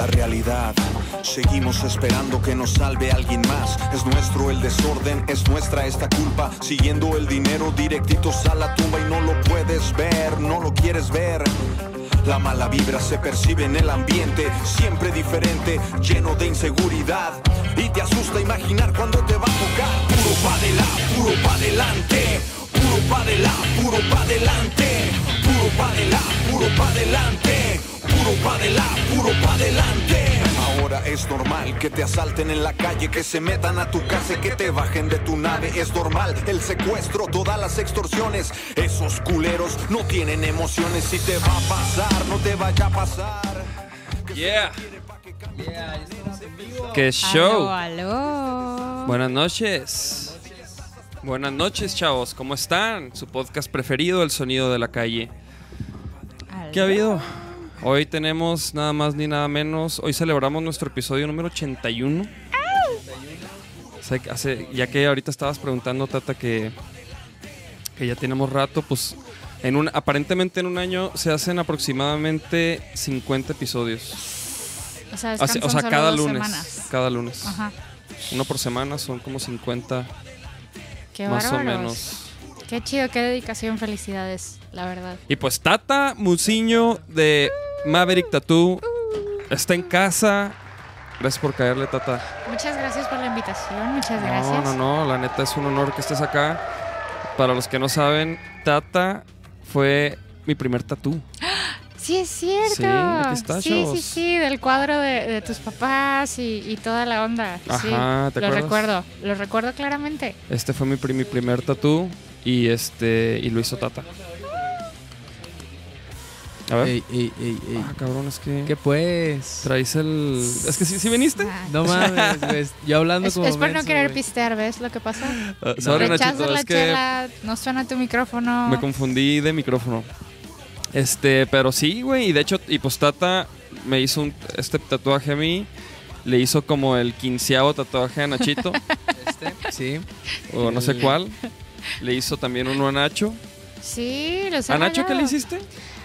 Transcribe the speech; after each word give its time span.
la 0.00 0.06
realidad. 0.06 0.74
Seguimos 1.22 1.84
esperando 1.84 2.40
que 2.40 2.54
nos 2.54 2.70
salve 2.70 3.12
alguien 3.12 3.42
más. 3.42 3.76
Es 3.92 4.06
nuestro 4.06 4.50
el 4.50 4.62
desorden, 4.62 5.22
es 5.28 5.46
nuestra 5.50 5.84
esta 5.84 6.08
culpa. 6.08 6.50
Siguiendo 6.62 7.18
el 7.18 7.26
dinero 7.26 7.70
directitos 7.76 8.46
a 8.46 8.54
la 8.54 8.74
tumba 8.76 8.98
y 8.98 9.04
no 9.10 9.20
lo 9.20 9.38
puedes 9.42 9.94
ver, 9.94 10.40
no 10.40 10.58
lo 10.58 10.72
quieres 10.72 11.10
ver. 11.10 11.44
La 12.24 12.38
mala 12.38 12.68
vibra 12.68 12.98
se 12.98 13.18
percibe 13.18 13.64
en 13.64 13.76
el 13.76 13.90
ambiente, 13.90 14.50
siempre 14.64 15.12
diferente, 15.12 15.78
lleno 16.00 16.34
de 16.34 16.46
inseguridad. 16.46 17.32
Y 17.76 17.90
te 17.90 18.00
asusta 18.00 18.40
imaginar 18.40 18.94
cuando 18.94 19.18
te 19.26 19.34
va 19.34 19.44
a 19.44 19.58
tocar. 19.64 19.96
Puro 20.08 20.34
pa' 20.42 20.54
adelante, 20.54 21.04
puro 21.14 21.42
pa' 21.42 21.54
adelante, 21.56 22.40
puro 22.72 22.96
pa' 23.10 23.20
adelante, 23.20 23.82
puro 23.82 23.98
pa' 24.08 24.22
adelante, 24.22 25.10
puro 25.44 25.68
pa' 25.76 25.90
adelante, 25.90 26.50
puro 26.50 26.66
pa' 26.76 26.88
adelante, 26.88 27.80
puro 28.20 28.36
pa' 28.44 28.54
adelante, 28.54 29.00
puro 29.14 29.30
pa' 29.42 29.54
adelante. 29.54 30.42
Ahora 30.68 31.02
es 31.06 31.28
normal 31.28 31.78
que 31.78 31.90
te 31.90 32.02
asalten 32.02 32.50
en 32.50 32.62
la 32.62 32.72
calle, 32.72 33.10
que 33.10 33.22
se 33.22 33.40
metan 33.40 33.78
a 33.78 33.90
tu 33.90 34.06
casa 34.06 34.34
y 34.34 34.36
que 34.36 34.50
te 34.50 34.70
bajen 34.70 35.08
de 35.08 35.18
tu 35.18 35.36
nave. 35.36 35.72
Es 35.74 35.94
normal 35.94 36.34
el 36.46 36.60
secuestro, 36.60 37.26
todas 37.26 37.58
las 37.58 37.78
extorsiones. 37.78 38.52
Esos 38.76 39.20
culeros 39.22 39.78
no 39.88 40.04
tienen 40.04 40.44
emociones. 40.44 41.04
Si 41.04 41.18
te 41.18 41.38
va 41.38 41.56
a 41.56 41.60
pasar, 41.60 42.26
no 42.26 42.36
te 42.38 42.54
vaya 42.54 42.86
a 42.86 42.90
pasar. 42.90 43.64
Yeah. 44.34 44.72
¡Qué 46.94 47.10
show! 47.12 47.68
Aló, 47.68 48.10
aló. 48.12 49.06
Buenas 49.06 49.30
noches. 49.30 50.36
Buenas 51.22 51.52
noches, 51.52 51.94
chavos. 51.94 52.34
¿Cómo 52.34 52.54
están? 52.54 53.14
Su 53.14 53.26
podcast 53.26 53.70
preferido, 53.70 54.22
El 54.22 54.30
Sonido 54.30 54.72
de 54.72 54.78
la 54.78 54.88
Calle. 54.88 55.30
Aló. 56.50 56.72
¿Qué 56.72 56.80
ha 56.80 56.84
habido? 56.84 57.20
Hoy 57.82 58.04
tenemos 58.06 58.74
nada 58.74 58.92
más 58.92 59.14
ni 59.14 59.26
nada 59.26 59.48
menos. 59.48 60.00
Hoy 60.00 60.12
celebramos 60.12 60.62
nuestro 60.62 60.88
episodio 60.88 61.26
número 61.26 61.48
81. 61.48 62.24
O 63.98 64.02
sea, 64.02 64.20
hace- 64.30 64.68
ya 64.72 64.86
que 64.86 65.06
ahorita 65.06 65.30
estabas 65.30 65.58
preguntando, 65.58 66.06
Tata, 66.06 66.34
que, 66.34 66.72
que 67.96 68.06
ya 68.06 68.16
tenemos 68.16 68.50
rato, 68.52 68.82
pues 68.82 69.14
en 69.62 69.76
un, 69.76 69.88
aparentemente 69.92 70.60
en 70.60 70.66
un 70.66 70.76
año 70.78 71.10
se 71.14 71.32
hacen 71.32 71.58
aproximadamente 71.58 72.82
50 72.94 73.52
episodios. 73.52 74.12
O 75.12 75.16
sea, 75.16 75.32
Así- 75.32 75.60
o 75.62 75.70
sea, 75.70 75.82
cada 75.82 76.10
lunes. 76.12 76.32
semanas. 76.34 76.86
Cada 76.90 77.08
lunes. 77.10 77.46
Ajá. 77.46 77.72
Uno 78.32 78.44
por 78.44 78.58
semana 78.58 78.98
son 78.98 79.18
como 79.20 79.38
50 79.38 80.06
Qué 81.14 81.28
más 81.28 81.50
o 81.52 81.58
menos. 81.58 82.26
Qué 82.68 82.82
chido, 82.82 83.08
qué 83.10 83.20
dedicación, 83.20 83.78
felicidades, 83.78 84.58
la 84.72 84.86
verdad. 84.86 85.16
Y 85.28 85.36
pues 85.36 85.58
Tata 85.60 86.14
Muciño 86.16 87.00
de 87.08 87.50
Maverick 87.86 88.30
Tattoo 88.30 88.80
está 89.50 89.74
en 89.74 89.82
casa. 89.82 90.52
Gracias 91.18 91.40
por 91.40 91.52
caerle, 91.54 91.86
Tata. 91.86 92.20
Muchas 92.48 92.76
gracias 92.76 93.06
por 93.08 93.18
la 93.18 93.26
invitación, 93.26 93.94
muchas 93.94 94.20
No, 94.22 94.26
gracias. 94.26 94.64
no, 94.64 94.74
no, 94.74 95.04
la 95.06 95.18
neta 95.18 95.42
es 95.42 95.54
un 95.56 95.66
honor 95.66 95.94
que 95.94 96.00
estés 96.00 96.20
acá. 96.20 96.58
Para 97.36 97.54
los 97.54 97.68
que 97.68 97.78
no 97.78 97.88
saben, 97.88 98.38
Tata 98.64 99.24
fue 99.70 100.18
mi 100.46 100.54
primer 100.54 100.82
tatú. 100.82 101.20
Sí, 101.96 102.16
es 102.16 102.30
cierto. 102.30 102.76
Sí, 102.76 102.82
aquí 102.86 103.34
está, 103.34 103.60
sí, 103.60 103.86
sí, 103.94 104.00
sí, 104.00 104.38
del 104.38 104.58
cuadro 104.58 104.98
de, 104.98 105.26
de 105.26 105.42
tus 105.42 105.58
papás 105.58 106.38
y, 106.38 106.64
y 106.66 106.78
toda 106.78 107.04
la 107.04 107.22
onda. 107.24 107.58
sí, 107.58 107.92
Ajá, 107.92 108.30
¿te 108.32 108.40
lo 108.40 108.46
acuerdas? 108.46 108.62
recuerdo, 108.62 109.04
lo 109.22 109.34
recuerdo 109.34 109.72
claramente. 109.74 110.34
Este 110.48 110.72
fue 110.72 110.86
mi 110.86 110.96
primer 110.96 111.60
tatú 111.60 112.08
y 112.42 112.68
este 112.68 113.38
y 113.42 113.50
lo 113.50 113.60
hizo 113.60 113.76
Tata. 113.76 114.02
A 116.70 116.76
ver. 116.76 116.88
Ey, 116.88 117.02
ey, 117.12 117.32
ey, 117.40 117.58
ey. 117.68 117.84
Ah, 117.84 117.92
cabrón, 117.98 118.28
es 118.28 118.38
que 118.38 118.64
¿Qué 118.66 118.76
pues? 118.76 119.60
traes 119.64 119.96
el 119.96 120.40
Es 120.68 120.76
que 120.76 120.84
sí, 120.84 120.98
sí 120.98 121.08
viniste. 121.08 121.44
Ah, 121.50 121.66
No 121.72 121.84
mames, 121.84 122.40
güey. 122.40 122.66
Yo 122.86 122.98
hablando 122.98 123.28
Es, 123.28 123.34
como 123.34 123.46
es 123.46 123.56
por 123.56 123.70
no 123.70 123.82
querer 123.84 124.08
güey. 124.08 124.14
pistear, 124.22 124.56
¿ves 124.56 124.80
lo 124.80 124.90
que 124.90 125.00
pasa? 125.00 125.26
Ah, 125.62 125.74
sorry, 125.78 126.08
Nachito, 126.08 126.46
la 126.46 126.60
es 126.60 126.64
que 126.64 126.74
chela, 126.74 127.28
no 127.42 127.56
suena 127.56 127.86
tu 127.86 127.96
micrófono. 127.96 128.68
Me 128.68 128.78
confundí 128.78 129.40
de 129.40 129.52
micrófono. 129.52 130.04
Este, 130.92 131.46
pero 131.46 131.72
sí, 131.72 132.02
güey. 132.02 132.28
Y 132.28 132.32
de 132.32 132.40
hecho, 132.40 132.60
y 132.68 132.78
pues 132.78 132.98
Tata 132.98 133.46
me 133.86 134.00
hizo 134.00 134.22
un, 134.22 134.34
este 134.56 134.78
tatuaje 134.78 135.32
a 135.32 135.36
mí. 135.36 135.66
Le 136.24 136.38
hizo 136.38 136.62
como 136.62 136.96
el 136.96 137.14
quinceavo 137.14 137.74
tatuaje 137.74 138.22
a 138.22 138.26
Nachito. 138.26 138.72
Este, 139.30 139.54
sí. 139.72 140.00
o 140.52 140.70
no 140.70 140.80
sé 140.80 140.96
cuál. 140.98 141.28
Le 142.02 142.14
hizo 142.14 142.36
también 142.36 142.66
uno 142.68 142.88
a 142.88 142.92
Nacho. 142.92 143.32
Sí, 143.80 144.48
los 144.50 144.68
he 144.68 144.72
¿A 144.72 144.78
Nacho 144.78 145.06
qué 145.06 145.14
le 145.14 145.22
hiciste? 145.22 145.58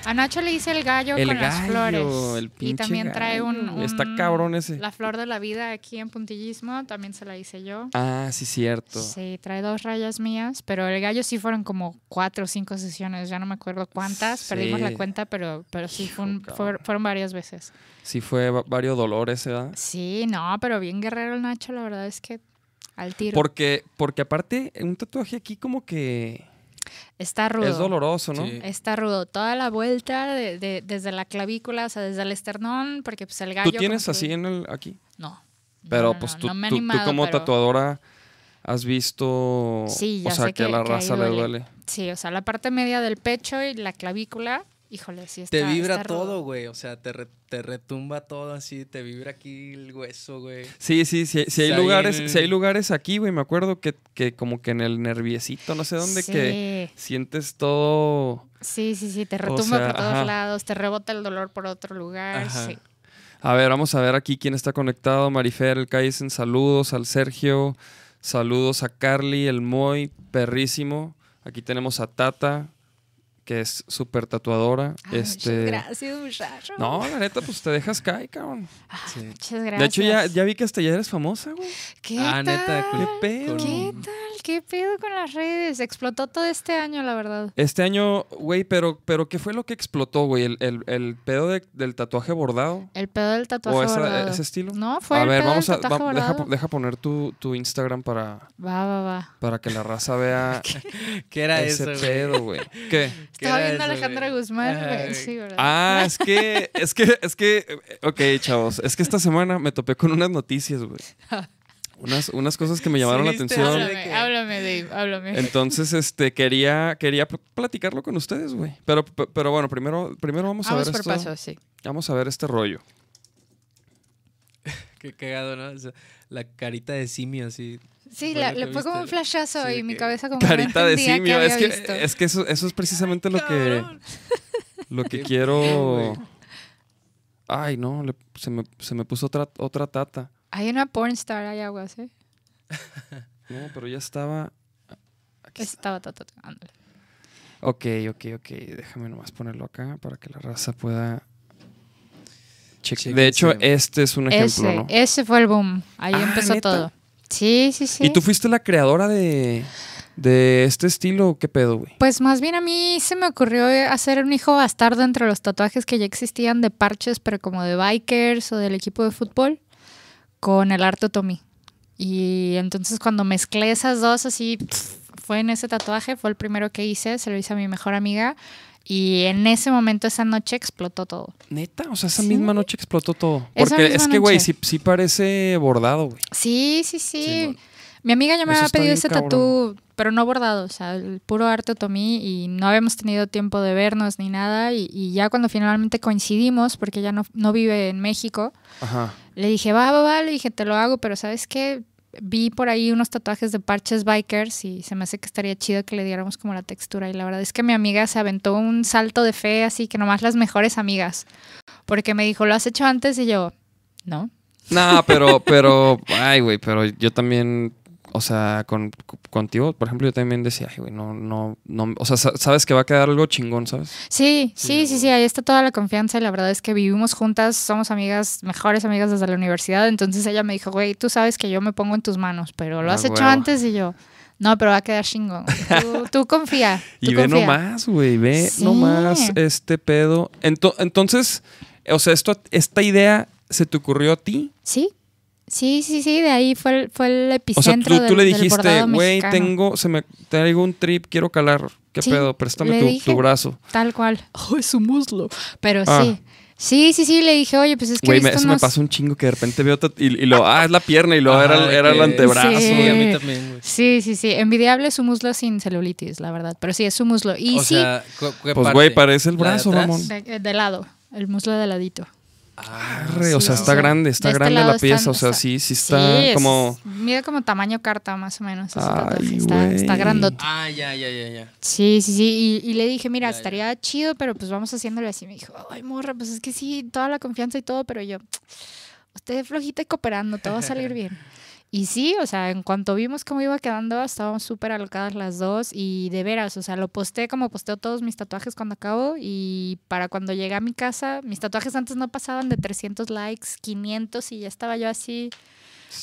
A 0.05 0.13
Nacho 0.13 0.39
le 0.41 0.51
hice 0.53 0.71
el 0.71 0.83
gallo 0.83 1.15
El 1.17 1.27
con 1.27 1.37
las 1.41 1.65
flores. 1.65 2.05
el 2.37 2.45
y 2.45 2.49
pinche 2.49 2.83
también 2.83 3.11
trae 3.11 3.41
un. 3.41 3.81
Está 3.81 4.05
cabrón 4.15 4.53
ese. 4.53 4.77
La 4.77 4.91
flor 4.91 5.17
de 5.17 5.25
la 5.25 5.39
vida 5.39 5.71
aquí 5.71 5.97
en 5.97 6.09
puntillismo, 6.09 6.85
también 6.85 7.13
se 7.15 7.25
la 7.25 7.37
hice 7.37 7.63
yo. 7.63 7.89
Ah, 7.93 8.29
sí, 8.31 8.45
cierto. 8.45 9.01
Sí, 9.01 9.39
trae 9.41 9.63
dos 9.63 9.81
rayas 9.81 10.19
mías, 10.19 10.61
pero 10.61 10.87
el 10.87 11.01
gallo 11.01 11.23
sí 11.23 11.39
fueron 11.39 11.63
como 11.63 11.99
cuatro 12.07 12.43
o 12.43 12.47
cinco 12.47 12.77
sesiones, 12.77 13.29
ya 13.29 13.39
no 13.39 13.47
me 13.47 13.55
acuerdo 13.55 13.87
cuántas, 13.87 14.41
Sí. 14.41 14.49
perdimos 14.49 14.79
la 14.81 14.93
cuenta, 14.93 15.25
pero, 15.25 15.65
pero 15.71 15.87
sí 15.87 16.07
fue 16.07 16.25
un- 16.25 16.43
fueron 16.83 17.01
varias 17.01 17.33
veces. 17.33 17.73
Sí, 18.03 18.21
fue 18.21 18.51
va- 18.51 18.63
varios 18.67 18.95
dolores, 18.97 19.43
¿verdad? 19.45 19.71
Sí, 19.75 20.25
no, 20.29 20.55
pero 20.61 20.79
bien 20.79 21.01
guerrero 21.01 21.33
el 21.33 21.41
Nacho, 21.41 21.73
la 21.73 21.81
verdad 21.81 22.05
es 22.05 22.21
que 22.21 22.39
al 22.95 23.15
tiro. 23.15 23.33
Porque, 23.33 23.83
porque 23.97 24.21
aparte, 24.21 24.71
un 24.81 24.95
tatuaje 24.95 25.35
aquí 25.35 25.57
como 25.57 25.83
que 25.83 26.45
Está 27.17 27.47
rudo. 27.49 27.67
es 27.67 27.77
doloroso, 27.77 28.33
¿no? 28.33 28.45
Sí. 28.45 28.59
Está 28.63 28.95
rudo. 28.97 29.25
Toda 29.25 29.55
la 29.55 29.69
vuelta 29.69 30.33
de, 30.33 30.59
de- 30.59 30.81
desde 30.85 31.11
la 31.13 31.23
clavícula, 31.25 31.85
o 31.85 31.89
sea, 31.89 32.01
desde 32.01 32.21
el 32.23 32.31
esternón, 32.31 33.01
porque 33.05 33.25
pues 33.25 33.39
el 33.41 33.53
gallo... 33.53 33.71
¿Tú 33.71 33.77
tienes 33.77 34.03
que- 34.05 34.11
así 34.11 34.31
en 34.33 34.45
el 34.45 34.65
aquí? 34.69 34.97
No. 35.17 35.41
Pero 35.87 36.13
No, 36.13 36.19
pues 36.19 36.33
no, 36.33 36.39
tú, 36.39 36.47
no 36.47 36.53
me 36.55 36.67
he 36.67 36.69
tú- 36.71 36.81
como 37.05 37.25
pero- 37.25 37.39
tatuadora 37.39 38.01
has 38.63 38.83
visto, 38.83 39.85
Sí, 39.87 40.23
ya 40.23 40.31
o 40.31 40.35
sea, 40.35 40.45
sé 40.47 40.53
que, 40.53 40.63
a 40.63 40.69
la 40.69 40.83
raza 40.83 41.15
le 41.15 41.27
duele. 41.27 41.35
duele. 41.59 41.65
Sí, 41.85 42.09
o 42.09 42.15
sea, 42.15 42.31
la 42.31 42.41
parte 42.41 42.71
media 42.71 42.99
del 42.99 43.15
pecho 43.17 43.61
y 43.61 43.75
la 43.75 43.93
clavícula, 43.93 44.65
híjole, 44.95 45.27
sí 45.27 45.41
está 45.41 45.57
Te 45.57 45.63
vibra 45.63 45.95
está 45.97 46.07
todo, 46.07 46.41
güey. 46.41 46.67
O 46.67 46.73
sea, 46.73 46.99
te, 47.01 47.13
re- 47.13 47.27
te 47.49 47.61
retumba 47.61 48.21
todo 48.21 48.53
así. 48.53 48.85
Te 48.85 49.03
vibra 49.03 49.31
aquí 49.31 49.73
el 49.73 49.93
hueso, 49.93 50.39
güey. 50.39 50.65
Sí, 50.79 51.05
sí, 51.05 51.25
sí, 51.25 51.45
sí 51.47 51.61
hay 51.61 51.73
lugares, 51.75 52.17
en 52.17 52.23
el- 52.23 52.29
sí 52.29 52.37
hay 52.39 52.47
lugares 52.47 52.91
aquí, 52.91 53.17
güey, 53.19 53.31
me 53.31 53.41
acuerdo 53.41 53.79
que, 53.79 53.95
que 54.13 54.33
como 54.33 54.61
que 54.61 54.71
en 54.71 54.81
el 54.81 55.01
nerviecito, 55.01 55.75
no 55.75 55.83
sé 55.83 55.95
dónde, 55.97 56.23
que 56.23 56.89
sientes 56.95 57.55
todo... 57.55 58.43
sí, 58.61 58.95
sí, 58.95 59.11
sí, 59.11 59.25
te 59.25 59.37
retumba 59.37 59.77
sea, 59.77 59.87
por 59.87 59.95
todos 59.97 60.13
ajá. 60.13 60.25
lados, 60.25 60.65
te 60.65 60.73
rebota 60.73 61.11
el 61.11 61.21
dolor 61.23 61.49
por 61.51 61.67
otro 61.67 61.95
lugar, 61.95 62.45
Ajá. 62.47 62.67
sí. 62.67 62.77
A 63.41 63.53
ver, 63.53 63.69
vamos 63.69 63.93
a 63.93 64.01
ver 64.01 64.15
aquí 64.15 64.37
quién 64.37 64.55
está 64.55 64.73
conectado. 64.73 65.29
Marifer, 65.29 65.77
el 65.77 65.85
Kaizen, 65.87 66.31
saludos 66.31 66.93
al 66.93 67.05
Sergio, 67.05 67.77
saludos 68.19 68.81
a 68.81 68.89
Carly, 68.89 69.45
el 69.47 69.61
Moy, 69.61 70.09
perrísimo. 70.31 71.15
Aquí 71.43 71.61
tenemos 71.61 71.99
a 71.99 72.07
Tata, 72.07 72.69
que 73.45 73.61
es 73.61 73.83
súper 73.87 74.25
tatuadora. 74.27 74.95
Ay, 75.05 75.19
este... 75.19 75.49
Muchas 75.51 75.65
gracias, 75.67 76.19
muchacho. 76.19 76.73
No, 76.77 77.07
la 77.07 77.19
neta, 77.19 77.41
pues 77.41 77.61
te 77.61 77.69
dejas 77.69 78.01
caer, 78.01 78.27
cabrón. 78.29 78.67
Sí. 79.13 79.19
Muchas 79.21 79.63
gracias. 79.63 79.79
De 79.79 79.85
hecho, 79.85 80.01
ya, 80.01 80.25
ya 80.25 80.43
vi 80.43 80.55
que 80.55 80.63
hasta 80.63 80.81
ya 80.81 80.93
eres 80.93 81.09
famosa, 81.09 81.51
güey. 81.53 81.69
¿Qué 82.01 82.17
Ah, 82.19 82.41
tal? 82.43 82.45
neta, 82.45 82.85
¿Qué 82.91 83.07
pedo? 83.21 83.57
¿Qué 83.57 83.93
tal? 84.03 84.13
¿Qué 84.43 84.61
pedo 84.61 84.97
con 84.99 85.11
las 85.11 85.33
redes? 85.33 85.79
Explotó 85.79 86.27
todo 86.27 86.45
este 86.45 86.73
año, 86.73 87.01
la 87.03 87.13
verdad. 87.15 87.51
Este 87.55 87.83
año, 87.83 88.23
güey, 88.39 88.63
pero, 88.63 88.99
pero 89.05 89.29
¿qué 89.29 89.39
fue 89.39 89.53
lo 89.53 89.63
que 89.63 89.73
explotó, 89.73 90.25
güey? 90.25 90.43
¿El, 90.43 90.57
el, 90.59 90.83
el 90.87 91.15
pedo 91.15 91.47
de- 91.49 91.63
del 91.73 91.95
tatuaje 91.95 92.31
bordado? 92.31 92.89
El 92.93 93.07
pedo 93.07 93.31
del 93.33 93.47
tatuaje 93.47 93.77
¿O 93.77 93.83
esa- 93.83 93.99
bordado. 93.99 94.29
ese 94.29 94.41
estilo? 94.41 94.71
No, 94.73 94.99
fue 95.01 95.17
a 95.19 95.23
el 95.23 95.29
ver, 95.29 95.41
pedo 95.41 95.49
vamos 95.51 95.67
del 95.67 95.75
a. 95.75 95.79
tatuaje 95.79 96.03
va- 96.03 96.13
deja, 96.13 96.27
bordado. 96.33 96.49
deja 96.49 96.67
poner 96.67 96.95
tu, 96.97 97.33
tu 97.39 97.53
Instagram 97.55 98.03
para, 98.03 98.47
Va, 98.63 98.85
va, 98.85 99.01
va. 99.01 99.35
para 99.39 99.59
que 99.59 99.69
la 99.69 99.83
raza 99.83 100.15
vea 100.15 100.61
¿Qué 101.29 101.41
era 101.41 101.61
ese 101.61 101.91
eso, 101.93 102.01
pedo, 102.01 102.41
güey. 102.41 102.61
¿Qué? 102.89 103.11
¿Qué 103.37 103.45
Estaba 103.45 103.61
viendo 103.63 103.83
a 103.83 103.85
eso, 103.85 103.93
Alejandra 103.93 104.29
güey? 104.29 104.39
Guzmán, 104.41 104.77
güey. 104.87 105.13
Sí, 105.15 105.35
¿verdad? 105.37 105.55
Ah, 105.59 106.03
es 106.05 106.17
que, 106.17 106.71
es 106.73 106.93
que, 106.93 107.19
es 107.21 107.35
que, 107.35 107.79
ok, 108.01 108.21
chavos, 108.39 108.79
es 108.79 108.95
que 108.95 109.03
esta 109.03 109.19
semana 109.19 109.59
me 109.59 109.71
topé 109.71 109.95
con 109.95 110.11
unas 110.11 110.29
noticias, 110.29 110.81
güey. 110.83 110.99
Unas, 111.97 112.29
unas 112.29 112.57
cosas 112.57 112.81
que 112.81 112.89
me 112.89 112.99
llamaron 112.99 113.25
la 113.25 113.31
atención. 113.31 113.65
Háblame, 113.65 114.13
háblame, 114.13 114.55
Dave, 114.61 114.87
háblame. 114.93 115.39
Entonces, 115.39 115.93
este, 115.93 116.33
quería, 116.33 116.97
quería 116.99 117.25
pl- 117.27 117.41
platicarlo 117.53 118.03
con 118.03 118.15
ustedes, 118.17 118.53
güey. 118.53 118.75
Pero, 118.85 119.05
pero 119.05 119.51
bueno, 119.51 119.69
primero, 119.69 120.15
primero 120.19 120.47
vamos 120.49 120.67
a 120.67 120.71
Vamos 120.71 120.87
ver 120.87 120.91
por 120.91 120.99
esto. 121.01 121.09
pasos, 121.09 121.39
sí. 121.39 121.57
Vamos 121.83 122.09
a 122.09 122.13
ver 122.13 122.27
este 122.27 122.47
rollo. 122.47 122.81
Qué 124.99 125.13
cagado, 125.13 125.55
¿no? 125.55 125.69
O 125.69 125.77
sea, 125.77 125.91
la 126.29 126.43
carita 126.43 126.93
de 126.93 127.07
simio 127.07 127.47
así. 127.47 127.79
Sí, 128.11 128.33
Bueno, 128.33 128.39
la- 128.41 128.53
¿lo 128.53 128.59
le 128.67 128.67
fue 128.73 128.83
como 128.83 129.01
un 129.01 129.07
flashazo 129.07 129.65
Sí, 129.67 129.73
y 129.75 129.83
mi 129.83 129.93
que- 129.93 129.97
cabeza 129.99 130.29
como 130.29 130.39
que 130.39 130.45
no 130.45 130.49
Carita 130.49 130.85
de 130.85 130.97
simio. 130.97 131.41
Es 131.41 131.53
había 131.53 131.57
que, 131.69 131.75
visto. 131.75 131.93
es 131.93 132.15
que 132.15 132.25
eso, 132.25 132.47
eso 132.47 132.67
es 132.67 132.73
precisamente 132.73 133.29
lo 133.29 133.45
que, 133.45 133.83
lo 134.89 135.03
que 135.03 135.21
quiero. 135.23 135.59
güey. 135.95 136.27
Ay, 137.47 137.77
no, 137.77 138.03
le- 138.03 138.15
se, 138.35 138.49
me, 138.49 138.63
se 138.79 138.95
me 138.95 139.05
puso 139.05 139.25
otra, 139.25 139.49
otra 139.57 139.87
tata. 139.87 140.29
Hay 140.51 140.69
una 140.69 140.85
pornstar, 140.85 141.45
hay 141.45 141.59
aguas, 141.61 141.95
¿eh? 141.99 142.09
No, 143.49 143.69
pero 143.73 143.87
ya 143.87 143.97
estaba. 143.97 144.51
Aquí 145.43 145.61
está. 145.61 145.75
Estaba 145.75 145.99
tatuando. 145.99 146.65
Ok, 147.61 147.85
ok, 148.09 148.25
ok. 148.35 148.49
Déjame 148.77 149.09
nomás 149.09 149.31
ponerlo 149.31 149.65
acá 149.65 149.97
para 150.01 150.17
que 150.17 150.29
la 150.29 150.39
raza 150.39 150.71
pueda 150.73 151.23
Che- 152.81 152.95
Chéquense. 152.95 153.13
de 153.13 153.27
hecho, 153.27 153.51
este 153.59 154.03
es 154.03 154.15
un 154.17 154.27
ejemplo, 154.31 154.45
ese, 154.69 154.75
¿no? 154.75 154.85
ese 154.89 155.25
fue 155.25 155.39
el 155.39 155.47
boom. 155.47 155.81
Ahí 155.97 156.13
Ah, 156.15 156.23
empezó 156.23 156.53
¿neta? 156.53 156.69
todo. 156.71 156.91
Sí, 157.29 157.71
sí, 157.73 157.87
sí. 157.87 158.05
¿Y 158.05 158.09
tú 158.11 158.21
fuiste 158.21 158.47
la 158.47 158.59
creadora 158.59 159.07
de, 159.07 159.63
de 160.15 160.63
este 160.65 160.87
estilo? 160.87 161.37
¿Qué 161.39 161.47
pedo, 161.47 161.77
güey? 161.77 161.93
Pues 161.97 162.21
más 162.21 162.41
bien 162.41 162.55
a 162.55 162.61
mí 162.61 162.97
se 163.01 163.15
me 163.15 163.27
ocurrió 163.27 163.69
eh, 163.69 163.85
hacer 163.85 164.23
un 164.23 164.33
hijo 164.33 164.55
bastardo 164.55 165.03
entre 165.03 165.25
los 165.27 165.41
tatuajes 165.41 165.85
que 165.85 165.97
ya 165.97 166.05
existían 166.05 166.61
de 166.61 166.69
parches, 166.69 167.19
pero 167.19 167.39
como 167.39 167.63
de 167.63 167.75
bikers 167.75 168.51
o 168.51 168.57
del 168.57 168.75
equipo 168.75 169.03
de 169.03 169.11
fútbol, 169.11 169.59
con 170.39 170.71
el 170.71 170.83
arte 170.83 171.07
otomí. 171.07 171.41
Y 171.97 172.55
entonces 172.57 172.99
cuando 172.99 173.23
mezclé 173.23 173.71
esas 173.71 174.01
dos 174.01 174.25
así, 174.25 174.57
fue 175.23 175.39
en 175.39 175.49
ese 175.49 175.67
tatuaje, 175.67 176.17
fue 176.17 176.29
el 176.29 176.35
primero 176.35 176.71
que 176.71 176.85
hice, 176.85 177.17
se 177.17 177.29
lo 177.29 177.37
hice 177.37 177.53
a 177.53 177.55
mi 177.55 177.67
mejor 177.67 177.93
amiga. 177.93 178.35
Y 178.87 179.23
en 179.23 179.47
ese 179.47 179.71
momento, 179.71 180.05
esa 180.07 180.23
noche, 180.25 180.55
explotó 180.55 181.05
todo. 181.07 181.33
Neta, 181.49 181.85
o 181.91 181.95
sea, 181.95 182.07
esa 182.07 182.21
Sí. 182.21 182.27
misma 182.29 182.53
noche 182.53 182.75
explotó 182.77 183.13
todo. 183.15 183.47
Porque 183.55 183.87
es 183.95 184.07
que, 184.07 184.19
güey, 184.19 184.39
sí, 184.39 184.55
sí 184.61 184.77
parece 184.79 185.57
bordado, 185.57 186.05
güey. 186.05 186.21
Sí, 186.31 186.83
sí, 186.85 186.99
sí. 186.99 187.23
Sí, 187.23 187.57
Mi 188.03 188.13
amiga 188.13 188.37
ya 188.37 188.45
me 188.45 188.51
Eso 188.53 188.59
había 188.61 188.69
pedido 188.69 188.93
ese 188.93 189.09
tatú, 189.09 189.75
pero 189.95 190.11
no 190.11 190.23
bordado, 190.23 190.65
o 190.65 190.69
sea, 190.69 190.93
el 190.93 191.19
puro 191.25 191.47
arte 191.47 191.71
otomí 191.71 192.17
y 192.23 192.47
no 192.47 192.67
habíamos 192.67 192.95
tenido 192.97 193.25
tiempo 193.25 193.59
de 193.61 193.73
vernos 193.73 194.19
ni 194.19 194.29
nada 194.29 194.73
y, 194.73 194.87
y 194.93 195.11
ya 195.13 195.31
cuando 195.31 195.49
finalmente 195.49 195.99
coincidimos, 195.99 196.77
porque 196.77 196.99
ella 196.99 197.11
no, 197.11 197.23
no 197.33 197.51
vive 197.51 197.89
en 197.89 197.99
México, 198.01 198.53
Ajá. 198.79 199.11
le 199.33 199.47
dije, 199.47 199.73
va, 199.73 199.91
va, 199.91 200.03
va, 200.03 200.21
le 200.21 200.29
dije, 200.29 200.51
te 200.51 200.65
lo 200.65 200.75
hago, 200.75 200.99
pero 200.99 201.15
¿sabes 201.15 201.47
qué? 201.47 201.81
Vi 202.21 202.49
por 202.49 202.69
ahí 202.69 202.91
unos 202.91 203.09
tatuajes 203.09 203.51
de 203.51 203.59
parches 203.59 204.03
bikers 204.03 204.65
y 204.65 204.81
se 204.83 204.95
me 204.95 205.03
hace 205.03 205.17
que 205.17 205.25
estaría 205.25 205.55
chido 205.55 205.83
que 205.83 205.95
le 205.95 206.03
diéramos 206.03 206.37
como 206.37 206.53
la 206.53 206.63
textura 206.63 207.09
y 207.09 207.13
la 207.13 207.25
verdad 207.25 207.41
es 207.41 207.53
que 207.53 207.63
mi 207.63 207.73
amiga 207.73 208.07
se 208.07 208.19
aventó 208.19 208.55
un 208.55 208.83
salto 208.83 209.23
de 209.23 209.33
fe 209.33 209.63
así 209.63 209.87
que 209.87 209.97
nomás 209.97 210.21
las 210.21 210.35
mejores 210.35 210.77
amigas, 210.77 211.25
porque 211.85 212.13
me 212.13 212.25
dijo, 212.25 212.45
¿lo 212.45 212.53
has 212.53 212.67
hecho 212.67 212.85
antes? 212.85 213.17
Y 213.17 213.25
yo, 213.25 213.53
no. 214.05 214.29
No, 214.69 215.03
pero, 215.05 215.39
pero, 215.39 215.99
ay, 216.07 216.39
güey, 216.39 216.57
pero 216.57 216.85
yo 216.85 217.11
también, 217.11 217.73
o 218.15 218.21
sea, 218.21 218.63
con, 218.67 218.91
contigo, 219.29 219.73
por 219.73 219.87
ejemplo, 219.87 220.07
yo 220.07 220.13
también 220.13 220.41
decía, 220.43 220.67
ay, 220.69 220.77
güey, 220.77 220.91
no, 220.91 221.13
no, 221.13 221.57
no, 221.65 221.93
o 221.97 222.05
sea, 222.05 222.17
sa- 222.17 222.35
sabes 222.37 222.65
que 222.65 222.73
va 222.73 222.81
a 222.81 222.85
quedar 222.85 223.09
algo 223.09 223.25
chingón, 223.25 223.67
¿sabes? 223.67 223.91
Sí, 224.09 224.53
sí, 224.55 224.87
sí, 224.87 224.97
sí, 224.99 225.09
ahí 225.09 225.23
está 225.23 225.41
toda 225.41 225.61
la 225.61 225.71
confianza 225.71 226.17
y 226.17 226.21
la 226.21 226.31
verdad 226.31 226.49
es 226.49 226.61
que 226.61 226.73
vivimos 226.73 227.13
juntas, 227.13 227.55
somos 227.57 227.91
amigas, 227.91 228.39
mejores 228.43 228.85
amigas 228.85 229.11
desde 229.11 229.27
la 229.27 229.35
universidad, 229.35 229.87
entonces 229.87 230.25
ella 230.25 230.43
me 230.43 230.53
dijo, 230.53 230.71
güey, 230.71 230.95
tú 230.95 231.09
sabes 231.09 231.37
que 231.37 231.49
yo 231.49 231.61
me 231.61 231.73
pongo 231.73 231.95
en 231.95 232.01
tus 232.01 232.17
manos, 232.17 232.53
pero 232.55 232.81
lo 232.81 232.91
Ah, 232.91 232.95
has 232.95 233.03
hecho 233.05 233.13
huevo. 233.15 233.27
antes 233.27 233.63
y 233.63 233.73
yo, 233.73 233.93
no, 234.39 234.57
pero 234.57 234.71
va 234.71 234.77
a 234.77 234.81
quedar 234.81 235.05
chingón. 235.05 235.45
Tú, 235.81 236.03
tú 236.11 236.25
confía. 236.25 236.81
Tú 237.01 237.11
Y 237.11 237.15
ve 237.15 237.23
confía". 237.29 237.41
nomás, 237.45 237.85
güey, 237.87 238.17
ve 238.17 238.49
Sí. 238.49 238.63
nomás 238.63 239.31
este 239.35 239.77
pedo. 239.77 240.29
Ento- 240.41 240.75
entonces, 240.77 241.43
o 241.89 241.99
sea, 241.99 242.13
esto, 242.13 242.39
esta 242.51 242.81
idea 242.81 243.27
se 243.49 243.65
te 243.65 243.77
ocurrió 243.77 244.11
a 244.11 244.15
ti. 244.17 244.51
Sí, 244.63 244.89
sí, 245.47 245.83
sí, 245.83 246.01
sí, 246.03 246.21
de 246.21 246.31
ahí 246.31 246.55
fue 246.55 246.81
el, 246.83 246.89
fue 246.91 247.07
el 247.07 247.25
O 247.25 247.27
sea, 247.27 247.35
epicentro 247.35 247.95
tú, 247.95 248.01
tú 248.01 248.15
del- 248.15 248.17
le 248.17 248.23
dijiste, 248.25 248.81
güey, 248.83 249.17
mexicano". 249.21 249.31
tengo, 249.31 249.77
se 249.77 249.89
me 249.89 250.03
traigo 250.29 250.63
un 250.63 250.73
trip, 250.73 251.05
quiero 251.09 251.29
calar. 251.31 251.67
¿Qué 251.91 252.01
Sí, 252.01 252.09
pedo? 252.09 252.35
Préstame 252.37 252.79
tu, 252.79 252.85
dije. 252.87 253.09
tu 253.11 253.15
brazo. 253.17 253.57
Tal 253.71 253.93
cual. 253.93 254.19
Oh, 254.51 254.57
es 254.57 254.65
su 254.65 254.79
muslo. 254.81 255.29
Pero 255.61 255.83
Ah. 255.87 256.01
sí. 256.03 256.19
Sí, 256.57 256.93
sí, 256.93 257.03
sí, 257.05 257.21
le 257.21 257.33
dije, 257.33 257.57
oye, 257.57 257.75
pues 257.75 257.89
es 257.89 257.99
que 257.99 258.07
Güey, 258.07 258.25
eso 258.33 258.47
me 258.47 258.57
pasa 258.57 258.79
un 258.79 258.87
chingo 258.87 259.17
que 259.17 259.25
de 259.25 259.31
repente 259.33 259.61
veo 259.61 259.77
y, 259.97 260.05
y 260.05 260.25
lo, 260.25 260.47
ah, 260.47 260.63
es 260.63 260.71
la 260.71 260.79
pierna 260.79 261.17
y 261.17 261.19
luego 261.19 261.37
Ajá, 261.37 261.53
era, 261.53 261.73
era 261.73 261.91
el 261.91 262.01
antebrazo. 262.01 262.49
Sí. 262.57 262.67
Sí, 262.67 262.87
a 262.87 262.93
mí 262.93 263.11
también, 263.11 263.49
güey. 263.49 263.59
Sí, 263.61 264.01
sí, 264.01 264.15
sí. 264.15 264.31
Envidiable 264.31 264.89
su 264.91 265.03
muslo 265.03 265.33
sin 265.33 265.59
celulitis, 265.59 266.21
la 266.21 266.31
verdad. 266.31 266.55
Pero 266.57 266.71
sí, 266.73 266.85
es 266.85 266.93
su 266.93 267.05
muslo. 267.05 267.35
Y 267.37 267.59
o 267.59 267.61
sí, 267.61 267.75
sea, 267.75 268.05
¿cu- 268.19 268.33
qué 268.41 268.53
Pues, 268.55 268.71
güey, 268.71 268.93
parece 268.93 269.29
el 269.31 269.35
¿La 269.35 269.43
de 269.43 269.49
brazo, 269.49 269.69
atrás? 269.71 269.87
mamón. 269.87 270.07
de, 270.07 270.39
de 270.39 270.53
lado. 270.53 270.87
El 271.13 271.27
muslo 271.27 271.51
de 271.51 271.67
ladito. 271.67 272.07
Ah, 272.57 273.01
Arre, 273.09 273.35
o 273.35 273.41
sea, 273.41 273.55
sí, 273.55 273.61
está 273.61 273.73
sí. 273.73 273.77
grande, 273.77 274.09
está 274.09 274.29
este 274.29 274.39
grande 274.39 274.63
la 274.63 274.77
pieza. 274.77 274.95
están- 274.95 275.11
o 275.11 275.13
sea, 275.13 275.29
está- 275.31 275.39
sí, 275.41 275.59
sí 275.59 275.73
está 275.73 276.23
es- 276.23 276.33
como. 276.33 276.79
Mide 276.85 277.21
como 277.21 277.41
tamaño 277.41 277.81
carta, 277.81 278.15
más 278.15 278.39
o 278.39 278.45
menos. 278.45 278.69
ese 278.69 278.79
Ay, 278.79 278.85
tatuaje. 278.85 279.35
está, 279.35 279.71
está 279.73 279.95
grandote. 279.97 280.37
Ah, 280.39 280.69
ya, 280.69 280.95
ya, 280.95 281.09
ya, 281.09 281.29
ya. 281.29 281.53
Sí, 281.59 281.99
sí, 282.01 282.13
sí. 282.15 282.61
Y, 282.63 282.69
y 282.69 282.73
le 282.75 282.87
dije, 282.87 283.09
mira, 283.09 283.27
Ya, 283.27 283.31
ya. 283.33 283.37
estaría 283.37 283.75
chido, 283.79 284.15
pero 284.15 284.35
pues 284.35 284.49
vamos 284.49 284.73
haciéndole 284.73 285.09
así. 285.09 285.27
Me 285.27 285.33
dijo, 285.33 285.53
ay, 285.69 285.83
morra, 285.83 286.13
pues 286.13 286.29
es 286.29 286.39
que 286.39 286.53
sí, 286.53 286.87
toda 286.91 287.09
la 287.09 287.19
confianza 287.19 287.57
y 287.57 287.61
todo, 287.61 287.83
pero 287.83 288.01
yo, 288.01 288.19
usted 289.13 289.43
flojita 289.43 289.81
y 289.81 289.85
cooperando, 289.85 290.37
todo 290.37 290.53
va 290.53 290.59
a 290.59 290.61
salir 290.61 290.93
bien. 290.93 291.17
Y 291.71 291.87
sí, 291.87 292.15
o 292.21 292.25
sea, 292.25 292.51
en 292.51 292.63
cuanto 292.63 292.95
vimos 292.95 293.25
cómo 293.25 293.41
iba 293.41 293.59
quedando, 293.59 294.01
estábamos 294.01 294.43
súper 294.43 294.71
alocadas 294.71 295.13
las 295.13 295.39
dos 295.39 295.71
y 295.73 296.09
de 296.09 296.23
veras, 296.23 296.55
o 296.55 296.61
sea, 296.61 296.77
lo 296.77 296.87
posté 296.87 297.27
como 297.27 297.49
posteo 297.49 297.75
todos 297.75 298.01
mis 298.01 298.15
tatuajes 298.15 298.55
cuando 298.55 298.73
acabo 298.73 299.15
y 299.19 299.77
para 299.89 300.07
cuando 300.07 300.31
llegué 300.31 300.55
a 300.55 300.61
mi 300.61 300.71
casa, 300.73 301.19
mis 301.23 301.41
tatuajes 301.41 301.75
antes 301.75 301.97
no 301.97 302.07
pasaban 302.07 302.47
de 302.47 302.55
300 302.55 303.09
likes, 303.09 303.47
500 303.59 304.31
y 304.31 304.39
ya 304.39 304.47
estaba 304.47 304.77
yo 304.77 304.87
así 304.87 305.29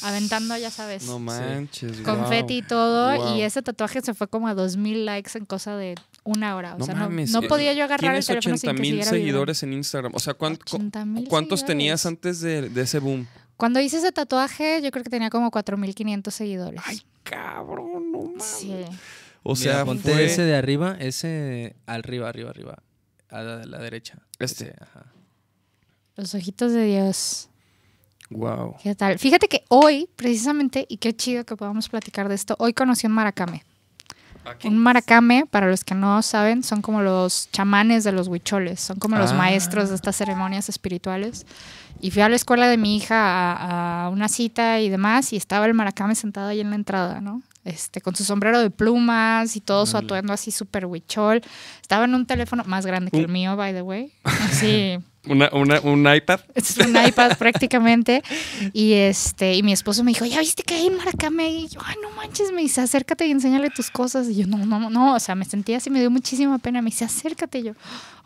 aventando, 0.02 0.56
ya 0.58 0.70
sabes, 0.70 1.04
No 1.06 1.18
manches, 1.18 2.00
confeti 2.02 2.58
y 2.58 2.62
todo 2.62 3.14
Wow. 3.16 3.36
y 3.36 3.42
ese 3.42 3.62
tatuaje 3.62 4.00
se 4.02 4.14
fue 4.14 4.28
como 4.28 4.48
a 4.48 4.54
2000 4.54 5.06
likes 5.06 5.38
en 5.38 5.46
cosa 5.46 5.76
de 5.76 5.94
una 6.24 6.54
hora, 6.56 6.74
o 6.74 6.78
No 6.78 6.84
sea, 6.84 6.94
no, 6.94 7.00
mames, 7.08 7.30
no 7.30 7.42
eh, 7.42 7.48
podía 7.48 7.72
yo 7.72 7.84
agarrar 7.84 8.14
el 8.14 8.24
teléfono 8.24 8.54
80 8.56 8.58
sin 8.60 8.68
que 8.76 8.80
mil 8.82 8.90
siguiera 8.90 9.10
vibrando. 9.10 9.24
seguidores 9.24 9.62
en 9.62 9.72
Instagram. 9.72 10.12
O 10.14 10.18
sea, 10.18 10.34
¿cuán- 10.34 10.56
cu- 10.56 10.76
80,000 10.76 11.28
¿cuántos 11.28 11.64
tenías 11.64 12.04
antes 12.06 12.40
de, 12.40 12.68
de 12.68 12.82
ese 12.82 12.98
boom? 13.00 13.26
Cuando 13.56 13.80
hice 13.80 13.98
ese 13.98 14.12
tatuaje, 14.12 14.80
yo 14.82 14.90
creo 14.90 15.04
que 15.04 15.10
tenía 15.10 15.30
como 15.30 15.50
4500 15.50 16.34
seguidores. 16.34 16.80
Ay, 16.84 17.00
cabrón, 17.22 18.10
no 18.12 18.22
mames. 18.22 18.42
sí. 18.44 18.74
O 19.44 19.54
Mira, 19.54 19.72
sea, 19.74 19.84
ponte 19.84 20.12
fue- 20.12 20.24
ese 20.24 20.42
de 20.42 20.54
arriba, 20.56 20.96
ese 21.00 21.74
arriba, 21.86 22.28
arriba, 22.28 22.50
arriba. 22.50 22.82
A 23.28 23.40
la, 23.42 23.64
la 23.64 23.78
derecha. 23.78 24.18
Este. 24.38 24.66
Ese, 24.70 24.74
ajá. 24.80 25.06
Los 26.16 26.34
ojitos 26.34 26.72
de 26.72 26.84
Dios. 26.84 27.48
Wow. 28.30 28.76
¿Qué 28.82 28.94
tal? 28.94 29.18
Fíjate 29.18 29.48
que 29.48 29.64
hoy, 29.68 30.08
precisamente, 30.16 30.86
y 30.88 30.98
qué 30.98 31.14
chido 31.14 31.44
que 31.44 31.56
podamos 31.56 31.88
platicar 31.88 32.28
de 32.28 32.34
esto, 32.34 32.54
hoy 32.58 32.72
conocí 32.72 33.06
un 33.06 33.12
maracame. 33.14 33.64
Un 34.64 34.76
maracame, 34.78 35.46
para 35.50 35.68
los 35.68 35.84
que 35.84 35.94
no 35.94 36.20
saben, 36.22 36.62
son 36.62 36.82
como 36.82 37.00
los 37.02 37.48
chamanes 37.52 38.04
de 38.04 38.12
los 38.12 38.28
huicholes, 38.28 38.80
son 38.80 38.98
como 38.98 39.16
los 39.16 39.32
Ah. 39.32 39.34
maestros 39.36 39.88
de 39.90 39.94
estas 39.94 40.16
ceremonias 40.16 40.68
espirituales. 40.68 41.46
Y 42.00 42.10
fui 42.10 42.22
a 42.22 42.28
la 42.28 42.34
escuela 42.36 42.66
de 42.68 42.76
mi 42.76 42.96
hija 42.96 43.14
a, 43.16 44.06
a 44.06 44.08
una 44.08 44.28
cita 44.28 44.80
y 44.80 44.88
demás, 44.88 45.32
y 45.32 45.36
estaba 45.36 45.66
el 45.66 45.74
maracame 45.74 46.14
sentado 46.16 46.48
ahí 46.48 46.60
en 46.60 46.70
la 46.70 46.76
entrada, 46.76 47.20
¿no? 47.20 47.42
Este, 47.64 48.00
con 48.00 48.16
su 48.16 48.24
sombrero 48.24 48.58
de 48.60 48.70
plumas 48.70 49.54
y 49.54 49.60
todo 49.60 49.86
su 49.86 49.96
atuendo 49.96 50.32
así 50.32 50.50
súper 50.50 50.86
huichol. 50.86 51.42
Estaba 51.80 52.06
en 52.06 52.14
un 52.16 52.26
teléfono 52.26 52.64
más 52.66 52.84
grande 52.86 53.12
que 53.12 53.18
el 53.20 53.28
mío, 53.28 53.54
by 53.54 53.72
the 53.72 53.82
way. 53.82 54.12
Así, 54.24 54.98
Una, 55.28 55.50
una, 55.52 55.80
un 55.80 56.00
iPad. 56.12 56.40
es 56.54 56.76
un 56.78 56.96
iPad 56.96 57.36
prácticamente. 57.38 58.22
Y 58.72 58.94
este, 58.94 59.54
y 59.54 59.62
mi 59.62 59.72
esposo 59.72 60.02
me 60.02 60.10
dijo, 60.10 60.24
¿ya 60.24 60.40
viste 60.40 60.64
que 60.64 60.74
hay 60.74 60.90
maracame? 60.90 61.48
Y 61.48 61.68
yo, 61.68 61.80
ay, 61.84 61.94
no 62.02 62.10
manches, 62.10 62.50
me 62.50 62.62
dice, 62.62 62.80
acércate 62.80 63.26
y 63.26 63.30
enséñale 63.30 63.70
tus 63.70 63.90
cosas. 63.90 64.28
Y 64.28 64.36
yo, 64.36 64.46
no, 64.48 64.58
no, 64.58 64.90
no. 64.90 65.14
O 65.14 65.20
sea, 65.20 65.34
me 65.36 65.44
sentía 65.44 65.76
así, 65.76 65.90
me 65.90 66.00
dio 66.00 66.10
muchísima 66.10 66.58
pena. 66.58 66.82
Me 66.82 66.90
dice, 66.90 67.04
acércate. 67.04 67.60
Y 67.60 67.62
yo, 67.64 67.72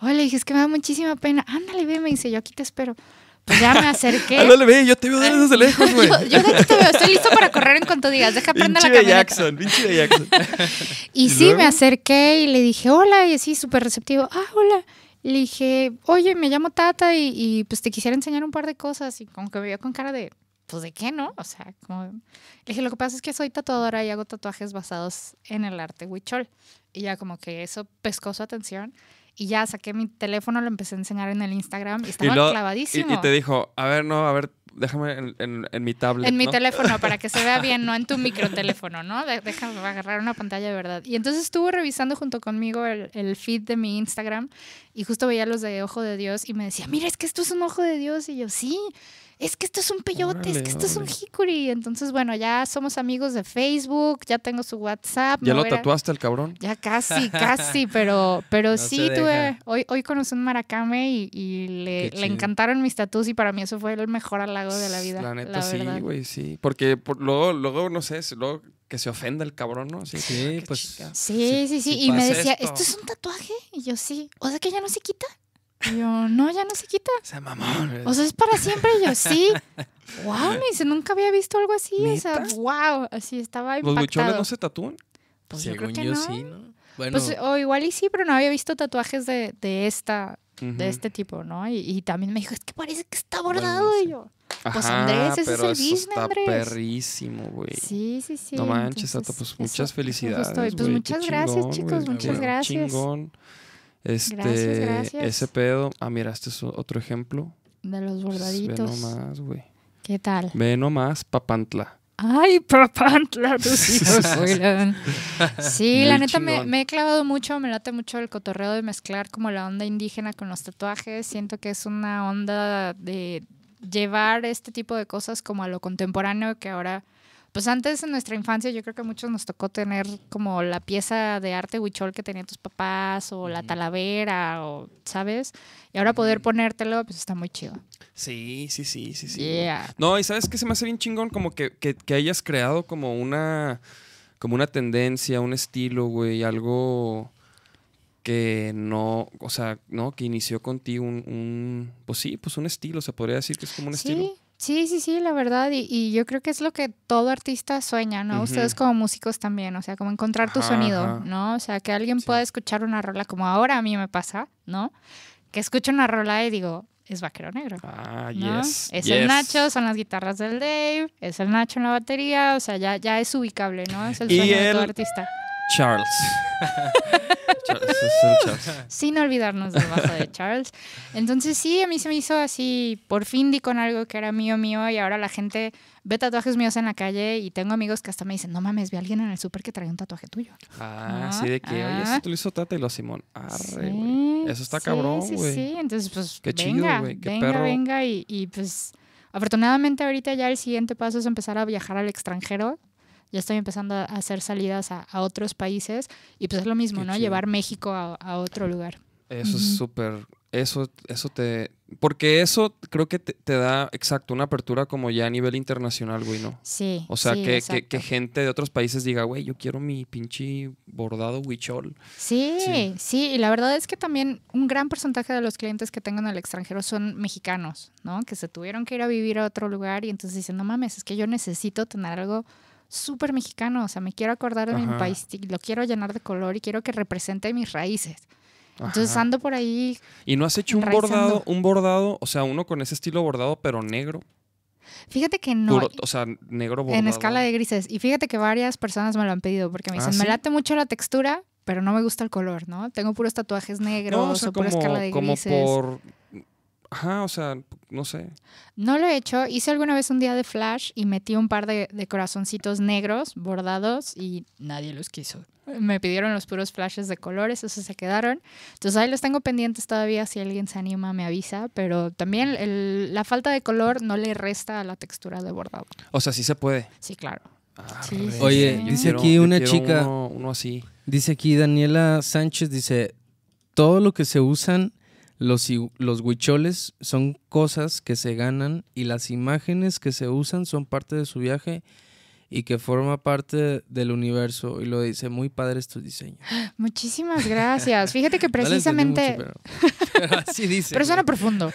oye, 0.00 0.15
le 0.15 0.23
dije, 0.23 0.37
es 0.37 0.45
que 0.45 0.55
me 0.55 0.61
da 0.61 0.69
muchísima 0.69 1.17
pena. 1.17 1.45
Ándale, 1.47 1.85
ve, 1.85 2.00
me 2.00 2.09
dice, 2.09 2.31
yo 2.31 2.38
aquí 2.38 2.55
te 2.55 2.62
espero. 2.62 2.97
Pues 3.45 3.61
ya 3.61 3.75
me 3.75 3.87
acerqué. 3.87 4.38
Ándale, 4.41 4.65
ve, 4.65 4.87
yo 4.87 4.97
te 4.97 5.11
veo 5.11 5.21
desde 5.21 5.57
lejos, 5.59 5.93
güey. 5.95 6.09
yo, 6.09 6.23
yo 6.23 6.43
de 6.43 6.55
aquí 6.55 6.65
te 6.65 6.75
veo, 6.76 6.91
estoy 6.91 7.11
listo 7.11 7.29
para 7.29 7.50
correr 7.53 7.76
en 7.76 7.85
cuanto 7.85 8.11
digas, 8.11 8.35
deja 8.35 8.55
prender 8.55 8.83
la 8.83 8.88
camioneta. 8.88 9.19
Jackson, 9.19 9.57
pinche 9.57 9.87
de 9.87 9.97
Jackson. 9.97 10.29
Y 11.12 11.26
¿Y 11.26 11.29
sí, 11.29 11.45
luego? 11.45 11.59
me 11.59 11.67
acerqué 11.67 12.41
y 12.41 12.47
le 12.49 12.61
dije, 12.61 12.91
hola, 12.91 13.26
y 13.26 13.35
así 13.35 13.55
súper 13.55 13.85
receptivo, 13.85 14.29
ah, 14.33 14.45
hola. 14.55 14.83
Le 15.26 15.40
dije, 15.40 15.92
oye, 16.04 16.37
me 16.37 16.49
llamo 16.49 16.71
Tata 16.71 17.14
y, 17.16 17.33
y, 17.35 17.64
pues 17.64 17.83
te 17.83 17.90
quisiera 17.90 18.14
enseñar 18.14 18.45
un 18.45 18.52
par 18.52 18.64
de 18.64 18.76
cosas. 18.76 19.21
Y 19.21 19.26
como 19.26 19.50
que 19.50 19.59
me 19.59 19.66
vio 19.66 19.78
con 19.80 19.92
cara 19.92 20.12
de, 20.12 20.30
pues 20.66 20.85
de 20.85 20.92
qué, 20.92 21.11
¿no? 21.11 21.33
O 21.37 21.42
sea, 21.42 21.75
como... 21.85 22.04
Le 22.04 22.21
dije, 22.64 22.80
lo 22.80 22.90
que 22.90 22.97
pasa 22.97 23.16
es 23.16 23.23
que 23.23 23.33
soy 23.33 23.50
tatuadora 23.50 24.04
y 24.04 24.11
hago 24.11 24.25
tatuajes 24.25 24.73
basados 24.73 25.37
en 25.45 25.64
el 25.64 25.80
arte 25.80 26.06
huichol. 26.06 26.49
Y 26.92 27.00
ya 27.00 27.16
como 27.16 27.38
que 27.38 27.64
eso 27.64 27.88
pescó 28.02 28.35
su 28.35 28.45
atención. 28.45 28.95
Y 29.35 29.49
ya 29.49 29.66
saqué 29.66 29.92
mi 29.95 30.06
teléfono, 30.06 30.61
lo 30.61 30.68
empecé 30.68 30.95
a 30.95 30.99
enseñar 30.99 31.28
en 31.28 31.42
el 31.42 31.52
Instagram 31.52 32.04
y 32.06 32.11
estaba 32.11 32.33
clavadísimo. 32.33 33.11
Y, 33.11 33.14
y 33.14 33.21
te 33.21 33.33
dijo, 33.33 33.73
a 33.75 33.87
ver, 33.87 34.04
no, 34.04 34.28
a 34.28 34.33
ver, 34.33 34.52
déjame 34.76 35.12
en, 35.12 35.35
en- 35.38 35.66
en 35.73 35.85
mi 35.85 35.95
tablet. 35.95 36.28
En 36.28 36.37
mi 36.37 36.45
¿no? 36.47 36.50
teléfono, 36.50 36.99
para 37.00 37.18
que 37.18 37.28
se 37.28 37.42
vea 37.42 37.59
bien, 37.61 37.85
no 37.85 37.95
en 37.95 38.06
tu 38.06 38.18
microteléfono, 38.18 39.02
¿no? 39.02 39.25
Déjame 39.26 39.78
agarrar 39.80 40.21
una 40.21 40.35
pantalla 40.35 40.68
de 40.68 40.75
verdad. 40.75 41.02
Y 41.04 41.16
entonces 41.16 41.42
estuvo 41.42 41.71
revisando 41.71 42.14
junto 42.16 42.40
conmigo 42.40 42.87
el, 42.87 43.11
el 43.14 43.37
feed 43.37 43.62
de 43.62 43.76
mi 43.76 43.99
Instagram 43.99 44.49
y 44.95 45.04
justo 45.04 45.26
veía 45.26 45.47
los 45.47 45.61
de 45.61 45.83
Ojo 45.83 46.02
de 46.02 46.16
Dios 46.16 46.49
y 46.49 46.54
me 46.54 46.64
decía, 46.64 46.87
mira, 46.87 47.06
es 47.09 47.16
que 47.16 47.26
esto 47.26 47.42
es 47.42 47.50
un 47.50 47.62
Ojo 47.62 47.83
de 47.83 47.99
Dios. 47.99 48.28
Y 48.28 48.37
yo, 48.37 48.49
sí, 48.49 48.78
es 49.38 49.57
que 49.57 49.66
esto 49.66 49.81
es 49.81 49.90
un 49.90 49.99
peyote, 50.02 50.50
es 50.50 50.62
que 50.62 50.71
esto 50.71 50.87
es 50.87 50.97
un 50.97 51.05
hikuri. 51.07 51.71
Entonces, 51.71 52.11
bueno, 52.12 52.35
ya 52.35 52.64
somos 52.66 52.97
amigos 52.97 53.35
de 53.35 53.45
Facebook, 53.45 54.21
ya 54.26 54.38
tengo 54.38 54.62
su 54.62 54.76
WhatsApp. 54.76 55.40
¿Ya 55.43 55.52
lo 55.55 55.64
tatuaste 55.64 56.11
el 56.11 56.19
cabrón? 56.19 56.55
Ya 56.61 56.75
casi, 56.76 57.28
casi, 57.31 57.87
pero, 57.87 58.43
pero 58.49 58.71
No 58.76 58.78
sí 58.78 58.97
tuve, 59.14 59.59
hoy, 59.64 59.85
hoy 59.88 60.02
conocí 60.02 60.35
un 60.35 60.43
maracame 60.45 61.11
y, 61.11 61.31
y 61.33 61.69
le, 61.69 62.11
le 62.11 62.26
encantaron 62.26 62.81
mis 62.81 62.95
tatuos 62.95 63.28
y 63.28 63.35
para 63.35 63.52
mí 63.52 63.62
eso 63.62 63.78
fue 63.78 63.93
el 63.93 64.09
mejor 64.09 64.40
halago 64.40 64.75
de 64.75 64.88
la 64.88 65.00
vida. 65.02 65.21
La 65.21 65.35
neta, 65.35 65.61
sí, 65.62 65.78
güey, 66.00 66.25
sí. 66.25 66.59
Porque 66.61 66.97
por- 66.97 67.21
luego, 67.21 67.52
luego, 67.52 67.90
no 67.90 68.00
sé, 68.02 68.21
luego 68.37 68.62
que 68.88 68.99
se 68.99 69.11
ofenda 69.11 69.45
el 69.45 69.52
cabrón, 69.55 69.88
¿no? 69.88 70.00
Así, 70.02 70.16
Sí, 70.19 70.35
que, 70.35 70.59
ah, 70.62 70.64
pues, 70.66 70.97
chinga. 70.97 71.14
Sí, 71.14 71.66
sí, 71.66 71.69
sí. 71.69 71.83
sí 71.83 72.00
y 72.05 72.12
me 72.12 72.25
decía, 72.25 72.52
esto. 72.52 72.66
¿esto 72.66 72.83
es 72.83 72.97
un 73.00 73.07
tatuaje? 73.07 73.52
Y 73.73 73.83
yo, 73.83 73.97
sí. 73.97 74.31
O 74.38 74.49
sea 74.49 74.59
que 74.61 74.71
ya 74.71 74.81
no 74.81 74.88
se 74.88 75.00
quita. 75.00 75.26
Y 75.85 75.99
yo, 75.99 76.28
no, 76.28 76.50
ya 76.50 76.64
no 76.64 76.71
se 76.75 76.87
quita. 76.87 77.11
Ese 77.23 77.40
mamón. 77.40 78.02
O 78.06 78.14
sea, 78.14 78.25
es 78.25 78.33
para 78.33 78.56
siempre. 78.59 78.90
Y 79.00 79.06
yo, 79.06 79.14
sí. 79.14 79.52
Wow, 80.25 80.50
me 80.52 80.61
dice, 80.71 80.85
nunca 80.85 81.12
había 81.12 81.30
visto 81.30 81.59
algo 81.59 81.73
así. 81.75 81.95
O 82.06 82.16
sea, 82.18 82.42
wow. 82.56 83.09
Así 83.11 83.38
estaba 83.40 83.73
¿Los 83.78 83.80
impactado. 83.80 84.00
huicholes 84.02 84.37
no 84.37 84.45
se 84.45 84.56
tatúan? 84.56 84.97
Pues 85.49 85.64
yo 85.64 85.73
Según 85.73 85.92
creo 85.92 86.04
yo, 86.06 86.12
que 86.12 86.16
no. 86.18 86.26
sí, 86.37 86.45
¿no? 86.45 86.75
Bueno, 86.97 87.18
Pues, 87.18 87.37
o 87.40 87.56
igual 87.59 87.85
y 87.85 87.92
sí, 87.92 88.09
pero 88.11 88.25
no 88.25 88.33
había 88.33 88.49
visto 88.50 88.75
tatuajes 88.75 89.26
de, 89.26 89.54
de 89.61 89.87
esta, 89.87 90.38
de 90.61 90.88
este 90.88 91.11
tipo, 91.11 91.45
¿no? 91.45 91.68
Y, 91.68 91.76
y 91.78 92.02
también 92.02 92.33
me 92.33 92.40
dijo, 92.40 92.54
es 92.54 92.61
que 92.61 92.73
parece 92.73 93.04
que 93.04 93.18
está 93.18 93.42
bordado. 93.42 93.85
no 93.85 93.92
sé. 93.92 94.04
Y 94.04 94.09
yo, 94.09 94.28
Pues, 94.73 94.87
Andrés, 94.87 95.33
ese 95.33 95.40
es 95.42 95.49
el 95.49 95.54
eso 95.56 95.68
business, 95.68 96.00
está 96.09 96.25
Andrés. 96.25 96.47
perrísimo, 96.47 97.42
güey. 97.50 97.75
sí, 97.80 98.23
sí, 98.26 98.37
sí. 98.38 98.56
no 98.56 98.64
manches, 98.64 99.12
Tato, 99.12 99.18
entonces, 99.33 99.37
pues 99.56 99.61
muchas 99.61 99.90
eso 99.90 99.95
felicidades. 99.95 100.49
Pues 100.54 100.88
muchas 100.88 101.26
gracias, 101.26 101.56
chingón, 101.56 101.73
chicos, 101.73 102.04
güey, 102.04 102.11
muchas 102.16 102.35
qué 102.37 102.40
gracias. 102.40 102.90
Chingón. 102.92 103.33
Este, 104.07 104.37
Gracias, 104.37 104.79
gracias. 104.79 105.25
ese 105.25 105.49
pedo. 105.49 105.91
Ah, 106.01 106.11
mira, 106.11 106.31
este 106.31 106.51
es 106.51 106.63
otro 106.63 106.99
ejemplo. 107.01 107.53
De 107.83 108.01
los 108.01 108.23
Pues, 108.23 108.39
bordaditos. 108.39 108.79
Ve 109.03 109.09
nomás, 109.09 109.41
güey. 109.41 109.65
¿Qué 110.03 110.19
tal? 110.19 110.51
Ve 110.55 110.77
nomás, 110.77 111.25
Papantla. 111.25 111.99
Ay, 112.19 112.61
papantla, 112.61 113.59
tus 113.63 113.91
hijos. 113.91 114.25
Sí, 115.59 116.05
la 116.07 116.17
neta 116.19 116.41
me, 116.41 116.65
me 116.65 116.81
he 116.83 116.87
clavado 116.87 117.25
mucho, 117.25 117.61
me 117.61 117.69
late 117.69 117.93
mucho 117.93 118.19
el 118.19 118.29
cotorreo 118.31 118.73
de 118.73 118.83
mezclar 118.83 119.29
como 119.31 119.51
la 119.51 119.67
onda 119.67 119.85
indígena 119.85 120.33
con 120.33 120.49
los 120.49 120.63
tatuajes. 120.63 121.27
Siento 121.27 121.59
que 121.59 121.71
es 121.71 121.85
una 121.85 122.29
onda 122.29 122.95
de 122.95 123.45
llevar 123.91 124.45
este 124.47 124.73
tipo 124.73 124.95
de 124.97 125.07
cosas 125.07 125.43
como 125.43 125.63
a 125.63 125.69
lo 125.69 125.81
contemporáneo 125.81 126.59
que 126.59 126.71
ahora, 126.71 127.05
pues 127.57 127.69
antes 127.69 128.03
en 128.03 128.11
nuestra 128.11 128.35
infancia 128.35 128.71
yo 128.71 128.83
creo 128.83 128.95
que 128.95 129.01
a 129.01 129.05
muchos 129.05 129.31
nos 129.31 129.47
tocó 129.47 129.71
tener 129.71 130.07
como 130.29 130.63
la 130.63 130.79
pieza 130.79 131.41
de 131.41 131.55
arte 131.55 131.79
huichol 131.79 132.13
que 132.13 132.23
tenían 132.23 132.45
tus 132.45 132.59
papás 132.59 133.33
o 133.33 133.49
la 133.49 133.63
talavera 133.63 134.67
o, 134.67 134.91
¿sabes? 135.07 135.53
Y 135.95 135.97
ahora 135.97 136.13
poder 136.13 136.43
ponértelo, 136.43 137.03
pues 137.05 137.17
está 137.17 137.35
muy 137.35 137.49
chido. 137.49 137.73
Sí, 138.13 138.67
sí, 138.69 138.85
sí, 138.85 139.15
sí, 139.15 139.27
sí. 139.27 139.41
Yeah. 139.41 139.95
No, 139.97 140.19
y 140.19 140.25
sabes 140.25 140.51
que 140.51 140.59
se 140.59 140.67
me 140.67 140.73
hace 140.73 140.85
bien 140.85 140.99
chingón 140.99 141.31
como 141.31 141.51
que, 141.51 141.73
que, 141.73 141.95
que 141.95 142.13
hayas 142.13 142.43
creado 142.43 142.83
como 142.83 143.19
una 143.19 143.81
como 144.39 144.55
una 144.55 144.67
tendencia, 144.67 145.41
un 145.41 145.55
estilo, 145.55 146.09
güey, 146.09 146.43
algo 146.43 147.31
que 148.23 148.73
no, 148.75 149.31
o 149.39 149.49
sea, 149.49 149.79
no, 149.89 150.13
que 150.13 150.27
inició 150.27 150.61
contigo 150.61 151.07
un, 151.07 151.25
un 151.27 151.93
pues 152.05 152.19
sí, 152.19 152.37
pues 152.37 152.59
un 152.59 152.67
estilo, 152.67 153.01
se 153.01 153.15
podría 153.15 153.37
decir 153.37 153.57
que 153.57 153.65
es 153.65 153.73
como 153.73 153.89
un 153.89 153.95
estilo. 153.95 154.35
Sí, 154.59 154.87
sí, 154.87 155.01
sí, 155.01 155.21
la 155.21 155.33
verdad. 155.33 155.71
Y, 155.71 155.87
y 155.91 156.13
yo 156.13 156.25
creo 156.25 156.41
que 156.41 156.51
es 156.51 156.61
lo 156.61 156.73
que 156.73 156.89
todo 156.89 157.29
artista 157.31 157.81
sueña, 157.83 158.25
¿no? 158.25 158.43
Ustedes 158.43 158.75
como 158.75 158.95
músicos 158.95 159.39
también, 159.39 159.77
o 159.77 159.83
sea, 159.83 159.97
como 159.97 160.11
encontrar 160.11 160.53
tu 160.53 160.61
Ajá, 160.61 160.69
sonido, 160.69 161.03
ajá. 161.05 161.23
¿no? 161.25 161.55
O 161.55 161.61
sea, 161.61 161.81
que 161.81 161.93
alguien 161.93 162.21
Sí. 162.21 162.27
pueda 162.27 162.41
escuchar 162.43 162.83
una 162.83 163.03
rola 163.03 163.25
como 163.25 163.47
ahora 163.47 163.77
a 163.77 163.83
mí 163.83 163.97
me 163.97 164.09
pasa, 164.09 164.49
¿no? 164.65 164.93
Que 165.51 165.61
escucho 165.61 165.91
una 165.93 166.07
rola 166.07 166.45
y 166.45 166.51
digo, 166.51 166.87
es 167.07 167.21
vaquero 167.21 167.53
negro. 167.53 167.77
Ah, 167.83 168.31
¿no? 168.35 168.63
yes. 168.63 168.89
Es 168.93 169.05
yes. 169.05 169.15
el 169.17 169.27
Nacho, 169.29 169.69
son 169.71 169.85
las 169.85 169.95
guitarras 169.95 170.39
del 170.39 170.59
Dave, 170.59 171.13
es 171.21 171.39
el 171.39 171.51
Nacho 171.51 171.79
en 171.79 171.85
la 171.85 171.91
batería, 171.91 172.55
o 172.57 172.61
sea, 172.61 172.79
ya, 172.79 172.97
ya 172.97 173.21
es 173.21 173.35
ubicable, 173.35 173.85
¿no? 173.93 174.07
Es 174.07 174.21
el 174.23 174.29
sueño 174.29 174.57
de 174.59 174.73
todo 174.73 174.83
artista. 174.83 175.29
Charles. 175.76 176.08
Charles, 177.66 177.90
es 177.90 178.25
el 178.25 178.37
Charles. 178.44 178.85
Sin 178.88 179.18
olvidarnos 179.18 179.73
del 179.73 179.85
bajo 179.87 180.12
de 180.14 180.30
Charles. 180.30 180.70
Entonces 181.14 181.58
sí, 181.58 181.82
a 181.82 181.88
mí 181.88 181.99
se 181.99 182.08
me 182.08 182.14
hizo 182.14 182.37
así, 182.37 183.02
por 183.08 183.25
fin 183.25 183.50
di 183.50 183.58
con 183.61 183.78
algo 183.78 184.06
que 184.06 184.18
era 184.18 184.30
mío, 184.32 184.56
mío, 184.56 184.88
y 184.88 184.99
ahora 184.99 185.18
la 185.18 185.28
gente 185.28 185.73
ve 186.04 186.18
tatuajes 186.18 186.56
míos 186.56 186.76
en 186.76 186.85
la 186.85 186.94
calle 186.94 187.38
y 187.38 187.50
tengo 187.50 187.75
amigos 187.75 188.02
que 188.02 188.11
hasta 188.11 188.25
me 188.25 188.35
dicen, 188.35 188.52
no 188.52 188.61
mames, 188.61 188.90
vi 188.92 188.96
a 188.96 189.00
alguien 189.00 189.20
en 189.20 189.30
el 189.30 189.38
súper 189.38 189.62
que 189.64 189.73
traía 189.73 189.90
un 189.90 189.96
tatuaje 189.96 190.28
tuyo. 190.28 190.52
Ah, 190.78 191.28
Ah, 191.28 191.32
sí, 191.32 191.49
de 191.49 191.61
que, 191.61 191.75
oye, 191.75 191.82
ah. 191.85 192.02
eso 192.04 192.20
te 192.20 192.28
lo 192.28 192.35
hizo 192.37 192.50
Tata 192.52 192.76
y 192.76 192.78
lo 192.78 192.88
Simón. 192.88 193.25
Arre, 193.35 193.58
Sí. 193.90 194.44
Eso 194.46 194.62
está 194.62 194.78
sí, 194.78 194.85
cabrón, 194.85 195.23
sí, 195.23 195.35
güey. 195.35 195.54
Sí, 195.54 195.75
entonces 195.76 196.08
pues 196.11 196.38
Qué 196.40 196.54
chido, 196.54 196.75
venga, 196.76 197.00
güey, 197.00 197.16
qué 197.18 197.28
venga, 197.30 197.46
perro. 197.52 197.62
venga 197.64 198.04
y, 198.04 198.25
y, 198.28 198.46
pues 198.46 198.92
afortunadamente 199.32 200.04
ahorita 200.04 200.35
ya 200.35 200.49
el 200.49 200.56
siguiente 200.56 200.94
paso 200.94 201.18
es 201.18 201.26
empezar 201.26 201.58
a 201.58 201.64
viajar 201.64 201.96
al 201.96 202.08
extranjero. 202.08 202.78
Ya 203.33 203.40
estoy 203.40 203.56
empezando 203.56 203.95
a 203.95 204.04
hacer 204.04 204.40
salidas 204.40 204.92
a, 204.92 205.02
a 205.11 205.21
otros 205.21 205.54
países 205.54 206.09
y 206.38 206.49
pues 206.49 206.62
es 206.62 206.66
lo 206.66 206.75
mismo, 206.75 207.00
Qué 207.00 207.06
¿no? 207.06 207.12
chido. 207.14 207.23
Llevar 207.25 207.47
México 207.47 207.90
a, 207.92 208.14
a 208.14 208.38
otro 208.38 208.68
lugar. 208.68 208.99
Eso 209.28 209.56
es 209.56 209.76
súper, 209.76 210.25
eso, 210.52 210.88
eso 211.09 211.28
te, 211.28 211.73
porque 211.99 212.42
eso 212.42 212.76
creo 212.90 213.09
que 213.09 213.18
te, 213.18 213.33
te 213.33 213.54
da, 213.54 213.88
exacto, 213.90 214.33
una 214.35 214.45
apertura 214.45 214.87
como 214.87 215.11
ya 215.11 215.26
a 215.26 215.30
nivel 215.30 215.56
internacional, 215.56 216.23
güey, 216.23 216.38
¿no? 216.40 216.56
Sí. 216.62 217.04
O 217.09 217.16
sea, 217.16 217.35
sí, 217.35 217.42
que, 217.42 217.61
que, 217.61 217.87
que 217.88 218.00
gente 218.00 218.42
de 218.42 218.49
otros 218.49 218.71
países 218.71 219.02
diga, 219.02 219.25
güey, 219.25 219.42
yo 219.42 219.54
quiero 219.56 219.80
mi 219.80 220.04
pinche 220.04 220.71
bordado 220.87 221.40
huichol. 221.40 221.97
Sí, 222.16 222.56
Sí. 222.64 222.95
sí, 222.99 223.30
y 223.33 223.38
la 223.38 223.50
verdad 223.50 223.75
es 223.75 223.88
que 223.88 223.97
también 223.97 224.40
un 224.52 224.68
gran 224.68 224.88
porcentaje 224.88 225.33
de 225.33 225.40
los 225.40 225.59
clientes 225.59 225.90
que 225.90 226.00
tengo 226.00 226.21
en 226.21 226.28
el 226.28 226.37
extranjero 226.38 226.80
son 226.85 227.16
mexicanos, 227.16 227.90
¿no? 228.04 228.23
Que 228.23 228.37
se 228.37 228.47
tuvieron 228.47 228.85
que 228.85 228.95
ir 228.95 229.02
a 229.02 229.09
vivir 229.09 229.40
a 229.40 229.45
otro 229.45 229.68
lugar 229.68 230.04
y 230.04 230.11
entonces 230.11 230.37
dicen, 230.37 230.56
no 230.56 230.62
mames, 230.62 230.99
es 230.99 231.02
que 231.04 231.16
yo 231.16 231.26
necesito 231.26 231.85
tener 231.87 232.21
algo 232.21 232.47
súper 232.88 233.33
mexicano, 233.33 233.85
o 233.85 233.88
sea, 233.88 234.00
me 234.00 234.12
quiero 234.12 234.33
acordar 234.33 234.69
de 234.69 234.75
mi 234.75 234.85
Ajá. 234.85 234.99
país, 234.99 235.26
y 235.33 235.38
lo 235.47 235.59
quiero 235.59 235.85
llenar 235.85 236.12
de 236.12 236.21
color 236.21 236.57
y 236.57 236.61
quiero 236.61 236.83
que 236.83 236.93
represente 236.93 237.52
mis 237.55 237.73
raíces. 237.73 238.16
Entonces 238.78 239.16
ando 239.16 239.38
por 239.38 239.55
ahí, 239.55 239.99
Y 240.26 240.37
no 240.37 240.45
has 240.45 240.59
hecho 240.59 240.76
un 240.76 240.83
enraizando. 240.83 241.16
bordado, 241.16 241.43
un 241.47 241.62
bordado, 241.62 242.19
o 242.21 242.26
sea, 242.26 242.45
uno 242.45 242.66
con 242.66 242.83
ese 242.83 242.95
estilo 242.95 243.23
bordado, 243.23 243.57
pero 243.57 243.83
negro. 243.83 244.21
fíjate 245.09 245.38
que 245.38 245.55
no, 245.55 245.81
Puro- 245.81 245.88
o 246.02 246.07
sea, 246.07 246.26
negro 246.49 246.85
bordado. 246.85 247.00
en 247.00 247.09
escala 247.09 247.40
de 247.40 247.52
grises, 247.52 247.87
y 247.90 247.99
fíjate 247.99 248.28
que 248.28 248.38
varias 248.38 248.76
personas 248.76 249.16
me 249.16 249.25
lo 249.25 249.33
han 249.33 249.40
pedido 249.40 249.71
porque 249.71 249.90
me 249.90 249.99
¿Ah, 249.99 250.05
dicen, 250.07 250.19
me 250.19 250.26
late 250.28 250.50
mucho 250.50 250.76
la 250.76 250.87
textura, 250.87 251.43
pero 251.64 251.83
no 251.83 251.93
me 251.93 252.02
gusta 252.02 252.23
el 252.23 252.31
color, 252.31 252.69
¿no? 252.69 252.90
Tengo 252.90 253.14
puros 253.14 253.35
tatuajes 253.35 253.81
negros 253.81 254.21
No, 254.26 254.33
o 254.33 254.37
sea, 254.37 254.50
o 254.50 254.52
pura 254.52 254.69
como, 254.71 254.78
escala 254.78 254.99
de 255.00 255.11
como 255.11 255.33
grises. 255.33 255.52
por... 255.52 256.00
Ajá, 256.90 257.23
o 257.25 257.28
sea, 257.28 257.57
no 257.90 258.05
sé. 258.05 258.31
No 258.76 258.99
lo 258.99 259.07
he 259.07 259.16
hecho. 259.16 259.47
Hice 259.47 259.71
alguna 259.71 259.95
vez 259.95 260.11
un 260.11 260.19
día 260.21 260.35
de 260.35 260.45
flash 260.45 260.90
y 260.95 261.07
metí 261.07 261.35
un 261.37 261.49
par 261.49 261.66
de, 261.66 261.88
de 261.93 262.07
corazoncitos 262.07 262.81
negros 262.81 263.33
bordados 263.35 264.16
y 264.16 264.45
nadie 264.59 264.93
los 264.93 265.09
quiso. 265.09 265.45
Me 265.81 265.99
pidieron 265.99 266.33
los 266.33 266.47
puros 266.47 266.71
flashes 266.71 267.09
de 267.09 267.16
colores, 267.16 267.64
esos 267.64 267.85
se 267.85 267.95
quedaron. 267.97 268.40
Entonces 268.75 268.97
ahí 268.97 269.11
los 269.11 269.21
tengo 269.21 269.40
pendientes 269.40 269.88
todavía. 269.88 270.25
Si 270.26 270.38
alguien 270.38 270.69
se 270.69 270.78
anima, 270.78 271.12
me 271.12 271.25
avisa. 271.25 271.69
Pero 271.75 272.12
también 272.12 272.50
el- 272.50 273.12
la 273.12 273.25
falta 273.25 273.50
de 273.50 273.61
color 273.62 274.00
no 274.00 274.16
le 274.16 274.33
resta 274.35 274.81
a 274.81 274.85
la 274.85 274.95
textura 274.95 275.43
de 275.43 275.50
bordado. 275.50 275.87
O 276.12 276.21
sea, 276.21 276.33
sí 276.33 276.45
se 276.45 276.55
puede. 276.55 276.88
Sí, 277.00 277.16
claro. 277.16 277.43
Sí, 278.09 278.31
sí, 278.31 278.38
Oye, 278.40 278.78
sí. 278.78 278.90
dice 278.90 279.02
quiero- 279.02 279.19
aquí 279.19 279.38
una 279.38 279.62
chica- 279.62 280.02
Uno, 280.02 280.28
uno 280.28 280.50
así. 280.50 280.85
Dice 281.05 281.33
aquí 281.33 281.57
Daniela 281.57 282.23
Sánchez, 282.23 282.71
dice, 282.71 283.14
todo 283.75 284.00
lo 284.00 284.14
que 284.14 284.25
se 284.25 284.40
usan 284.40 284.93
los, 285.38 285.71
los 285.99 286.21
huicholes 286.21 286.95
son 287.00 287.38
cosas 287.49 288.00
que 288.00 288.16
se 288.16 288.35
ganan 288.35 288.85
y 288.95 289.05
las 289.05 289.31
imágenes 289.31 289.99
que 290.00 290.12
se 290.12 290.28
usan 290.28 290.66
son 290.66 290.87
parte 290.87 291.14
de 291.16 291.26
su 291.26 291.38
viaje 291.40 291.83
y 292.49 292.62
que 292.62 292.78
forma 292.78 293.23
parte 293.23 293.83
del 293.88 294.12
universo. 294.12 294.81
Y 294.81 294.87
lo 294.87 295.02
dice, 295.02 295.28
muy 295.28 295.49
padres 295.49 295.88
tus 295.88 296.02
diseños. 296.02 296.38
Muchísimas 296.76 297.47
gracias. 297.47 298.12
Fíjate 298.12 298.38
que 298.38 298.49
No 298.52 298.69
le 298.69 298.76
entendí 298.76 299.05
mucho, 299.05 299.14
precisamente... 299.14 299.35
pero, 299.37 299.97
pero 300.12 300.38
así 300.47 300.66
dice. 300.66 300.95
Pero 300.95 301.05
suena 301.05 301.25
profundo. 301.25 301.73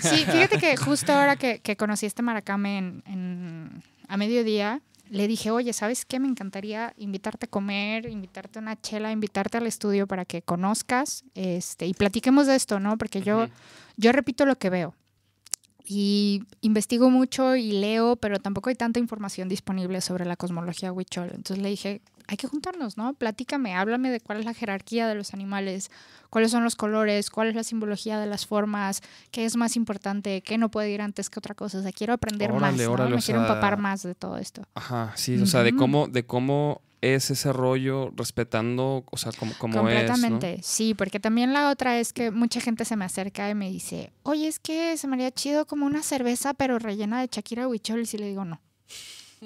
Sí, 0.00 0.24
fíjate 0.24 0.58
que 0.58 0.76
justo 0.78 1.12
ahora 1.12 1.36
que, 1.36 1.60
que 1.60 1.76
conocí 1.76 2.06
este 2.06 2.22
Maracame 2.22 2.78
en, 2.78 3.02
en- 3.06 3.82
a 4.08 4.16
mediodía, 4.16 4.80
le 5.10 5.28
dije, 5.28 5.50
oye, 5.50 5.72
¿sabes 5.72 6.04
qué? 6.04 6.18
Me 6.18 6.28
encantaría 6.28 6.94
invitarte 6.96 7.46
a 7.46 7.50
comer, 7.50 8.06
invitarte 8.06 8.58
a 8.58 8.62
una 8.62 8.80
chela, 8.80 9.12
invitarte 9.12 9.58
al 9.58 9.66
estudio 9.66 10.06
para 10.06 10.24
que 10.24 10.42
conozcas 10.42 11.24
este, 11.34 11.86
y 11.86 11.94
platiquemos 11.94 12.46
de 12.46 12.56
esto, 12.56 12.80
¿no? 12.80 12.96
Porque 12.96 13.20
yo, 13.20 13.48
yo 13.96 14.12
repito 14.12 14.46
lo 14.46 14.56
que 14.56 14.70
veo. 14.70 14.94
Y 15.86 16.42
investigo 16.62 17.10
mucho 17.10 17.56
y 17.56 17.72
leo, 17.72 18.16
pero 18.16 18.38
tampoco 18.38 18.70
hay 18.70 18.74
tanta 18.74 18.98
información 18.98 19.48
disponible 19.48 20.00
sobre 20.00 20.24
la 20.24 20.36
cosmología 20.36 20.92
huichol. 20.92 21.30
Entonces 21.34 21.58
le 21.58 21.68
dije, 21.68 22.00
hay 22.26 22.36
que 22.36 22.46
juntarnos, 22.46 22.96
¿no? 22.96 23.14
Platícame, 23.14 23.74
háblame 23.74 24.10
de 24.10 24.20
cuál 24.20 24.40
es 24.40 24.44
la 24.44 24.54
jerarquía 24.54 25.06
de 25.06 25.14
los 25.14 25.34
animales, 25.34 25.90
cuáles 26.30 26.50
son 26.50 26.64
los 26.64 26.76
colores, 26.76 27.30
cuál 27.30 27.48
es 27.48 27.54
la 27.54 27.64
simbología 27.64 28.18
de 28.18 28.26
las 28.26 28.46
formas, 28.46 29.02
qué 29.30 29.44
es 29.44 29.56
más 29.56 29.76
importante, 29.76 30.40
qué 30.42 30.58
no 30.58 30.70
puede 30.70 30.90
ir 30.90 31.02
antes 31.02 31.30
que 31.30 31.38
otra 31.38 31.54
cosa. 31.54 31.78
O 31.78 31.82
sea, 31.82 31.92
quiero 31.92 32.12
aprender 32.14 32.50
Órale, 32.50 32.76
más, 32.76 32.86
¿no? 32.86 32.92
órale, 32.92 33.16
Me 33.16 33.22
quiero 33.22 33.40
sea, 33.40 33.48
empapar 33.48 33.78
más 33.78 34.02
de 34.02 34.14
todo 34.14 34.38
esto. 34.38 34.62
Ajá, 34.74 35.12
sí, 35.16 35.40
o 35.40 35.46
sea, 35.46 35.62
de 35.62 35.74
cómo, 35.76 36.08
de 36.08 36.24
cómo 36.24 36.80
es 37.02 37.30
ese 37.30 37.52
rollo 37.52 38.10
respetando, 38.16 39.04
o 39.10 39.16
sea, 39.18 39.30
como, 39.32 39.52
como 39.58 39.74
es, 39.74 39.84
¿no? 39.84 39.90
Completamente, 39.90 40.60
sí, 40.62 40.94
porque 40.94 41.20
también 41.20 41.52
la 41.52 41.68
otra 41.68 41.98
es 41.98 42.14
que 42.14 42.30
mucha 42.30 42.60
gente 42.60 42.86
se 42.86 42.96
me 42.96 43.04
acerca 43.04 43.50
y 43.50 43.54
me 43.54 43.68
dice, 43.68 44.10
oye, 44.22 44.48
es 44.48 44.58
que 44.58 44.96
se 44.96 45.06
me 45.06 45.16
haría 45.16 45.30
chido 45.30 45.66
como 45.66 45.84
una 45.84 46.02
cerveza, 46.02 46.54
pero 46.54 46.78
rellena 46.78 47.20
de 47.20 47.28
Shakira 47.30 47.68
Huicholes, 47.68 48.14
y 48.14 48.18
le 48.18 48.28
digo, 48.28 48.46
no. 48.46 48.60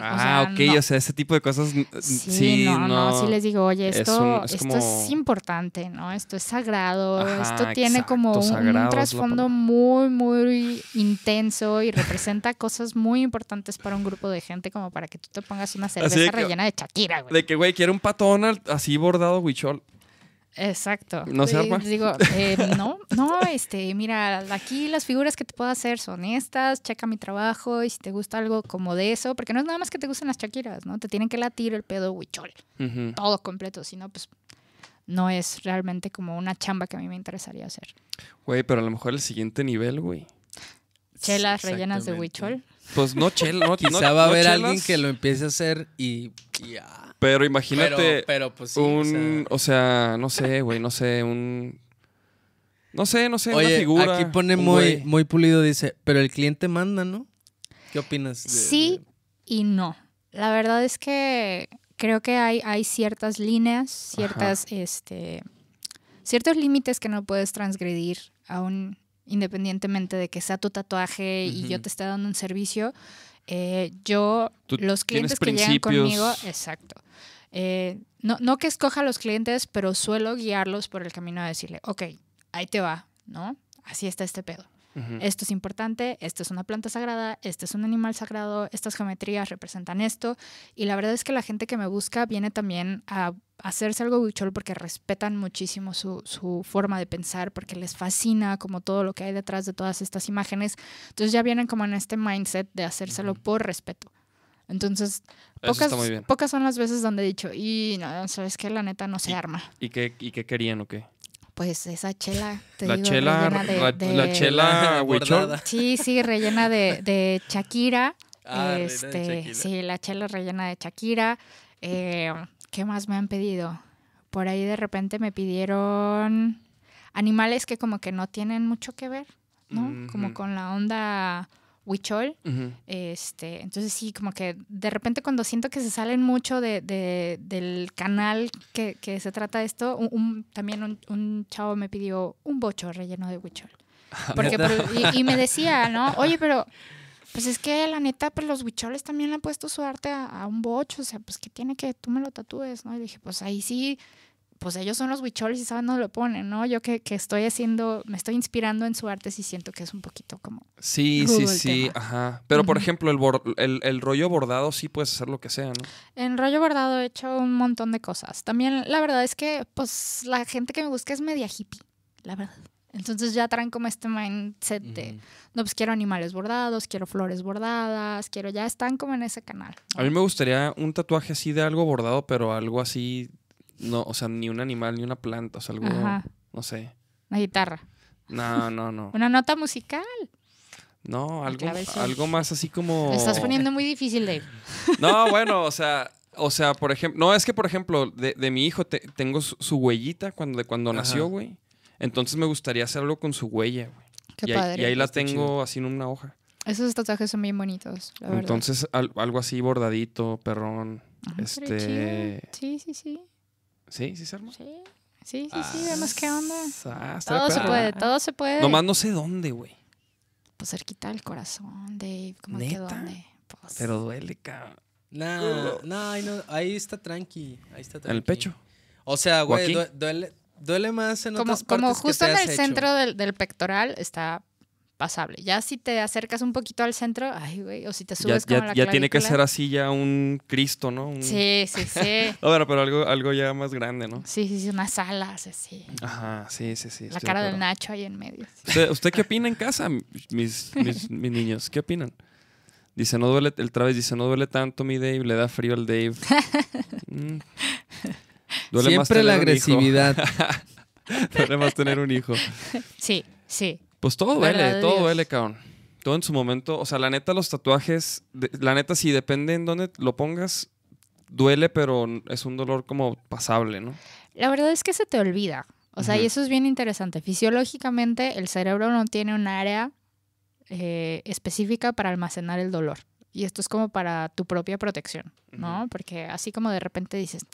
Ah, 0.00 0.44
sea, 0.46 0.52
ok, 0.52 0.60
no. 0.72 0.78
o 0.78 0.82
sea, 0.82 0.96
ese 0.96 1.12
tipo 1.12 1.34
de 1.34 1.40
cosas, 1.40 1.70
Sí, 1.70 1.84
sí, 2.02 2.64
no, 2.64 2.86
no, 2.88 3.20
sí 3.20 3.26
les 3.30 3.42
digo, 3.42 3.64
oye, 3.64 3.88
es 3.88 3.96
esto, 3.96 4.20
un- 4.22 4.44
es 4.44 4.52
esto 4.54 4.76
es 4.76 5.10
importante, 5.10 5.88
¿no? 5.90 6.12
Esto 6.12 6.36
es 6.36 6.42
sagrado, 6.42 7.20
Ajá, 7.20 7.42
esto 7.54 7.68
tiene 7.74 8.04
como 8.04 8.32
un, 8.32 8.88
trasfondo 8.90 9.48
muy, 9.48 10.08
muy 10.08 10.82
intenso 10.94 11.82
y 11.82 11.90
representa 11.90 12.54
cosas 12.54 12.96
muy 12.96 13.22
importantes 13.22 13.78
para 13.78 13.96
un 13.96 14.04
grupo 14.04 14.28
de 14.28 14.40
gente 14.40 14.70
como 14.70 14.90
para 14.90 15.08
que 15.08 15.18
tú 15.18 15.28
te 15.32 15.42
pongas 15.42 15.74
una 15.74 15.88
cerveza 15.88 16.16
que- 16.16 16.30
rellena 16.30 16.64
de 16.64 16.74
Shakira, 16.76 17.22
güey. 17.22 17.32
De 17.34 17.46
que, 17.46 17.54
güey, 17.54 17.72
quiero 17.72 17.92
un 17.92 18.00
patón 18.00 18.44
así 18.68 18.96
bordado 18.96 19.38
huichol. 19.40 19.82
Exacto. 20.56 21.24
¿No 21.26 21.46
se 21.46 21.54
Y 21.54 21.58
arma? 21.58 21.78
Digo, 21.78 22.12
eh, 22.34 22.56
no, 22.76 22.98
no, 23.16 23.40
este, 23.42 23.94
mira, 23.94 24.38
aquí 24.52 24.88
las 24.88 25.04
figuras 25.04 25.36
que 25.36 25.44
te 25.44 25.54
puedo 25.54 25.70
hacer 25.70 25.98
son 25.98 26.24
estas, 26.24 26.82
checa 26.82 27.06
mi 27.06 27.16
trabajo 27.16 27.84
y 27.84 27.90
si 27.90 27.98
te 27.98 28.10
gusta 28.10 28.38
algo 28.38 28.62
como 28.62 28.94
de 28.94 29.12
eso, 29.12 29.34
porque 29.34 29.52
no 29.52 29.60
es 29.60 29.66
nada 29.66 29.78
más 29.78 29.90
que 29.90 29.98
te 29.98 30.06
gusten 30.06 30.28
las 30.28 30.36
chaquiras, 30.38 30.84
¿no? 30.86 30.98
Te 30.98 31.08
tienen 31.08 31.28
que 31.28 31.38
latir 31.38 31.74
el 31.74 31.82
pedo 31.82 32.12
huichol, 32.12 32.52
todo 33.14 33.38
completo, 33.38 33.84
si 33.84 33.96
no, 33.96 34.08
pues 34.08 34.28
no 35.06 35.30
es 35.30 35.62
realmente 35.62 36.10
como 36.10 36.36
una 36.36 36.54
chamba 36.54 36.86
que 36.86 36.96
a 36.96 37.00
mí 37.00 37.08
me 37.08 37.16
interesaría 37.16 37.66
hacer. 37.66 37.94
Güey, 38.44 38.62
pero 38.62 38.80
a 38.80 38.84
lo 38.84 38.90
mejor 38.90 39.14
el 39.14 39.20
siguiente 39.20 39.64
nivel, 39.64 40.00
güey. 40.00 40.26
Chelas 41.20 41.62
rellenas 41.62 42.04
de 42.04 42.12
huichol. 42.12 42.62
Pues 42.95 43.14
no 43.14 43.30
chel, 43.30 43.59
no, 43.61 43.76
Quizá 43.76 43.90
no- 43.90 44.00
va 44.00 44.25
a 44.25 44.26
no 44.26 44.33
haber 44.33 44.45
chelas, 44.45 44.62
alguien 44.64 44.80
que 44.83 44.99
lo 44.99 45.09
empiece 45.09 45.45
a 45.45 45.49
hacer 45.49 45.88
y, 45.97 46.33
ya. 46.73 46.87
Pero 47.21 47.38
Pero, 47.40 47.45
imagínate 47.47 48.23
pero 48.26 48.54
pues 48.54 48.71
sí, 48.73 48.80
o 48.80 48.85
un, 48.85 49.04
sea- 49.04 49.45
o 49.50 49.59
sea, 49.59 50.16
no 50.18 50.30
sé, 50.30 50.61
güey, 50.62 50.78
no 50.78 50.90
sé, 50.90 51.23
un 51.25 51.80
no 52.92 53.07
sé, 53.07 53.28
no 53.28 53.38
sé, 53.38 53.50
una 53.50 53.59
Oye, 53.59 53.78
figura. 53.80 54.14
aquí 54.16 54.25
pone 54.33 54.57
muy, 54.57 55.02
muy 55.04 55.25
pulido, 55.25 55.62
dice, 55.62 55.95
pero 56.04 56.21
el 56.21 56.30
cliente 56.30 56.68
manda, 56.68 57.04
¿no? 57.04 57.26
¿Qué 57.92 57.99
opinas? 57.99 58.45
de- 58.45 58.50
Sí 58.50 59.00
y 59.45 59.64
no. 59.64 59.97
La 60.30 60.52
verdad 60.52 60.85
es 60.85 60.99
que 60.99 61.68
creo 61.97 62.21
que 62.23 62.37
hay, 62.37 62.61
hay 62.64 62.85
ciertas 62.85 63.38
líneas, 63.38 63.90
ciertas, 63.90 64.64
este, 64.71 65.42
ciertos 66.23 66.57
límites 66.57 67.00
que 67.00 67.09
no 67.09 67.25
puedes 67.25 67.52
transgredir 67.52 68.18
aún 68.47 68.97
independientemente 69.28 70.16
de 70.16 70.28
que 70.28 70.40
sea 70.40 70.58
tu 70.58 70.70
tatuaje 70.70 71.47
y 71.47 71.68
yo 71.68 71.80
te 71.80 71.88
esté 71.88 72.04
dando 72.04 72.28
un 72.28 72.35
servicio. 72.35 72.92
Eh, 73.47 73.92
yo, 74.04 74.50
los 74.68 75.04
clientes 75.04 75.38
que 75.38 75.52
llegan 75.52 75.78
conmigo, 75.78 76.30
exacto. 76.44 77.00
Eh, 77.52 77.99
no, 78.20 78.37
no 78.40 78.58
que 78.58 78.66
escoja 78.66 79.00
a 79.00 79.04
los 79.04 79.18
clientes, 79.18 79.66
pero 79.66 79.94
suelo 79.94 80.37
guiarlos 80.37 80.88
por 80.88 81.02
el 81.02 81.12
camino 81.12 81.40
de 81.40 81.49
decirle, 81.49 81.80
ok, 81.85 82.02
ahí 82.52 82.66
te 82.66 82.80
va, 82.80 83.06
¿no? 83.26 83.56
Así 83.85 84.06
está 84.06 84.25
este 84.25 84.42
pedo. 84.42 84.64
Esto 85.21 85.45
es 85.45 85.52
importante, 85.52 86.18
esto 86.21 86.42
es 86.42 86.50
una 86.50 86.64
planta 86.64 86.88
sagrada, 86.88 87.38
este 87.42 87.66
es 87.66 87.75
un 87.76 87.85
animal 87.85 88.14
sagrado, 88.14 88.68
estas 88.73 88.97
geometrías 88.97 89.49
representan 89.49 90.00
esto. 90.00 90.37
Y 90.75 90.87
la 90.87 90.97
verdad 90.97 91.12
es 91.12 91.23
que 91.23 91.33
la 91.33 91.42
gente 91.42 91.68
que 91.68 91.76
me 91.76 91.87
busca 91.87 92.26
viene 92.26 92.50
también 92.50 93.04
a 93.07 93.33
hacerse 93.62 94.02
algo 94.02 94.18
huichol 94.18 94.52
porque 94.52 94.75
respetan 94.75 95.37
muchísimo 95.37 95.95
su, 95.95 96.23
su 96.25 96.62
forma 96.64 96.99
de 96.99 97.07
pensar, 97.07 97.52
porque 97.52 97.76
les 97.76 97.97
fascina 97.97 98.57
como 98.57 98.80
todo 98.80 99.04
lo 99.04 99.12
que 99.14 99.23
hay 99.25 99.33
detrás 99.33 99.66
de 99.66 99.73
todas 99.73 100.02
estas 100.02 100.28
imágenes. 100.28 100.75
Entonces 101.11 101.30
ya 101.33 101.42
vienen 101.42 101.68
como 101.68 101.85
en 101.85 101.95
este 101.95 102.16
mindset 102.16 102.68
de 102.75 102.85
hacérselo 102.85 103.35
por 103.35 103.64
respeto. 103.64 104.11
Entonces, 104.71 105.23
pocas, 105.62 105.90
pocas 106.26 106.50
son 106.50 106.62
las 106.62 106.76
veces 106.76 107.00
donde 107.00 107.23
he 107.23 107.26
dicho, 107.26 107.50
y 107.54 107.97
no, 107.99 108.28
sabes 108.28 108.59
que 108.59 108.68
la 108.68 108.83
neta 108.83 109.09
no 109.09 109.18
se 109.18 109.30
Y- 109.30 109.35
arma. 109.35 109.62
¿Y 109.80 109.88
qué, 109.88 110.14
y 110.18 110.30
qué 110.30 110.45
querían 110.45 110.80
o 110.83 110.87
qué? 110.87 111.07
Pues 111.58 111.88
esa 111.88 112.14
chela, 112.14 112.60
te 112.76 112.86
La 112.86 112.94
digo, 112.94 113.08
chela, 113.08 113.48
rellena 113.50 113.64
de- 113.64 113.80
la, 113.80 113.90
de- 113.92 114.14
la 114.14 114.32
chela 114.32 115.02
huichol. 115.06 115.60
Sí, 115.64 115.96
sí, 115.96 116.22
rellena 116.22 116.68
de, 116.68 117.00
de 117.02 117.42
Shakira. 117.48 118.14
Ah, 118.44 118.68
de 118.74 118.84
este, 118.84 119.24
Shakira. 119.38 119.54
sí, 119.54 119.82
la 119.82 119.98
chela 119.98 120.28
rellena 120.28 120.68
de 120.68 120.76
Shakira. 120.80 121.36
Eh, 121.82 122.32
¿Qué 122.70 122.84
más 122.84 123.08
me 123.08 123.16
han 123.16 123.26
pedido? 123.26 123.82
Por 124.30 124.46
ahí 124.46 124.64
de 124.64 124.76
repente 124.76 125.18
me 125.18 125.32
pidieron 125.32 126.60
animales 127.12 127.66
que 127.66 127.76
como 127.76 127.98
que 127.98 128.12
no 128.12 128.28
tienen 128.28 128.64
mucho 128.68 128.92
que 128.92 129.08
ver, 129.08 129.26
¿no? 129.68 130.06
Como 130.12 130.34
con 130.34 130.54
la 130.54 130.70
onda 130.74 131.48
huichol. 131.88 132.37
Este, 132.87 133.62
entonces 133.62 133.92
sí, 133.92 134.12
como 134.12 134.33
que 134.33 134.57
de 134.68 134.90
repente 134.90 135.23
cuando 135.23 135.45
siento 135.45 135.71
que 135.71 135.80
se 135.80 135.90
salen 135.90 136.23
mucho 136.23 136.61
de, 136.61 136.80
de- 136.80 137.38
del 137.40 137.90
canal 137.94 138.51
que, 138.72 138.94
que 139.01 139.18
se 139.20 139.33
trata 139.33 139.62
esto, 139.62 139.96
un, 139.96 140.09
un- 140.12 140.44
también 140.53 140.83
un, 140.83 140.98
un 141.09 141.46
chavo 141.51 141.77
me 141.77 141.88
pidió 141.88 142.37
un 142.44 142.61
bocho 142.61 142.92
relleno 142.92 143.29
de 143.29 143.38
huichol. 143.38 143.70
Porque, 144.35 144.57
¿Neta? 144.59 144.68
por- 144.68 144.94
y, 145.14 145.18
y 145.20 145.24
me 145.24 145.37
decía, 145.44 145.88
¿no? 145.88 146.12
Oye, 146.16 146.38
pero 146.38 146.66
pues 147.33 147.46
es 147.46 147.59
que 147.59 147.87
la 147.88 148.01
neta, 148.01 148.31
pues 148.31 148.46
los 148.46 148.62
huicholes 148.62 149.03
también 149.03 149.29
le 149.31 149.35
han 149.35 149.40
puesto 149.42 149.68
su 149.68 149.83
arte 149.83 150.09
a, 150.09 150.24
a 150.27 150.46
un 150.46 150.62
bocho, 150.62 151.03
o 151.03 151.05
sea, 151.05 151.18
pues 151.20 151.37
que 151.38 151.51
tiene 151.51 151.77
que 151.77 151.92
tú 151.94 152.11
me 152.11 152.20
lo 152.20 152.31
tatúes, 152.31 152.85
¿no? 152.85 152.96
Y 152.96 153.01
dije, 153.01 153.18
pues 153.22 153.42
ahí 153.42 153.61
sí, 153.61 153.98
pues 154.59 154.77
ellos 154.77 154.97
son 154.97 155.09
los 155.09 155.21
huicholes 155.21 155.59
y 155.61 155.64
saben 155.64 155.87
dónde 155.87 156.03
lo 156.03 156.09
ponen, 156.09 156.49
¿no? 156.51 156.66
Yo 156.66 156.83
que, 156.83 157.01
que 157.01 157.14
estoy 157.14 157.44
haciendo, 157.44 158.03
me 158.07 158.16
estoy 158.16 158.35
inspirando 158.35 158.87
en 158.87 158.94
su 158.94 159.09
arte, 159.09 159.31
sí 159.31 159.42
siento 159.42 159.73
que 159.73 159.83
es 159.85 159.94
un 159.94 160.01
poquito 160.01 160.38
como 160.38 160.66
Sí, 160.79 161.27
sí, 161.29 161.47
sí, 161.47 161.83
tema. 161.88 161.92
ajá. 161.94 162.42
Pero 162.47 162.64
por 162.64 162.77
ejemplo, 162.77 163.11
el, 163.11 163.18
el, 163.57 163.81
el 163.83 164.01
rollo 164.01 164.29
bordado 164.29 164.73
sí 164.73 164.88
puedes 164.88 165.12
hacer 165.14 165.29
lo 165.29 165.40
que 165.40 165.49
sea, 165.51 165.66
¿no? 165.68 165.73
En 166.14 166.37
rollo 166.38 166.61
bordado 166.61 166.99
he 167.01 167.05
hecho 167.07 167.38
un 167.38 167.55
montón 167.55 167.92
de 167.92 168.01
cosas. 168.01 168.44
También 168.44 168.85
la 168.88 169.01
verdad 169.01 169.23
es 169.25 169.35
que 169.35 169.64
pues 169.75 170.23
la 170.25 170.44
gente 170.44 170.73
que 170.73 170.83
me 170.83 170.88
busca 170.88 171.12
es 171.12 171.21
media 171.21 171.47
hippie, 171.47 171.81
la 172.25 172.35
verdad. 172.37 172.55
Entonces 172.94 173.35
ya 173.35 173.47
traen 173.49 173.71
como 173.71 173.87
este 173.87 174.09
mindset 174.09 174.83
de, 174.83 175.21
no, 175.53 175.62
pues 175.62 175.75
quiero 175.75 175.92
animales 175.92 176.33
bordados, 176.33 176.88
quiero 176.88 177.07
flores 177.07 177.42
bordadas, 177.42 178.31
quiero, 178.31 178.49
ya 178.49 178.64
están 178.64 178.97
como 178.97 179.14
en 179.14 179.23
ese 179.23 179.42
canal. 179.42 179.75
¿no? 179.94 180.01
A 180.01 180.05
mí 180.05 180.11
me 180.11 180.21
gustaría 180.21 180.73
un 180.77 180.94
tatuaje 180.94 181.35
así 181.35 181.53
de 181.53 181.62
algo 181.62 181.85
bordado, 181.85 182.27
pero 182.27 182.55
algo 182.55 182.81
así, 182.81 183.29
no, 183.78 184.02
o 184.02 184.14
sea, 184.14 184.28
ni 184.28 184.48
un 184.48 184.60
animal, 184.60 184.94
ni 184.96 185.02
una 185.02 185.16
planta, 185.16 185.58
o 185.58 185.60
sea, 185.60 185.74
algo, 185.74 185.86
Ajá, 185.86 186.24
no 186.52 186.62
sé. 186.62 186.92
una 187.30 187.40
guitarra, 187.40 187.80
No, 188.28 188.70
no, 188.70 188.92
no. 188.92 189.10
una 189.14 189.28
nota 189.28 189.56
musical. 189.56 190.02
No, 191.04 191.44
algo, 191.44 191.66
algo 191.96 192.26
más 192.26 192.52
así 192.52 192.68
como... 192.68 193.06
Lo 193.10 193.14
estás 193.14 193.40
poniendo 193.40 193.70
muy 193.72 193.84
difícil, 193.84 194.26
Dave. 194.26 194.42
No, 195.00 195.30
bueno, 195.30 195.62
o 195.62 195.70
sea, 195.70 196.10
o 196.36 196.50
sea, 196.50 196.74
por 196.74 196.92
ejemplo, 196.92 197.18
no, 197.18 197.34
es 197.34 197.44
que 197.46 197.54
por 197.54 197.64
ejemplo, 197.66 198.10
de, 198.10 198.34
de 198.36 198.50
mi 198.50 198.66
hijo 198.66 198.84
te- 198.84 199.00
tengo 199.16 199.40
su, 199.40 199.56
su 199.58 199.76
huellita 199.76 200.32
cuando, 200.32 200.58
de 200.58 200.64
cuando 200.64 200.90
Ajá. 200.90 200.98
nació, 200.98 201.26
güey. 201.28 201.56
Entonces 201.98 202.36
me 202.36 202.46
gustaría 202.46 202.84
hacer 202.84 203.02
algo 203.02 203.18
con 203.18 203.32
su 203.32 203.46
huella, 203.46 203.86
güey. 203.86 204.06
Qué 204.36 204.46
y, 204.48 204.52
ahí- 204.52 204.58
padre. 204.58 204.82
y 204.82 204.84
ahí 204.84 204.94
la 204.94 205.08
tengo 205.08 205.30
chido. 205.32 205.62
así 205.62 205.78
en 205.78 205.86
una 205.86 206.08
hoja. 206.08 206.36
Esos 206.66 206.92
tatuajes 206.94 207.30
son 207.30 207.40
bien 207.42 207.56
bonitos, 207.56 208.12
la 208.20 208.28
verdad. 208.28 208.42
Entonces, 208.42 208.86
al- 208.92 209.10
algo 209.16 209.38
así 209.38 209.60
bordadito, 209.62 210.38
perrón. 210.44 211.02
Ajá, 211.26 211.42
estaría 211.42 211.76
este-. 212.34 212.48
Sí, 212.52 212.78
sí, 212.78 212.92
sí. 212.94 213.20
Sí, 213.88 214.16
sí 214.16 214.27
se 214.27 214.37
arma. 214.37 214.53
Sí, 214.53 214.64
sí, 215.24 215.48
sí, 215.53 215.59
sí, 215.72 215.85
vemos 215.85 216.14
qué 216.14 216.31
onda. 216.31 216.55
Ah, 216.87 217.16
estaría 217.18 217.40
Todo 217.40 217.51
se 217.51 217.61
puede, 217.61 217.92
todo 217.92 218.18
se 218.20 218.33
puede. 218.33 218.61
Nomás 218.61 218.85
no 218.85 218.94
sé 218.94 219.11
dónde, 219.11 219.51
güey. 219.51 219.77
Pues 220.57 220.70
cerquita 220.70 221.09
del 221.09 221.22
corazón, 221.22 221.98
Dave. 221.98 222.35
¿Cómo 222.42 222.59
que 222.59 222.66
¿Neta? 222.66 222.81
dónde? 222.81 223.24
Pues, 223.46 223.74
Pero 223.79 224.01
duele, 224.01 224.37
cabrón. 224.37 224.77
Ahí, 225.92 226.22
no- 226.22 226.42
ahí 226.48 226.77
está 226.77 226.98
tranqui. 226.98 227.59
Ahí 227.74 227.81
está 227.81 228.01
tranqui. 228.01 228.11
En 228.11 228.16
el 228.16 228.22
pecho. 228.24 228.55
O 229.05 229.16
sea, 229.16 229.44
¿O 229.44 229.46
güey, 229.46 229.72
duele, 229.94 230.35
duele 230.61 230.92
más 230.92 231.24
en 231.27 231.33
como, 231.35 231.42
otras 231.53 231.64
partes 231.64 231.83
como 231.83 231.94
que 231.94 232.01
justo 232.01 232.24
te 232.27 232.31
en 232.33 232.37
el 232.38 232.44
hecho. 232.44 232.57
centro 232.57 232.92
del, 232.94 233.16
del 233.16 233.33
pectoral 233.35 233.94
está 233.96 234.42
pasable. 234.98 235.37
Ya 235.42 235.62
si 235.62 235.78
te 235.78 236.00
acercas 236.00 236.42
un 236.42 236.52
poquito 236.52 236.82
al 236.84 236.92
centro, 236.92 237.30
ay, 237.32 237.62
güey, 237.62 237.87
o 237.87 237.92
si 237.94 238.04
te 238.04 238.14
Ya, 238.14 238.20
subes 238.22 238.44
como 238.44 238.61
ya- 238.61 238.66
la 238.66 238.74
ya 238.74 238.90
tiene 238.90 239.08
que 239.08 239.20
ser 239.22 239.40
así 239.40 239.70
ya 239.70 239.90
un 239.90 240.42
Cristo, 240.46 240.90
¿no? 240.90 241.08
Un- 241.08 241.22
Sí, 241.22 241.64
sí, 241.66 241.84
sí. 241.87 242.00
No, 242.42 242.48
bueno, 242.50 242.66
pero 242.66 242.82
algo, 242.82 243.06
algo 243.06 243.32
ya 243.32 243.54
más 243.54 243.72
grande, 243.72 244.08
¿no? 244.08 244.22
Sí, 244.26 244.46
sí, 244.46 244.61
sí, 244.61 244.68
unas 244.68 244.98
alas 244.98 245.46
así. 245.46 245.87
Ajá, 246.02 246.46
sí, 246.50 246.76
sí, 246.76 246.90
sí. 246.90 247.04
La 247.04 247.16
estoy 247.16 247.20
de 247.20 247.26
cara 247.26 247.42
del. 247.44 247.58
Nacho 247.58 247.92
ahí 247.94 248.04
en 248.04 248.18
medio. 248.18 248.44
¿Usted, 248.66 248.90
usted 248.90 249.11
qué 249.12 249.22
opina 249.22 249.48
en 249.48 249.54
casa, 249.54 249.88
mis, 249.88 250.72
mis, 250.74 251.11
mis 251.11 251.32
niños? 251.32 251.70
¿Qué 251.70 251.78
opinan? 251.78 252.12
Dice, 252.96 253.16
no 253.18 253.28
duele, 253.28 253.54
el 253.56 253.70
Travis 253.70 253.94
dice, 253.94 254.16
no 254.16 254.24
duele 254.24 254.48
tanto 254.48 254.82
mi 254.82 254.98
Dave, 254.98 255.20
le 255.24 255.34
da 255.37 255.46
frío 255.48 255.74
al 255.74 255.87
Dave. 255.87 256.12
Mm. 257.06 257.38
Duele 258.72 258.96
más 258.96 259.06
Siempre 259.08 259.22
la 259.22 259.38
tener 259.38 259.48
un 259.48 259.56
hijo. 259.56 259.72
agresividad. 259.72 260.16
duele 261.37 261.56
más 261.56 261.74
tener 261.74 261.98
un 262.00 262.11
hijo. 262.11 262.34
Sí, 262.96 263.24
sí. 263.46 263.78
Pues 264.00 264.16
todo 264.16 264.34
duele, 264.37 264.80
todo 264.80 264.92
Dios. 264.92 265.02
duele, 265.02 265.26
cabrón. 265.26 265.58
Todo 266.02 266.14
en 266.14 266.22
su 266.22 266.32
momento. 266.32 266.78
O 266.78 266.87
sea, 266.87 266.98
la 266.98 267.11
neta, 267.11 267.34
los 267.34 267.48
tatuajes, 267.48 268.22
de- 268.32 268.50
la 268.61 268.74
neta, 268.74 268.94
sí, 268.94 269.11
depende 269.11 269.54
en 269.54 269.64
dónde 269.66 269.90
lo 269.98 270.16
pongas, 270.16 270.70
duele, 271.28 271.68
pero 271.68 272.06
es 272.28 272.46
un 272.46 272.56
dolor 272.56 272.87
como 272.87 273.16
pasable, 273.28 273.80
¿no? 273.80 273.94
La 274.34 274.48
verdad 274.50 274.70
es 274.70 274.84
que 274.84 274.92
se 274.92 275.04
te 275.06 275.18
olvida. 275.18 275.66
O 275.94 276.04
sea, 276.04 276.16
y 276.16 276.24
eso 276.26 276.40
es 276.40 276.48
bien 276.48 276.64
interesante. 276.64 277.20
Fisiológicamente, 277.20 278.38
el 278.38 278.46
cerebro 278.46 278.88
no 278.90 279.04
tiene 279.04 279.34
un 279.34 279.48
área 279.48 279.90
eh, 280.70 281.22
específica 281.24 281.92
para 281.92 282.11
almacenar 282.11 282.61
el 282.61 282.70
dolor. 282.70 282.98
Y 283.32 283.44
esto 283.44 283.61
es 283.61 283.68
como 283.68 283.88
para 283.88 284.28
tu 284.30 284.44
propia 284.46 284.78
protección, 284.78 285.32
¿no? 285.52 285.87
Porque 285.90 286.24
así 286.24 286.50
como 286.52 286.70
de 286.70 286.80
repente 286.80 287.16
dices, 287.16 287.44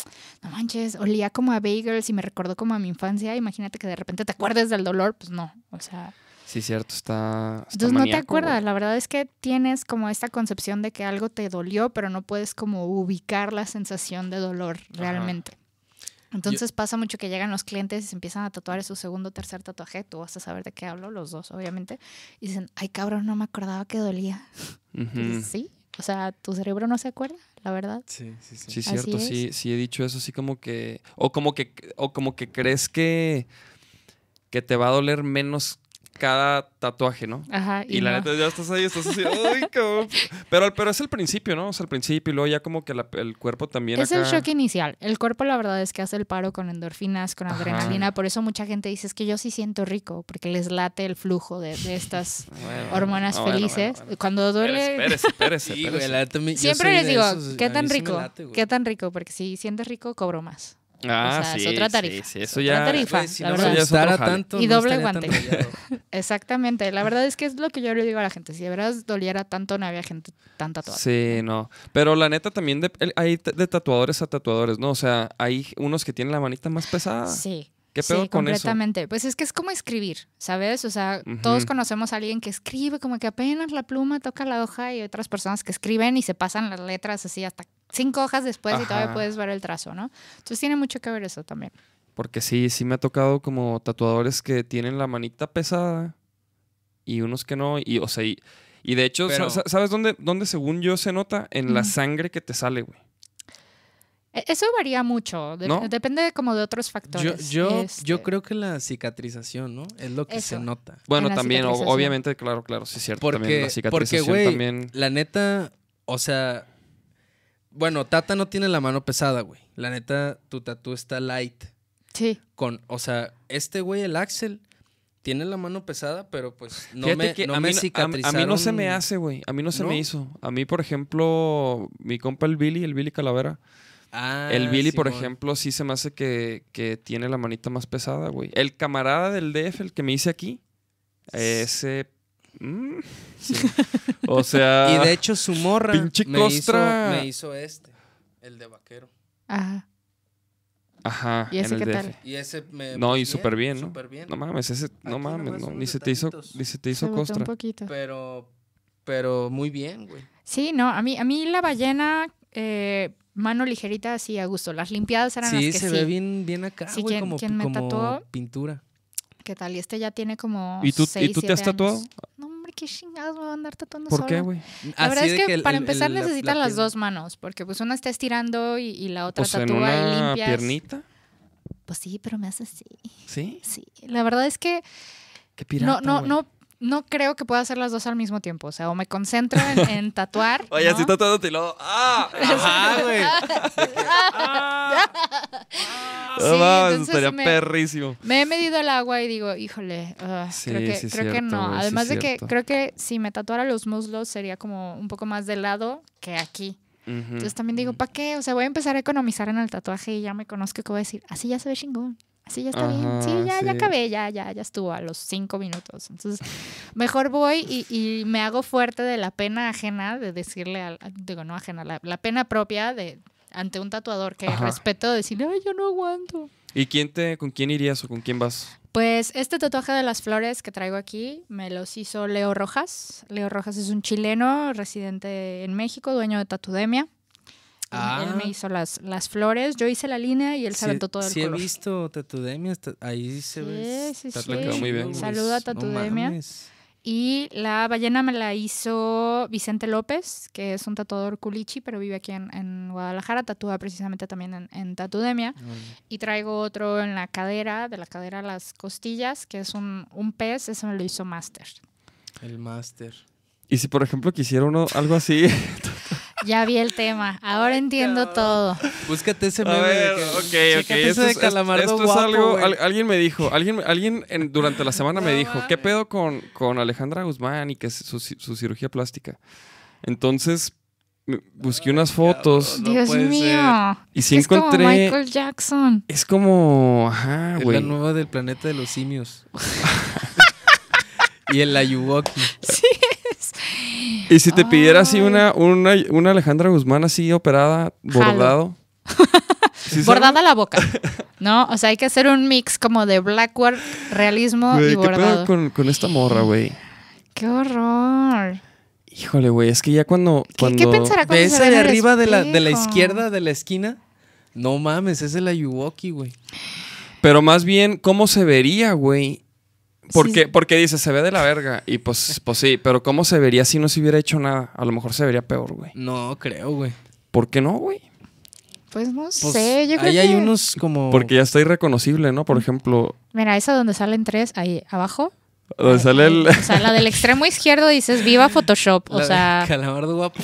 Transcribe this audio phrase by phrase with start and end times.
[0.43, 3.87] no manches, olía como a bagels y me recordó como a mi infancia, imagínate que
[3.87, 6.15] de repente te acuerdes del dolor, pues no, o sea,
[6.47, 7.65] Sí, cierto, está.
[7.69, 11.05] está entonces no te acuerdas, la verdad es que tienes como esta concepción de que
[11.05, 15.57] algo te dolió, pero no puedes como ubicar la sensación de dolor realmente.
[16.33, 19.33] Entonces pasa mucho que llegan los clientes y se empiezan a tatuar su segundo o
[19.33, 22.01] tercer tatuaje, tú vas a saber de qué hablo, los dos obviamente,
[22.41, 24.47] y dicen, ay cabrón, no me acordaba que dolía.
[24.95, 28.03] Entonces, sí, O sea, tu cerebro no se acuerda, la verdad.
[28.07, 28.71] Sí, sí, sí.
[28.71, 32.35] Sí, cierto, sí, sí he dicho eso, así como que, o como que, o como
[32.35, 33.47] que crees que,
[34.51, 35.79] que te va a doler menos
[36.19, 37.43] cada tatuaje, ¿no?
[37.51, 37.85] Ajá.
[37.89, 38.17] Y, la no.
[38.19, 40.09] neta ya estás ahí, estás así, ay, cabrón.
[40.49, 41.69] Pero, pero es el principio, ¿no?
[41.69, 44.21] O sea, el principio y luego ya como que la- el cuerpo también Es acá.
[44.21, 44.97] el shock inicial.
[45.01, 47.57] El cuerpo, la verdad, es que hace el paro con endorfinas, con Ajá.
[47.57, 48.13] adrenalina.
[48.15, 51.17] Por eso mucha gente dice es que yo sí siento rico, porque les late el
[51.17, 54.01] flujo de, de estas Bueno, hormonas bueno, bueno, felices.
[54.03, 54.17] bueno.
[54.19, 54.93] Cuando duele.
[54.93, 56.39] Espérese, espérese, Sí, güey, espérese.
[56.41, 58.13] la Siempre les digo, esos, ¿qué tan rico?
[58.13, 58.47] late.
[58.53, 59.11] ¿Qué tan rico?
[59.11, 60.77] Porque si sientes rico, cobro más.
[61.11, 62.85] Ah, o sea, es sí, otra sí, tarifa, sí, es eso otra ya.
[62.85, 63.19] tarifa.
[63.19, 63.79] Güey, si la no verdad.
[63.79, 63.89] es
[64.19, 65.29] tanto, Y no doble tan guante.
[66.11, 66.91] Exactamente.
[66.93, 68.55] La verdad es que es lo que yo le digo a la gente.
[68.55, 70.99] Si de verdad doliera tanto, no había gente tan tatuada.
[70.99, 71.71] Sí, no.
[71.93, 74.91] Pero la neta también de- hay de tatuadores a tatuadores, ¿no?
[74.91, 77.27] O sea, hay unos que tienen la manita más pesada.
[77.27, 77.71] Sí.
[77.93, 78.55] ¿Qué pedo sí, con eso?
[78.55, 79.07] completamente.
[79.07, 80.85] Pues es que es como escribir, ¿sabes?
[80.85, 84.65] O sea, todos conocemos a alguien que escribe como que apenas la pluma toca la
[84.65, 87.63] hoja y otras personas que escriben y se pasan las letras así hasta
[87.95, 90.11] cinco hojas después y todavía puedes ver el trazo, ¿no?
[90.37, 91.73] Entonces tiene mucho que ver eso también.
[92.15, 96.15] Porque sí, sí me ha tocado como tatuadores que tienen la manita pesada
[97.05, 97.79] y unos que no.
[97.85, 98.39] Y, o sea, y,
[98.83, 101.49] y de hecho, Pero- ¿sabes dónde, dónde según yo se nota?
[101.51, 102.99] En la sangre que te sale, güey.
[104.33, 105.89] E- Eso varía mucho, de- ¿No?
[105.89, 107.51] depende como de otros factores.
[107.51, 109.85] yo, Este, yo creo que la cicatrización, ¿no?
[109.99, 110.99] Es lo que se nota.
[111.07, 113.21] Bueno, la también, obviamente, claro, claro, sí es cierto.
[113.31, 113.55] también Porque,
[113.85, 114.91] la porque, cicatrización güey, también.
[114.93, 115.73] la neta,
[116.05, 116.67] o sea,
[117.75, 119.61] bueno, Tata no tiene la mano pesada, güey.
[119.77, 121.65] La neta, tu tatú está light.
[122.13, 124.61] Sí, Con, o sea, este güey, el Axel,
[125.23, 128.29] tiene la mano pesada, pero pues no Fíjate me, que no a, me mí, no-
[128.29, 129.43] a- mí no se me hace, güey.
[129.47, 129.89] A mí no se ¿No?
[129.89, 130.29] me hizo.
[130.41, 133.59] A mí, por ejemplo, mi compa el Billy, el Billy Calavera.
[134.13, 137.87] Ah, el Billy, por ejemplo, sí se me hace que, que tiene la manita más
[137.87, 138.51] pesada, güey.
[138.55, 140.61] El camarada del DF, el que me hice aquí,
[141.33, 142.09] ese...
[142.61, 143.01] mm,
[143.39, 143.55] Sí.
[144.29, 144.89] o sea...
[144.95, 147.09] Y de hecho, su morra pinche me, hizo, costra.
[147.11, 147.91] me hizo este,
[148.43, 149.09] el de vaquero.
[149.49, 149.89] ajá.
[151.07, 152.03] Ajá, ¿Y ese en el qué DF.
[152.03, 152.17] tal?
[152.25, 152.97] Y ese me.
[152.97, 153.89] No, pues, y súper bien, ¿no?
[153.89, 154.27] súper bien.
[154.27, 154.89] No mames, ese...
[155.03, 155.71] No Aquí mames, no.
[155.73, 157.45] Ni se te hizo, ni se te Se hizo botó un costra.
[157.45, 157.85] poquito.
[157.87, 158.51] Pero,
[159.05, 160.23] pero muy bien, güey.
[160.45, 164.73] Sí, no, a mí, a mí la ballena, eh, mano ligerita, sí, a gusto.
[164.73, 165.95] Las limpiadas eran Sí, las que se sí.
[165.95, 168.83] ve bien, bien acá, Sí, güey, como, quien me como tatuó- pintura.
[169.45, 169.77] ¿Qué tal?
[169.77, 170.81] Y este ya tiene como.
[170.83, 171.97] ¿Y tú, ¿y seis, tú te siete has tatuado?
[171.99, 172.09] años.
[172.39, 174.43] No, hombre, qué chingados me voy a andar tatuando ¿Por qué, sola?
[174.43, 174.63] güey?
[174.97, 177.65] La verdad es que, el- para el- empezar el- necesitan la las dos manos, porque
[177.67, 180.49] pues una está estirando y, y la otra Pues en tatúa y una limpias.
[180.49, 181.03] piernita,
[181.85, 182.85] Pues sí, pero me hace así.
[183.27, 183.61] ¿sí?
[183.63, 183.85] Sí.
[184.07, 184.83] La verdad es que
[185.57, 186.29] Qué no, pirata, no, güey.
[186.31, 186.47] no,
[186.81, 188.69] no creo que pueda hacer las dos al mismo tiempo.
[188.69, 190.65] O sea, o me concentro en, en tatuar.
[190.71, 190.97] Oye, ¿no?
[190.97, 191.77] así tatuándote y luego...
[191.79, 192.31] ¡Ah!
[192.43, 193.23] Ajá, güey.
[196.39, 196.45] Sí,
[196.95, 198.17] entonces estaría me- perrísimo.
[198.23, 201.41] Me he medido el agua y digo, híjole, ah, Sí, creo que, sí, creo que
[201.43, 201.75] no.
[201.75, 205.47] Además de que creo que si me tatuara los muslos sería como un poco más
[205.47, 206.79] de lado que aquí.
[207.07, 208.37] Entonces también digo, ¿para qué?
[208.39, 210.91] O sea, voy a empezar a economizar en el tatuaje y ya me conozco que
[210.91, 212.17] voy a decir, así ya se ve chingón.
[212.47, 213.23] Así ya está bien.
[213.23, 216.11] Sí, ya, ya acabé, ya, ya, ya estuvo a los cinco minutos.
[216.11, 216.47] Entonces,
[216.95, 221.45] mejor voy y, y me hago fuerte de la pena ajena de decirle al, digo,
[221.45, 223.19] no ajena, la, la pena propia de
[223.55, 224.67] ante un tatuador que Ajá.
[224.67, 226.51] respeto decirle, ay, yo no aguanto.
[226.75, 228.69] ¿Y quién te, con quién irías o con quién vas?
[228.93, 233.25] Pues este tatuaje de las flores que traigo aquí me los hizo Leo Rojas.
[233.29, 237.09] Leo Rojas es un chileno residente en México, dueño de Tatudemia.
[237.91, 238.25] Ah.
[238.29, 241.09] Él me hizo las, las flores, yo hice la línea y él se Sí, aventó
[241.09, 241.59] todo el sí he color.
[241.61, 244.13] visto Tatudemia, está- ahí se ve.
[244.15, 244.51] Sí, sí, sí.
[244.81, 245.15] Muy bien.
[245.15, 246.33] Saluda a Tatudemia.
[247.07, 252.15] Y la ballena me la hizo Vicente López, que es un tatuador culichi, pero vive
[252.15, 255.55] aquí en, en Guadalajara, tatúa precisamente también en, en Tatudemia.
[256.09, 260.07] Y traigo otro en la cadera, de la cadera a las costillas, que es un,
[260.13, 261.67] un pez, eso me lo hizo Master.
[262.41, 263.15] El máster.
[263.69, 265.47] Y si, por ejemplo, quisiera uno algo así.
[266.45, 268.77] Ya vi el tema, ahora entiendo todo.
[269.09, 269.81] Búscate ese A meme.
[269.81, 270.91] ver, de que, ok, ok.
[270.91, 272.51] Esto es, de calamardo esto es guapo, algo.
[272.53, 272.65] güey.
[272.65, 276.41] al- alguien me dijo, alguien, alguien en- durante la semana me dijo, ¿qué pedo con,
[276.53, 279.39] con Alejandra Guzmán y que es su, su cirugía plástica?
[280.03, 280.73] Entonces
[281.27, 283.41] me- busqué unas fotos Dios mío.
[283.41, 283.97] ser.
[284.13, 284.87] y sí es como encontré.
[284.87, 286.05] Michael Jackson.
[286.09, 287.09] Es como.
[287.11, 287.83] Ajá, Es la güey.
[287.83, 289.47] nueva del planeta de los simios.
[291.53, 292.31] y el Ayuwoki.
[294.31, 298.75] Y si te pidiera así una, una, una Alejandra Guzmán así operada, bordado.
[300.07, 300.79] Bordada la boca.
[301.41, 301.67] ¿No?
[301.67, 303.79] O sea, hay que hacer un mix como de blackwork,
[304.11, 305.47] realismo Güey, y ¿Qué pedo bordado.
[305.47, 306.73] con, con esta morra, güey?
[307.35, 308.61] ¡Qué horror!
[309.11, 310.45] Híjole, güey, es que ya cuando.
[310.49, 310.79] ¿Qué, cuando...
[310.79, 313.99] qué pensará cuando ¿Ves se de arriba de la, de la izquierda de la esquina?
[314.55, 316.33] No mames, es el Ayuwoki, güey.
[317.21, 319.44] Pero más bien, ¿cómo se vería, güey?
[320.13, 320.47] Porque, Sí.
[320.53, 321.83] porque dice, se ve de la verga.
[321.87, 324.71] Y pues, pues sí, pero ¿cómo se vería si no se hubiera hecho nada?
[324.77, 325.91] A lo mejor se vería peor, güey.
[325.95, 326.93] No, creo, güey.
[327.31, 328.01] ¿Por qué no, güey?
[328.91, 330.21] Pues no Pues, sé, yo creo ahí que...
[330.21, 331.11] hay unos como...
[331.11, 332.45] Porque ya está irreconocible, ¿no?
[332.45, 335.33] Por ejemplo, Mira, esa donde salen tres, ahí abajo.
[335.77, 336.47] donde sale el...
[336.47, 339.11] O sea, la del extremo izquierdo dices viva Photoshop.
[339.11, 340.41] O la de sea, Calamardo guapo.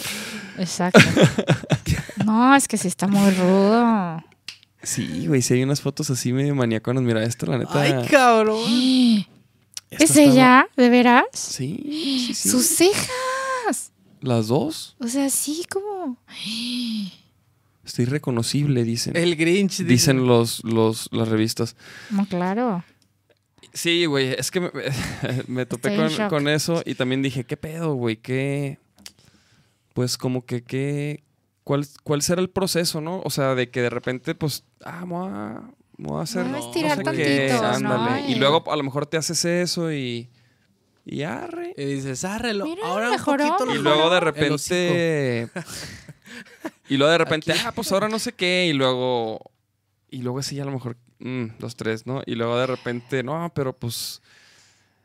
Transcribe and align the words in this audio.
exacto. 0.59 0.99
No, 2.25 2.55
es 2.55 2.68
que 2.68 2.77
sí 2.77 2.87
está 2.87 3.07
muy 3.09 3.31
rudo. 3.31 4.23
Sí, 4.83 5.27
güey, 5.27 5.42
sí 5.42 5.55
hay 5.55 5.62
unas 5.62 5.81
fotos 5.81 6.11
así 6.11 6.33
medio 6.33 6.55
maníaconas. 6.55 7.03
Mira, 7.03 7.23
esta, 7.25 7.46
la 7.46 7.59
neta... 7.59 7.81
Ay, 7.81 8.07
cabrón. 8.11 8.59
esta 9.90 10.05
¿Es 10.05 10.16
ella? 10.16 10.68
¿De 10.76 10.88
veras? 10.88 11.24
Sí, 11.33 11.81
sí, 11.85 12.35
sí. 12.35 12.48
Sus 12.48 12.66
cejas. 12.66 13.92
Las 14.20 14.48
dos. 14.48 14.96
O 15.00 15.09
sea, 15.09 15.29
sí, 15.31 15.64
como... 15.70 16.16
Está 17.85 18.03
irreconocible, 18.03 18.85
dicen. 18.85 19.16
El 19.16 19.35
Grinch. 19.37 19.79
dice. 19.79 19.85
Dicen 19.85 20.26
los, 20.26 20.62
los, 20.64 21.09
las 21.12 21.29
revistas. 21.29 21.76
No, 22.11 22.26
claro. 22.26 22.85
Sí, 23.72 24.05
güey, 24.07 24.33
es 24.33 24.50
que 24.50 24.61
me, 24.61 24.70
me 25.48 25.66
topé 25.66 25.94
Estoy 25.94 26.29
con, 26.29 26.48
eso 26.48 26.83
y 26.85 26.94
también 26.94 27.22
dije, 27.22 27.44
¿qué 27.44 27.57
pedo, 27.57 27.94
güey? 27.94 28.16
¿Qué? 28.16 28.79
Pues 29.94 30.16
como 30.16 30.44
que, 30.44 30.62
¿qué? 30.62 31.24
¿Cuál, 31.64 31.87
¿Cuál 32.03 32.22
será 32.22 32.40
el 32.40 32.50
proceso, 32.50 33.00
no? 33.00 33.20
O 33.24 33.31
sea, 33.31 33.55
de 33.55 33.70
que 33.70 33.81
de 33.81 33.90
repente, 33.90 34.35
pues, 34.35 34.64
ah, 34.85 35.05
voy 35.07 35.29
a, 35.31 35.62
me 36.00 36.08
voy 36.08 36.20
a 36.20 36.22
hacer 36.22 36.46
no 36.46 36.56
estirar 36.58 36.96
sé 36.96 37.04
qué, 37.12 37.48
tantito, 37.50 37.62
¿no? 37.62 37.94
ándale. 37.94 38.20
Y 38.28 38.32
Y- 38.32 38.34
luego 38.36 38.64
a 38.72 38.76
lo 38.76 38.82
mejor 38.82 39.06
te 39.06 39.16
haces 39.16 39.44
eso 39.44 39.92
y... 39.92 40.28
Y 41.04 41.22
arre. 41.22 41.74
Y 41.76 41.84
dices, 41.84 42.24
árrelo. 42.24 42.64
Mira, 42.66 42.86
ahora 42.86 43.06
un 43.06 43.12
mejoró, 43.12 43.56
poquito 43.56 43.74
Y 43.74 43.78
luego 43.78 44.10
de 44.10 44.20
repente... 44.20 45.48
y 46.88 46.96
luego 46.96 47.10
de 47.12 47.18
repente, 47.18 47.52
Aquí. 47.52 47.60
ah, 47.64 47.72
pues 47.72 47.90
ahora 47.92 48.08
no 48.08 48.18
sé 48.18 48.32
qué. 48.32 48.66
Y 48.68 48.72
luego... 48.72 49.40
Y 50.10 50.22
luego 50.22 50.42
sí, 50.42 50.58
a 50.58 50.64
lo 50.64 50.72
mejor, 50.72 50.96
mm, 51.20 51.44
dos, 51.58 51.76
tres, 51.76 52.06
¿no? 52.06 52.22
Y 52.26 52.34
luego 52.34 52.58
de 52.58 52.66
repente, 52.66 53.22
no, 53.22 53.50
pero 53.54 53.72
pues... 53.76 54.20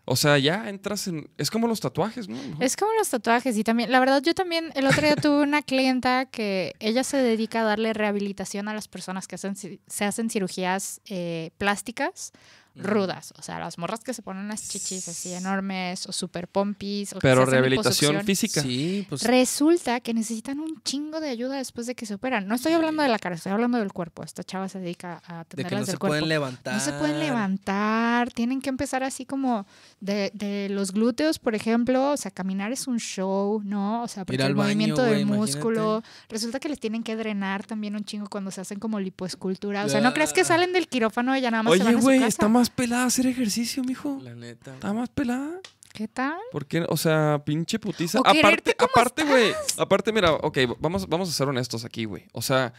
O 0.06 0.16
sea, 0.16 0.38
ya 0.38 0.70
entras 0.70 1.08
en... 1.08 1.30
Es 1.38 1.50
como 1.50 1.68
los 1.68 1.80
tatuajes, 1.80 2.30
¿no? 2.30 2.38
Es 2.60 2.76
como 2.78 2.94
los 2.94 3.10
tatuajes 3.10 3.58
y 3.58 3.64
también, 3.64 3.92
la 3.92 4.00
verdad, 4.00 4.22
yo 4.22 4.36
también 4.36 4.72
el 4.76 4.86
otro 4.86 5.02
día 5.02 5.16
tuve 5.16 5.42
una 5.42 5.64
clienta 5.64 6.26
que 6.26 6.76
ella 6.80 7.04
se 7.04 7.18
dedica 7.18 7.62
a 7.62 7.64
darle 7.64 7.94
rehabilitación 7.94 8.68
a 8.68 8.74
las 8.74 8.88
personas 8.88 9.28
que 9.28 9.36
hacen, 9.36 9.56
se 9.56 10.06
hacen 10.06 10.30
cirugías 10.30 11.02
eh, 11.08 11.52
plásticas 11.58 12.34
rudas. 12.76 13.34
O 13.38 13.42
sea, 13.42 13.60
las 13.60 13.78
morras 13.78 14.02
que 14.02 14.14
se 14.14 14.22
ponen 14.22 14.48
las 14.48 14.68
chichis 14.68 15.08
así 15.08 15.34
enormes 15.34 16.08
o 16.08 16.12
super 16.12 16.48
pompis. 16.48 17.14
O 17.14 17.16
se 17.16 17.22
Pero 17.22 17.46
rehabilitación 17.46 18.24
física. 18.24 18.62
Sí, 18.62 19.06
pues... 19.10 19.24
Resulta 19.24 20.00
que 20.02 20.14
necesitan 20.14 20.60
un 20.60 20.82
chingo 20.84 21.20
de 21.20 21.30
ayuda 21.30 21.58
después 21.58 21.88
de 21.88 21.96
que 21.96 22.06
se 22.06 22.16
operan. 22.16 22.48
No 22.48 22.56
estoy 22.56 22.74
hablando 22.74 23.04
de 23.04 23.10
la 23.10 23.20
cara, 23.20 23.36
estoy 23.36 23.52
hablando 23.52 23.78
del 23.78 23.94
cuerpo. 23.94 24.24
Esta 24.24 24.44
chava 24.44 24.68
se 24.70 24.80
dedica 24.80 25.22
a 25.26 25.34
de 25.34 25.40
atenderlas 25.40 25.70
que 25.70 25.76
no 25.76 25.80
del 25.80 25.86
se 25.88 25.98
cuerpo. 25.98 26.12
pueden 26.12 26.30
levantar. 26.30 26.74
No 26.74 26.80
se 26.80 26.94
pueden 26.94 27.20
levantar, 27.20 28.32
tienen 28.32 28.62
que 28.62 28.70
empezar 28.70 29.04
así 29.04 29.26
como 29.26 29.66
de, 30.00 30.32
de 30.34 30.70
los 30.70 30.92
glúteos, 30.92 31.40
por 31.40 31.56
ejemplo, 31.56 32.12
o 32.12 32.18
sea, 32.18 32.32
caminar 32.32 32.72
es 32.72 32.88
un 32.88 33.00
show, 33.00 33.62
¿no? 33.64 34.04
O 34.04 34.08
sea, 34.08 34.26
porque 34.26 34.42
al 34.42 34.50
el 34.50 34.56
baño, 34.56 34.68
movimiento 34.68 35.02
del 35.04 35.22
imagínate. 35.22 35.40
músculo, 35.40 36.04
resulta 36.30 36.60
que 36.60 36.70
les 36.70 36.80
tienen 36.80 37.04
que 37.04 37.16
drenar 37.16 37.66
también 37.66 37.96
un 37.96 38.04
chingo 38.04 38.28
cuando 38.30 38.52
se 38.52 38.62
hacen 38.62 38.80
como 38.80 39.00
lipoescultura, 39.00 39.86
o 39.86 39.90
sea, 39.90 40.02
¿no 40.02 40.14
crees 40.14 40.34
que 40.34 40.44
salen 40.44 40.74
del 40.74 40.88
quirófano 40.88 41.36
y 41.38 41.42
ya 41.42 41.52
nada 41.52 41.64
más 41.64 41.74
se 41.74 41.82
Oye, 41.82 41.86
van 41.86 41.96
a 41.98 42.02
su 42.02 42.08
casa? 42.08 42.28
está 42.28 42.48
más 42.48 42.65
pelada 42.70 43.06
hacer 43.06 43.28
ejercicio, 43.28 43.84
mijo. 43.84 44.20
La 44.22 44.36
neta. 44.36 44.74
Está 44.74 44.94
más 44.94 45.10
pelada. 45.10 45.60
¿Qué 45.94 46.08
tal? 46.10 46.38
¿Por 46.52 46.66
qué? 46.66 46.86
O 46.90 46.98
sea, 46.98 47.42
pinche 47.46 47.80
putiza. 47.80 48.20
O 48.20 48.24
quererte 48.24 48.72
Aparte, 48.72 48.76
como 48.76 48.92
aparte, 48.92 49.24
güey. 49.24 49.54
Aparte, 49.78 50.12
mira, 50.12 50.34
ok, 50.34 50.58
vamos, 50.80 51.08
vamos 51.08 51.30
a 51.30 51.32
ser 51.32 51.48
honestos 51.48 51.86
aquí, 51.86 52.04
güey. 52.04 52.26
O 52.34 52.42
sea, 52.42 52.74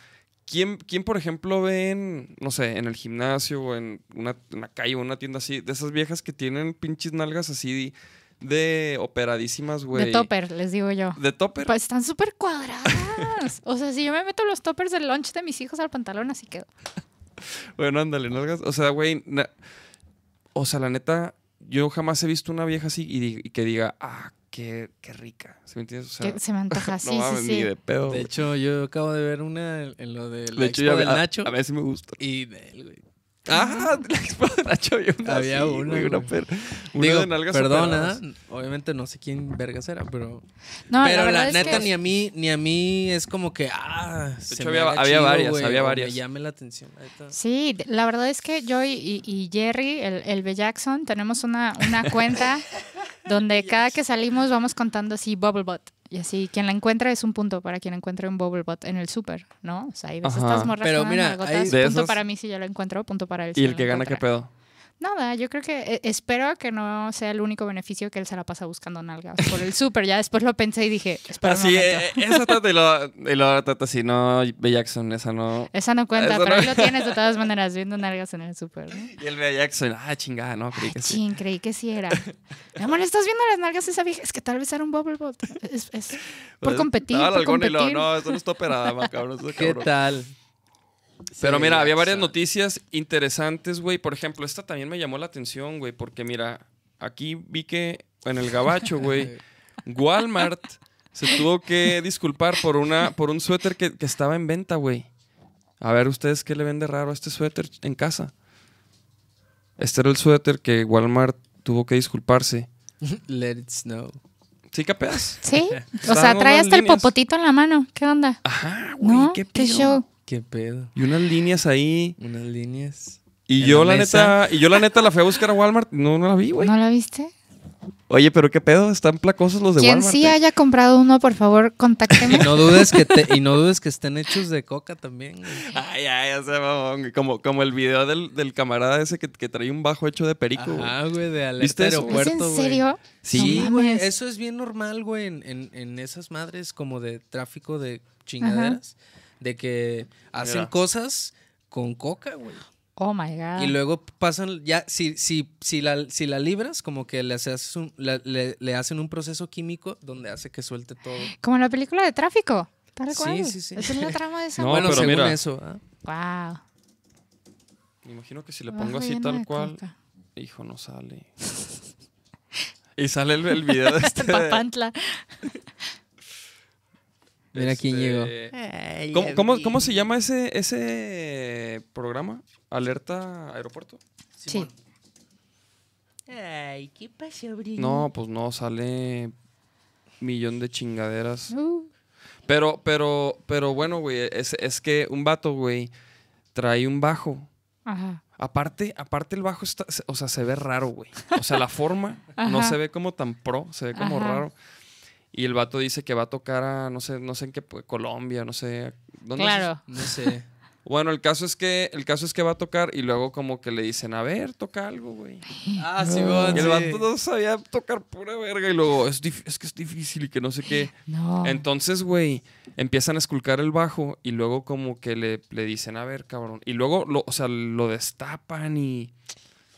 ¿quién, 0.44 0.76
¿quién, 0.76 1.02
por 1.02 1.16
ejemplo, 1.16 1.62
ve 1.62 1.90
en, 1.90 2.36
no 2.40 2.50
sé, 2.50 2.76
en 2.76 2.86
el 2.86 2.94
gimnasio 2.94 3.62
o 3.62 3.74
en 3.74 4.02
una, 4.14 4.36
en 4.52 4.60
la 4.60 4.68
calle 4.68 4.96
o 4.96 5.00
una 5.00 5.18
tienda 5.18 5.38
así, 5.38 5.62
de 5.62 5.72
esas 5.72 5.92
viejas 5.92 6.20
que 6.20 6.34
tienen 6.34 6.74
pinches 6.74 7.14
nalgas 7.14 7.48
así 7.48 7.94
de 8.40 8.98
operadísimas, 9.00 9.84
güey? 9.84 10.06
De 10.06 10.12
topper, 10.12 10.52
les 10.52 10.72
digo 10.72 10.90
yo. 10.92 11.14
De 11.18 11.32
topper. 11.32 11.66
Pues 11.66 11.82
están 11.82 12.02
súper 12.02 12.34
cuadradas. 12.34 13.62
o 13.64 13.76
sea, 13.76 13.92
si 13.92 14.04
yo 14.04 14.12
me 14.12 14.24
meto 14.24 14.44
los 14.44 14.62
toppers 14.62 14.90
del 14.90 15.08
lunch 15.08 15.32
de 15.32 15.42
mis 15.42 15.60
hijos 15.60 15.80
al 15.80 15.90
pantalón, 15.90 16.30
así 16.30 16.46
quedo. 16.46 16.66
Bueno, 17.76 18.00
ándale, 18.00 18.30
nalgas. 18.30 18.60
O 18.62 18.72
sea, 18.72 18.90
güey. 18.90 19.22
na- 19.26 19.50
O 20.52 20.64
sea, 20.66 20.80
la 20.80 20.90
neta, 20.90 21.34
yo 21.68 21.90
jamás 21.90 22.22
he 22.22 22.26
visto 22.26 22.52
una 22.52 22.64
vieja 22.64 22.86
así 22.86 23.06
y, 23.08 23.50
que 23.50 23.64
diga, 23.64 23.94
ah, 24.00 24.32
qué, 24.50 24.90
qué 25.00 25.12
rica. 25.12 25.58
¿Sí 25.64 25.74
me 25.76 25.82
entiendes? 25.82 26.10
O 26.10 26.14
sea, 26.14 26.32
que 26.32 26.38
se 26.40 26.52
me 26.52 26.58
antoja, 26.60 26.92
no 26.92 26.98
sí, 26.98 27.18
mames, 27.18 27.40
sí, 27.40 27.48
ni 27.48 27.54
sí. 27.56 27.62
de 27.62 27.76
pedo. 27.76 28.10
De 28.10 28.20
hecho, 28.20 28.56
yo 28.56 28.84
acabo 28.84 29.12
de 29.12 29.22
ver 29.22 29.42
una 29.42 29.82
en 29.82 30.14
lo 30.14 30.30
de 30.30 30.50
la 30.52 30.60
De 30.60 30.66
hecho, 30.66 30.82
expo 30.82 30.94
ya 30.94 30.96
del 30.96 31.08
a, 31.08 31.16
Nacho. 31.16 31.44
a 31.46 31.50
ver 31.50 31.64
si 31.64 31.72
me 31.72 31.82
gusta. 31.82 32.14
Y 32.18 32.46
de 32.46 32.68
él, 32.70 32.84
güey. 32.84 32.96
Ah, 33.48 33.96
de 34.00 34.08
la 34.64 34.74
de 34.74 34.96
había 34.96 35.14
una. 35.18 35.36
Había 35.36 35.58
así, 35.62 35.68
una, 35.68 35.90
güey, 35.90 36.04
una, 36.06 36.16
güey. 36.18 36.28
per- 36.28 36.46
una 36.94 37.02
Digo, 37.06 37.20
de 37.20 37.26
nalgas 37.26 37.52
perdona, 37.56 37.84
operadas. 37.86 38.20
obviamente 38.50 38.94
no 38.94 39.06
sé 39.06 39.18
quién 39.18 39.56
vergas 39.56 39.88
era, 39.88 40.04
pero... 40.04 40.42
No, 40.90 41.04
pero 41.04 41.24
la 41.26 41.30
la, 41.46 41.52
neta 41.52 41.78
que- 41.78 41.84
ni 41.84 41.92
a 41.92 41.98
mí, 41.98 42.30
ni 42.34 42.50
a 42.50 42.56
mí 42.56 43.10
es 43.10 43.26
como 43.26 43.52
que, 43.52 43.68
ah, 43.72 44.32
se 44.40 44.54
hecho, 44.54 44.64
me 44.64 44.70
había- 44.78 44.82
haga 44.90 45.00
había 45.00 45.16
chido, 45.18 45.22
varias, 45.22 45.50
güey, 45.50 45.64
había 45.64 45.80
o 45.80 45.84
me 45.84 45.88
varias. 45.88 46.14
llame 46.14 46.40
la 46.40 46.48
atención. 46.48 46.90
Sí, 47.30 47.74
de- 47.76 47.84
la 47.88 48.06
verdad 48.06 48.28
es 48.28 48.42
que 48.42 48.62
yo 48.62 48.82
y, 48.84 49.22
Jerry, 49.52 50.00
el, 50.00 50.22
el 50.26 50.42
B. 50.42 50.54
Jackson, 50.54 51.04
tenemos 51.04 51.44
una, 51.44 51.72
una 51.86 52.10
cuenta 52.10 52.58
donde 53.28 53.64
cada 53.64 53.90
que 53.90 54.04
salimos 54.04 54.50
vamos 54.50 54.74
contando 54.74 55.14
así 55.14 55.36
Bubblebot. 55.36 55.82
Y 56.10 56.18
así, 56.18 56.48
quien 56.52 56.66
la 56.66 56.72
encuentra 56.72 57.10
es 57.10 57.24
un 57.24 57.32
punto 57.32 57.60
para 57.60 57.80
quien 57.80 57.94
encuentre 57.94 58.28
un 58.28 58.38
Bubblebot 58.38 58.84
en 58.84 58.96
el 58.96 59.08
súper, 59.08 59.46
¿no? 59.62 59.88
O 59.88 59.94
sea, 59.94 60.10
ahí 60.10 60.20
ves 60.20 60.36
Ajá. 60.36 60.40
estas 60.46 60.66
morras 60.66 60.84
Pero 60.86 61.04
mira, 61.04 61.30
nalgotas, 61.30 61.54
hay- 61.54 61.70
De 61.70 61.84
punto 61.86 62.06
para 62.06 62.22
mí 62.24 62.36
si 62.36 62.48
yo 62.48 62.58
lo 62.58 62.64
encuentro, 62.64 63.02
punto 63.04 63.26
para 63.26 63.46
él 63.46 63.52
Y 63.56 63.64
el 63.64 63.70
lo 63.72 63.76
que 63.76 63.86
gana, 63.86 64.04
¿qué 64.04 64.14
encuentra. 64.14 64.28
pedo? 64.40 64.48
Nada, 64.98 65.34
yo 65.34 65.50
creo 65.50 65.62
que 65.62 65.80
eh, 65.82 66.00
espero 66.04 66.56
que 66.56 66.72
no 66.72 67.12
sea 67.12 67.30
el 67.30 67.42
único 67.42 67.66
beneficio 67.66 68.10
que 68.10 68.18
él 68.18 68.26
se 68.26 68.34
la 68.34 68.44
pasa 68.44 68.64
buscando 68.64 69.02
nalgas 69.02 69.36
por 69.50 69.60
el 69.60 69.74
súper. 69.74 70.06
Ya 70.06 70.16
después 70.16 70.42
lo 70.42 70.54
pensé 70.54 70.86
y 70.86 70.88
dije, 70.88 71.20
espera 71.28 71.52
un 71.54 71.60
Así, 71.60 71.74
momento. 71.74 71.98
eh, 72.00 72.10
esa 72.34 72.46
tata 72.46 72.70
y 72.70 72.72
lo, 72.72 73.04
y 73.30 73.34
lo 73.34 73.62
tata 73.62 73.84
así, 73.84 74.02
no, 74.02 74.42
B. 74.56 74.70
Jackson, 74.70 75.12
esa 75.12 75.34
no. 75.34 75.68
Esa 75.74 75.94
no 75.94 76.06
cuenta, 76.06 76.36
Eso 76.36 76.44
pero 76.44 76.56
no- 76.56 76.62
ahí 76.62 76.66
lo 76.66 76.74
tienes 76.74 77.04
de 77.04 77.12
todas 77.12 77.36
maneras, 77.36 77.74
viendo 77.74 77.98
nalgas 77.98 78.32
en 78.32 78.40
el 78.40 78.56
súper, 78.56 78.94
¿no? 78.94 79.08
Y 79.22 79.26
el 79.26 79.36
B. 79.36 79.54
Jackson, 79.54 79.94
ah, 79.98 80.16
chingada, 80.16 80.56
no, 80.56 80.70
creí 80.70 80.90
que 80.92 81.02
sí. 81.02 81.14
Chin, 81.16 81.34
creí 81.34 81.58
que 81.58 81.74
sí 81.74 81.90
era. 81.90 82.08
Mi 82.78 82.82
amor, 82.84 82.98
¿estás 83.00 83.26
viendo 83.26 83.42
las 83.50 83.58
nalgas 83.58 83.84
de 83.84 83.92
esa 83.92 84.02
vieja? 84.02 84.22
Es 84.22 84.32
que 84.32 84.40
tal 84.40 84.58
vez 84.58 84.72
era 84.72 84.82
un 84.82 84.90
bubblebot. 84.92 85.36
Es, 85.70 85.90
es 85.92 86.08
por 86.08 86.18
Pues, 86.70 86.76
competir, 86.76 87.18
por 87.18 87.26
algona 87.38 87.66
y 87.66 87.70
lo, 87.70 87.78
competir. 87.80 87.96
no, 87.98 88.16
esto 88.16 88.30
no 88.30 88.36
está 88.38 88.50
operada, 88.52 89.08
cabrón, 89.10 89.32
esto 89.36 89.48
¿Qué 89.48 89.66
cabrón. 89.66 89.84
tal? 89.84 90.24
Pero 91.40 91.56
Sí, 91.56 91.62
mira, 91.62 91.80
había 91.80 91.94
varias 91.94 92.18
noticias 92.18 92.80
interesantes, 92.90 93.80
güey. 93.80 93.98
Por 93.98 94.12
ejemplo, 94.12 94.44
esta 94.44 94.64
también 94.64 94.88
me 94.88 94.98
llamó 94.98 95.18
la 95.18 95.26
atención, 95.26 95.78
güey, 95.78 95.92
porque 95.92 96.24
mira, 96.24 96.66
aquí 96.98 97.34
vi 97.34 97.64
que 97.64 98.04
en 98.24 98.38
el 98.38 98.50
gabacho, 98.50 98.98
güey, 99.00 99.38
Walmart 99.86 100.60
se 101.12 101.26
tuvo 101.36 101.60
que 101.60 102.02
disculpar 102.02 102.54
por 102.60 102.76
una 102.76 103.12
por 103.12 103.30
un 103.30 103.40
suéter 103.40 103.76
que, 103.76 103.96
que 103.96 104.06
estaba 104.06 104.36
en 104.36 104.46
venta, 104.46 104.76
güey. 104.76 105.06
A 105.80 105.92
ver, 105.92 106.08
ustedes 106.08 106.44
qué 106.44 106.54
le 106.54 106.64
ven 106.64 106.78
de 106.78 106.86
raro 106.86 107.10
a 107.10 107.14
este 107.14 107.30
suéter 107.30 107.70
en 107.82 107.94
casa. 107.94 108.32
Este 109.78 110.00
era 110.00 110.10
el 110.10 110.16
suéter 110.16 110.60
que 110.60 110.84
Walmart 110.84 111.36
tuvo 111.62 111.84
que 111.84 111.94
disculparse. 111.94 112.68
Let 113.26 113.58
it 113.58 113.70
snow. 113.70 114.10
¿Sí 114.72 114.84
capeas? 114.84 115.38
Sí, 115.40 115.68
o 116.08 116.14
sea, 116.14 116.36
trae 116.38 116.58
hasta 116.58 116.76
el 116.76 116.84
popotito 116.84 117.36
en 117.36 117.42
la 117.42 117.52
mano. 117.52 117.86
¿Qué 117.94 118.06
onda? 118.06 118.40
Ajá, 118.44 118.94
güey, 118.98 119.16
¿No? 119.16 119.32
qué 119.32 119.44
¿Qué 119.44 119.66
show? 119.66 120.06
¿Qué 120.26 120.42
pedo? 120.42 120.88
Y 120.94 121.02
unas 121.02 121.22
líneas 121.22 121.64
ahí. 121.66 122.14
Unas 122.20 122.42
líneas. 122.42 123.20
Y 123.48 123.64
yo 123.64 123.84
la 123.84 123.96
neta, 123.96 124.48
y 124.50 124.58
yo 124.58 124.68
la 124.68 124.78
neta 124.80 125.00
la 125.00 125.10
fui 125.12 125.20
a 125.20 125.24
buscar 125.24 125.48
a 125.50 125.52
Walmart, 125.54 125.88
no, 125.92 126.18
no 126.18 126.26
la 126.28 126.34
vi, 126.34 126.50
güey. 126.50 126.68
¿No 126.68 126.76
la 126.76 126.88
viste? 126.90 127.28
Oye, 128.08 128.30
pero 128.32 128.50
qué 128.50 128.60
pedo, 128.60 128.90
están 128.90 129.18
placosos 129.18 129.62
los 129.62 129.74
de 129.76 129.80
Quien 129.80 129.94
Walmart. 129.96 130.12
sí 130.12 130.24
eh? 130.26 130.30
haya 130.30 130.50
comprado 130.52 131.00
uno, 131.00 131.18
por 131.20 131.34
favor, 131.34 131.72
Y 131.72 131.76
contácteme. 131.76 132.38
no 132.38 132.56
dudes 132.56 132.90
que 132.92 133.04
te, 133.04 133.26
y 133.36 133.40
no 133.40 133.56
dudes 133.56 133.80
que 133.80 133.88
estén 133.88 134.16
hechos 134.18 134.48
de 134.48 134.64
coca 134.64 134.94
también. 134.96 135.36
güey. 135.38 135.50
Ay, 135.74 136.06
ay, 136.06 136.32
o 136.38 136.42
sea, 136.44 136.58
mamón, 136.60 137.00
güey, 137.00 137.12
como, 137.12 137.40
como 137.40 137.62
el 137.62 137.72
video 137.72 138.04
del, 138.06 138.34
del 138.34 138.52
camarada 138.52 139.00
ese 139.00 139.18
que, 139.18 139.28
que 139.28 139.48
traía 139.48 139.70
un 139.72 139.82
bajo 139.84 140.08
hecho 140.08 140.26
de 140.26 140.34
perico. 140.34 140.64
güey. 140.66 140.82
Ajá, 140.82 141.04
güey, 141.06 141.30
de 141.30 141.44
alerta 141.46 141.62
¿Viste 141.62 141.86
eso? 141.86 141.98
¿Es 141.98 142.02
aeropuerto, 142.02 142.32
en 142.32 142.38
güey. 142.38 142.56
serio? 142.56 142.98
Sí, 143.22 143.60
No 143.64 143.70
güey, 143.72 143.90
eso 143.92 144.26
es 144.28 144.38
bien 144.38 144.56
normal, 144.56 145.04
güey, 145.04 145.26
en, 145.26 145.42
en- 145.44 145.70
en 145.72 145.98
esas 146.00 146.32
madres 146.32 146.72
como 146.72 146.98
de 147.00 147.18
tráfico 147.20 147.78
de 147.78 148.00
chingaderas. 148.24 148.96
De 149.40 149.56
que 149.56 150.06
hacen 150.32 150.60
Mira. 150.60 150.70
cosas 150.70 151.34
con 151.68 151.94
coca, 151.94 152.34
güey. 152.34 152.54
Oh 152.94 153.12
my 153.12 153.36
God. 153.36 153.60
Y 153.62 153.66
luego 153.66 154.04
pasan, 154.18 154.64
ya, 154.64 154.82
si, 154.88 155.18
si, 155.18 155.50
si, 155.60 155.82
la, 155.82 156.08
si 156.08 156.26
la 156.26 156.38
libras, 156.38 156.80
como 156.82 157.06
que 157.06 157.22
le, 157.22 157.34
haces 157.34 157.76
un- 157.76 157.92
la- 157.98 158.22
le, 158.24 158.56
le 158.58 158.74
hacen 158.74 158.98
un 158.98 159.10
proceso 159.10 159.48
químico 159.50 159.98
donde 160.00 160.30
hace 160.30 160.50
que 160.50 160.62
suelte 160.62 160.94
todo. 160.94 161.14
Como 161.42 161.56
en 161.56 161.62
la 161.62 161.68
película 161.68 162.02
de 162.04 162.12
tráfico. 162.12 162.68
¿Tal 162.94 163.10
Sí, 163.10 163.16
cual? 163.22 163.44
sí, 163.44 163.60
sí. 163.60 163.74
Es 163.76 163.94
la 163.96 164.10
trama 164.10 164.40
de 164.40 164.46
esa. 164.48 164.62
No, 164.62 164.70
bueno, 164.70 164.86
pero 164.88 165.00
según 165.00 165.14
mira. 165.16 165.30
eso. 165.30 165.60
¿ah? 165.62 165.76
Wow. 166.54 166.60
Me 168.04 168.12
imagino 168.12 168.42
que 168.42 168.52
si 168.52 168.64
le 168.64 168.72
pongo 168.72 168.96
así 168.98 169.20
tal 169.20 169.44
cual. 169.44 169.76
Hijo, 170.34 170.64
no 170.64 170.78
sale. 170.78 171.26
y 172.96 173.08
sale 173.08 173.34
el, 173.34 173.46
el 173.46 173.64
video 173.64 173.92
de 173.92 173.98
este. 174.06 174.24
Papantla. 174.24 174.90
Mira 177.60 177.76
quién 177.76 177.96
llegó. 177.98 178.24
este, 178.24 179.12
¿Cómo, 179.12 179.34
cómo, 179.34 179.62
cómo 179.62 179.80
se 179.80 179.94
llama 179.94 180.16
ese, 180.16 180.56
ese 180.58 181.82
programa? 181.92 182.42
¿Alerta 182.70 183.52
Aeropuerto? 183.54 183.98
Sí. 184.36 184.66
Ay, 186.28 186.88
¿qué 186.88 187.08
pasó? 187.08 187.48
No, 187.78 188.10
pues 188.12 188.28
no, 188.28 188.50
sale 188.52 189.30
millón 190.20 190.58
de 190.58 190.68
chingaderas. 190.68 191.52
Uh, 191.52 191.88
Pero, 192.46 192.80
pero, 192.84 193.38
pero 193.46 193.74
bueno, 193.74 193.98
güey, 194.00 194.28
es, 194.32 194.54
es 194.58 194.80
que 194.80 195.06
un 195.10 195.22
vato, 195.24 195.52
güey, 195.52 195.90
trae 196.52 196.86
un 196.86 197.00
bajo. 197.00 197.48
ajá. 197.84 198.22
Aparte, 198.38 198.92
aparte 198.98 199.34
el 199.34 199.42
bajo 199.42 199.64
está, 199.64 199.86
se- 199.88 200.02
o 200.06 200.14
sea, 200.14 200.28
se 200.28 200.44
ve 200.44 200.54
raro, 200.56 200.88
güey. 200.88 201.08
O 201.40 201.42
sea, 201.42 201.58
la 201.58 201.68
forma 201.68 202.18
no 202.36 202.62
se 202.62 202.76
ve 202.76 202.90
como 202.90 203.14
tan 203.14 203.32
pro, 203.32 203.66
se 203.70 203.86
ve 203.86 203.94
como 203.94 204.18
Ajá. 204.18 204.28
raro. 204.28 204.52
Y 205.36 205.44
el 205.44 205.52
vato 205.52 205.78
dice 205.78 206.02
que 206.02 206.14
va 206.14 206.22
a 206.22 206.30
tocar 206.30 206.64
a, 206.64 206.88
no 206.88 207.00
sé, 207.00 207.20
no 207.20 207.34
sé 207.34 207.44
en 207.44 207.52
qué, 207.52 207.62
Colombia, 207.62 208.44
no 208.44 208.54
sé. 208.54 208.94
¿dónde 209.20 209.44
es? 209.44 209.50
Claro. 209.50 209.82
No 209.86 210.00
sé. 210.00 210.44
Bueno, 210.88 211.10
el 211.10 211.20
caso 211.20 211.44
es 211.44 211.56
que, 211.56 211.90
el 211.92 212.04
caso 212.04 212.24
es 212.26 212.32
que 212.32 212.42
va 212.42 212.52
a 212.52 212.58
tocar 212.58 212.90
y 212.94 213.02
luego 213.02 213.32
como 213.32 213.60
que 213.60 213.72
le 213.72 213.82
dicen, 213.82 214.14
a 214.14 214.22
ver, 214.22 214.54
toca 214.54 214.86
algo, 214.86 215.14
güey. 215.14 215.40
Ah, 215.80 216.06
sí, 216.06 216.20
Y 216.20 216.58
el 216.60 216.68
vato 216.68 216.98
no 217.00 217.18
sabía 217.18 217.58
tocar 217.58 218.02
pura 218.02 218.36
verga 218.36 218.70
y 218.70 218.72
luego, 218.72 219.08
es, 219.08 219.20
es 219.44 219.58
que 219.58 219.66
es 219.66 219.74
difícil 219.74 220.22
y 220.22 220.28
que 220.28 220.40
no 220.40 220.52
sé 220.52 220.62
qué. 220.62 220.90
No. 221.06 221.44
Entonces, 221.44 222.04
güey, 222.04 222.44
empiezan 222.76 223.16
a 223.16 223.18
esculcar 223.18 223.58
el 223.58 223.72
bajo 223.72 224.16
y 224.22 224.30
luego 224.30 224.64
como 224.64 225.00
que 225.00 225.16
le, 225.16 225.40
le 225.50 225.64
dicen, 225.64 225.96
a 225.96 226.04
ver, 226.04 226.24
cabrón. 226.24 226.60
Y 226.64 226.74
luego, 226.74 227.04
lo, 227.04 227.24
o 227.26 227.32
sea, 227.32 227.48
lo 227.48 227.88
destapan 227.88 228.76
y, 228.76 229.12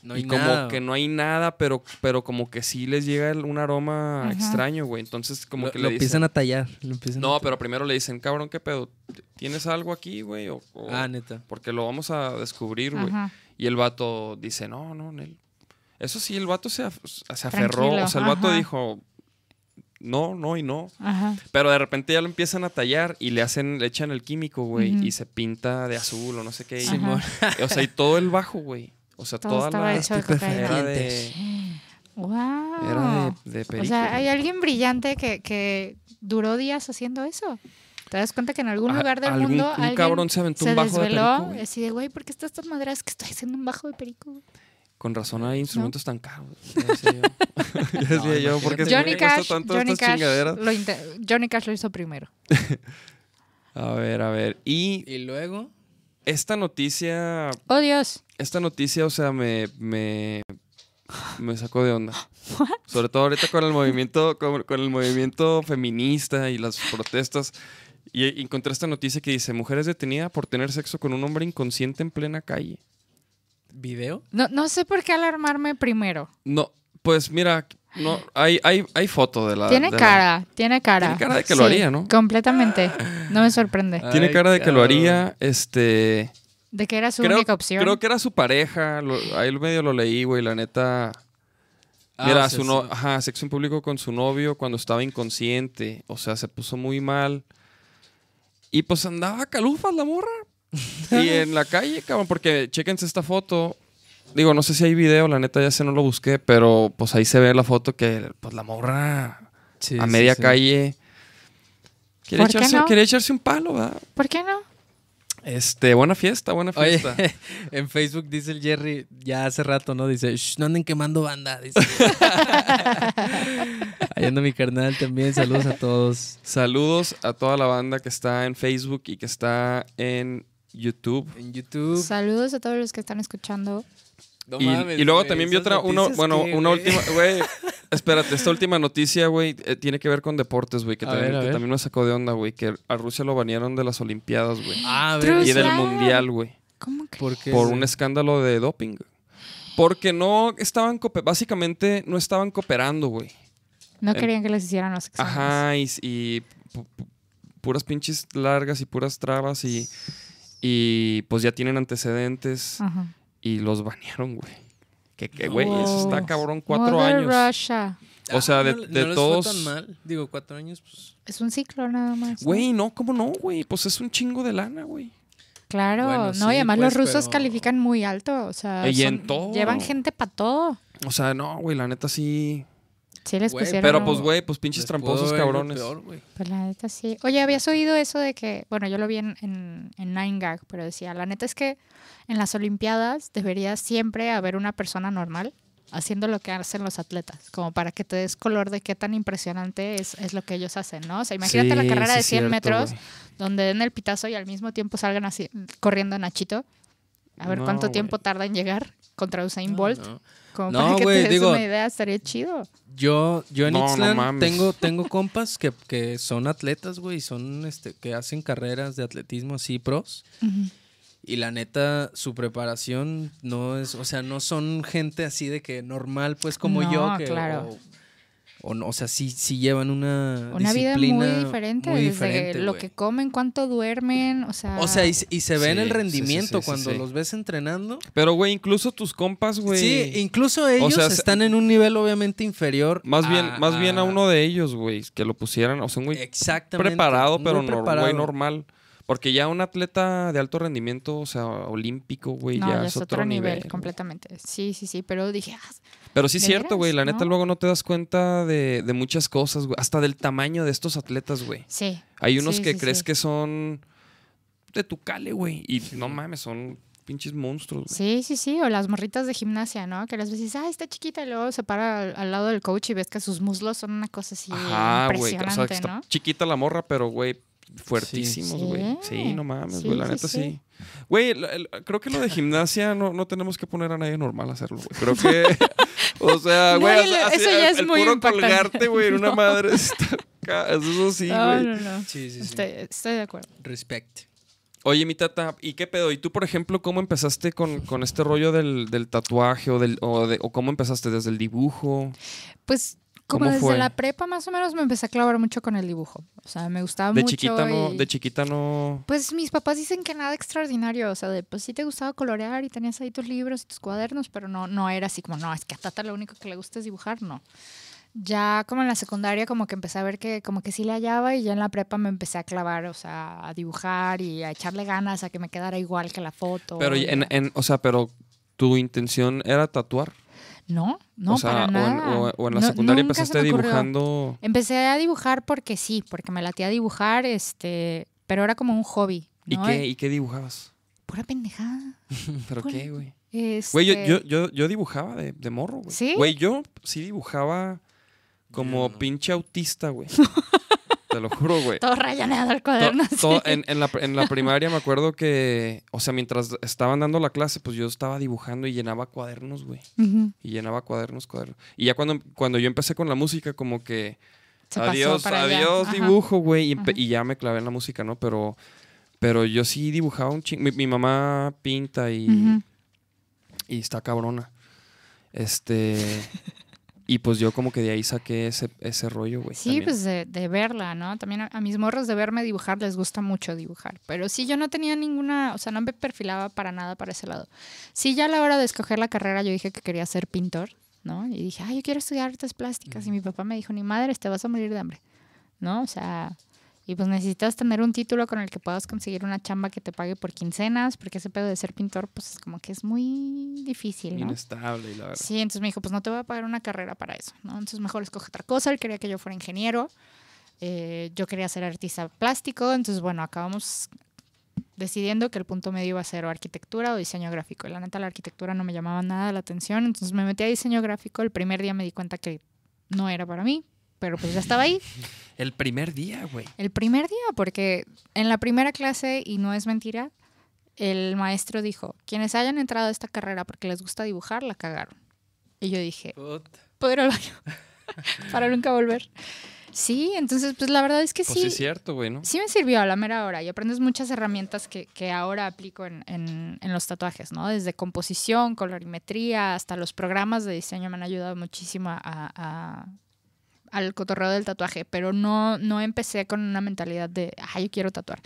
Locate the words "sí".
2.63-2.87, 16.21-16.37, 92.83-92.89, 109.81-109.97, 110.35-110.43, 176.35-176.41, 182.09-182.65, 183.25-183.39, 186.89-187.19, 202.09-202.13, 229.07-229.31, 229.31-229.59, 236.59-236.63, 236.63-236.67, 236.91-236.99, 239.79-240.13, 254.39-254.75, 254.75-254.87, 254.87-255.01, 256.29-256.37, 261.69-261.99, 262.57-262.63, 262.75-262.79, 262.99-263.05, 267.97-268.23, 268.23-268.37, 268.37-268.61, 279.03-279.09, 279.17-279.35, 279.81-279.85, 280.07-280.13, 280.29-280.61, 291.13-291.29, 292.03-292.31, 292.31-292.33, 292.33-292.41, 311.63-311.75, 320.73-320.83, 335.77-336.05, 345.91-346.15, 346.83-347.01, 369.65-369.91, 379.57-379.71, 384.29-384.47, 387.95-388.15, 405.23-405.39, 439.71-440.13, 441.35-441.41, 441.43-441.47, 442.25-442.39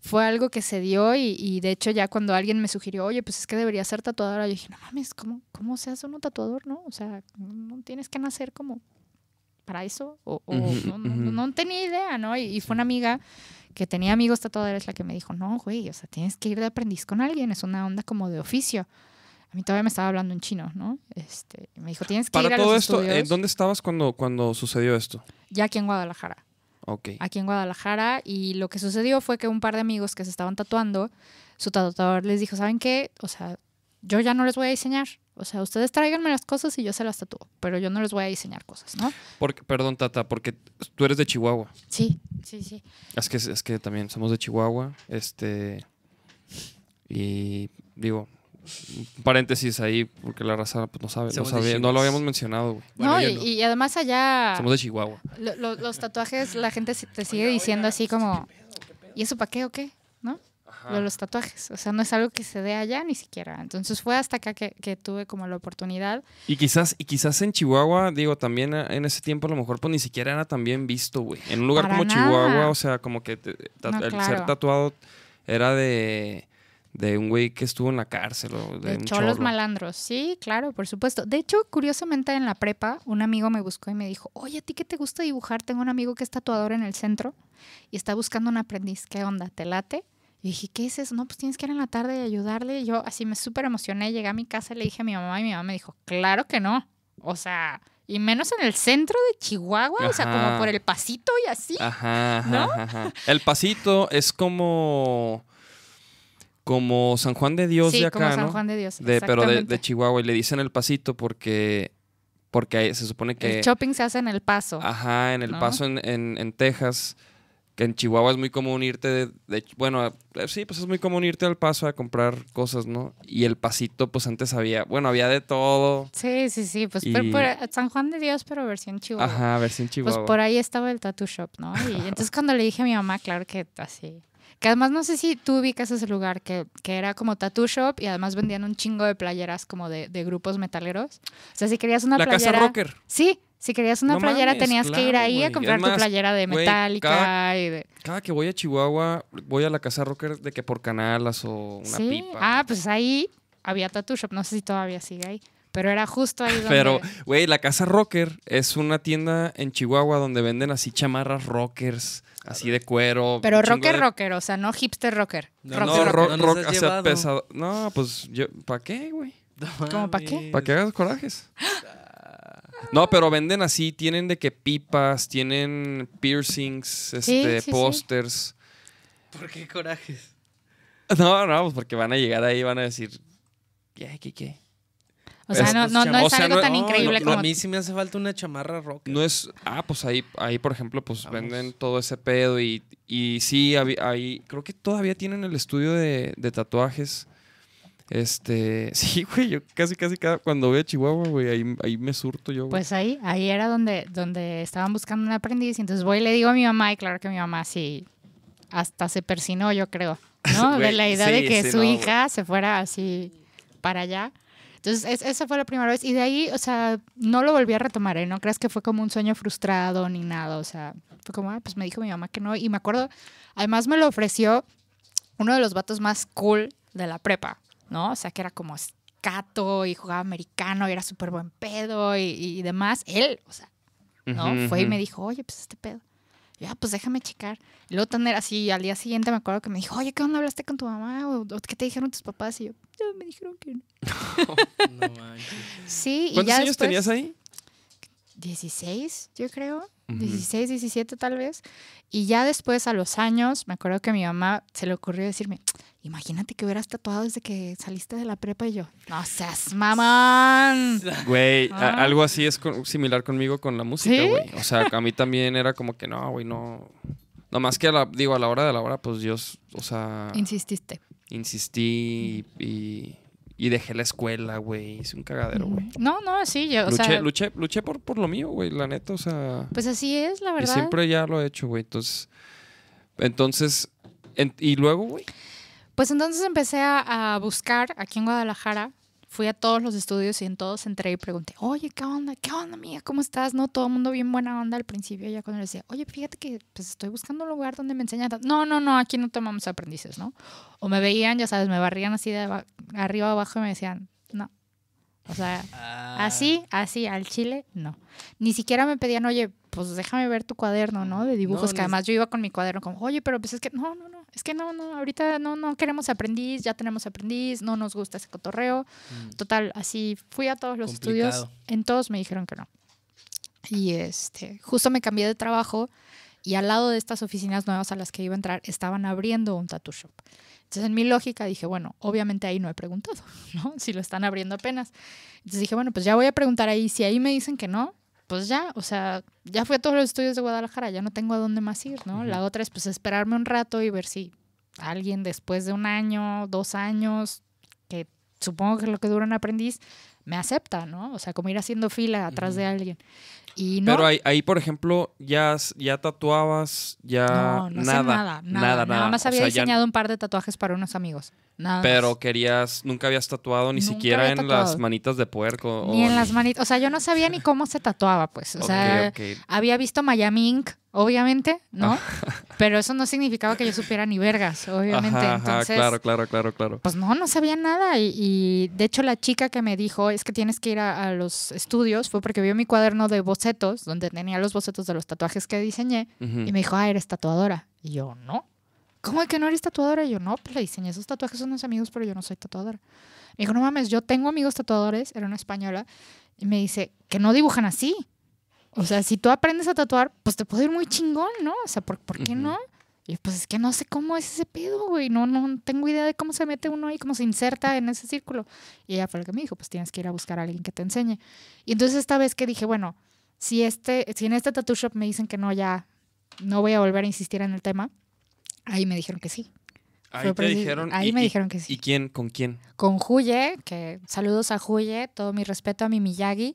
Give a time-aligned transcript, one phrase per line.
[0.00, 3.22] Fue algo que se dio y, y de hecho ya cuando alguien me sugirió, oye,
[3.22, 6.18] pues es que debería ser tatuadora, yo dije, no mames, ¿cómo, cómo se hace uno
[6.18, 6.82] tatuador, no?
[6.86, 8.80] O sea, no tienes que nacer como
[9.64, 10.54] para eso o, o
[10.86, 12.36] no, no- no tenía idea, ¿no?
[12.36, 13.20] Y, y fue una amiga
[13.74, 16.58] que tenía amigos tatuadores la que me dijo, no, güey, o sea, tienes que ir
[16.58, 18.88] de aprendiz con alguien, es una onda como de oficio.
[19.52, 20.98] A mí todavía me estaba hablando en chino, ¿no?
[21.14, 23.18] Este, me dijo, tienes que ir Para a todo los esto, estudios.
[23.18, 25.22] ¿en ¿dónde estabas cuando, cuando sucedió esto?
[25.50, 26.42] Ya aquí en Guadalajara.
[26.86, 27.10] Ok.
[27.20, 28.22] Aquí en Guadalajara.
[28.24, 31.10] Y lo que sucedió fue que un par de amigos que se estaban tatuando,
[31.58, 33.10] su tatuador les dijo, ¿saben qué?
[33.20, 33.58] O sea,
[34.00, 35.06] yo ya no les voy a diseñar.
[35.34, 37.46] O sea, ustedes tráiganme las cosas y yo se las tatúo.
[37.60, 39.12] Pero yo no les voy a diseñar cosas, ¿no?
[39.38, 40.54] Porque, perdón, Tata, porque
[40.94, 41.70] tú eres de Chihuahua.
[41.88, 42.82] Sí, sí, sí.
[43.14, 44.94] Es que, es que también somos de Chihuahua.
[45.08, 45.84] Este.
[47.08, 48.28] Y digo,
[49.22, 51.32] paréntesis ahí, porque la raza pues, no sabe.
[51.34, 52.84] No, sabía- lo habíamos mencionado, güey.
[52.96, 53.42] Bueno, no, y, no.
[53.42, 55.20] y además allá Somos de Chihuahua.
[55.38, 58.48] lo- lo- los tatuajes, la gente te sigue diciendo así como,
[59.14, 59.90] ¿y eso para qué o qué?
[60.22, 60.38] ¿No?
[60.90, 61.70] lo los tatuajes.
[61.70, 63.60] O sea, no es algo que se dé allá ni siquiera.
[63.60, 66.24] Entonces fue hasta acá que, que tuve como la oportunidad.
[66.48, 69.78] Y quizás, y quizás en Chihuahua, digo, también eh, en ese tiempo a lo mejor
[69.78, 71.40] pues ni siquiera era tan bien visto, güey.
[71.50, 72.24] En un lugar Para como nada.
[72.26, 74.26] Chihuahua, o sea, como que te- ta- No, el claro.
[74.26, 74.92] ser tatuado
[75.46, 76.48] era de,
[76.92, 79.42] de un güey que estuvo en la cárcel o de, De un cholos cholo.
[79.44, 79.96] malandros.
[79.96, 81.24] Sí, claro, por supuesto.
[81.24, 84.62] De hecho, curiosamente en la prepa, un amigo me buscó y me dijo, oye, ¿a
[84.62, 85.62] ti qué te gusta dibujar?
[85.62, 87.34] Tengo un amigo que es tatuador en el centro
[87.90, 89.06] y está buscando un aprendiz.
[89.06, 89.48] ¿Qué onda?
[89.48, 90.04] ¿Te late?
[90.42, 91.14] Y dije, ¿qué es eso?
[91.14, 92.80] No, pues tienes que ir en la tarde y ayudarle.
[92.80, 94.12] Y yo así me súper emocioné.
[94.12, 95.94] Llegué a mi casa y le dije a mi mamá y mi mamá me dijo,
[96.04, 96.86] claro que no.
[97.20, 101.32] O sea, y menos en el centro de Chihuahua, o sea, como por el pasito
[101.46, 101.76] y así.
[101.80, 102.62] Ajá, ajá, ¿No?
[102.64, 103.12] ajá, ajá.
[103.28, 105.44] El pasito es como
[106.64, 108.52] como San Juan de Dios sí, de acá, como San ¿no?
[108.52, 108.98] Juan de Dios.
[109.00, 111.92] De- pero de, de Chihuahua y le dicen el pasito porque
[112.50, 114.78] porque se supone que El shopping se hace en el paso.
[114.82, 115.58] Ajá, en el ¿no?
[115.58, 117.16] paso en, en, en Texas,
[117.74, 120.98] que en Chihuahua es muy común irte de, de- bueno, eh, sí, pues es muy
[120.98, 123.14] común irte al paso a comprar cosas, ¿no?
[123.26, 126.10] Y el pasito, pues antes había, bueno, había de todo.
[126.12, 129.32] Sí, sí, sí, pues Y- por San Juan de Dios, pero versión Chihuahua.
[129.34, 130.18] Ajá, a ver si en Chihuahua.
[130.18, 131.72] Pues por ahí estaba el tattoo shop, ¿no?
[131.88, 134.22] Y entonces cuando le dije a mi mamá, claro que así.
[134.62, 137.96] Que además no sé si tú ubicas ese lugar, que, que era como tattoo shop
[138.00, 141.20] y además vendían un chingo de playeras como de, de grupos metaleros.
[141.26, 142.52] O sea, si querías una La playera.
[142.52, 142.96] casa rocker.
[143.08, 146.32] Sí, si querías una No playera mames, tenías que ir ahí a comprar tu playera
[146.32, 147.86] de Metallica cada- y de.
[148.04, 151.78] Cada que voy a Chihuahua, voy a la casa rocker de que por canalas o
[151.78, 152.08] una sí.
[152.08, 152.38] pipa.
[152.40, 153.28] Ah, pues ahí
[153.64, 154.32] había tattoo shop.
[154.32, 155.40] No sé si todavía sigue ahí.
[155.72, 156.68] Pero era justo ahí donde.
[156.68, 162.22] Pero, güey, la casa rocker es una tienda en Chihuahua donde venden así chamarras rockers,
[162.44, 163.40] así de cuero.
[163.42, 165.50] Pero rocker, de- rocker, o sea, no hipster rocker.
[165.62, 166.14] No, rocker, No, rocker.
[166.14, 167.02] rock, No rock, has o sea, llevado.
[167.02, 167.46] pesado.
[167.52, 169.32] No, pues yo, ¿para qué, güey?
[169.90, 170.48] ¿Cómo pa' qué?
[170.50, 171.48] ¿Para que hagas corajes?
[172.92, 177.70] No, pero venden así, tienen de que pipas, tienen piercings, este, sí, sí.
[177.70, 178.54] pósters.
[179.30, 180.30] ¿Por qué corajes?
[181.16, 183.20] No, no, pues porque van a llegar ahí y van a decir,
[183.94, 184.56] ¿qué, qué, qué?
[185.48, 187.18] O sea, no, Estos no, no chavos- es o sea, algo no- tan no, increíble
[187.20, 187.38] no, como.
[187.38, 189.08] A mí sí me hace falta una chamarra rock.
[189.08, 191.40] No es, ah, pues ahí, ahí por ejemplo, pues Vamos.
[191.40, 196.32] venden todo ese pedo y, y sí, ahí, creo que todavía tienen el estudio de,
[196.36, 197.26] de tatuajes.
[198.10, 202.12] Este, sí, güey, yo casi, casi cada, cuando voy a Chihuahua, güey, ahí, ahí me
[202.12, 202.62] surto yo.
[202.66, 202.70] güey.
[202.70, 205.78] Pues ahí, ahí era donde, donde estaban buscando un aprendiz.
[205.78, 208.04] Y entonces voy y le digo a mi mamá, y claro que mi mamá sí,
[208.70, 210.18] hasta se persinó, yo creo,
[210.54, 210.78] ¿no?
[210.78, 211.94] de la idea de que sí, su no, güey.
[211.96, 213.32] hija se fuera así
[213.80, 214.30] para allá.
[214.84, 216.02] Entonces, es- esa fue la primera vez.
[216.02, 218.26] Y de ahí, o sea, no lo volví a retomar, ¿eh?
[218.26, 220.58] No creas que fue como un sueño frustrado ni nada.
[220.58, 222.56] O sea, fue como, ah, pues me dijo mi mamá que no.
[222.56, 223.08] Y me acuerdo,
[223.54, 224.64] además me lo ofreció
[225.38, 227.58] uno de los vatos más cool de la prepa,
[227.90, 228.10] ¿no?
[228.12, 232.22] O sea, que era como escato y jugaba americano y era súper buen pedo y,
[232.22, 233.04] y demás.
[233.06, 233.70] Él, o sea,
[234.26, 234.68] ¿no?
[234.68, 236.00] Fue y me dijo, oye, pues este pedo.
[236.62, 237.58] Y ah, pues déjame checar.
[237.88, 240.38] Y luego tener así, al día siguiente me acuerdo que me dijo, oye, ¿qué onda
[240.38, 241.28] hablaste con tu mamá?
[241.28, 242.60] ¿O, qué te dijeron tus papás?
[242.60, 243.80] Y yo, "Ya, me dijeron que no.
[244.92, 245.48] No manches.
[245.88, 247.34] Sí, y ¿Cuántos ya años después, tenías ahí?
[248.42, 249.88] 16, yo creo.
[250.08, 250.18] Ujú.
[250.18, 251.62] 16, 17 tal vez.
[252.10, 255.24] Y ya después, a los años, me acuerdo que a mi mamá se le ocurrió
[255.24, 255.60] decirme,
[256.02, 258.66] imagínate que hubieras tatuado desde que saliste de la prepa.
[258.66, 261.00] Y yo, no seas mamán.
[261.26, 262.02] Güey, Ah.
[262.04, 264.28] algo así es con- similar conmigo con la música, ¿Sí?
[264.28, 264.44] güey.
[264.54, 266.90] O sea, a mí también era como que no, güey, no.
[267.50, 269.34] No más que a la, digo, a la hora de la hora, pues yo,
[269.74, 271.00] o sea, Insististe.
[271.30, 273.18] insistí y, y,
[273.64, 274.98] y dejé la escuela, güey.
[275.00, 275.88] Hice un cagadero, güey.
[275.96, 278.88] No, no, sí, yo, o Luché, sea, luché, luché por, por lo mío, güey, la
[278.88, 279.68] neta, o sea.
[279.72, 280.74] pues así es, la Y verdad.
[280.74, 281.82] siempre ya lo he hecho, güey.
[281.84, 282.28] Entonces,
[283.18, 283.88] entonces,
[284.34, 285.24] en- y luego, güey.
[285.94, 288.90] Pues entonces empecé a, a buscar aquí en Guadalajara.
[289.32, 292.36] Fui a todos los estudios y en todos entré y pregunté, oye, ¿qué onda?
[292.36, 293.00] ¿Qué onda, amiga?
[293.00, 293.54] ¿Cómo estás?
[293.54, 295.26] No, todo el mundo bien buena onda al principio.
[295.30, 298.28] Ya cuando le decía, oye, fíjate que pues estoy buscando un lugar donde me enseñan.
[298.42, 300.34] No, no, no, aquí no tomamos aprendices, ¿no?
[300.80, 302.62] O me veían, ya sabes, me barrían así de
[302.94, 304.10] arriba abajo y me decían.
[305.28, 306.24] O sea, Ah.
[306.26, 307.96] así, así, al chile, no.
[308.38, 311.24] Ni siquiera me pedían, oye, pues déjame ver tu cuaderno, ¿no?
[311.24, 313.60] De dibujos, No, que además yo iba con mi cuaderno como, oye, pero pues es
[313.60, 317.06] que, no, no, no, es que no, no, ahorita no, no queremos aprendiz, ya tenemos
[317.06, 318.84] aprendiz, no nos gusta ese cotorreo.
[319.10, 319.30] Mm.
[319.36, 322.68] Total, así fui a todos los estudios, en todos me dijeron que no.
[323.70, 325.88] Y este, justo me cambié de trabajo
[326.42, 329.54] y al lado de estas oficinas nuevas a las que iba a entrar estaban abriendo
[329.54, 330.10] un tattoo shop.
[330.72, 333.74] Entonces, en mi lógica dije, bueno, obviamente ahí no he preguntado, ¿no?
[333.76, 334.90] Si lo están abriendo apenas.
[335.36, 336.88] Entonces dije, bueno, pues ya voy a preguntar ahí.
[336.88, 337.94] Si ahí me dicen que no,
[338.26, 341.34] pues ya, o sea, ya fui a todos los estudios de Guadalajara, ya no tengo
[341.34, 342.24] a dónde más ir, ¿no?
[342.24, 344.32] La otra es pues esperarme un rato y ver si
[344.78, 347.42] alguien después de un año, dos años,
[347.88, 348.06] que
[348.40, 349.78] supongo que es lo que dura un aprendiz,
[350.24, 351.12] me acepta, ¿no?
[351.12, 352.96] O sea, como ir haciendo fila atrás de alguien.
[353.54, 358.02] Y no, Pero ahí, ahí, por ejemplo, ya, ya tatuabas, ya no, no sé nada,
[358.02, 361.32] nada, nada, nada, más O había ya- diseñado un par de tatuajes para unos amigos.
[361.58, 362.18] Nada pero más.
[362.18, 365.86] querías, nunca habías tatuado ni Nunca siquiera en las manitas de puerco.
[365.90, 366.62] Ni o en las manitas.
[366.62, 368.56] O sea, yo no sabía ni cómo se tatuaba, pues.
[368.56, 369.12] O Ok, sea,
[369.48, 371.98] había visto Miami Ink, obviamente, ¿no?
[372.58, 375.18] Pero eso no significaba que yo supiera ni vergas, obviamente.
[375.18, 376.78] Ajá, ajá, Entonces, claro, claro, claro, claro.
[376.78, 377.98] pues no, no sabía nada.
[377.98, 381.08] Y, y, de hecho, la chica que me dijo es que tienes que ir a,
[381.08, 384.94] a los estudios fue porque vio mi cuaderno de bocetos, donde tenía los bocetos de
[384.94, 386.08] los tatuajes que diseñé.
[386.20, 386.40] Ujú.
[386.40, 387.66] Y me dijo, ah, eres tatuadora.
[387.82, 388.46] Y yo, no.
[389.00, 390.04] ¿Cómo que no eres tatuadora?
[390.04, 392.36] Y yo, no, pues le diseñé esos tatuajes a unos amigos, pero yo no soy
[392.36, 392.78] tatuadora.
[393.36, 395.86] Me dijo, no mames, yo tengo amigos tatuadores, era una española,
[396.38, 397.96] y me dice, que no dibujan así.
[398.74, 401.52] O sea, si tú aprendes a tatuar, pues te puede ir muy chingón, ¿no?
[401.64, 402.56] O sea, ¿por, por qué no?
[403.06, 405.10] Y pues es que no sé cómo es ese pedo, güey.
[405.10, 408.06] No, no tengo idea de cómo se mete uno ahí, cómo se inserta en ese
[408.06, 408.46] círculo.
[408.86, 410.62] Y ella fue la que me dijo, pues tienes que ir a buscar a alguien
[410.62, 411.18] que te enseñe.
[411.64, 412.94] Y entonces esta vez que dije, bueno,
[413.38, 415.86] si, este, si en este tattoo shop me dicen que no, ya
[416.42, 417.90] no voy a volver a insistir en el tema,
[418.64, 419.50] ahí me dijeron que sí.
[420.12, 420.90] Ahí te dijeron.
[420.92, 421.72] ahí y- me y- dijeron que sí.
[421.72, 422.08] ¿Y quién?
[422.08, 422.58] ¿Con quién?
[422.76, 426.54] Con Juye, que saludos a Juye, todo mi respeto a mi Miyagi.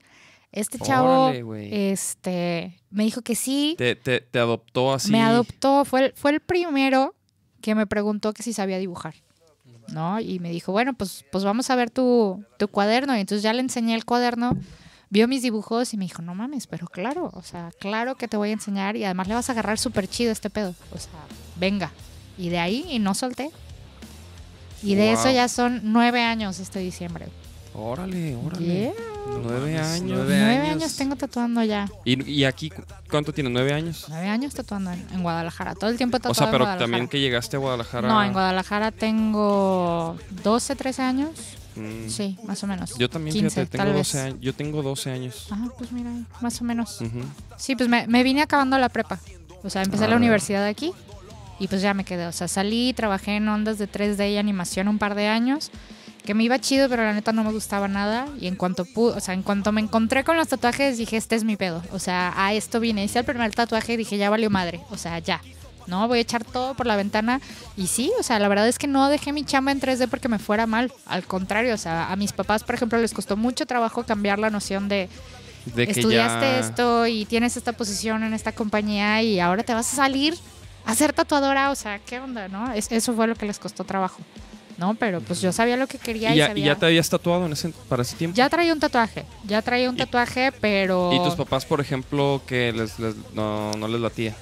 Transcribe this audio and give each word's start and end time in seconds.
Este 0.52 0.80
chavo 0.80 1.28
Órale, 1.28 1.92
este, 1.92 2.80
me 2.90 3.04
dijo 3.04 3.22
que 3.22 3.36
sí, 3.36 3.76
Te, 3.78 3.96
te, 3.96 4.22
te 4.22 4.40
adoptó 4.40 4.94
así. 4.94 5.12
me 5.12 5.22
adoptó, 5.22 5.86
fue 5.86 6.06
el, 6.06 6.14
fue 6.14 6.32
el 6.32 6.40
primero 6.40 7.14
que 7.62 7.76
me 7.76 7.86
preguntó 7.86 8.34
que 8.34 8.44
si 8.44 8.54
sabía 8.54 8.78
dibujar. 8.78 9.16
¿No? 9.90 10.20
Y 10.20 10.40
me 10.40 10.50
dijo, 10.52 10.74
bueno, 10.74 10.94
pues, 10.94 11.24
pues 11.32 11.46
vamos 11.46 11.70
a 11.70 11.76
ver 11.76 11.90
tu, 11.90 12.44
tu 12.58 12.68
cuaderno. 12.68 13.16
Y 13.16 13.22
entonces 13.22 13.42
ya 13.42 13.54
le 13.54 13.62
enseñé 13.62 13.96
el 13.96 14.04
cuaderno, 14.04 14.58
vio 15.10 15.28
mis 15.30 15.42
dibujos 15.42 15.94
y 15.94 15.98
me 15.98 16.04
dijo, 16.06 16.22
no 16.22 16.36
mames, 16.36 16.68
pero 16.68 16.88
claro, 16.88 17.32
o 17.34 17.42
sea, 17.42 17.72
claro 17.80 18.16
que 18.16 18.28
te 18.28 18.36
voy 18.36 18.50
a 18.50 18.54
enseñar 18.54 18.98
y 18.98 19.06
además 19.06 19.30
le 19.30 19.36
vas 19.36 19.48
a 19.48 19.54
agarrar 19.54 19.80
súper 19.80 20.08
chido 20.10 20.32
este 20.34 20.50
pedo. 20.50 20.76
O 20.92 20.98
sea, 20.98 21.12
venga. 21.56 21.92
Y 22.38 22.50
de 22.50 22.60
ahí, 22.60 22.86
y 22.90 23.00
no 23.00 23.14
solté. 23.14 23.50
Y 24.84 24.96
de 24.96 25.14
eso 25.14 25.32
ya 25.32 25.48
son 25.48 25.80
nueve 25.84 26.22
años 26.22 26.60
este 26.60 26.80
diciembre. 26.80 27.28
Órale, 27.74 28.36
órale. 28.36 28.66
Yeah. 28.66 28.94
Nueve 29.44 29.78
años. 29.78 30.02
nueve 30.04 30.36
Nueve 30.40 30.58
años. 30.58 30.76
años 30.84 30.96
tengo 30.98 31.16
tatuando 31.16 31.64
ya. 31.64 31.90
¿Y, 32.06 32.30
y 32.30 32.44
aquí 32.46 32.70
cu- 32.70 32.82
cuánto 33.10 33.34
tienes? 33.34 33.52
¿Nueve 33.54 33.74
años? 33.74 34.06
Nueve 34.10 34.28
años 34.28 34.54
tatuando 34.54 34.92
en, 34.92 35.06
en 35.14 35.22
Guadalajara. 35.24 35.76
Todo 35.76 35.90
el 35.90 35.98
tiempo 35.98 36.18
he 36.18 36.28
O 36.30 36.34
sea, 36.34 36.46
en 36.46 36.52
pero 36.52 36.64
Guadalajara. 36.66 36.80
también 36.80 37.08
que 37.08 37.20
llegaste 37.20 37.56
a 37.58 37.60
Guadalajara. 37.60 38.08
No, 38.08 38.24
en 38.24 38.34
Guadalajara 38.34 38.92
tengo 38.92 40.18
12, 40.44 40.76
13 40.76 41.02
años. 41.02 41.30
Mm. 41.76 42.10
Sí, 42.10 42.38
más 42.44 42.64
o 42.64 42.68
menos. 42.68 42.98
Yo 42.98 43.10
también, 43.10 43.34
15, 43.36 43.50
fíjate, 43.66 43.78
tengo 43.78 43.90
vez. 43.90 43.98
12 44.14 44.20
años. 44.22 44.38
Yo 44.42 44.54
tengo 44.56 44.82
12 44.82 45.12
años. 45.12 45.48
Ajá, 45.52 45.68
pues 45.78 45.92
mira, 45.92 46.10
más 46.42 46.60
o 46.62 46.64
menos. 46.64 47.02
Ujú. 47.02 47.22
Sí, 47.58 47.76
pues 47.76 47.88
me, 47.88 48.08
me 48.08 48.24
vine 48.24 48.42
acabando 48.42 48.78
la 48.80 48.90
prepa. 48.90 49.20
O 49.64 49.70
sea, 49.70 49.84
empecé 49.84 50.06
Ah. 50.06 50.08
la 50.10 50.16
universidad 50.16 50.66
aquí 50.66 50.92
y 51.60 51.68
pues 51.68 51.82
ya 51.82 51.94
me 51.94 52.04
quedé. 52.04 52.26
O 52.28 52.32
sea, 52.32 52.48
salí, 52.48 52.94
trabajé 52.94 53.36
en 53.36 53.48
ondas 53.48 53.78
de 53.78 53.88
3D 53.88 54.32
y 54.32 54.38
animación 54.38 54.88
un 54.88 54.98
par 54.98 55.14
de 55.14 55.28
años, 55.28 55.70
que 56.28 56.36
me 56.36 56.44
iba 56.44 56.60
chido, 56.60 56.88
pero 56.90 57.04
la 57.04 57.14
neta 57.14 57.32
no 57.32 57.44
me 57.44 57.52
gustaba 57.52 57.88
nada. 57.88 58.28
Y 58.40 58.46
en 58.48 58.56
cuanto 58.56 58.86
pude, 58.86 59.14
o 59.16 59.20
sea, 59.20 59.34
en 59.34 59.42
cuanto 59.42 59.72
me 59.72 59.82
encontré 59.82 60.24
con 60.24 60.38
los 60.38 60.48
tatuajes, 60.50 60.98
dije, 61.00 61.18
este 61.18 61.36
es 61.36 61.44
mi 61.44 61.56
pedo. 61.56 61.82
O 61.92 61.98
sea, 61.98 62.34
a 62.36 62.54
esto 62.54 62.80
vine. 62.80 63.04
Hice 63.04 63.20
el 63.20 63.26
primer 63.26 63.52
tatuaje 63.56 63.94
y 63.94 63.98
dije, 63.98 64.18
ya 64.18 64.30
valió 64.30 64.50
madre. 64.52 64.82
O 64.92 64.98
sea, 64.98 65.18
ya. 65.20 65.42
No, 65.88 66.06
voy 66.10 66.18
a 66.20 66.22
echar 66.22 66.44
todo 66.44 66.76
por 66.76 66.86
la 66.86 66.98
ventana. 66.98 67.40
Y 67.78 67.88
sí, 67.88 68.12
o 68.20 68.24
sea, 68.24 68.38
la 68.40 68.50
verdad 68.50 68.68
es 68.68 68.78
que 68.78 68.88
no 68.88 69.08
dejé 69.10 69.32
mi 69.32 69.46
chamba 69.46 69.72
en 69.72 69.80
3D 69.80 70.08
porque 70.10 70.28
me 70.28 70.38
fuera 70.38 70.68
mal. 70.68 70.92
Al 71.06 71.24
contrario, 71.24 71.74
o 71.74 71.78
sea, 71.78 72.12
a 72.12 72.16
mis 72.18 72.34
papás, 72.34 72.64
por 72.64 72.76
ejemplo, 72.76 73.00
les 73.00 73.14
costó 73.14 73.38
mucho 73.38 73.66
trabajo 73.66 74.04
cambiar 74.04 74.38
la 74.38 74.50
noción 74.50 74.90
de, 74.90 75.08
De 75.74 75.86
que 75.88 75.92
estudiaste 75.94 76.46
ya... 76.46 76.60
esto 76.60 77.08
y 77.08 77.24
tienes 77.26 77.56
esta 77.56 77.72
posición 77.72 78.24
en 78.24 78.34
esta 78.34 78.52
compañía 78.52 79.22
y 79.24 79.40
ahora 79.40 79.64
te 79.64 79.74
vas 79.74 79.92
a 79.94 79.96
salir 79.96 80.36
a 80.86 80.94
ser 80.94 81.14
tatuadora, 81.14 81.72
o 81.72 81.76
sea, 81.76 82.00
¿qué 82.00 82.20
onda, 82.20 82.48
no? 82.50 82.72
Es- 82.74 82.92
eso 82.92 83.14
fue 83.14 83.28
lo 83.28 83.36
que 83.36 83.46
les 83.46 83.58
costó 83.60 83.84
trabajo, 83.86 84.20
¿no? 84.78 84.96
Pero 84.96 85.22
pues 85.22 85.42
yo 85.42 85.52
sabía 85.52 85.78
lo 85.78 85.88
que 85.88 85.98
quería 85.98 86.32
¿Y 86.32 86.34
y, 86.34 86.38
ya, 86.38 86.48
sabía... 86.48 86.64
y 86.64 86.68
ya 86.68 86.76
te 86.76 86.86
habías 86.86 87.10
tatuado 87.10 87.46
en 87.46 87.54
ese, 87.54 87.70
para 87.90 88.02
ese 88.04 88.16
tiempo? 88.16 88.36
Ya 88.36 88.50
traía 88.50 88.74
un 88.74 88.80
tatuaje, 88.80 89.26
ya 89.46 89.62
traía 89.62 89.90
un 89.90 89.98
tatuaje, 89.98 90.52
pero... 90.62 91.12
¿Y 91.14 91.20
tus 91.24 91.36
papás, 91.36 91.66
por 91.66 91.82
ejemplo, 91.82 92.42
que 92.48 92.72
les, 92.72 92.98
les- 93.00 93.16
no, 93.34 93.72
no 93.74 93.88
les 93.88 94.00
latía? 94.02 94.36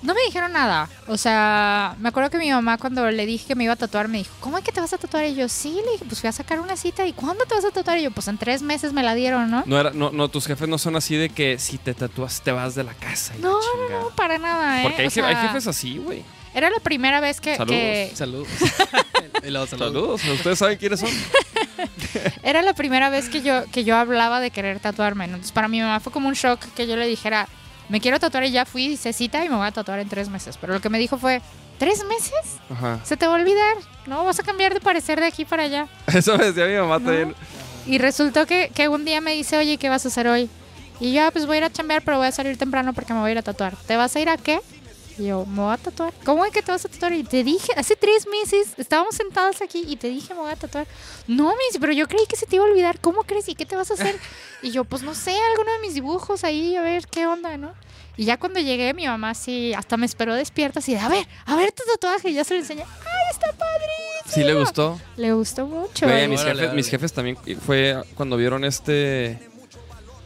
No 0.00 0.14
me 0.14 0.20
dijeron 0.26 0.52
nada. 0.52 0.88
O 1.08 1.16
sea, 1.16 1.96
me 1.98 2.08
acuerdo 2.10 2.30
que 2.30 2.38
mi 2.38 2.48
mamá 2.52 2.78
cuando 2.78 3.10
le 3.10 3.26
dije 3.26 3.48
que 3.48 3.54
me 3.56 3.64
iba 3.64 3.72
a 3.72 3.76
tatuar 3.76 4.06
me 4.06 4.18
dijo, 4.18 4.32
¿cómo 4.38 4.56
es 4.56 4.62
que 4.62 4.70
te 4.70 4.80
vas 4.80 4.92
a 4.92 4.98
tatuar? 4.98 5.26
Y 5.26 5.34
yo, 5.34 5.48
sí, 5.48 5.80
le 5.84 5.90
dije, 5.90 6.04
pues 6.04 6.20
fui 6.20 6.28
a 6.28 6.32
sacar 6.32 6.60
una 6.60 6.76
cita. 6.76 7.04
¿Y 7.04 7.12
cuándo 7.12 7.44
te 7.46 7.56
vas 7.56 7.64
a 7.64 7.70
tatuar? 7.72 7.98
Y 7.98 8.02
yo, 8.02 8.12
pues 8.12 8.28
en 8.28 8.38
tres 8.38 8.62
meses 8.62 8.92
me 8.92 9.02
la 9.02 9.16
dieron, 9.16 9.50
¿no? 9.50 9.64
No, 9.66 9.80
era, 9.80 9.90
no, 9.90 10.12
no, 10.12 10.28
tus 10.28 10.46
jefes 10.46 10.68
no 10.68 10.78
son 10.78 10.94
así 10.94 11.16
de 11.16 11.30
que 11.30 11.58
si 11.58 11.78
te 11.78 11.94
tatúas 11.94 12.40
te 12.42 12.52
vas 12.52 12.76
de 12.76 12.84
la 12.84 12.94
casa. 12.94 13.34
y 13.36 13.42
la 13.42 13.48
No, 13.48 13.58
no. 13.90 14.00
No, 14.02 14.10
para 14.10 14.38
nada, 14.38 14.82
¿eh? 14.82 14.84
Porque 14.84 15.02
hay, 15.02 15.34
O 15.34 15.40
jefes 15.48 15.66
así, 15.66 15.98
güey. 15.98 16.22
Era 16.54 16.70
la 16.70 16.78
primera 16.78 17.18
vez 17.20 17.40
que, 17.40 17.56
Saludos. 17.56 17.76
que- 17.76 18.12
Saludos. 18.14 18.48
Y 19.42 19.50
luego 19.50 19.66
saludos. 19.66 20.20
Saludos. 20.20 20.38
¿Ustedes 20.38 20.58
saben 20.58 20.78
quiénes 20.78 21.00
son? 21.00 21.10
era 22.42 22.62
la 22.62 22.74
primera 22.74 23.10
vez 23.10 23.28
que 23.28 23.42
yo, 23.42 23.64
que 23.72 23.84
yo 23.84 23.96
hablaba 23.96 24.40
de 24.40 24.50
querer 24.50 24.80
tatuarme. 24.80 25.26
¿no? 25.26 25.34
Entonces, 25.34 25.52
para 25.52 25.68
mi 25.68 25.80
mamá 25.80 26.00
fue 26.00 26.12
como 26.12 26.28
un 26.28 26.34
shock 26.34 26.60
que 26.74 26.86
yo 26.86 26.96
le 26.96 27.06
dijera, 27.06 27.48
me 27.88 28.00
quiero 28.00 28.18
tatuar 28.18 28.44
y 28.44 28.50
ya 28.50 28.64
fui, 28.64 28.84
hice 28.86 29.12
cita 29.12 29.44
y 29.44 29.48
me 29.48 29.56
voy 29.56 29.66
a 29.66 29.72
tatuar 29.72 29.98
en 30.00 30.08
tres 30.08 30.28
meses. 30.28 30.56
Pero 30.60 30.74
lo 30.74 30.80
que 30.80 30.88
me 30.90 30.98
dijo 30.98 31.18
fue, 31.18 31.40
¿tres 31.78 32.04
meses? 32.04 32.32
Ajá. 32.70 33.00
Se 33.04 33.16
te 33.16 33.26
va 33.26 33.34
a 33.34 33.40
olvidar, 33.40 33.76
¿no? 34.06 34.24
Vas 34.24 34.38
a 34.38 34.42
cambiar 34.42 34.74
de 34.74 34.80
parecer 34.80 35.20
de 35.20 35.26
aquí 35.26 35.44
para 35.44 35.64
allá. 35.64 35.86
Eso 36.06 36.36
me 36.36 36.44
decía 36.52 36.66
mi 36.66 36.74
mamá 36.76 36.98
No. 36.98 37.06
también. 37.06 37.34
Y 37.86 37.98
resultó 37.98 38.44
que, 38.46 38.70
que 38.74 38.88
un 38.88 39.04
día 39.04 39.20
me 39.20 39.32
dice, 39.34 39.56
oye, 39.56 39.78
¿qué 39.78 39.88
vas 39.88 40.04
a 40.04 40.08
hacer 40.08 40.28
hoy? 40.28 40.50
Y 41.00 41.12
yo, 41.14 41.24
"Ah, 41.24 41.30
pues 41.30 41.46
voy 41.46 41.54
a 41.54 41.58
ir 41.58 41.64
a 41.64 41.70
chambear, 41.72 42.02
pero 42.02 42.18
voy 42.18 42.26
a 42.26 42.32
salir 42.32 42.58
temprano 42.58 42.92
porque 42.92 43.14
me 43.14 43.20
voy 43.20 43.28
a 43.28 43.32
ir 43.32 43.38
a 43.38 43.42
tatuar. 43.42 43.76
¿Te 43.86 43.96
vas 43.96 44.14
a 44.16 44.20
ir 44.20 44.28
a 44.28 44.36
qué? 44.36 44.58
Y 45.18 45.26
yo, 45.26 45.44
me 45.46 45.62
voy 45.62 45.74
a 45.74 45.76
tatuar. 45.76 46.12
¿Cómo 46.24 46.44
es 46.44 46.52
que 46.52 46.62
te 46.62 46.70
vas 46.70 46.84
a 46.84 46.88
tatuar? 46.88 47.12
Y 47.12 47.24
te 47.24 47.42
dije, 47.42 47.72
hace 47.76 47.96
tres 47.96 48.26
meses 48.26 48.74
estábamos 48.76 49.16
sentados 49.16 49.60
aquí 49.62 49.84
y 49.86 49.96
te 49.96 50.08
dije, 50.08 50.32
me 50.34 50.40
voy 50.40 50.52
a 50.52 50.56
tatuar. 50.56 50.86
No, 51.26 51.52
dice, 51.68 51.80
pero 51.80 51.92
yo 51.92 52.06
creí 52.06 52.26
que 52.26 52.36
se 52.36 52.46
te 52.46 52.56
iba 52.56 52.64
a 52.64 52.68
olvidar. 52.68 53.00
¿Cómo 53.00 53.22
crees? 53.24 53.48
¿Y 53.48 53.54
qué 53.54 53.66
te 53.66 53.76
vas 53.76 53.90
a 53.90 53.94
hacer? 53.94 54.16
Y 54.60 54.72
yo, 54.72 54.82
pues 54.82 55.02
no 55.02 55.14
sé, 55.14 55.30
alguno 55.50 55.72
de 55.72 55.78
mis 55.78 55.94
dibujos 55.94 56.42
ahí, 56.42 56.74
a 56.74 56.82
ver 56.82 57.06
qué 57.06 57.28
onda, 57.28 57.56
¿no? 57.56 57.72
Y 58.16 58.24
ya 58.24 58.36
cuando 58.36 58.58
llegué, 58.58 58.92
mi 58.92 59.06
mamá 59.06 59.32
sí, 59.34 59.72
hasta 59.72 59.96
me 59.96 60.04
esperó 60.04 60.34
despierta, 60.34 60.80
así 60.80 60.94
de, 60.94 60.98
a 60.98 61.08
ver, 61.08 61.28
a 61.46 61.54
ver 61.54 61.70
tu 61.70 61.84
tatuaje. 61.84 62.30
Y 62.30 62.34
ya 62.34 62.42
se 62.42 62.54
lo 62.54 62.60
enseñé. 62.60 62.82
¡Ay, 62.82 63.30
está 63.30 63.52
padrísimo! 63.52 64.34
¿Sí 64.34 64.42
le 64.42 64.54
gustó? 64.54 65.00
Le 65.16 65.32
gustó 65.32 65.66
mucho. 65.66 66.06
Mis, 66.06 66.12
Órale, 66.12 66.28
jefes, 66.36 66.44
órale. 66.44 66.74
mis 66.74 66.88
jefes 66.88 67.12
también 67.12 67.38
fue 67.64 68.02
cuando 68.16 68.36
vieron 68.36 68.64
este. 68.64 69.38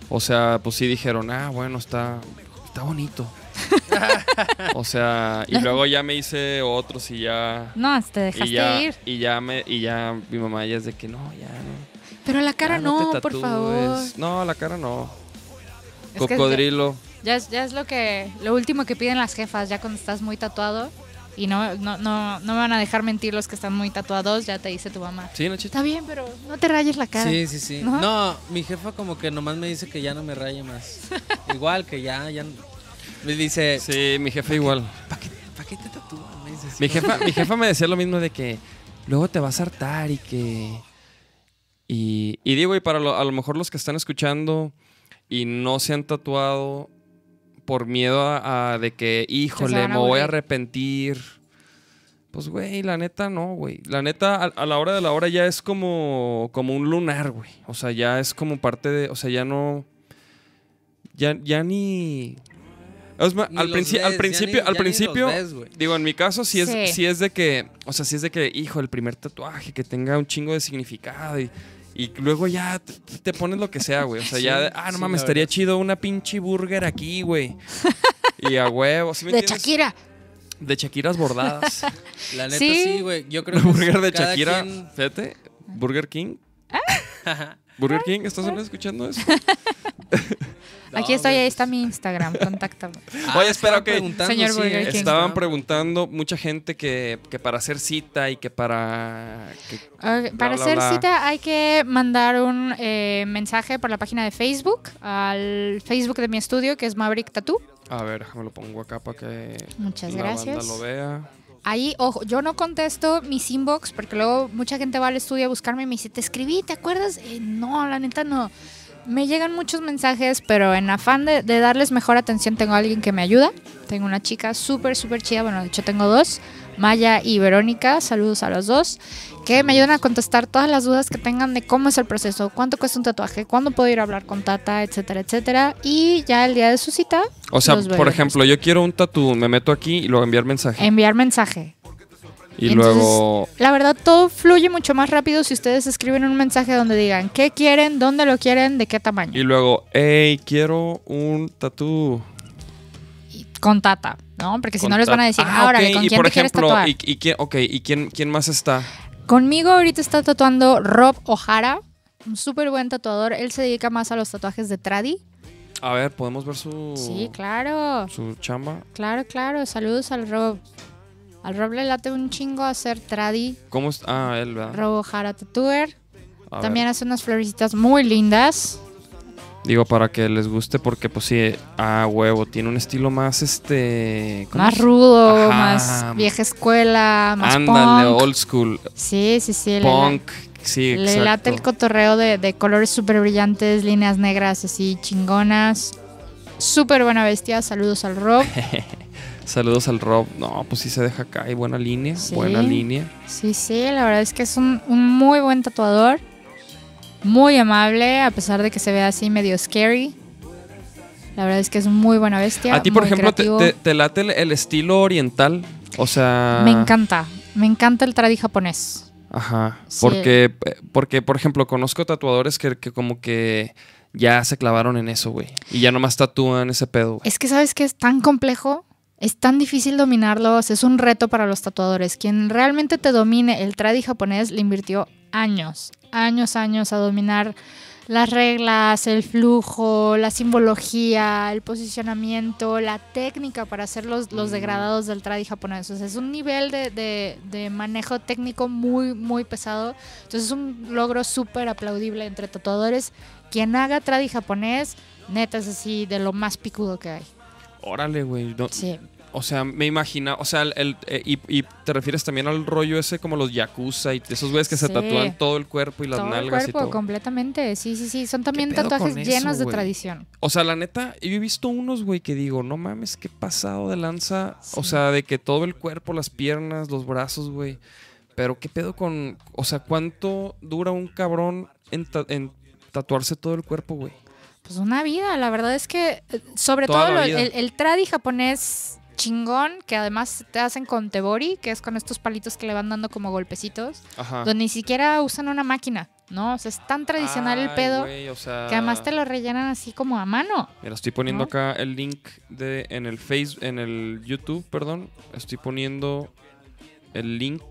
O 0.08 0.20
sea, 0.20 0.60
pues 0.64 0.76
sí 0.76 0.86
dijeron, 0.86 1.30
ah, 1.30 1.50
bueno, 1.50 1.76
está, 1.76 2.18
está 2.64 2.82
bonito. 2.82 3.26
o 4.74 4.84
sea, 4.84 5.44
y 5.48 5.58
luego 5.58 5.86
ya 5.86 6.02
me 6.02 6.14
hice 6.14 6.62
otros 6.62 7.10
y 7.10 7.20
ya. 7.20 7.72
No, 7.74 8.00
te 8.02 8.20
Y 8.20 8.24
dejaste 8.24 8.50
ya, 8.52 8.80
ir. 8.82 8.94
y 9.04 9.18
ya 9.18 9.40
me, 9.40 9.62
y 9.66 9.80
ya 9.80 10.18
mi 10.30 10.38
mamá 10.38 10.64
ya 10.66 10.76
es 10.76 10.84
de 10.84 10.92
que 10.92 11.08
no, 11.08 11.18
ya 11.38 11.46
no. 11.48 11.92
Pero 12.24 12.40
la 12.40 12.52
cara 12.52 12.76
ya 12.76 12.82
no, 12.82 13.10
por 13.10 13.20
tatúes". 13.20 13.42
favor. 13.42 13.98
No, 14.16 14.44
la 14.44 14.54
cara 14.54 14.76
no. 14.76 15.10
Es 16.14 16.20
que 16.26 16.36
Cocodrilo. 16.36 16.94
Ya 17.24 17.36
es, 17.36 17.50
ya 17.50 17.64
es 17.64 17.72
lo 17.72 17.84
que 17.84 18.30
lo 18.42 18.54
último 18.54 18.84
que 18.84 18.96
piden 18.96 19.16
las 19.18 19.34
jefas, 19.34 19.68
ya 19.68 19.80
cuando 19.80 19.98
estás 19.98 20.22
muy 20.22 20.36
tatuado. 20.36 20.90
Y 21.34 21.46
no, 21.46 21.74
no, 21.76 21.96
no, 21.96 22.40
no 22.40 22.52
me 22.52 22.58
van 22.58 22.74
a 22.74 22.78
dejar 22.78 23.02
mentir 23.02 23.32
los 23.32 23.48
que 23.48 23.54
están 23.54 23.72
muy 23.72 23.88
tatuados, 23.88 24.44
ya 24.44 24.58
te 24.58 24.68
dice 24.68 24.90
tu 24.90 25.00
mamá. 25.00 25.30
Sí, 25.32 25.48
Nachito. 25.48 25.68
Está 25.68 25.80
bien, 25.82 26.04
pero 26.06 26.28
no 26.46 26.58
te 26.58 26.68
rayes 26.68 26.96
la 26.98 27.06
cara. 27.06 27.30
Sí, 27.30 27.46
sí, 27.46 27.58
sí. 27.58 27.80
¿No? 27.82 28.00
¿No? 28.02 28.36
mi 28.50 28.62
jefa 28.62 28.92
como 28.92 29.16
que 29.16 29.30
nomás 29.30 29.56
me 29.56 29.66
dice 29.66 29.88
que 29.88 30.02
ya 30.02 30.12
no 30.12 30.22
me 30.22 30.34
raye 30.34 30.62
más. 30.62 30.98
Igual 31.54 31.86
que 31.86 32.02
ya, 32.02 32.28
ya. 32.28 32.44
Me 33.24 33.34
dice, 33.36 33.78
Sí, 33.80 34.16
mi 34.20 34.30
jefe 34.30 34.56
igual. 34.56 34.88
¿para 35.08 35.20
qué, 35.20 35.28
pa' 35.56 35.64
qué 35.64 35.76
te 35.76 35.88
tatúas? 35.88 36.22
Me 36.44 36.50
dice 36.50 36.66
Mi 36.80 36.88
jefa, 36.88 37.18
mi 37.18 37.32
jefa 37.32 37.56
me 37.56 37.66
decía 37.68 37.86
lo 37.88 37.96
mismo 37.96 38.18
de 38.20 38.30
que 38.30 38.58
luego 39.06 39.28
te 39.28 39.38
vas 39.40 39.60
a 39.60 39.64
hartar 39.64 40.10
y 40.10 40.18
que. 40.18 40.76
Y, 41.88 42.38
y 42.44 42.54
digo, 42.54 42.74
y 42.74 42.80
para 42.80 42.98
lo- 43.00 43.16
a 43.16 43.24
lo 43.24 43.32
mejor 43.32 43.56
los 43.56 43.70
que 43.70 43.76
están 43.76 43.96
escuchando 43.96 44.72
y 45.28 45.44
no 45.44 45.78
se 45.78 45.92
han 45.94 46.04
tatuado 46.04 46.88
por 47.64 47.86
miedo 47.86 48.20
a, 48.22 48.72
a 48.74 48.78
de 48.78 48.92
que, 48.92 49.24
híjole, 49.28 49.86
me 49.88 49.96
voy 49.96 50.20
a 50.20 50.24
arrepentir. 50.24 51.18
Pues, 52.30 52.48
güey, 52.48 52.82
la 52.82 52.96
neta 52.96 53.28
no, 53.28 53.54
güey. 53.54 53.82
La 53.84 54.00
neta, 54.00 54.36
a, 54.36 54.44
a 54.46 54.66
la 54.66 54.78
hora 54.78 54.94
de 54.94 55.02
la 55.02 55.12
hora 55.12 55.28
ya 55.28 55.44
es 55.46 55.60
como, 55.60 56.48
como 56.52 56.74
un 56.74 56.88
lunar, 56.88 57.30
güey. 57.30 57.50
O 57.66 57.74
sea, 57.74 57.90
ya 57.92 58.18
es 58.20 58.32
como 58.32 58.56
parte 58.56 58.88
de. 58.88 59.10
O 59.10 59.16
sea, 59.16 59.28
ya 59.30 59.44
no. 59.44 59.84
ya, 61.14 61.36
ya 61.42 61.62
ni. 61.62 62.36
Es 63.18 63.34
más, 63.34 63.48
al, 63.54 63.68
los 63.68 63.76
princi- 63.78 63.92
ves, 63.94 64.04
al 64.04 64.12
ya 64.12 64.18
principio, 64.18 64.62
ni- 64.62 64.68
al 64.68 64.74
ya 64.74 64.78
principio, 64.80 65.26
ves, 65.28 65.54
digo, 65.76 65.94
en 65.96 66.02
mi 66.02 66.14
caso 66.14 66.44
sí 66.44 66.60
es, 66.60 66.68
Sí. 66.68 66.86
sí 66.88 67.06
es 67.06 67.18
de 67.18 67.30
que, 67.30 67.68
o 67.84 67.92
sea, 67.92 68.04
sí 68.04 68.16
es 68.16 68.22
de 68.22 68.30
que, 68.30 68.50
hijo, 68.52 68.80
el 68.80 68.88
primer 68.88 69.14
tatuaje 69.16 69.72
que 69.72 69.84
tenga 69.84 70.16
un 70.18 70.26
chingo 70.26 70.52
de 70.54 70.60
significado 70.60 71.38
y, 71.38 71.50
y 71.94 72.10
luego 72.18 72.46
ya 72.46 72.78
te, 72.78 72.94
te 73.18 73.32
pones 73.32 73.58
lo 73.58 73.70
que 73.70 73.78
sea, 73.80 74.02
güey. 74.04 74.22
O 74.22 74.24
sea, 74.24 74.38
Sí, 74.38 74.44
ya, 74.44 74.72
ah, 74.74 74.86
no 74.90 74.96
sí, 74.96 75.00
mames, 75.00 75.20
estaría 75.20 75.46
chido 75.46 75.76
una 75.78 75.94
pinche 75.96 76.38
burger 76.40 76.84
aquí, 76.84 77.22
güey. 77.22 77.56
y 78.38 78.56
a 78.56 78.68
huevo, 78.68 79.14
¿sí 79.14 79.26
me 79.26 79.32
De 79.32 79.38
entiendes? 79.40 79.62
Shakira. 79.62 79.94
De 80.58 80.76
Shakiras 80.76 81.16
bordadas. 81.16 81.84
La 82.36 82.44
neta 82.46 82.58
Sí. 82.58 82.82
sí, 82.84 83.00
güey. 83.02 83.26
Yo 83.28 83.44
creo 83.44 83.60
que 83.60 83.68
es 83.68 83.74
burger 83.76 84.00
de 84.00 84.10
Shakira, 84.12 84.62
quien- 84.62 84.88
fíjate, 84.94 85.36
Burger 85.66 86.08
King. 86.08 86.36
Burger 87.82 88.00
King, 88.04 88.20
¿estás 88.24 88.46
escuchando 88.46 89.08
eso? 89.08 89.20
Aquí 90.94 91.14
estoy, 91.14 91.32
ahí 91.32 91.46
está 91.46 91.64
mi 91.64 91.82
Instagram, 91.82 92.34
contáctame. 92.36 92.92
Ah, 93.28 93.38
Oye, 93.38 93.48
espera, 93.48 93.78
ok. 93.78 93.84
preguntando, 93.84 94.26
Señor 94.32 94.50
sí, 94.50 94.56
Burger 94.56 94.90
King. 94.90 94.98
Estaban 94.98 95.32
preguntando 95.34 96.06
mucha 96.06 96.36
gente 96.36 96.76
que, 96.76 97.18
que 97.30 97.38
para 97.38 97.58
hacer 97.58 97.78
cita 97.80 98.28
y 98.30 98.36
que 98.36 98.50
para... 98.50 99.48
que- 99.70 99.78
bla, 100.00 100.30
para 100.38 100.54
bla, 100.56 100.64
hacer 100.64 100.76
bla. 100.76 100.90
cita 100.92 101.26
hay 101.26 101.38
que 101.38 101.82
mandar 101.86 102.42
un 102.42 102.74
eh, 102.78 103.24
mensaje 103.26 103.78
por 103.78 103.88
la 103.90 103.96
página 103.98 104.22
de 104.24 104.30
Facebook, 104.30 104.90
al 105.00 105.82
Facebook 105.84 106.16
de 106.16 106.28
mi 106.28 106.36
estudio, 106.36 106.76
que 106.76 106.84
es 106.86 106.94
Maverick 106.94 107.30
Tattoo. 107.32 107.60
A 107.88 108.02
ver, 108.02 108.20
déjame 108.20 108.44
lo 108.44 108.50
pongo 108.52 108.80
acá 108.82 109.00
para 109.00 109.16
que 109.18 109.56
Muchas 109.78 110.12
la 110.12 110.18
gracias. 110.18 110.56
banda 110.56 110.72
lo 110.74 110.78
vea. 110.80 111.20
Ahí, 111.64 111.94
ojo, 111.98 112.22
yo 112.24 112.42
no 112.42 112.54
contesto 112.54 113.22
mis 113.22 113.50
inbox 113.50 113.92
porque 113.92 114.16
luego 114.16 114.50
mucha 114.52 114.78
gente 114.78 114.98
va 114.98 115.08
al 115.08 115.16
estudio 115.16 115.46
a 115.46 115.48
buscarme 115.48 115.84
y 115.84 115.86
me 115.86 115.92
dice, 115.92 116.08
te 116.08 116.20
escribí, 116.20 116.62
¿te 116.62 116.72
acuerdas? 116.72 117.18
Eh, 117.18 117.38
no, 117.40 117.86
la 117.86 118.00
neta 118.00 118.24
no. 118.24 118.50
Me 119.06 119.26
llegan 119.26 119.52
muchos 119.54 119.80
mensajes, 119.80 120.42
pero 120.42 120.74
en 120.74 120.90
afán 120.90 121.24
de, 121.24 121.42
de 121.42 121.60
darles 121.60 121.92
mejor 121.92 122.16
atención 122.16 122.56
tengo 122.56 122.74
a 122.74 122.78
alguien 122.78 123.00
que 123.00 123.12
me 123.12 123.22
ayuda. 123.22 123.52
Tengo 123.86 124.06
una 124.06 124.20
chica 124.20 124.54
súper, 124.54 124.96
súper 124.96 125.22
chida, 125.22 125.42
bueno, 125.42 125.60
de 125.60 125.68
hecho 125.68 125.82
tengo 125.82 126.06
dos, 126.06 126.40
Maya 126.76 127.20
y 127.22 127.38
Verónica, 127.38 128.00
saludos 128.00 128.42
a 128.42 128.50
los 128.50 128.66
dos, 128.66 128.98
que 129.44 129.62
me 129.62 129.72
ayudan 129.72 129.90
a 129.90 129.98
contestar 129.98 130.46
todas 130.46 130.68
las 130.70 130.84
dudas 130.84 131.10
que 131.10 131.18
tengan 131.18 131.54
de 131.54 131.62
cómo 131.62 131.88
es 131.88 131.98
el 131.98 132.04
proceso, 132.04 132.50
cuánto 132.54 132.76
cuesta 132.76 132.98
un 132.98 133.04
tatuaje, 133.04 133.44
cuándo 133.44 133.70
puedo 133.70 133.88
ir 133.88 134.00
a 134.00 134.04
hablar 134.04 134.24
con 134.24 134.42
Tata, 134.42 134.82
etcétera, 134.82 135.20
etcétera. 135.20 135.76
Y 135.82 136.24
ya 136.26 136.46
el 136.46 136.54
día 136.54 136.70
de 136.70 136.78
su 136.78 136.90
cita, 136.90 137.22
O 137.50 137.60
sea, 137.60 137.76
los 137.76 137.88
por 137.88 138.08
ejemplo, 138.08 138.44
yo 138.44 138.58
quiero 138.58 138.82
un 138.82 138.92
tatú, 138.92 139.34
me 139.34 139.48
meto 139.48 139.72
aquí 139.72 139.98
y 139.98 140.08
luego 140.08 140.24
enviar 140.24 140.44
mensaje. 140.44 140.84
enviar 140.84 141.14
mensaje. 141.14 141.74
y 142.58 142.68
entonces, 142.68 142.94
luego... 142.94 143.48
La 143.58 143.72
verdad, 143.72 143.96
todo 144.02 144.28
fluye 144.28 144.68
mucho 144.70 144.94
más 144.94 145.10
rápido 145.10 145.42
si 145.44 145.54
ustedes 145.54 145.86
escriben 145.86 146.24
un 146.24 146.36
mensaje 146.36 146.74
donde 146.74 146.96
digan 146.96 147.28
qué 147.28 147.50
quieren, 147.50 147.98
dónde 147.98 148.26
lo 148.26 148.38
quieren, 148.38 148.78
de 148.78 148.86
qué 148.86 149.00
tamaño. 149.00 149.38
Y 149.38 149.42
luego, 149.42 149.84
hey, 149.92 150.40
quiero 150.44 151.00
un 151.06 151.48
tatú. 151.58 152.22
Y 153.62 153.64
con 153.64 153.80
Tata, 153.80 154.18
¿no? 154.38 154.60
Porque 154.60 154.78
si 154.78 154.88
no 154.88 154.98
les 154.98 155.08
van 155.08 155.20
a 155.20 155.24
decir, 155.26 155.44
Ah, 155.46 155.62
ahora, 155.62 155.78
ok, 155.78 155.92
¿con 155.94 156.04
y 156.04 156.08
quién 156.08 156.18
por 156.18 156.26
te 156.26 156.32
quieres 156.32 156.50
ejemplo, 156.52 156.68
tatuar? 156.68 156.88
¿y, 156.88 156.96
y 157.04 157.16
quién, 157.16 157.36
ok, 157.38 157.54
¿y 157.60 157.80
quién, 157.80 158.10
quién 158.10 158.28
más 158.30 158.48
está? 158.48 158.82
Conmigo 159.26 159.70
ahorita 159.70 160.00
está 160.00 160.22
tatuando 160.22 160.80
Rob 160.80 161.16
O'Hara, 161.24 161.80
un 162.26 162.36
súper 162.36 162.70
buen 162.70 162.88
tatuador. 162.88 163.32
Él 163.32 163.52
se 163.52 163.62
dedica 163.62 163.88
más 163.88 164.10
a 164.10 164.16
los 164.16 164.30
tatuajes 164.30 164.68
de 164.68 164.78
tradi. 164.78 165.18
A 165.80 165.92
ver, 165.92 166.10
¿podemos 166.10 166.44
ver 166.44 166.56
su, 166.56 166.94
Sí, 166.96 167.30
claro. 167.32 168.08
su 168.08 168.34
chamba? 168.40 168.80
Claro, 168.94 169.24
claro. 169.26 169.64
Saludos 169.66 170.10
al 170.12 170.28
Rob. 170.28 170.58
Al 171.44 171.56
Rob 171.56 171.72
le 171.72 171.84
late 171.84 172.10
un 172.12 172.30
chingo 172.30 172.62
hacer 172.64 173.00
tradi. 173.00 173.56
¿Cómo 173.68 173.90
está? 173.90 174.06
Ah, 174.32 174.38
él, 174.38 174.54
¿verdad? 174.54 174.74
Rob 174.74 175.04
O'Hara 175.04 175.34
Tattooer. 175.34 175.96
A 176.50 176.60
También 176.60 176.84
ver. 176.86 176.90
hace 176.90 177.04
unas 177.04 177.22
florecitas 177.22 177.74
muy 177.74 178.02
lindas. 178.04 178.78
Digo, 179.64 179.84
para 179.84 180.10
que 180.10 180.28
les 180.28 180.48
guste, 180.48 180.78
porque 180.80 181.08
pues 181.08 181.26
sí, 181.26 181.54
a 181.78 182.06
huevo, 182.10 182.46
tiene 182.46 182.68
un 182.68 182.76
estilo 182.76 183.10
más 183.12 183.42
este... 183.42 184.48
¿cómo 184.50 184.64
Más 184.64 184.74
es? 184.74 184.80
rudo, 184.80 185.50
Ajá. 185.52 185.56
más 185.56 186.16
vieja 186.16 186.42
escuela, 186.42 187.36
más 187.38 187.54
Ándale, 187.54 188.10
punk. 188.10 188.22
old 188.22 188.34
school, 188.34 188.80
Sí, 188.94 189.38
sí, 189.40 189.52
sí. 189.52 189.78
le 189.78 189.82
punk, 189.82 190.22
sí, 190.62 190.96
Le, 190.96 191.16
late 191.20 191.50
el 191.50 191.54
exacto. 191.56 191.62
cotorreo 191.62 192.16
de, 192.16 192.38
de 192.38 192.54
colores 192.54 192.90
súper 192.90 193.20
brillantes, 193.20 193.84
líneas 193.84 194.18
negras 194.18 194.64
así 194.64 194.98
chingonas. 195.00 195.92
Súper 196.58 197.02
buena 197.04 197.24
bestia. 197.24 197.60
Saludos 197.62 198.04
al 198.04 198.14
Rob. 198.16 198.44
Saludos 199.44 199.88
al 199.88 199.98
Rob. 200.00 200.26
No, 200.38 200.64
pues 200.68 200.82
sí 200.82 200.90
se 200.90 201.02
deja 201.02 201.22
acá, 201.24 201.42
hay 201.44 201.54
buena 201.54 201.76
línea, 201.78 202.16
Sí. 202.16 202.34
buena 202.34 202.62
línea. 202.62 203.10
Sí, 203.26 203.52
sí, 203.54 203.82
la 203.90 204.04
verdad 204.04 204.20
es 204.20 204.32
que 204.32 204.42
es 204.44 204.56
un, 204.56 204.80
un 204.86 205.06
muy 205.06 205.40
buen 205.40 205.62
tatuador. 205.62 206.20
Muy 207.24 207.56
amable, 207.56 208.20
a 208.20 208.30
pesar 208.30 208.62
de 208.62 208.70
que 208.70 208.78
se 208.78 208.92
ve 208.92 209.02
así 209.02 209.30
medio 209.30 209.56
scary. 209.58 210.14
La 211.36 211.44
verdad 211.44 211.60
es 211.60 211.70
que 211.70 211.78
es 211.78 211.86
muy 211.86 212.18
buena 212.18 212.38
bestia. 212.38 212.74
A 212.74 212.82
ti, 212.82 212.90
por 212.90 213.04
ejemplo, 213.04 213.32
te, 213.32 213.44
te- 213.44 213.72
te 213.72 213.94
late 213.94 214.20
el, 214.22 214.30
el 214.30 214.52
estilo 214.52 215.00
oriental, 215.00 215.64
o 215.96 216.06
sea... 216.06 216.60
Me 216.64 216.70
encanta. 216.72 217.24
Me 217.54 217.66
encanta 217.66 218.04
el 218.04 218.12
tradi 218.14 218.36
japonés. 218.36 219.12
Ajá, 219.30 219.78
Sí. 219.88 219.98
porque, 220.02 220.54
porque, 220.92 221.22
por 221.22 221.36
ejemplo, 221.36 221.66
conozco 221.66 222.04
tatuadores 222.04 222.58
que, 222.58 222.76
que 222.76 222.92
como 222.92 223.20
que 223.22 223.74
ya 224.12 224.44
se 224.44 224.58
clavaron 224.58 224.98
en 224.98 225.08
eso, 225.08 225.30
güey. 225.30 225.46
Y 225.70 225.80
ya 225.80 225.90
nomás 225.90 226.16
tatúan 226.16 226.68
ese 226.68 226.86
pedo. 226.86 227.18
Es 227.24 227.38
que 227.38 227.48
sabes 227.48 227.72
que 227.72 227.84
es 227.84 227.94
tan 227.94 228.20
complejo, 228.20 228.84
es 229.18 229.38
tan 229.38 229.58
difícil 229.58 229.96
dominarlo, 229.96 230.56
o 230.56 230.62
sea, 230.62 230.74
es 230.74 230.84
un 230.84 230.98
reto 230.98 231.28
para 231.28 231.46
los 231.46 231.62
tatuadores. 231.62 232.18
Quien 232.18 232.50
realmente 232.50 232.98
te 232.98 233.10
domine 233.10 233.62
el 233.62 233.74
tradi 233.74 234.02
japonés 234.02 234.50
le 234.50 234.60
invirtió 234.60 235.08
años, 235.30 235.92
años, 236.12 236.54
años 236.56 236.92
a 236.92 236.96
dominar 236.98 237.54
las 238.08 238.30
reglas, 238.30 239.06
el 239.06 239.22
flujo, 239.22 240.16
la 240.16 240.30
simbología, 240.30 241.52
el 241.52 241.62
posicionamiento, 241.62 242.80
la 242.80 242.98
técnica 242.98 243.64
para 243.64 243.84
hacer 243.84 244.04
los, 244.06 244.32
los 244.32 244.50
degradados 244.50 245.06
del 245.06 245.22
tradi 245.22 245.44
japonés. 245.44 245.90
O 245.90 245.96
sea, 245.96 246.06
es 246.06 246.16
un 246.16 246.32
nivel 246.32 246.70
de, 246.70 246.90
de- 246.90 247.38
de 247.50 247.70
manejo 247.70 248.18
técnico 248.18 248.68
muy, 248.68 249.14
muy 249.14 249.44
pesado. 249.44 249.94
Entonces 250.24 250.44
es 250.44 250.50
un 250.50 250.88
logro 250.90 251.22
súper 251.24 251.68
aplaudible 251.68 252.26
entre 252.26 252.48
tatuadores. 252.48 253.12
Quien 253.50 253.76
haga 253.76 254.00
tradi 254.00 254.28
japonés, 254.28 254.96
neta 255.28 255.58
es 255.58 255.68
así 255.68 256.04
de 256.06 256.18
lo 256.18 256.32
más 256.32 256.56
picudo 256.56 256.98
que 256.98 257.10
hay. 257.10 257.22
Órale, 257.82 258.22
güey. 258.24 258.54
no- 258.58 258.68
Sí. 258.68 258.98
O 259.34 259.42
sea, 259.42 259.64
me 259.64 259.86
imagina, 259.86 260.34
o 260.34 260.44
sea, 260.44 260.60
el, 260.62 260.74
el- 260.76 260.96
eh, 261.06 261.22
y, 261.24 261.38
y 261.48 261.64
te 261.84 261.92
refieres 261.94 262.22
también 262.22 262.48
al 262.48 262.66
rollo 262.66 262.98
ese 262.98 263.18
como 263.18 263.34
los 263.36 263.50
yakuza 263.52 264.14
y 264.14 264.22
esos 264.28 264.50
güeyes 264.50 264.68
que 264.68 264.76
se 264.76 264.88
tatúan 264.90 265.38
todo 265.38 265.56
el 265.56 265.66
cuerpo 265.66 266.04
y 266.04 266.06
las 266.08 266.18
todo 266.18 266.26
el 266.28 266.32
nalgas 266.34 266.64
cuerpo, 266.64 266.78
y 266.78 266.82
todo. 266.82 266.90
completamente. 266.90 267.74
Sí, 267.76 267.96
sí, 267.96 268.08
sí. 268.10 268.26
Son 268.26 268.44
también 268.44 268.74
tatuajes 268.74 269.16
eso, 269.16 269.30
llenos 269.30 269.58
de 269.58 269.64
tradición. 269.66 270.26
O 270.40 270.50
sea, 270.50 270.64
la 270.64 270.76
neta, 270.76 271.14
yo 271.22 271.30
he 271.30 271.38
visto 271.38 271.68
unos, 271.68 272.04
güey, 272.04 272.20
que 272.20 272.34
digo, 272.34 272.62
no 272.62 272.76
mames, 272.76 273.16
qué 273.16 273.28
pasado 273.30 273.88
de 273.88 273.96
lanza. 273.96 274.58
O 274.74 274.84
sea, 274.84 275.10
de 275.10 275.22
que 275.22 275.38
todo 275.38 275.64
el 275.64 275.74
cuerpo, 275.74 276.12
las 276.12 276.28
piernas, 276.28 276.90
los 276.90 277.06
brazos, 277.06 277.48
güey. 277.50 277.78
Pero 278.34 278.58
qué 278.58 278.68
pedo 278.68 278.94
con. 278.94 279.38
O 279.52 279.64
sea, 279.64 279.78
¿cuánto 279.80 280.56
dura 280.60 280.90
un 280.90 281.06
cabrón 281.08 281.68
en, 281.90 282.04
ta- 282.04 282.26
en 282.28 282.50
tatuarse 282.90 283.34
todo 283.36 283.54
el 283.54 283.62
cuerpo, 283.62 283.94
güey? 283.94 284.12
Pues 284.62 284.76
una 284.78 285.02
vida, 285.02 285.36
la 285.38 285.50
verdad 285.50 285.74
es 285.74 285.88
que, 285.88 286.22
eh, 286.30 286.40
sobre 286.54 286.86
Toda 286.86 287.06
todo 287.06 287.14
lo- 287.16 287.22
el, 287.24 287.50
el 287.54 287.72
tradi 287.72 288.06
japonés 288.06 288.98
chingón, 289.16 289.72
que 289.86 289.96
además 289.96 290.44
te 290.50 290.58
hacen 290.60 290.84
con 290.86 291.10
tebori, 291.10 291.58
que 291.60 291.70
es 291.70 291.80
con 291.82 291.96
estos 291.96 292.18
palitos 292.18 292.56
que 292.56 292.66
le 292.66 292.74
van 292.74 292.88
dando 292.88 293.08
como 293.08 293.30
golpecitos, 293.30 294.02
Ajá. 294.16 294.38
donde 294.38 294.54
ni 294.54 294.68
siquiera 294.68 295.20
usan 295.22 295.48
una 295.48 295.64
máquina, 295.64 296.08
¿no? 296.30 296.54
O 296.54 296.58
sea, 296.58 296.68
es 296.70 296.86
tan 296.86 297.06
tradicional 297.06 297.58
el 297.58 297.70
pedo 297.70 298.02
güey, 298.02 298.28
o 298.28 298.34
sea, 298.34 298.66
que 298.68 298.74
además 298.74 299.02
te 299.02 299.12
lo 299.12 299.24
rellenan 299.24 299.68
así 299.68 299.92
como 299.92 300.18
a 300.18 300.26
mano. 300.26 300.68
Mira, 300.82 300.94
estoy 300.94 301.12
poniendo 301.12 301.44
¿no? 301.44 301.48
acá 301.48 301.72
el 301.72 301.94
link 301.96 302.28
de 302.48 302.86
en 302.90 303.06
el 303.06 303.18
Face, 303.18 303.56
en 303.60 303.78
el 303.78 304.22
YouTube, 304.24 304.64
perdón. 304.70 305.10
Estoy 305.34 305.58
poniendo 305.58 306.32
el 307.14 307.38
link 307.38 307.62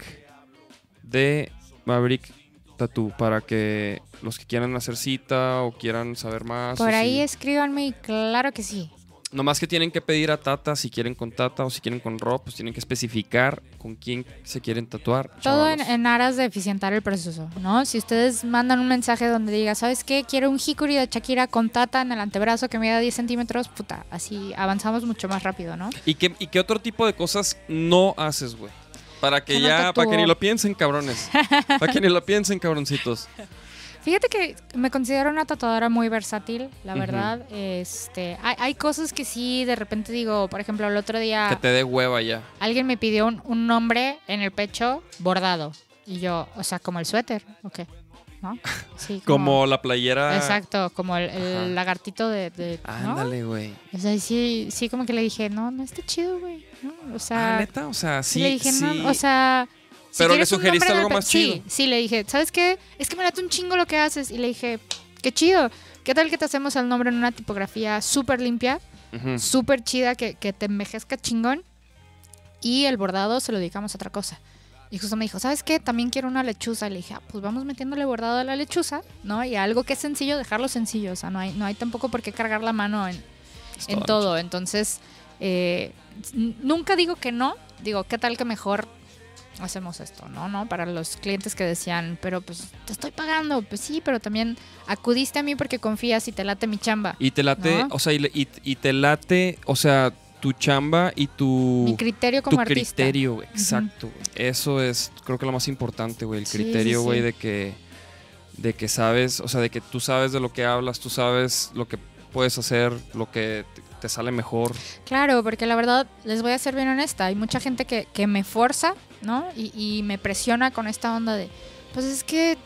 de 1.04 1.52
Maverick 1.86 2.32
Tattoo 2.78 3.12
para 3.18 3.42
que 3.42 4.02
los 4.22 4.38
que 4.40 4.46
quieran 4.46 4.76
hacer 4.76 4.96
cita 4.96 5.62
o 5.62 5.72
quieran 5.72 6.16
saber 6.16 6.44
más. 6.46 6.78
Por 6.78 6.94
ahí 6.94 7.16
si- 7.16 7.22
escríbanme 7.22 7.88
y 7.88 7.92
claro 7.94 8.52
que 8.52 8.64
sí. 8.64 8.92
Nomás 9.32 9.60
que 9.60 9.68
tienen 9.68 9.92
que 9.92 10.02
pedir 10.02 10.30
a 10.30 10.38
Tata 10.38 10.76
si 10.76 10.90
quieren 10.90 11.16
con 11.16 11.32
Tata 11.32 11.64
o 11.64 11.70
si 11.70 11.80
quieren 11.80 12.00
con 12.02 12.20
Rob, 12.20 12.44
pues 12.44 12.56
tienen 12.56 12.74
que 12.74 12.80
especificar 12.82 13.62
con 13.78 13.96
quién 13.96 14.26
se 14.44 14.60
quieren 14.60 14.88
tatuar. 14.88 15.32
Todo 15.42 15.70
en, 15.70 16.06
aras 16.06 16.36
de 16.36 16.46
eficientar 16.46 16.92
el 16.92 17.02
proceso, 17.02 17.50
¿no? 17.62 17.86
Si 17.86 17.98
ustedes 17.98 18.44
mandan 18.44 18.80
un 18.80 18.90
mensaje 18.90 19.28
donde 19.28 19.54
diga, 19.54 19.74
¿sabes 19.76 20.04
qué? 20.04 20.26
Quiero 20.28 20.50
un 20.50 20.60
hikuri 20.60 20.96
de 20.96 21.08
Shakira 21.08 21.48
con 21.48 21.70
tata 21.70 22.02
en 22.02 22.12
el 22.12 22.20
antebrazo 22.20 22.68
que 22.68 22.78
mida 22.78 23.00
10 23.00 23.14
centímetros, 23.16 23.70
puta, 23.70 24.06
así 24.12 24.54
avanzamos 24.58 25.06
mucho 25.06 25.30
más 25.30 25.44
rápido, 25.44 25.78
¿no? 25.78 25.90
¿Y 26.06 26.16
qué, 26.16 26.36
¿Y 26.38 26.48
qué 26.48 26.60
otro 26.60 26.80
tipo 26.80 27.06
de 27.06 27.14
cosas 27.14 27.58
no 27.70 28.14
haces, 28.18 28.56
güey? 28.56 28.72
Para 29.22 29.46
que 29.46 29.54
Que 29.54 29.60
no 29.60 29.68
ya, 29.68 29.94
para 29.94 30.10
que 30.10 30.18
ni 30.18 30.26
lo 30.26 30.38
piensen, 30.38 30.74
cabrones. 30.74 31.30
Para 31.80 31.94
que 31.94 32.02
ni 32.02 32.10
lo 32.10 32.26
piensen, 32.26 32.60
cabroncitos. 32.60 33.30
Fíjate 34.02 34.28
que 34.30 34.56
me 34.76 34.90
considero 34.90 35.30
una 35.30 35.46
tatuadora 35.46 35.88
muy 35.90 36.10
versátil, 36.10 36.70
la 36.84 36.96
verdad. 36.96 37.46
Este, 37.52 38.38
hay, 38.42 38.56
hay 38.58 38.76
cosas 38.76 39.14
que 39.14 39.26
sí, 39.26 39.64
de 39.66 39.76
repente 39.76 40.12
digo, 40.12 40.48
por 40.48 40.60
ejemplo, 40.60 40.88
el 40.88 40.98
otro 40.98 41.20
día 41.20 41.48
Que 41.50 41.56
te 41.56 41.68
dé 41.68 41.84
hueva 41.84 42.22
ya. 42.22 42.42
alguien 42.60 42.88
me 42.88 42.98
pidió 42.98 43.28
un, 43.28 43.42
un 43.46 43.68
nombre 43.68 44.18
en 44.28 44.42
el 44.42 44.52
pecho 44.52 45.04
bordado. 45.20 45.72
Y 46.08 46.20
yo, 46.20 46.48
o 46.56 46.64
sea, 46.64 46.80
como 46.80 46.98
el 47.00 47.06
suéter, 47.06 47.44
ok. 47.64 47.80
¿no? 48.42 48.58
Sí, 48.98 49.22
Como 49.26 49.68
la 49.68 49.84
playera. 49.84 50.36
Exacto, 50.36 50.90
como 50.96 51.16
el, 51.16 51.76
lagartito 51.76 52.28
de... 52.28 52.50
de. 52.50 52.80
Ándale, 52.84 53.44
güey. 53.44 53.72
O 53.94 54.00
sea, 54.00 54.18
sí, 54.18 54.70
sí, 54.72 54.90
como 54.90 55.06
que 55.06 55.14
le 55.14 55.22
dije, 55.22 55.48
no, 55.52 55.70
no 55.70 55.84
está 55.84 56.02
chido, 56.04 56.40
güey. 56.40 56.66
¿no? 56.82 56.92
O 57.16 57.20
sea, 57.20 57.58
Ah, 57.58 57.60
neta, 57.60 57.88
o 57.88 57.94
sea, 57.94 58.24
sí, 58.24 58.34
sí. 58.34 58.40
le 58.40 58.50
dije, 58.50 58.72
sí. 58.72 58.84
no, 58.84 59.10
o 59.10 59.14
sea... 59.14 59.68
Pero 60.18 60.36
le 60.36 60.46
sugeriste 60.46 60.92
algo 60.92 61.10
más 61.10 61.26
Sí, 61.26 61.54
chido. 61.54 61.64
sí, 61.68 61.88
le 61.88 61.98
dije, 61.98 62.26
¿sabes 62.28 62.52
qué? 62.52 62.78
Es 63.00 63.08
que 63.10 63.16
me 63.16 63.24
late 63.24 63.42
un 63.42 63.50
chingo 63.50 63.76
lo 63.76 63.86
que 63.86 63.98
haces. 63.98 64.30
Y 64.32 64.38
le 64.38 64.48
dije, 64.48 64.80
qué 65.22 65.32
chido. 65.32 65.70
¿Qué 66.04 66.14
tal 66.16 66.30
que 66.30 66.38
te 66.38 66.46
hacemos 66.46 66.76
el 66.76 66.88
nombre 66.88 67.10
en 67.10 67.16
una 67.16 67.32
tipografía 67.32 68.02
súper 68.02 68.42
limpia, 68.42 68.80
Ujú. 69.14 69.38
súper 69.40 69.84
chida, 69.84 70.16
que, 70.16 70.34
que 70.34 70.52
te 70.52 70.66
envejezca 70.66 71.16
chingón? 71.18 71.64
Y 72.62 72.86
el 72.86 72.98
bordado 72.98 73.40
se 73.40 73.52
lo 73.52 73.58
dedicamos 73.60 73.94
a 73.94 73.98
otra 73.98 74.10
cosa. 74.10 74.40
Y 74.90 74.98
justo 74.98 75.16
me 75.16 75.24
dijo, 75.26 75.40
¿sabes 75.40 75.64
qué? 75.64 75.80
También 75.80 76.10
quiero 76.10 76.28
una 76.28 76.44
lechuza. 76.44 76.88
Y 76.88 76.90
le 76.90 76.96
dije, 76.98 77.14
ah, 77.14 77.22
pues 77.30 77.42
vamos 77.42 77.64
metiéndole 77.66 78.04
bordado 78.04 78.40
a 78.40 78.44
la 78.44 78.56
lechuza, 78.56 79.02
¿no? 79.24 79.44
Y 79.46 79.56
algo 79.56 79.84
que 79.84 79.94
es 79.94 80.00
sencillo, 80.00 80.38
dejarlo 80.38 80.68
sencillo. 80.68 81.14
O 81.14 81.16
sea, 81.16 81.30
no 81.30 81.40
hay, 81.40 81.54
no 81.54 81.66
hay 81.66 81.76
tampoco 81.76 82.10
por 82.10 82.22
qué 82.22 82.32
cargar 82.34 82.62
la 82.62 82.74
mano 82.74 83.08
en, 83.08 83.24
en 83.88 84.02
todo. 84.02 84.38
Entonces, 84.38 85.00
eh, 85.40 85.94
nunca 86.34 86.96
digo 86.96 87.16
que 87.16 87.32
no. 87.32 87.56
Digo, 87.84 88.04
¿qué 88.04 88.18
tal 88.18 88.38
que 88.38 88.44
mejor 88.46 88.88
hacemos 89.66 90.00
esto? 90.00 90.28
No, 90.30 90.48
no, 90.50 90.68
para 90.68 90.86
los 90.86 91.18
clientes 91.18 91.56
que 91.56 91.64
decían, 91.64 92.18
pero 92.22 92.42
pues 92.42 92.70
te 92.86 92.94
estoy 92.94 93.12
pagando. 93.12 93.62
Pues 93.62 93.82
sí, 93.82 94.02
pero 94.04 94.20
también 94.20 94.58
acudiste 94.88 95.40
a 95.40 95.44
mí 95.44 95.56
porque 95.56 95.80
confías 95.80 96.28
y 96.28 96.32
te 96.32 96.44
late 96.44 96.68
mi 96.68 96.78
chamba. 96.78 97.16
Y 97.20 97.32
te 97.32 97.44
late, 97.44 97.84
¿No? 97.84 97.88
o 97.92 98.00
sea, 98.00 98.14
y, 98.14 98.48
y- 98.64 98.76
te 98.76 98.94
late, 98.94 99.58
o 99.66 99.76
sea, 99.76 100.14
tu 100.40 100.54
chamba 100.54 101.12
y 101.16 101.28
tu, 101.28 101.84
mi 101.86 101.96
criterio 101.96 102.42
tu 102.42 102.50
como 102.50 102.62
artista. 102.62 102.96
criterio. 102.96 103.44
Exacto. 103.44 104.10
Eso 104.36 104.82
es, 104.82 105.12
creo 105.24 105.38
que 105.38 105.46
lo 105.46 105.52
más 105.52 105.68
importante, 105.68 106.26
güey. 106.26 106.40
El 106.40 106.48
Sí, 106.48 106.58
criterio, 106.58 107.04
güey, 107.04 107.20
sí. 107.20 107.24
de 107.26 107.34
que, 107.34 107.74
de 108.58 108.74
que 108.74 108.88
sabes, 108.88 109.40
o 109.40 109.48
sea, 109.48 109.62
de 109.62 109.70
que 109.70 109.82
tú 109.82 110.00
sabes 110.00 110.32
de 110.32 110.40
lo 110.40 110.52
que 110.52 110.66
hablas, 110.66 111.00
tú 111.00 111.10
sabes 111.10 111.72
lo 111.76 111.88
que 111.88 111.98
puedes 112.34 112.58
hacer, 112.58 112.94
lo 113.14 113.30
que 113.30 113.66
te, 113.76 113.82
te 114.00 114.10
sale 114.10 114.32
mejor. 114.32 114.72
Claro, 115.06 115.44
porque 115.44 115.66
la 115.68 115.76
verdad, 115.76 116.08
les 116.24 116.42
voy 116.42 116.54
a 116.54 116.58
ser 116.58 116.74
bien 116.76 116.88
honesta, 116.88 117.26
hay 117.26 117.36
mucha 117.36 117.60
gente 117.60 117.86
que, 117.86 118.08
que 118.14 118.26
me 118.26 118.44
forza, 118.44 118.96
¿no? 119.22 119.46
Y, 119.56 120.02
me 120.04 120.18
presiona 120.18 120.72
con 120.72 120.88
esta 120.88 121.16
onda 121.16 121.36
de, 121.36 121.50
pues 121.94 122.06
es 122.06 122.24
que, 122.24 122.58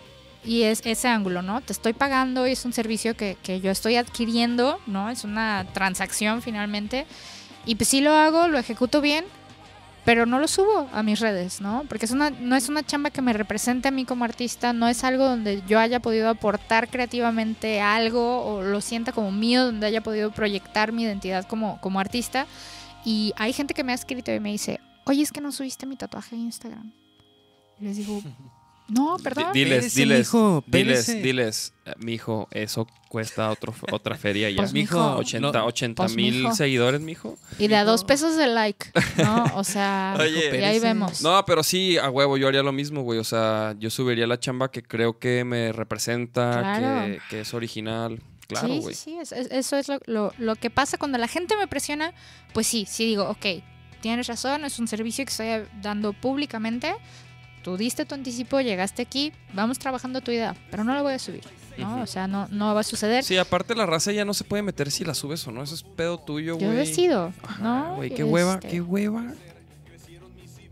y 0.43 0.63
es 0.63 0.81
ese 0.85 1.07
ángulo, 1.07 1.41
¿no? 1.41 1.61
Te 1.61 1.73
estoy 1.73 1.93
pagando 1.93 2.47
y 2.47 2.51
es 2.51 2.65
un 2.65 2.73
servicio 2.73 3.15
que, 3.15 3.37
que 3.41 3.61
yo 3.61 3.71
estoy 3.71 3.95
adquiriendo, 3.95 4.79
¿no? 4.87 5.09
Es 5.09 5.23
una 5.23 5.65
transacción 5.73 6.41
finalmente. 6.41 7.05
Y 7.65 7.75
pues 7.75 7.89
sí 7.89 8.01
lo 8.01 8.13
hago, 8.13 8.47
lo 8.47 8.59
ejecuto 8.59 9.01
bien, 9.01 9.25
pero 10.05 10.27
no 10.27 10.39
lo 10.39 10.47
subo 10.47 10.87
a 10.93 11.01
mis 11.01 11.19
redes, 11.19 11.61
¿no? 11.61 11.83
Porque 11.89 12.05
es 12.05 12.11
una, 12.11 12.29
no 12.29 12.55
es 12.55 12.69
una 12.69 12.83
chamba 12.83 13.09
que 13.09 13.23
me 13.23 13.33
represente 13.33 13.87
a 13.87 13.91
mí 13.91 14.05
como 14.05 14.23
artista, 14.23 14.71
no 14.71 14.87
es 14.87 15.03
algo 15.03 15.25
donde 15.25 15.63
yo 15.67 15.79
haya 15.79 15.99
podido 15.99 16.29
aportar 16.29 16.89
creativamente 16.89 17.81
algo 17.81 18.45
o 18.45 18.61
lo 18.61 18.81
sienta 18.81 19.11
como 19.11 19.31
mío, 19.31 19.65
donde 19.65 19.87
haya 19.87 20.01
podido 20.01 20.29
proyectar 20.29 20.91
mi 20.91 21.03
identidad 21.03 21.45
como, 21.47 21.81
como 21.81 21.99
artista. 21.99 22.45
Y 23.03 23.33
hay 23.35 23.51
gente 23.51 23.73
que 23.73 23.83
me 23.83 23.93
ha 23.93 23.95
escrito 23.95 24.31
y 24.31 24.39
me 24.39 24.51
dice, 24.51 24.79
oye, 25.05 25.21
es 25.23 25.31
que 25.31 25.41
no 25.41 25.51
subiste 25.51 25.85
mi 25.85 25.95
tatuaje 25.95 26.35
a 26.35 26.39
Instagram. 26.39 26.91
Y 27.79 27.85
les 27.85 27.97
digo, 27.97 28.21
no, 28.89 29.17
perdón. 29.23 29.51
Di- 29.53 29.59
diles, 29.63 29.79
Pérese, 29.79 29.99
diles, 29.99 30.19
mijo, 30.19 30.63
diles, 30.67 31.07
diles, 31.23 31.73
eh, 31.85 31.93
mijo, 31.99 32.47
eso 32.51 32.87
cuesta 33.09 33.49
otro, 33.49 33.73
otra 33.91 34.15
feria 34.17 34.49
ya. 34.49 34.57
Pues, 34.57 34.73
mijo, 34.73 35.15
80, 35.17 35.51
no, 35.59 35.65
80 35.67 36.03
pues, 36.03 36.15
mil 36.15 36.43
mijo. 36.43 36.55
seguidores, 36.55 36.99
mijo. 37.01 37.37
Y 37.59 37.67
de 37.67 37.75
a 37.77 37.83
dos 37.85 38.03
pesos 38.03 38.35
de 38.35 38.47
like, 38.47 38.87
¿no? 39.17 39.45
O 39.55 39.63
sea, 39.63 40.15
Oye. 40.19 40.59
y 40.59 40.63
ahí 40.63 40.79
vemos. 40.79 41.21
No, 41.21 41.43
pero 41.45 41.63
sí, 41.63 41.97
a 41.97 42.09
huevo, 42.09 42.37
yo 42.37 42.47
haría 42.47 42.61
lo 42.63 42.71
mismo, 42.73 43.01
güey. 43.03 43.19
O 43.19 43.23
sea, 43.23 43.75
yo 43.79 43.89
subiría 43.89 44.27
la 44.27 44.39
chamba 44.39 44.69
que 44.69 44.83
creo 44.83 45.17
que 45.17 45.43
me 45.45 45.71
representa, 45.71 46.59
Claro. 46.59 47.05
que, 47.05 47.19
que 47.29 47.39
es 47.41 47.53
original. 47.53 48.21
Claro, 48.47 48.67
sí, 48.67 48.79
güey. 48.79 48.93
sí, 48.95 49.01
sí, 49.11 49.17
es- 49.19 49.31
es- 49.31 49.47
eso 49.51 49.75
es 49.77 49.87
lo, 49.87 49.99
lo- 50.05 50.33
lo 50.37 50.55
que 50.55 50.69
pasa 50.69 50.97
cuando 50.99 51.17
la 51.17 51.27
gente 51.27 51.55
me 51.57 51.67
presiona, 51.67 52.13
pues 52.53 52.67
sí, 52.67 52.85
sí 52.87 53.03
digo, 53.05 53.27
ok, 53.29 53.45
tienes 54.05 54.27
razón, 54.27 54.63
es 54.65 54.77
un 54.77 54.87
servicio 54.87 55.25
que 55.25 55.31
estoy 55.31 55.47
dando 55.81 56.13
públicamente, 56.13 56.93
tú 57.63 57.75
diste 57.75 58.05
tu 58.05 58.13
anticipo, 58.13 58.61
llegaste 58.61 59.01
aquí, 59.01 59.33
vamos 59.51 59.79
trabajando 59.79 60.21
tu 60.21 60.29
idea, 60.29 60.55
pero 60.69 60.83
no 60.83 60.93
la 60.93 61.01
voy 61.01 61.13
a 61.13 61.17
subir, 61.17 61.41
¿no? 61.75 61.91
Ujú. 61.91 62.01
O 62.03 62.05
sea, 62.05 62.27
no, 62.27 62.47
no 62.51 62.75
va 62.75 62.81
a 62.81 62.83
suceder. 62.83 63.23
Sí, 63.23 63.35
aparte 63.35 63.73
la 63.73 63.87
raza 63.87 64.11
ya 64.11 64.23
no 64.23 64.35
se 64.35 64.43
puede 64.43 64.61
meter 64.61 64.91
si 64.91 65.03
la 65.05 65.15
subes 65.15 65.47
o 65.47 65.51
no. 65.51 65.63
Eso 65.63 65.73
es 65.73 65.81
pedo 65.81 66.19
tuyo, 66.19 66.53
güey. 66.53 66.67
Yo 66.67 66.73
decido, 66.73 67.33
Ajá, 67.41 67.63
¿no? 67.63 67.95
Güey, 67.95 68.13
qué 68.13 68.23
hueva, 68.23 68.53
Este, 68.53 68.67
qué 68.67 68.81
hueva. 68.81 69.33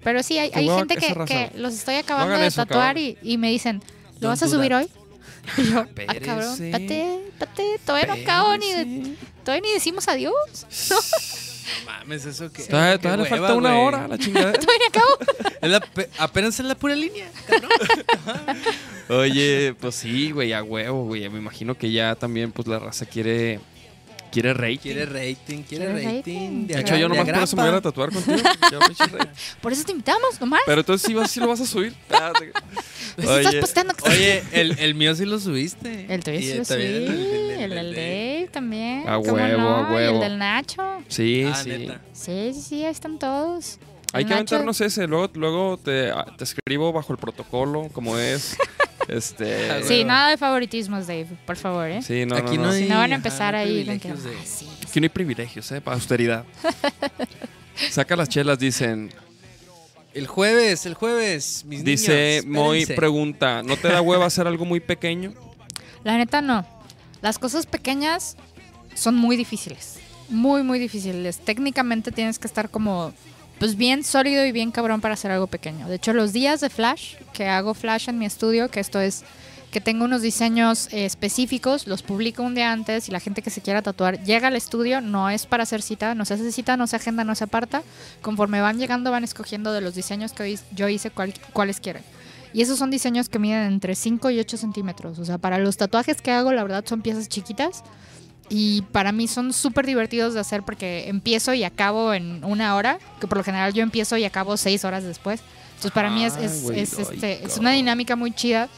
Pero 0.04 0.22
sí, 0.22 0.38
hay, 0.38 0.52
hay 0.54 0.68
hueva 0.68 0.78
gente 0.82 0.98
que, 0.98 1.26
que 1.26 1.52
los 1.56 1.74
estoy 1.74 1.96
acabando 1.96 2.36
hagan 2.36 2.42
de 2.42 2.48
eso, 2.50 2.64
tatuar 2.68 3.00
y, 3.00 3.18
y 3.24 3.40
me 3.40 3.50
dicen, 3.50 3.82
¿lo 4.20 4.30
Don't 4.30 4.40
vas 4.40 4.44
a 4.44 4.48
subir 4.48 4.70
that. 4.70 4.82
hoy? 4.82 4.88
Y 5.58 5.72
yo, 5.72 5.80
ah, 5.80 6.14
cabrón, 6.24 6.52
espérate, 6.54 7.26
espérate, 7.30 7.80
todavía 7.84 8.16
no 8.16 8.22
acabo 8.22 8.56
ni 8.58 8.72
de, 8.74 9.16
todavía 9.44 9.68
ni 9.68 9.74
decimos 9.74 10.08
adiós, 10.08 10.68
No 11.64 11.86
mames, 11.92 12.26
eso 12.26 12.52
que. 12.52 12.64
Todavía, 12.64 12.94
qué 12.98 13.04
todavía 13.04 13.24
le 13.26 13.32
hueva, 13.32 13.48
falta 13.48 13.58
una 13.60 13.74
güey. 13.74 13.86
hora 13.86 14.06
a 14.06 14.08
la 14.08 14.18
chingada. 14.18 14.52
todavía 14.54 14.88
acabo. 14.90 15.18
Es 15.62 15.70
la 15.70 15.80
pe- 15.80 16.10
apenas 16.18 16.60
es 16.60 16.66
la 16.66 16.76
pura 16.76 16.96
línea. 16.96 17.30
Oye, 19.10 19.76
pues 19.80 19.96
sí, 19.96 20.32
güey, 20.32 20.54
a 20.54 20.64
huevo, 20.64 21.06
güey. 21.06 21.28
Me 21.30 21.40
imagino 21.40 21.76
que 21.76 21.92
ya 21.92 22.16
también, 22.16 22.52
pues 22.52 22.68
la 22.68 22.80
raza 22.80 23.06
quiere. 23.06 23.60
Quiere 24.34 24.54
rating. 24.54 24.78
Quiere 24.80 25.06
rating, 25.06 25.64
quiere 25.64 25.86
Quiere 25.86 25.94
rating. 25.94 26.18
rating. 26.18 26.68
de 26.68 26.80
hecho, 26.82 26.96
yo 26.98 27.08
nomás 27.08 27.26
por 27.30 27.38
eso 27.44 27.56
me 27.56 27.64
voy 27.70 27.78
a 27.78 27.82
tatuar 27.82 28.12
contigo. 28.12 28.38
Por 29.62 29.72
eso 29.72 29.84
te 29.86 29.92
invitamos, 29.92 30.42
nomás. 30.42 30.62
Pero 30.66 30.82
entonces 30.82 31.32
sí, 31.32 31.40
lo 31.40 31.48
vas 31.48 31.62
a 31.62 31.66
subir. 31.66 31.94
Ah, 32.10 32.32
Pues 33.16 33.28
estás 33.28 33.46
Oye, 33.46 33.60
posteando 33.62 33.94
que- 33.94 34.10
Oye, 34.10 34.44
el, 34.54 34.80
el 34.80 34.96
mío 34.96 35.14
sí 35.16 35.26
lo 35.26 35.40
subiste. 35.40 36.08
El 36.12 36.24
tuyo 36.24 36.40
sí 36.40 36.54
lo 36.56 36.66
subí, 36.66 36.82
el- 36.82 36.96
el- 36.96 37.10
el, 37.12 37.52
el- 37.62 37.70
del 37.70 37.78
el- 37.78 37.96
Dave 37.96 38.50
también. 38.52 39.08
A 39.08 39.18
¿cómo 39.18 39.34
huevo, 39.34 39.58
no? 39.62 39.78
a 39.88 39.92
Y 39.92 39.94
huevo. 39.94 40.16
el 40.16 40.30
del 40.30 40.38
Nacho. 40.40 41.04
Sí, 41.10 41.44
Ah, 41.48 41.56
sí. 41.56 41.70
neta. 41.70 42.02
Sí, 42.12 42.52
sí, 42.54 42.62
sí, 42.62 42.86
ahí 42.86 42.92
están 42.92 43.20
todos. 43.20 43.78
Hay 44.14 44.24
El 44.24 44.28
que 44.30 44.34
Nacho- 44.34 44.56
aventarnos 44.56 44.82
ese. 44.82 45.06
Luego, 45.08 45.30
luego 45.36 45.78
te, 45.78 46.12
te 46.38 46.44
escribo 46.44 46.92
bajo 46.92 47.14
el 47.14 47.20
protocolo, 47.20 47.90
como 47.94 48.18
es. 48.18 48.58
este. 49.08 49.72
Ah, 49.72 49.80
Sí, 49.84 50.04
nada 50.04 50.30
de 50.30 50.38
favoritismos, 50.38 51.08
Dave, 51.08 51.28
por 51.46 51.56
favor, 51.58 51.88
¿eh? 51.90 52.02
Sí, 52.02 52.26
no, 52.26 52.36
Aquí 52.36 52.58
no, 52.58 52.64
no 52.64 52.68
no. 52.70 52.74
hay- 52.74 52.84
Si 52.84 52.90
no 52.90 52.96
van 52.98 53.12
a 53.12 53.16
empezar 53.16 53.56
ahí 53.56 53.86
con 53.86 54.00
de- 54.00 54.10
"Ah, 54.12 54.46
sí, 54.46 54.68
Aquí 54.88 55.00
no 55.00 55.06
hay 55.06 55.10
privilegios, 55.10 55.72
¿eh? 55.72 55.82
Para 55.82 55.96
austeridad. 55.96 56.46
Saca 57.92 58.16
las 58.16 58.30
chelas, 58.30 58.60
dicen. 58.60 59.12
El 60.14 60.28
jueves, 60.28 60.86
el 60.86 60.94
jueves, 60.94 61.64
mis 61.66 61.84
Dice 61.84 62.42
niños, 62.44 62.56
Moy, 62.56 62.86
pregunta, 62.86 63.64
¿no 63.64 63.78
te 63.78 63.88
da 63.88 64.00
hueva 64.00 64.28
hacer 64.28 64.46
algo 64.46 64.64
muy 64.64 64.80
pequeño? 64.80 65.34
La 66.04 66.18
neta 66.18 66.42
no. 66.42 66.68
Las 67.22 67.40
cosas 67.40 67.66
pequeñas 67.66 68.38
son 68.94 69.16
muy 69.16 69.36
difíciles. 69.38 69.96
Muy, 70.30 70.62
muy 70.62 70.78
difíciles. 70.78 71.40
Técnicamente 71.40 72.12
tienes 72.12 72.38
que 72.38 72.46
estar 72.48 72.70
como 72.70 73.12
pues 73.64 73.78
bien 73.78 74.04
sólido 74.04 74.46
y 74.46 74.52
bien 74.52 74.72
cabrón 74.72 75.00
para 75.00 75.14
hacer 75.14 75.32
algo 75.32 75.48
pequeño. 75.48 75.88
De 75.88 75.96
hecho, 75.96 76.12
los 76.12 76.34
días 76.34 76.60
de 76.60 76.70
Flash, 76.70 77.16
que 77.32 77.48
hago 77.48 77.74
Flash 77.74 78.10
en 78.10 78.18
mi 78.20 78.26
estudio, 78.26 78.68
que 78.70 78.82
esto 78.82 79.00
es 79.00 79.24
que 79.72 79.80
tengo 79.80 80.04
unos 80.04 80.22
diseños 80.22 80.90
eh, 80.92 81.06
específicos, 81.06 81.88
los 81.88 82.04
publico 82.04 82.44
un 82.44 82.56
día 82.56 82.74
antes 82.74 83.08
y 83.08 83.14
la 83.14 83.22
gente 83.22 83.42
que 83.42 83.50
se 83.50 83.62
quiera 83.62 83.82
tatuar 83.82 84.22
llega 84.26 84.50
al 84.50 84.58
estudio, 84.58 85.00
no 85.00 85.30
es 85.30 85.46
para 85.46 85.64
hacer 85.64 85.82
cita, 85.82 86.14
no 86.14 86.26
se 86.26 86.34
hace 86.34 86.52
cita, 86.52 86.76
no 86.76 86.88
se 86.88 86.98
agenda, 86.98 87.24
no 87.24 87.36
se 87.36 87.46
aparta. 87.46 87.84
Conforme 88.22 88.60
van 88.60 88.80
llegando 88.80 89.12
van 89.12 89.24
escogiendo 89.24 89.72
de 89.72 89.80
los 89.80 89.96
diseños 89.96 90.34
que 90.34 90.60
yo 90.76 90.90
hice 90.90 91.10
cuál- 91.10 91.34
cuáles 91.54 91.80
quieren. 91.80 92.04
Y 92.52 92.64
esos 92.64 92.78
son 92.78 92.92
diseños 92.92 93.30
que 93.30 93.40
miden 93.40 93.64
entre 93.64 93.96
5 93.96 94.30
y 94.30 94.40
8 94.40 94.58
centímetros. 94.58 95.20
O 95.20 95.24
sea, 95.26 95.38
para 95.38 95.58
los 95.58 95.78
tatuajes 95.78 96.22
que 96.22 96.32
hago, 96.32 96.52
la 96.52 96.64
verdad 96.64 96.84
son 96.86 97.02
piezas 97.02 97.30
chiquitas. 97.30 97.82
Y 98.50 98.82
para 98.92 99.12
mí 99.12 99.28
son 99.28 99.54
súper 99.54 99.86
divertidos 99.86 100.34
de 100.34 100.40
hacer 100.40 100.64
porque 100.64 101.08
empiezo 101.08 101.54
y 101.54 101.64
acabo 101.64 102.14
en 102.14 102.44
una 102.44 102.76
hora, 102.76 103.00
que 103.20 103.28
por 103.28 103.38
lo 103.38 103.44
general 103.44 103.74
yo 103.74 103.84
empiezo 103.84 104.18
y 104.18 104.26
acabo 104.26 104.58
seis 104.58 104.86
horas 104.86 105.04
después. 105.04 105.42
Entonces 105.70 105.92
para 105.92 106.10
mí 106.10 106.26
es, 106.26 106.36
Ay, 106.36 106.46
es, 106.46 106.70
es, 106.70 107.00
este, 107.00 107.44
es 107.46 107.58
una 107.58 107.72
dinámica 107.72 108.16
muy 108.16 108.32
chida. 108.32 108.70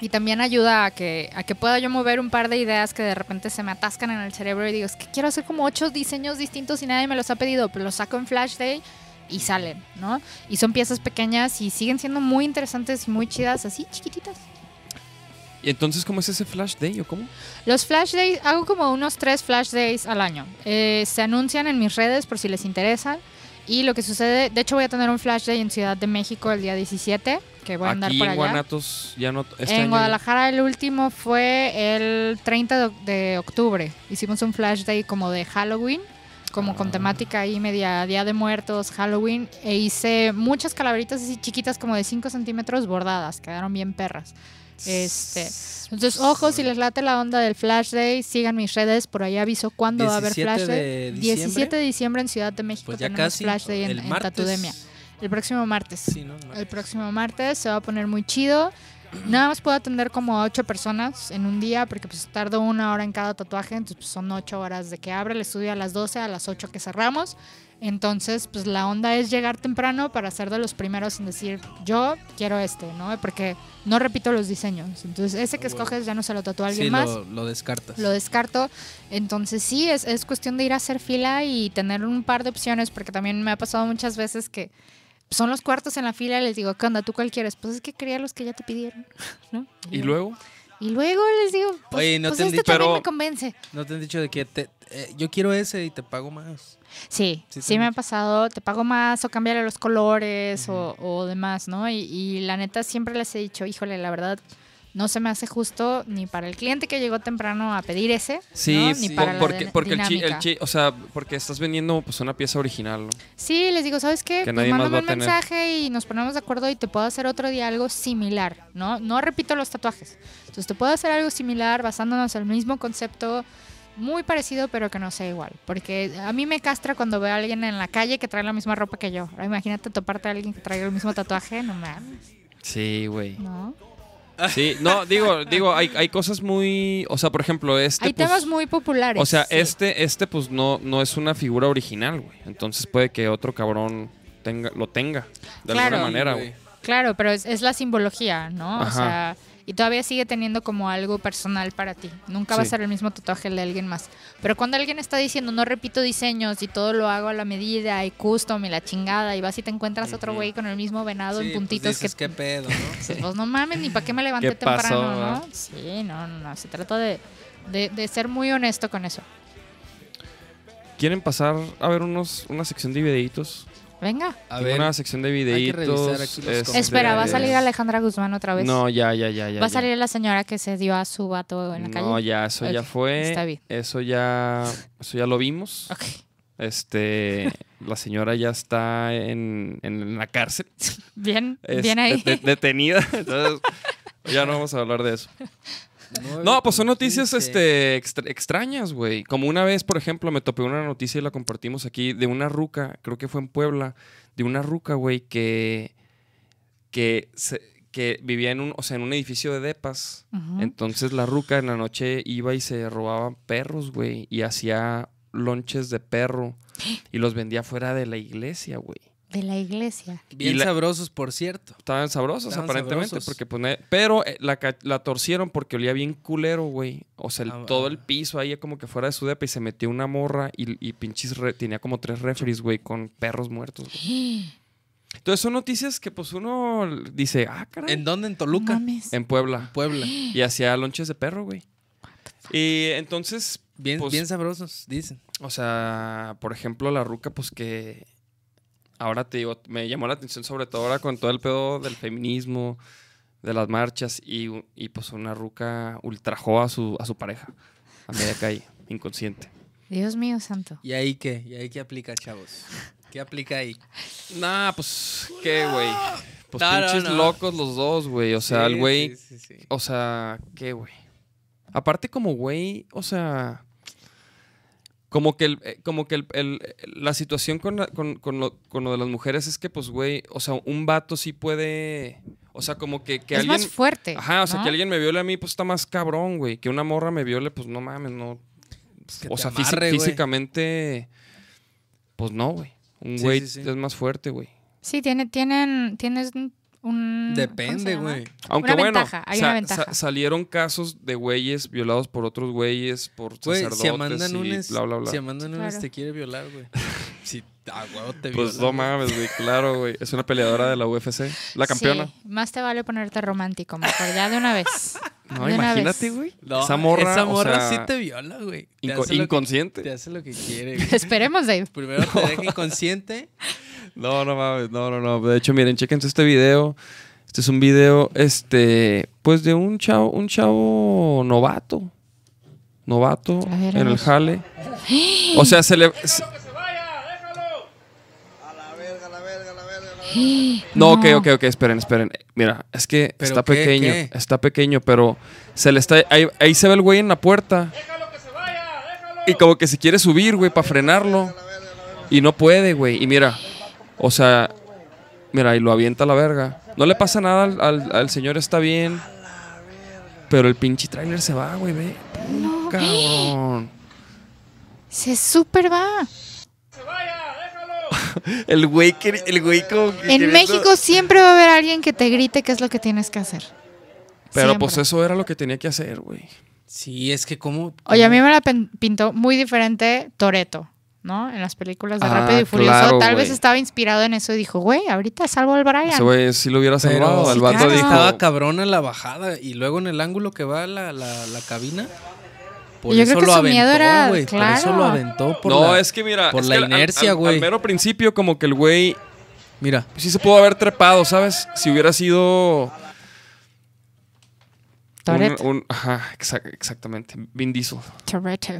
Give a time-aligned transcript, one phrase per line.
[0.00, 3.02] Y también ayuda a que, a que pueda yo mover un par de ideas que
[3.02, 5.64] de repente se me atascan en el cerebro y digo, es que quiero hacer como
[5.64, 8.80] ocho diseños distintos y nadie me los ha pedido, pero los saco en Flash Day
[9.28, 10.20] y salen, ¿no?
[10.48, 14.36] Y son piezas pequeñas y siguen siendo muy interesantes y muy chidas, así chiquititas.
[15.62, 17.26] ¿Y entonces cómo es ese flash day o cómo?
[17.66, 20.46] Los flash days, hago como unos tres flash days al año.
[20.64, 23.18] Eh, se anuncian en mis redes por si les interesan.
[23.66, 26.06] Y lo que sucede, de hecho voy a tener un flash day en Ciudad de
[26.06, 28.36] México el día 17, que voy a andar Aquí por en allá.
[28.38, 29.44] Guanatos ya no...
[29.58, 33.92] este en año- Guadalajara el último fue el 30 de, de octubre.
[34.08, 36.00] Hicimos un flash day como de Halloween
[36.50, 41.76] como con temática ahí media Día de Muertos, Halloween, e hice muchas calaveritas así chiquitas
[41.76, 44.34] como de 5 centímetros bordadas, quedaron bien perras.
[44.86, 45.48] Este,
[45.90, 49.38] entonces, ojo, si les late la onda del Flash Day, sigan mis redes, por ahí
[49.38, 50.78] aviso cuándo va a haber 17 Flash Day.
[50.78, 51.36] de diciembre.
[51.36, 53.98] 17 de diciembre en Ciudad de México Pues ya tenemos casi, Flash Day en, el
[54.00, 54.08] en.
[54.10, 54.74] Tatudemia.
[55.20, 56.00] El próximo martes.
[56.00, 56.36] Sí, ¿no?
[56.54, 58.70] El próximo martes se va a poner muy chido.
[59.26, 62.92] Nada más puedo atender como a ocho personas en un día porque pues tardo una
[62.92, 65.74] hora en cada tatuaje, entonces pues, son ocho horas de que abre el estudio a
[65.74, 67.38] las 12, a las 8 que cerramos.
[67.80, 72.16] Entonces, pues la onda es llegar temprano para ser de los primeros en decir, yo
[72.36, 73.16] quiero este, ¿no?
[73.20, 75.04] Porque no repito los diseños.
[75.04, 77.96] Entonces, ese que escoges ya no se lo tatúa alguien Sí, más lo, lo descartas.
[77.98, 78.68] lo descarto.
[79.10, 82.50] Entonces sí, es, es cuestión de ir a hacer fila y tener un par de
[82.50, 84.70] opciones, porque también me ha pasado muchas veces que
[85.30, 87.02] son los cuartos en la fila y les digo, ¿qué onda?
[87.02, 87.54] ¿Tú cuál quieres?
[87.54, 89.06] Pues es que quería los que ya te pidieron,
[89.52, 89.66] ¿no?
[89.90, 90.32] Y luego,
[90.80, 93.54] Y luego les digo, pues, Oye, ¿no pues te han este dicho- también me convence.
[93.72, 96.78] No te han dicho de que te, eh, yo quiero ese y te pago más.
[97.08, 101.68] Sí, Sí me ha pasado, te pago más o cambiarle los colores o, o demás,
[101.68, 101.88] ¿no?
[101.88, 104.38] Y, y la neta siempre les he dicho, híjole, la verdad
[104.98, 108.40] no se me hace justo ni para el cliente que llegó temprano a pedir ese,
[108.52, 108.94] sí, ¿no?
[108.94, 112.58] ni para porque, el chi, el chi- o sea, porque estás vendiendo pues una pieza
[112.58, 113.10] original, ¿no?
[113.36, 114.42] Sí, les digo, ¿sabes qué?
[114.44, 115.18] Que nadie más va a un tener.
[115.18, 118.98] mensaje y nos ponemos de acuerdo y te puedo hacer otro día algo similar, ¿no?
[118.98, 120.18] No repito los tatuajes.
[120.40, 123.44] Entonces te puedo hacer algo similar basándonos en el mismo concepto,
[123.96, 125.52] muy parecido, pero que no sea igual.
[125.64, 128.52] Porque a mí me castra cuando veo a alguien en la calle que trae la
[128.52, 129.28] misma ropa que yo.
[129.42, 133.36] Imagínate toparte a alguien que traiga el mismo tatuaje, no mames, Sí, güey.
[133.38, 133.74] ¿no?
[134.48, 138.28] Sí, no, digo, digo, hay, hay cosas muy, o sea, por ejemplo, este Hay pues,
[138.28, 139.20] temas muy populares.
[139.20, 139.56] O sea, sí.
[139.56, 142.38] este, este, pues no, no es una figura original, güey.
[142.46, 144.10] Entonces puede que otro cabrón
[144.42, 145.26] tenga, lo tenga
[145.64, 145.96] de Claro.
[145.96, 146.52] alguna manera, güey.
[146.82, 148.78] Claro, pero es, es la simbología, ¿no?
[148.78, 148.90] O Ajá.
[148.92, 149.36] sea,
[149.68, 152.10] y todavía sigue teniendo como algo personal para ti.
[152.26, 154.08] Nunca va a ser el mismo tatuaje el de alguien más.
[154.40, 158.02] Pero cuando alguien está diciendo no repito diseños y todo lo hago a la medida
[158.06, 161.04] y custom y la chingada y vas y te encuentras otro güey con el mismo
[161.04, 163.20] venado Sí, en pues puntitos dices, que ¿qué pedo, no?
[163.20, 165.18] pues no mames, ni para qué me levanté ¿Qué pasó, temprano, ¿no?
[165.18, 165.44] verdad?
[165.52, 166.56] Sí, no, no, no.
[166.56, 167.20] Se trata de,
[167.70, 169.20] de, de ser muy honesto con eso.
[170.96, 173.66] ¿Quieren pasar a ver unos, una sección de videitos?
[174.00, 174.36] Venga.
[174.48, 175.86] A ver, Una sección de videitos.
[176.00, 176.74] comentarios.
[176.74, 178.64] Espera, ¿va a salir Ale Alejandra Guzmán otra vez?
[178.64, 179.58] No, ya, ya, ya, ya.
[179.60, 179.72] ¿Va a ya.
[179.72, 182.06] salir la señora que se dio a su vato en la calle?
[182.06, 183.30] No, ya, eso ya fue.
[183.30, 183.60] está bien.
[183.68, 184.64] Eso ya,
[185.00, 185.90] eso ya lo vimos.
[185.90, 186.02] Ok.
[186.58, 187.52] Este,
[187.86, 190.66] la señora ya está en, en la cárcel.
[191.14, 192.20] Bien, Es bien ahí.
[192.22, 192.98] de- de- detenida.
[193.12, 193.60] Entonces,
[194.24, 195.28] ya no vamos a hablar de eso.
[196.44, 197.36] No, pues son noticias 15.
[197.38, 199.24] este, extra- extrañas, güey.
[199.24, 202.48] Como una vez, por ejemplo, me topé una noticia y la compartimos aquí de una
[202.48, 203.94] ruca, creo que fue en Puebla,
[204.36, 205.94] de una ruca, güey, que,
[206.90, 210.26] que, se- que vivía en un, o sea, en un edificio de depas.
[210.60, 215.90] Entonces la ruca en la noche iba y se robaba perros, güey, y hacía lonches
[215.90, 216.56] de perro
[217.12, 218.98] y los vendía fuera de la iglesia, güey.
[219.30, 220.22] De la iglesia.
[220.34, 221.74] Bien la- sabrosos, por cierto.
[221.78, 223.26] Estaban sabrosos, Estaban aparentemente, sabrosos.
[223.26, 227.02] porque pues, pero eh, la, la torcieron porque olía bien culero, güey.
[227.16, 227.88] O sea, el- Ah, todo ah.
[227.90, 230.86] el piso ahí como que fuera de su depa y se metió una morra y,
[230.86, 233.88] y pinches re- tenía como tres refries, güey, con perros muertos.
[233.92, 234.50] güey.
[235.14, 238.28] Entonces son noticias que pues uno dice, ah, caray, ¿En en, dónde?
[238.28, 238.74] En Toluca.
[238.74, 239.10] Mames.
[239.26, 239.70] Puebla.
[239.74, 240.06] Puebla.
[240.06, 241.62] Y hacía lonches de perro, güey.
[242.52, 245.20] Y entonces, Bien, Pues- bien sabrosos, dicen.
[245.40, 248.04] o sea, por ejemplo, la ruca, pues que
[248.98, 251.96] ahora te digo, me llamó la atención sobre todo ahora con todo el pedo del
[251.96, 252.78] feminismo,
[253.42, 257.52] de las marchas y, y, pues una ruca ultrajó a su, a su pareja
[258.08, 259.48] a media calle, inconsciente.
[259.88, 260.78] Dios mío santo.
[260.82, 261.42] ¿Y ahí qué?
[261.46, 262.64] ¿Y ahí qué aplica, chavos?
[263.10, 263.74] ¿Qué aplica ahí?
[264.36, 265.88] Nah, pues, ¿qué, güey?
[266.50, 267.14] Pues No, no, pinches no.
[267.16, 268.34] locos los dos, güey.
[268.34, 269.64] O sea, Sí, el güey, sí, sí, sí.
[269.68, 270.92] o sea, ¿qué, güey?
[271.72, 273.64] Aparte como güey, o sea,
[275.08, 276.60] como que, el, eh, como que el- el-
[276.94, 279.88] la situación con, la- con, con lo, con lo de las mujeres es que, pues,
[279.90, 282.20] güey, o sea, un vato sí puede,
[282.52, 283.60] o sea, como que, que es alguien...
[283.60, 284.16] más fuerte.
[284.18, 284.64] Ajá, o sea, ¿no?
[284.64, 286.58] que alguien me viole a mí, pues está más cabrón, güey.
[286.58, 288.38] Que una morra me viole, pues no mames, no.
[289.22, 291.08] que o sea, amarre, físicamente,
[292.16, 292.72] pues no, güey.
[293.00, 293.60] Un Sí, güey sí, sí.
[293.68, 294.48] es más fuerte, güey.
[294.80, 296.32] Sí, tiene, tienen, tienes
[296.82, 297.32] un...
[297.32, 298.24] ¿cómo se Depende, güey.
[298.48, 299.84] Aunque Una bueno, ventaja, hay sa- una ventaja.
[299.86, 304.32] sa- salieron casos de güeyes violados por otros güeyes, por Güey, sacerdotes si Amanda y
[304.32, 305.10] Nunes, bla, bla, bla.
[305.10, 305.80] si Amanda Nunes Claro.
[305.80, 306.66] te quiere violar, güey.
[307.24, 308.72] si a huevo te Pues viola, no güey.
[308.72, 309.96] mames, güey, claro, güey.
[310.00, 312.06] Es una peleadora de la UFC, la campeona.
[312.06, 314.66] Sí, más te vale ponerte romántico, mejor, ya de una vez.
[315.28, 316.16] No, de una imagínate, vez.
[316.16, 316.34] güey.
[316.40, 318.66] No, esa morra, esa o morra sea, sí te viola, güey.
[318.80, 319.82] Inco- que- inconsciente.
[319.82, 320.88] Te hace lo que quiere, güey.
[320.90, 321.66] Esperemos, Dave.
[321.66, 323.28] Primero te deja inconsciente.
[323.98, 325.20] No, no mames, no, no, no.
[325.20, 326.76] De hecho, miren, chequen este video.
[327.26, 331.82] Este es un video, este, pues de un chavo, un chavo novato.
[332.86, 334.40] Novato en el jale.
[335.36, 335.88] O sea, se le.
[335.88, 336.22] Déjalo Se...
[336.22, 336.86] vaya!
[337.12, 337.66] ¡Déjalo!
[338.46, 340.66] ¡A la verga, a la verga, a la verga!
[340.76, 342.08] No, ok, ok, ok, esperen, esperen.
[342.36, 345.16] Mira, es que está pequeño, está pequeño, pero
[345.54, 346.04] se le está.
[346.08, 347.72] Ahí, ahí se ve el güey en la puerta.
[347.74, 349.22] Déjalo que se vaya, déjalo.
[349.26, 351.34] Y como que se quiere subir, güey, para frenarlo.
[352.10, 353.02] Y no puede, güey.
[353.02, 353.36] Y mira,
[353.98, 354.50] o sea,
[355.32, 356.60] mira, y lo avienta a la verga.
[356.76, 359.00] No le pasa nada al, al- al señor, está bien.
[360.30, 361.96] Pero el pinche trailer se va, güey, ve.
[362.30, 362.68] No.
[362.68, 363.70] Cabrón.
[364.88, 366.06] Se super va.
[368.46, 371.80] El güey, que- el güey como que En queriendo- México siempre va a haber alguien
[371.80, 373.44] que te grite qué es lo que tienes que hacer.
[374.32, 374.58] Pero Siempre.
[374.58, 376.28] pues eso era lo que tenía que hacer, güey.
[376.66, 377.72] Sí, es que como...
[377.84, 378.42] Oye, a mí me la
[378.78, 380.68] pintó muy diferente Toreto,
[381.08, 381.28] ¿no?
[381.30, 382.70] En las películas de Ah, Rápido y Furioso.
[382.70, 383.34] claro, Tal vez güey.
[383.34, 385.88] estaba inspirado en eso y dijo, güey, ahorita salvo al Brian.
[385.88, 387.22] Ese güey sí lo hubiera salvado.
[387.24, 387.72] Pero el sí, vato claro.
[387.72, 387.84] dijo.
[387.86, 391.88] estaba cabrona la bajada y luego en el ángulo que va la, la, la cabina.
[392.82, 394.24] Por Yo eso creo que lo su aventó, miedo era- güey.
[394.26, 394.76] Por eso claro.
[394.76, 395.40] lo aventó.
[395.40, 396.30] Por no, la- es que mira.
[396.30, 397.34] por la que al- inercia, al- güey.
[397.34, 398.96] Al mero principio, como que el güey
[399.60, 401.48] Mira, sí se pudo haber trepado, ¿sabes?
[401.56, 402.70] Si hubiera sido.
[405.04, 405.42] Toretto.
[405.42, 407.14] Un, un- ajá, exac- exactamente.
[407.34, 407.78] Vin Diesel.
[408.04, 408.52] Toretto.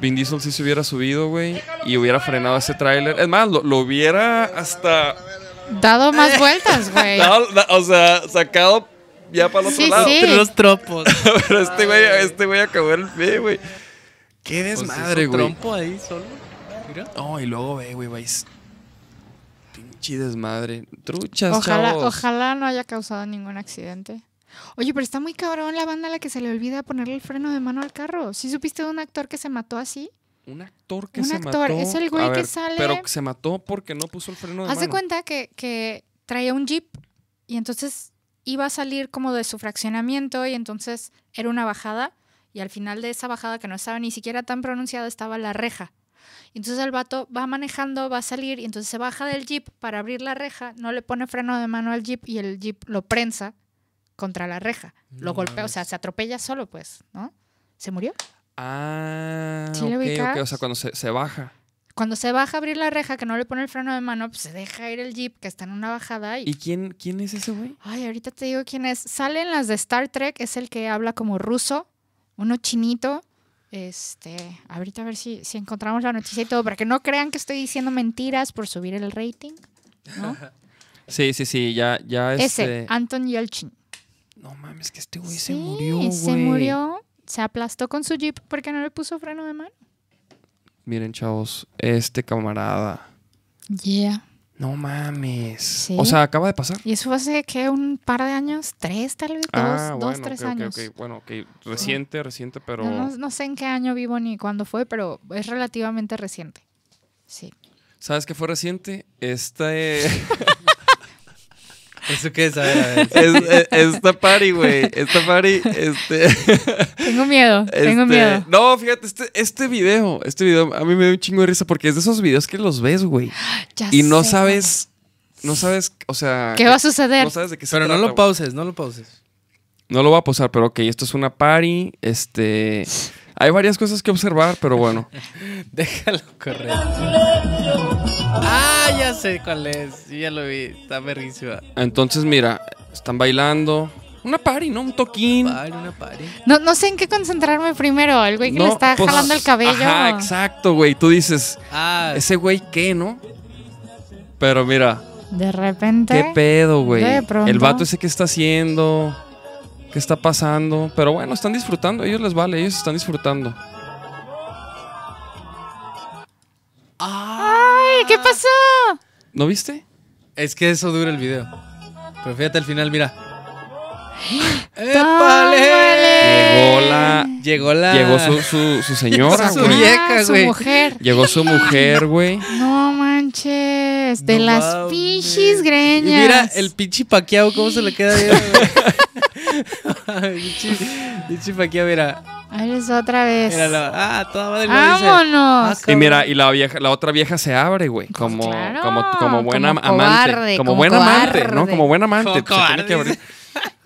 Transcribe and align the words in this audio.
Vin 0.00 0.14
Diesel 0.14 0.40
sí 0.40 0.50
se 0.52 0.62
hubiera 0.62 0.82
subido, 0.84 1.28
güey. 1.28 1.60
Y 1.84 1.96
hubiera 1.96 2.20
frenado 2.20 2.56
ese 2.56 2.74
tráiler. 2.74 3.18
Es 3.20 3.28
más, 3.28 3.48
lo, 3.48 3.62
lo 3.62 3.78
hubiera 3.78 4.44
hasta. 4.44 5.14
Dado 5.80 6.12
más 6.12 6.38
vueltas, 6.38 6.92
güey. 6.92 7.18
dado- 7.18 7.46
da- 7.52 7.66
o 7.70 7.82
sea, 7.82 8.28
sacado 8.28 8.88
ya 9.32 9.48
para 9.48 9.68
el 9.68 9.74
otro 9.74 9.84
Sí, 9.84 9.90
lado. 9.90 10.04
sí. 10.06 10.26
los 10.26 10.54
tropos. 10.54 11.04
Pero 11.48 11.60
este 11.60 11.86
güey, 11.86 12.04
este 12.20 12.46
güey 12.46 12.60
acabó 12.60 12.92
el 12.94 13.08
pie, 13.08 13.38
güey. 13.38 13.58
Qué 14.44 14.62
desmadre, 14.62 15.26
güey. 15.26 15.40
Pues 15.40 15.52
trompo 15.58 15.74
ahí 15.74 15.98
solo. 16.08 16.24
Mira. 16.88 17.04
No, 17.16 17.40
y 17.40 17.46
luego 17.46 17.76
ve, 17.76 17.94
güey, 17.94 18.08
vais. 18.08 18.46
Pinche 19.74 20.18
desmadre. 20.18 20.84
Truchas, 21.04 21.56
Ojalá, 21.56 21.90
chavos. 21.90 22.04
ojalá 22.16 22.54
no 22.54 22.66
haya 22.66 22.84
causado 22.84 23.26
ningún 23.26 23.56
accidente. 23.56 24.20
Oye, 24.76 24.92
pero 24.94 25.02
está 25.04 25.20
muy 25.20 25.34
cabrón 25.34 25.74
la 25.74 25.84
banda 25.84 26.08
a 26.08 26.10
la 26.10 26.18
que 26.18 26.30
se 26.30 26.40
le 26.40 26.50
olvida 26.50 26.82
ponerle 26.82 27.14
el 27.14 27.20
freno 27.20 27.52
de 27.52 27.60
mano 27.60 27.82
al 27.82 27.92
carro. 27.92 28.32
¿Sí 28.34 28.50
supiste 28.50 28.82
de 28.82 28.90
un 28.90 28.98
actor 28.98 29.28
que 29.28 29.38
se 29.38 29.48
mató 29.48 29.78
así? 29.78 30.10
Un 30.46 30.62
actor 30.62 31.10
que 31.10 31.20
Un 31.20 31.26
se 31.26 31.36
actor, 31.36 31.70
mató. 31.70 31.80
es 31.80 31.94
el 31.94 32.08
güey 32.10 32.24
A 32.24 32.28
que 32.28 32.36
ver, 32.38 32.46
sale- 32.46 32.74
Pero 32.76 33.00
se 33.06 33.20
mató 33.20 33.58
porque 33.58 33.94
no 33.94 34.06
puso 34.06 34.30
el 34.30 34.36
freno 34.36 34.64
de 34.64 34.70
Haz 34.70 34.78
de 34.78 34.82
mano. 34.86 34.90
cuenta 34.92 35.22
que, 35.22 35.50
que 35.56 36.04
traía 36.24 36.54
un 36.54 36.66
jeep 36.66 36.86
y 37.48 37.56
entonces 37.56 38.12
iba 38.44 38.64
a 38.66 38.70
salir 38.70 39.10
como 39.10 39.32
de 39.32 39.42
su 39.42 39.58
fraccionamiento 39.58 40.46
y 40.46 40.54
entonces 40.54 41.12
era 41.32 41.48
una 41.48 41.64
bajada 41.64 42.12
y 42.52 42.60
al 42.60 42.70
final 42.70 43.02
de 43.02 43.10
esa 43.10 43.26
bajada 43.26 43.58
que 43.58 43.66
no 43.68 43.74
estaba 43.74 43.98
ni 43.98 44.10
siquiera 44.12 44.42
tan 44.44 44.62
pronunciada 44.62 45.06
estaba 45.08 45.36
la 45.36 45.52
reja. 45.52 45.92
Entonces 46.54 46.82
el 46.84 46.90
vato 46.92 47.28
va 47.36 47.46
manejando, 47.46 48.08
va 48.08 48.18
a 48.18 48.22
salir 48.22 48.60
y 48.60 48.64
entonces 48.64 48.88
se 48.88 48.98
baja 48.98 49.26
del 49.26 49.46
jeep 49.46 49.68
para 49.80 49.98
abrir 49.98 50.22
la 50.22 50.34
reja, 50.34 50.72
no 50.76 50.92
le 50.92 51.02
pone 51.02 51.26
freno 51.26 51.58
de 51.58 51.66
mano 51.66 51.90
al 51.92 52.02
jeep 52.04 52.26
y 52.28 52.38
el 52.38 52.58
jeep 52.60 52.84
lo 52.88 53.02
prensa 53.02 53.52
contra 54.16 54.46
la 54.46 54.58
reja. 54.58 54.94
Lo 55.10 55.30
No 55.30 55.34
golpea, 55.34 55.64
o 55.64 55.68
sea, 55.68 55.84
se 55.84 55.94
atropella 55.94 56.38
solo 56.38 56.66
pues, 56.68 57.04
¿no? 57.12 57.32
¿Se 57.76 57.90
murió? 57.90 58.12
Ah, 58.56 59.68
¿Sí 59.72 59.82
lo 59.82 59.86
ok, 59.88 59.92
ok. 59.94 59.98
ubicas? 60.00 60.38
O 60.38 60.46
sea, 60.46 60.58
cuando 60.58 60.74
se, 60.74 60.94
se 60.94 61.10
baja. 61.10 61.52
Cuando 61.94 62.16
se 62.16 62.30
baja 62.32 62.56
a 62.56 62.58
abrir 62.58 62.76
la 62.76 62.90
reja, 62.90 63.16
que 63.16 63.24
no 63.24 63.36
le 63.38 63.46
pone 63.46 63.62
el 63.62 63.68
freno 63.68 63.94
de 63.94 64.00
mano, 64.00 64.28
pues 64.28 64.42
se 64.42 64.52
deja 64.52 64.90
ir 64.90 65.00
el 65.00 65.14
jeep 65.14 65.38
que 65.40 65.48
está 65.48 65.64
en 65.64 65.70
una 65.70 65.90
bajada 65.90 66.38
y 66.38 66.44
¿Y 66.46 66.54
quién, 66.54 66.92
quién 66.98 67.20
es 67.20 67.32
ese 67.32 67.52
güey? 67.52 67.74
Ay, 67.80 68.04
ahorita 68.04 68.30
te 68.30 68.44
digo 68.44 68.62
quién 68.66 68.84
es. 68.84 68.98
Sale 68.98 69.40
en 69.40 69.50
las 69.50 69.66
de 69.66 69.74
Star 69.74 70.08
Trek, 70.08 70.36
es 70.40 70.56
el 70.58 70.68
que 70.68 70.88
habla 70.88 71.14
como 71.14 71.38
ruso, 71.38 71.88
uno 72.36 72.56
chinito. 72.58 73.22
Este, 73.70 74.36
ahorita 74.68 75.02
a 75.02 75.04
ver 75.06 75.16
si, 75.16 75.44
si 75.44 75.58
encontramos 75.58 76.02
la 76.02 76.12
noticia 76.12 76.42
y 76.42 76.46
todo, 76.46 76.62
para 76.62 76.76
que 76.76 76.84
no 76.84 77.02
crean 77.02 77.30
que 77.30 77.38
estoy 77.38 77.56
diciendo 77.56 77.90
mentiras 77.90 78.52
por 78.52 78.66
subir 78.66 78.94
el 78.94 79.10
rating. 79.10 79.52
¿no? 80.18 80.36
Sí, 81.08 81.32
sí, 81.34 81.46
sí, 81.46 81.72
ya, 81.72 82.00
ya 82.04 82.34
Ese, 82.34 82.44
este... 82.44 82.86
Anton 82.88 83.28
Yelchin. 83.28 83.70
No 84.36 84.54
mames, 84.54 84.90
que 84.92 84.98
este 85.00 85.18
güey 85.18 85.32
Sí, 85.32 85.38
se 85.38 85.54
murió, 85.54 85.96
güey. 85.96 86.12
se 86.12 86.36
murió, 86.36 87.04
se 87.26 87.42
aplastó 87.42 87.88
con 87.88 88.04
su 88.04 88.14
jeep 88.14 88.38
porque 88.48 88.72
no 88.72 88.82
le 88.82 88.90
puso 88.90 89.18
freno 89.18 89.44
de 89.44 89.52
mano. 89.54 89.70
Miren, 90.84 91.12
chavos, 91.12 91.66
este 91.78 92.22
camarada. 92.22 93.08
Yeah. 93.82 94.24
No 94.58 94.74
mames. 94.76 95.62
Sí. 95.62 95.96
O 95.98 96.04
sea, 96.04 96.22
acaba 96.22 96.46
de 96.46 96.54
pasar. 96.54 96.78
Y 96.84 96.92
eso 96.92 97.10
fue 97.10 97.16
hace, 97.16 97.42
¿qué? 97.44 97.68
¿Un 97.68 97.98
par 97.98 98.22
de 98.22 98.30
años? 98.30 98.74
¿Tres 98.78 99.16
tal 99.16 99.34
vez? 99.34 99.42
Dos, 99.42 99.50
ah, 99.52 99.90
dos 99.98 99.98
bueno, 100.12 100.22
tres 100.22 100.42
años. 100.42 100.78
ok. 100.78 100.96
Bueno, 100.96 101.16
ok. 101.18 101.30
Reciente, 101.64 102.22
reciente, 102.22 102.60
pero... 102.60 102.84
No, 102.84 103.08
no- 103.10 103.16
no 103.18 103.30
sé 103.30 103.44
en 103.44 103.54
qué 103.56 103.66
año 103.66 103.92
vivo 103.94 104.18
ni 104.20 104.38
cuándo 104.38 104.64
fue, 104.64 104.86
pero 104.86 105.20
es 105.34 105.46
relativamente 105.48 106.16
reciente. 106.16 106.62
Sí. 107.26 107.52
¿Sabes 107.98 108.24
qué 108.24 108.34
fue 108.34 108.46
reciente? 108.48 109.04
Este... 109.20 110.02
¿Eso 112.08 112.32
qué 112.32 112.46
es? 112.46 112.56
A 112.56 112.62
ver, 112.62 112.78
a 112.78 112.94
ver. 112.94 113.08
es- 113.12 113.68
es- 113.70 113.94
esta 113.94 114.12
party, 114.12 114.50
güey. 114.52 114.88
Esta 114.92 115.24
party, 115.26 115.60
este... 115.64 116.28
Tengo 116.96 117.26
miedo, 117.26 117.66
tengo 117.66 118.02
este- 118.02 118.14
miedo. 118.14 118.44
No, 118.48 118.76
fíjate, 118.78 119.06
este, 119.06 119.30
este 119.34 119.68
video, 119.68 120.20
este 120.24 120.44
video 120.44 120.72
a 120.74 120.84
mí 120.84 120.94
me 120.94 121.06
da 121.06 121.10
un 121.12 121.18
chingo 121.18 121.40
de 121.42 121.46
risa 121.48 121.64
porque 121.64 121.88
es 121.88 121.94
de 121.94 122.00
esos 122.00 122.20
videos 122.20 122.46
que 122.46 122.58
los 122.58 122.80
ves, 122.80 123.04
güey. 123.04 123.30
Y 123.90 124.02
no 124.02 124.22
sé. 124.24 124.30
sabes, 124.30 124.88
no 125.42 125.56
sabes, 125.56 125.92
o 126.06 126.14
sea... 126.14 126.54
¿Qué 126.56 126.66
va 126.66 126.76
a 126.76 126.78
suceder? 126.78 127.24
No 127.24 127.30
sabes 127.30 127.50
de 127.50 127.58
qué 127.58 127.66
se 127.66 127.76
Pero 127.76 127.88
no 127.88 127.96
lo 127.98 128.14
pauses, 128.14 128.54
no 128.54 128.64
lo 128.64 128.72
pauses. 128.72 129.22
No 129.88 130.02
lo 130.02 130.10
voy 130.10 130.18
a 130.18 130.22
pausar, 130.22 130.50
pero 130.50 130.66
ok, 130.66 130.80
esto 130.80 131.04
es 131.04 131.14
una 131.14 131.30
party, 131.30 131.92
este... 132.02 132.84
Hay 133.38 133.50
varias 133.50 133.76
cosas 133.76 134.02
que 134.02 134.10
observar, 134.10 134.56
pero 134.62 134.78
bueno. 134.78 135.10
Déjalo 135.72 136.20
correr. 136.42 136.70
Ah, 138.42 138.88
ya 138.98 139.14
sé 139.14 139.40
cuál 139.42 139.66
es. 139.66 140.08
Ya 140.08 140.30
lo 140.30 140.46
vi. 140.46 140.74
Está 140.80 141.00
verguísima. 141.00 141.60
Entonces, 141.76 142.24
mira, 142.24 142.60
están 142.92 143.18
bailando. 143.18 143.90
Una 144.24 144.38
party, 144.38 144.70
¿no? 144.70 144.80
Un 144.80 144.92
toquín. 144.94 145.46
Party, 145.46 145.72
una 145.72 145.92
party. 145.92 146.24
No, 146.46 146.58
no 146.58 146.74
sé 146.74 146.88
en 146.88 146.96
qué 146.96 147.08
concentrarme 147.08 147.74
primero. 147.74 148.24
El 148.24 148.38
güey 148.38 148.52
que 148.52 148.58
le 148.58 148.68
está 148.68 148.94
pues, 148.96 149.08
jalando 149.08 149.34
el 149.34 149.42
cabello. 149.42 149.70
Ajá, 149.70 150.10
exacto, 150.10 150.74
güey. 150.74 150.94
Tú 150.94 151.10
dices, 151.10 151.58
Ah, 151.70 152.12
ese 152.16 152.34
güey, 152.36 152.60
¿qué, 152.72 152.94
no? 152.94 153.18
Pero 154.38 154.66
mira, 154.66 155.00
De 155.30 155.52
repente. 155.52 156.14
¿qué 156.14 156.32
pedo, 156.34 156.82
güey? 156.82 157.04
De 157.04 157.22
pronto. 157.22 157.50
El 157.50 157.58
vato 157.58 157.84
ese 157.84 157.98
que 157.98 158.06
está 158.08 158.24
haciendo, 158.24 159.16
¿qué 159.92 159.98
está 159.98 160.16
pasando? 160.16 160.90
Pero 160.96 161.12
bueno, 161.12 161.32
están 161.32 161.52
disfrutando, 161.52 162.02
a 162.02 162.06
ellos 162.06 162.20
les 162.20 162.34
vale, 162.34 162.58
ellos 162.60 162.76
están 162.76 162.94
disfrutando. 162.94 163.54
Ay, 166.98 167.45
¿qué 168.08 168.18
pasó? 168.18 168.48
¿No 169.32 169.46
viste? 169.46 169.84
es 170.36 170.54
que 170.54 170.70
eso 170.70 170.92
dura 170.92 171.10
el 171.10 171.16
video. 171.16 171.46
Pero 172.22 172.36
fíjate 172.36 172.58
al 172.58 172.64
final, 172.64 172.90
mira. 172.90 173.14
¡Tómale! 174.92 175.56
Llegó 176.54 176.80
la. 176.90 177.26
Llegó 177.42 177.74
la. 177.74 177.94
Llegó 177.94 178.18
su, 178.18 178.42
su, 178.42 178.82
su 178.82 178.96
señora, 178.96 179.48
Su 179.52 179.60
güey. 179.64 179.76
vieja, 179.78 180.06
Ah, 180.18 180.24
su 180.24 180.34
mujer. 180.34 180.98
Llegó 180.98 181.26
su 181.26 181.44
mujer, 181.44 182.06
güey. 182.06 182.38
No 182.58 182.92
manches. 182.92 183.75
De 184.22 184.38
No 184.38 184.44
las 184.44 184.64
mames. 184.64 184.90
pichis 184.90 185.60
Y 185.60 185.62
greñas. 185.62 186.22
mira 186.22 186.50
el 186.54 186.70
pinche 186.70 187.04
paqueado, 187.04 187.52
cómo 187.54 187.70
se 187.70 187.82
le 187.82 187.94
queda 187.94 188.14
bien. 188.14 188.30
güey. 188.52 190.34
pinche, 190.34 190.76
pinche 191.28 191.52
paqueado, 191.54 191.88
mira. 191.88 192.22
Ahí 192.50 192.70
es 192.72 192.88
otra 192.90 193.24
vez. 193.24 193.52
Míralo. 193.54 193.90
Ah, 193.94 194.28
toda 194.32 194.50
madre 194.50 194.66
lo 194.68 194.72
dice. 194.74 195.04
Vámonos. 195.04 195.78
Y 195.88 195.96
mira, 195.96 196.26
y 196.26 196.34
la 196.34 196.50
vieja, 196.50 196.78
la 196.80 196.90
otra 196.90 197.12
vieja 197.12 197.38
se 197.38 197.54
abre, 197.54 197.88
güey. 197.88 198.08
Como, 198.08 198.44
Pues 198.44 198.56
claro, 198.56 198.82
como, 198.82 199.10
como 199.18 199.42
buena 199.42 199.68
como 199.74 199.80
amante. 199.80 200.32
cobarde, 200.32 200.56
como, 200.56 200.70
como 200.70 200.76
buena 200.76 200.96
amante, 200.96 201.48
¿no? 201.48 201.66
Como 201.66 201.86
buena 201.88 202.04
amante. 202.04 202.42
Como 202.44 202.60
se 202.60 202.66
tiene 202.68 202.84
que 202.86 202.94
cobarde. 202.94 203.10
abrir. 203.10 203.18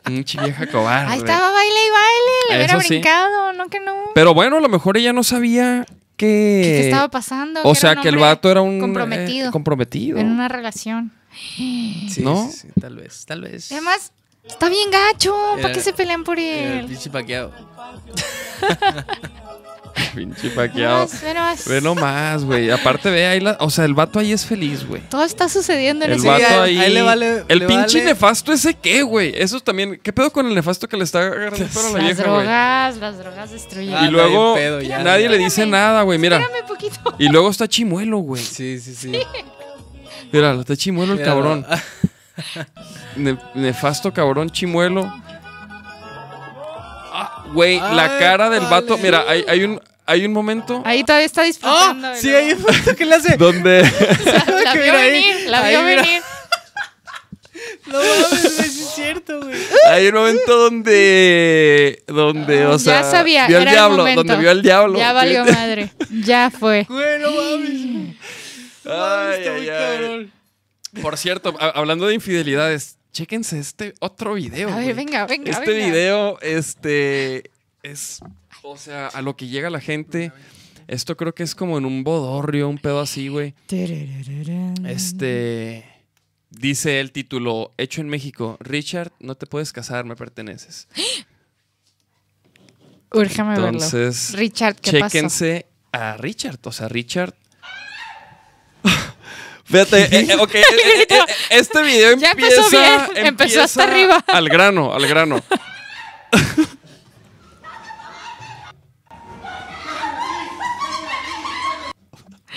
Pinche 0.04 0.40
vieja 0.40 0.66
cobarde. 0.66 1.12
Ahí 1.12 1.18
estaba 1.18 1.50
baile 1.50 1.74
y 1.86 1.90
baile. 1.90 2.36
Le 2.50 2.56
hubiera 2.56 2.72
Eso 2.74 2.80
sí. 2.82 2.88
brincado, 2.88 3.52
no 3.52 3.68
que 3.68 3.80
no. 3.80 3.92
Pero 4.14 4.34
bueno, 4.34 4.56
a 4.58 4.60
lo 4.60 4.68
mejor 4.68 4.96
ella 4.96 5.12
no 5.12 5.22
sabía 5.22 5.84
que. 6.20 6.60
¿Qué 6.62 6.80
estaba 6.88 7.08
pasando? 7.08 7.60
O 7.64 7.74
sea, 7.74 7.96
que 7.96 8.08
el 8.08 8.18
vato 8.18 8.50
era 8.50 8.60
un. 8.60 8.78
comprometido. 8.78 9.48
eh, 9.48 9.50
comprometido. 9.50 10.18
En 10.18 10.26
una 10.28 10.48
relación. 10.48 11.12
Sí, 11.32 12.20
¿No? 12.22 12.50
sí, 12.50 12.58
sí, 12.58 12.68
tal 12.80 12.96
vez, 12.96 13.24
tal 13.24 13.40
vez. 13.40 13.72
Además, 13.72 14.12
está 14.46 14.68
bien 14.68 14.90
gacho. 14.90 15.34
¿Para 15.62 15.72
qué 15.72 15.80
se 15.80 15.92
pelean 15.92 16.24
por 16.24 16.36
Mira, 16.36 16.72
el 16.74 16.78
él? 16.80 16.86
pinche 16.86 17.08
paqueado. 17.10 17.52
Pinche 20.14 20.50
paqueado. 20.50 21.06
Ve 21.06 21.06
nomás, 21.06 21.22
ve 21.22 21.34
nomás. 21.34 21.64
Ve 21.68 21.80
nomás, 21.80 22.44
güey. 22.44 22.70
Aparte, 22.70 23.10
ve 23.10 23.26
ahí 23.26 23.40
la. 23.40 23.56
O 23.60 23.70
sea, 23.70 23.84
el 23.84 23.94
vato 23.94 24.18
ahí 24.18 24.32
es 24.32 24.44
feliz, 24.46 24.86
güey. 24.86 25.02
Todo 25.08 25.22
está 25.24 25.48
sucediendo 25.48 26.04
en 26.04 26.12
El 26.12 26.18
ese 26.18 26.28
vato 26.28 26.44
ahí- 26.62 26.76
ahí. 26.76 26.78
ahí 26.78 26.92
le 26.92 27.02
vale- 27.02 27.44
el 27.48 27.58
le 27.60 27.66
pinche 27.66 27.98
vale. 27.98 28.04
nefasto 28.10 28.52
ese 28.52 28.74
qué, 28.74 29.02
güey. 29.02 29.32
Eso 29.36 29.60
también. 29.60 30.00
¿Qué 30.02 30.12
pedo 30.12 30.30
con 30.32 30.46
el 30.46 30.54
nefasto 30.54 30.88
que 30.88 30.96
le 30.96 31.04
está 31.04 31.20
agarrando 31.20 31.66
para 31.72 31.86
la 31.90 31.92
Las 31.98 32.04
vieja, 32.04 32.22
güey? 32.30 32.42
drogas, 32.44 32.96
las 32.96 33.18
drogas 33.18 33.50
destruyen. 33.50 33.94
Ah, 33.94 34.06
Y 34.06 34.10
luego 34.10 34.54
pedo, 34.54 34.80
ya. 34.80 35.02
nadie 35.02 35.28
le 35.28 35.38
dice 35.38 35.62
Espérame. 35.62 35.70
nada, 35.70 36.02
güey. 36.02 36.18
Mira. 36.18 36.38
Espérame 36.38 36.66
poquito. 36.66 37.14
Y 37.18 37.28
luego 37.28 37.50
está 37.50 37.68
chimuelo, 37.68 38.18
güey. 38.18 38.42
Sí, 38.42 38.80
sí, 38.80 38.94
sí. 38.94 39.12
Mira, 40.32 40.52
está 40.54 40.76
chimuelo 40.76 41.12
el 41.14 41.22
cabrón. 41.22 41.66
Ne- 43.16 43.36
nefasto 43.54 44.12
cabrón 44.12 44.50
chimuelo. 44.50 45.12
Ah, 47.12 47.44
Güey, 47.52 47.78
la 47.78 48.18
cara 48.18 48.48
del 48.50 48.64
vato. 48.66 48.90
vale. 48.96 49.02
Mira, 49.02 49.24
hay, 49.28 49.44
hay 49.48 49.64
un, 49.64 49.80
hay 50.10 50.24
un 50.26 50.32
momento 50.32 50.82
Ahí 50.84 51.04
todavía 51.04 51.26
está 51.26 51.42
disfrutando. 51.42 52.08
¡Ah! 52.08 52.14
y 52.16 52.20
Sí, 52.20 52.30
foto 52.56 52.96
que 52.96 53.04
le 53.06 53.14
hace. 53.14 53.36
donde. 53.36 53.82
La 54.64 54.72
que 54.72 54.78
vio 54.82 54.92
ahí, 54.94 55.10
venir, 55.10 55.48
la 55.50 55.64
ahí 55.64 55.70
vio 55.76 55.82
mira. 55.84 56.02
venir. 56.02 56.22
No 57.86 57.98
mames, 57.98 58.58
es 58.60 58.90
cierto, 58.94 59.40
güey. 59.42 59.58
hay 59.90 60.08
un 60.08 60.14
momento 60.14 60.56
donde. 60.56 62.02
Donde, 62.06 62.66
o 62.66 62.78
sea. 62.78 63.02
ya 63.02 63.10
sabía, 63.10 63.46
vio 63.46 63.56
al 63.58 63.62
era 63.62 63.70
el 63.72 63.76
diablo. 63.76 63.96
momento. 63.98 64.22
donde 64.24 64.36
vio 64.36 64.50
al 64.50 64.62
diablo. 64.62 64.98
Ya 64.98 65.12
valió 65.12 65.44
madre. 65.44 65.92
Ya 66.24 66.50
fue. 66.50 66.84
Güey, 66.88 67.18
no 67.20 67.30
mames. 67.30 68.16
Ay, 68.84 69.68
ay. 69.68 70.32
Por 71.02 71.16
cierto, 71.18 71.54
hablando 71.60 72.06
de 72.06 72.14
infidelidades, 72.14 72.96
chéquense 73.12 73.58
este 73.58 73.94
otro 74.00 74.34
video. 74.34 74.68
A 74.70 74.76
ver, 74.76 74.84
güey. 74.84 74.96
venga, 74.96 75.26
venga. 75.26 75.50
Este 75.52 75.70
venga. 75.72 75.86
video, 75.86 76.38
este, 76.40 77.50
es, 77.82 78.20
o 78.70 78.76
sea, 78.76 79.08
a 79.08 79.20
lo 79.20 79.36
que 79.36 79.48
llega 79.48 79.68
la 79.68 79.80
gente, 79.80 80.30
esto 80.86 81.16
creo 81.16 81.34
que 81.34 81.42
es 81.42 81.56
como 81.56 81.76
en 81.76 81.84
un 81.84 82.04
bodorrio, 82.04 82.68
un 82.68 82.78
pedo 82.78 83.00
así, 83.00 83.26
güey. 83.28 83.54
Este, 84.86 85.84
dice 86.50 87.00
el 87.00 87.10
título, 87.10 87.72
hecho 87.78 88.00
en 88.00 88.08
México, 88.08 88.56
Richard, 88.60 89.10
no 89.18 89.34
te 89.34 89.46
puedes 89.46 89.72
casar, 89.72 90.04
me 90.04 90.14
perteneces. 90.14 90.86
Úrgeme 93.12 93.50
verlo. 93.50 93.68
Entonces, 93.70 94.32
Richard, 94.34 94.76
¿qué 94.76 95.00
pasó? 95.00 95.12
chéquense 95.12 95.66
a 95.90 96.16
Richard, 96.16 96.60
o 96.62 96.72
sea, 96.72 96.88
Richard... 96.88 97.34
Fíjate, 99.64 100.04
eh, 100.04 100.26
eh, 100.30 100.36
ok, 100.36 100.54
eh, 100.54 100.62
eh, 100.62 101.06
eh, 101.08 101.18
este 101.50 101.82
video 101.82 102.16
Ya 102.16 102.30
empieza, 102.30 102.62
empezó 102.62 102.70
bien, 102.70 103.26
empezó 103.26 103.62
hasta 103.62 103.82
empieza 103.82 103.84
arriba. 103.84 104.24
Al 104.28 104.48
grano, 104.48 104.94
al 104.94 105.08
grano. 105.08 105.42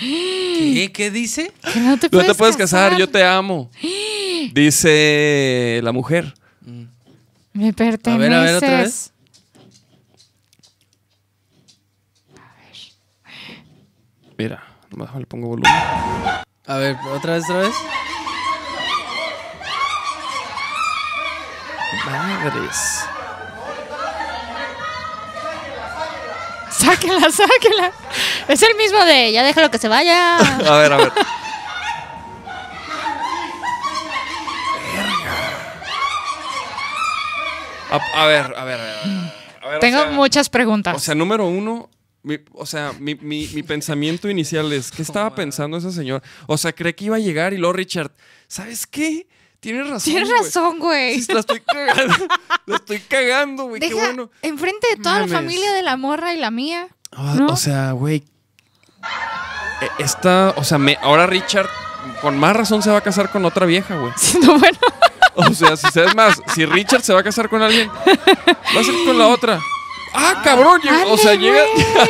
¿Qué? 0.04 0.92
¿Qué 0.94 1.12
dice? 1.12 1.52
Que 1.74 1.80
no 1.80 1.98
te 1.98 2.08
No 2.08 2.12
puedes, 2.12 2.28
te 2.28 2.36
puedes 2.36 2.58
casar, 2.58 2.98
yo 2.98 3.08
te 3.08 3.24
amo. 3.24 3.70
Dice 4.54 5.80
la 5.84 5.92
mujer. 5.92 6.34
Me 7.54 7.72
perteneces. 7.72 8.20
ver, 8.20 8.34
a 8.34 8.42
ver, 8.42 8.56
otra 8.56 8.82
vez. 8.82 9.14
Mira, 14.38 14.64
nomás 14.90 15.16
le 15.16 15.26
pongo 15.26 15.48
volumen. 15.48 15.72
A 16.66 16.78
ver, 16.78 16.98
otra 17.14 17.36
vez, 17.36 17.44
otra 17.44 17.60
vez. 17.60 17.76
Madres. 22.06 23.06
Sáquela, 26.72 27.30
sáquela. 27.32 27.92
Es 28.48 28.62
el 28.62 28.76
mismo 28.76 29.04
de 29.06 29.32
ya 29.32 29.44
déjalo 29.44 29.72
que 29.72 29.78
se 29.78 29.88
vaya. 29.88 30.38
A 30.38 30.78
ver, 30.78 30.94
a 30.94 30.98
ver. 30.98 31.12
A, 37.92 38.24
a 38.24 38.26
ver, 38.26 38.54
a 38.58 38.64
ver, 38.66 38.80
a 38.80 38.84
ver. 38.84 38.96
A 39.62 39.68
ver, 39.68 39.78
o 39.78 39.80
Tengo 39.80 40.02
sea, 40.02 40.12
muchas 40.12 40.50
preguntas. 40.50 40.96
O 40.96 41.00
sea, 41.00 41.14
número 41.16 41.46
uno, 41.48 41.90
mi- 42.24 42.40
o 42.54 42.66
sea, 42.66 42.92
mi, 43.00 43.16
mi- 43.16 43.48
mi 43.54 43.64
pensamiento 43.64 44.30
inicial 44.30 44.72
es, 44.74 44.92
¿qué 44.92 45.04
estaba 45.04 45.34
pensando 45.36 45.78
ese 45.78 45.92
señor? 45.92 46.22
O 46.48 46.58
sea, 46.58 46.74
cree 46.74 46.96
que 46.96 47.06
iba 47.06 47.18
a 47.18 47.20
llegar 47.20 47.54
y 47.54 47.58
luego 47.58 47.74
Richard, 47.74 48.12
¿sabes 48.48 48.88
qué? 48.88 49.28
Tienes 49.60 49.88
razón. 49.90 50.12
Tienes 50.14 50.30
razón, 50.30 50.80
güey. 50.80 51.22
Sí, 51.22 51.32
la 51.34 51.40
estoy 51.42 51.62
cagando. 51.62 52.28
la 52.66 52.76
estoy 52.78 53.00
cagando, 53.00 53.64
güey. 53.66 53.80
Qué 53.80 53.94
bueno. 53.94 54.30
enfrente 54.42 54.88
de 54.90 54.98
toda 54.98 55.16
Mames. 55.20 55.32
la 55.32 55.38
familia 55.38 55.72
de 55.72 55.84
la 55.84 55.96
morra 55.96 56.34
y 56.34 56.38
la 56.38 56.52
mía. 56.52 56.88
Ah, 57.12 57.36
¿No? 57.38 57.48
O 57.48 57.56
sea, 57.56 57.92
güey. 57.92 58.24
Eh, 59.82 59.90
Esta, 60.00 60.54
o 60.58 60.64
sea, 60.64 60.78
me, 60.78 60.98
ahora 61.02 61.26
Richard 61.28 61.68
con 62.22 62.38
más 62.38 62.56
razón 62.56 62.82
se 62.82 62.90
va 62.92 62.98
a 62.98 63.02
casar 63.02 63.30
con 63.32 63.44
otra 63.46 63.66
vieja, 63.66 63.96
güey. 63.96 64.12
Siendo 64.16 64.58
bueno. 64.58 64.78
O 65.36 65.52
sea, 65.52 65.76
si 65.76 65.88
sabes 65.90 66.14
más, 66.16 66.40
si 66.54 66.64
Richard 66.64 67.02
se 67.02 67.12
va 67.12 67.22
a 67.22 67.24
casar 67.24 67.50
con 67.50 67.60
alguien, 67.64 67.90
va 67.90 68.80
a 68.80 68.84
ser 68.84 68.94
con 69.04 69.18
la 69.18 69.28
otra. 69.30 69.60
Ah, 70.14 70.40
cabrón, 70.44 70.80
o 71.08 71.18
sea, 71.18 71.34
llega. 71.34 71.64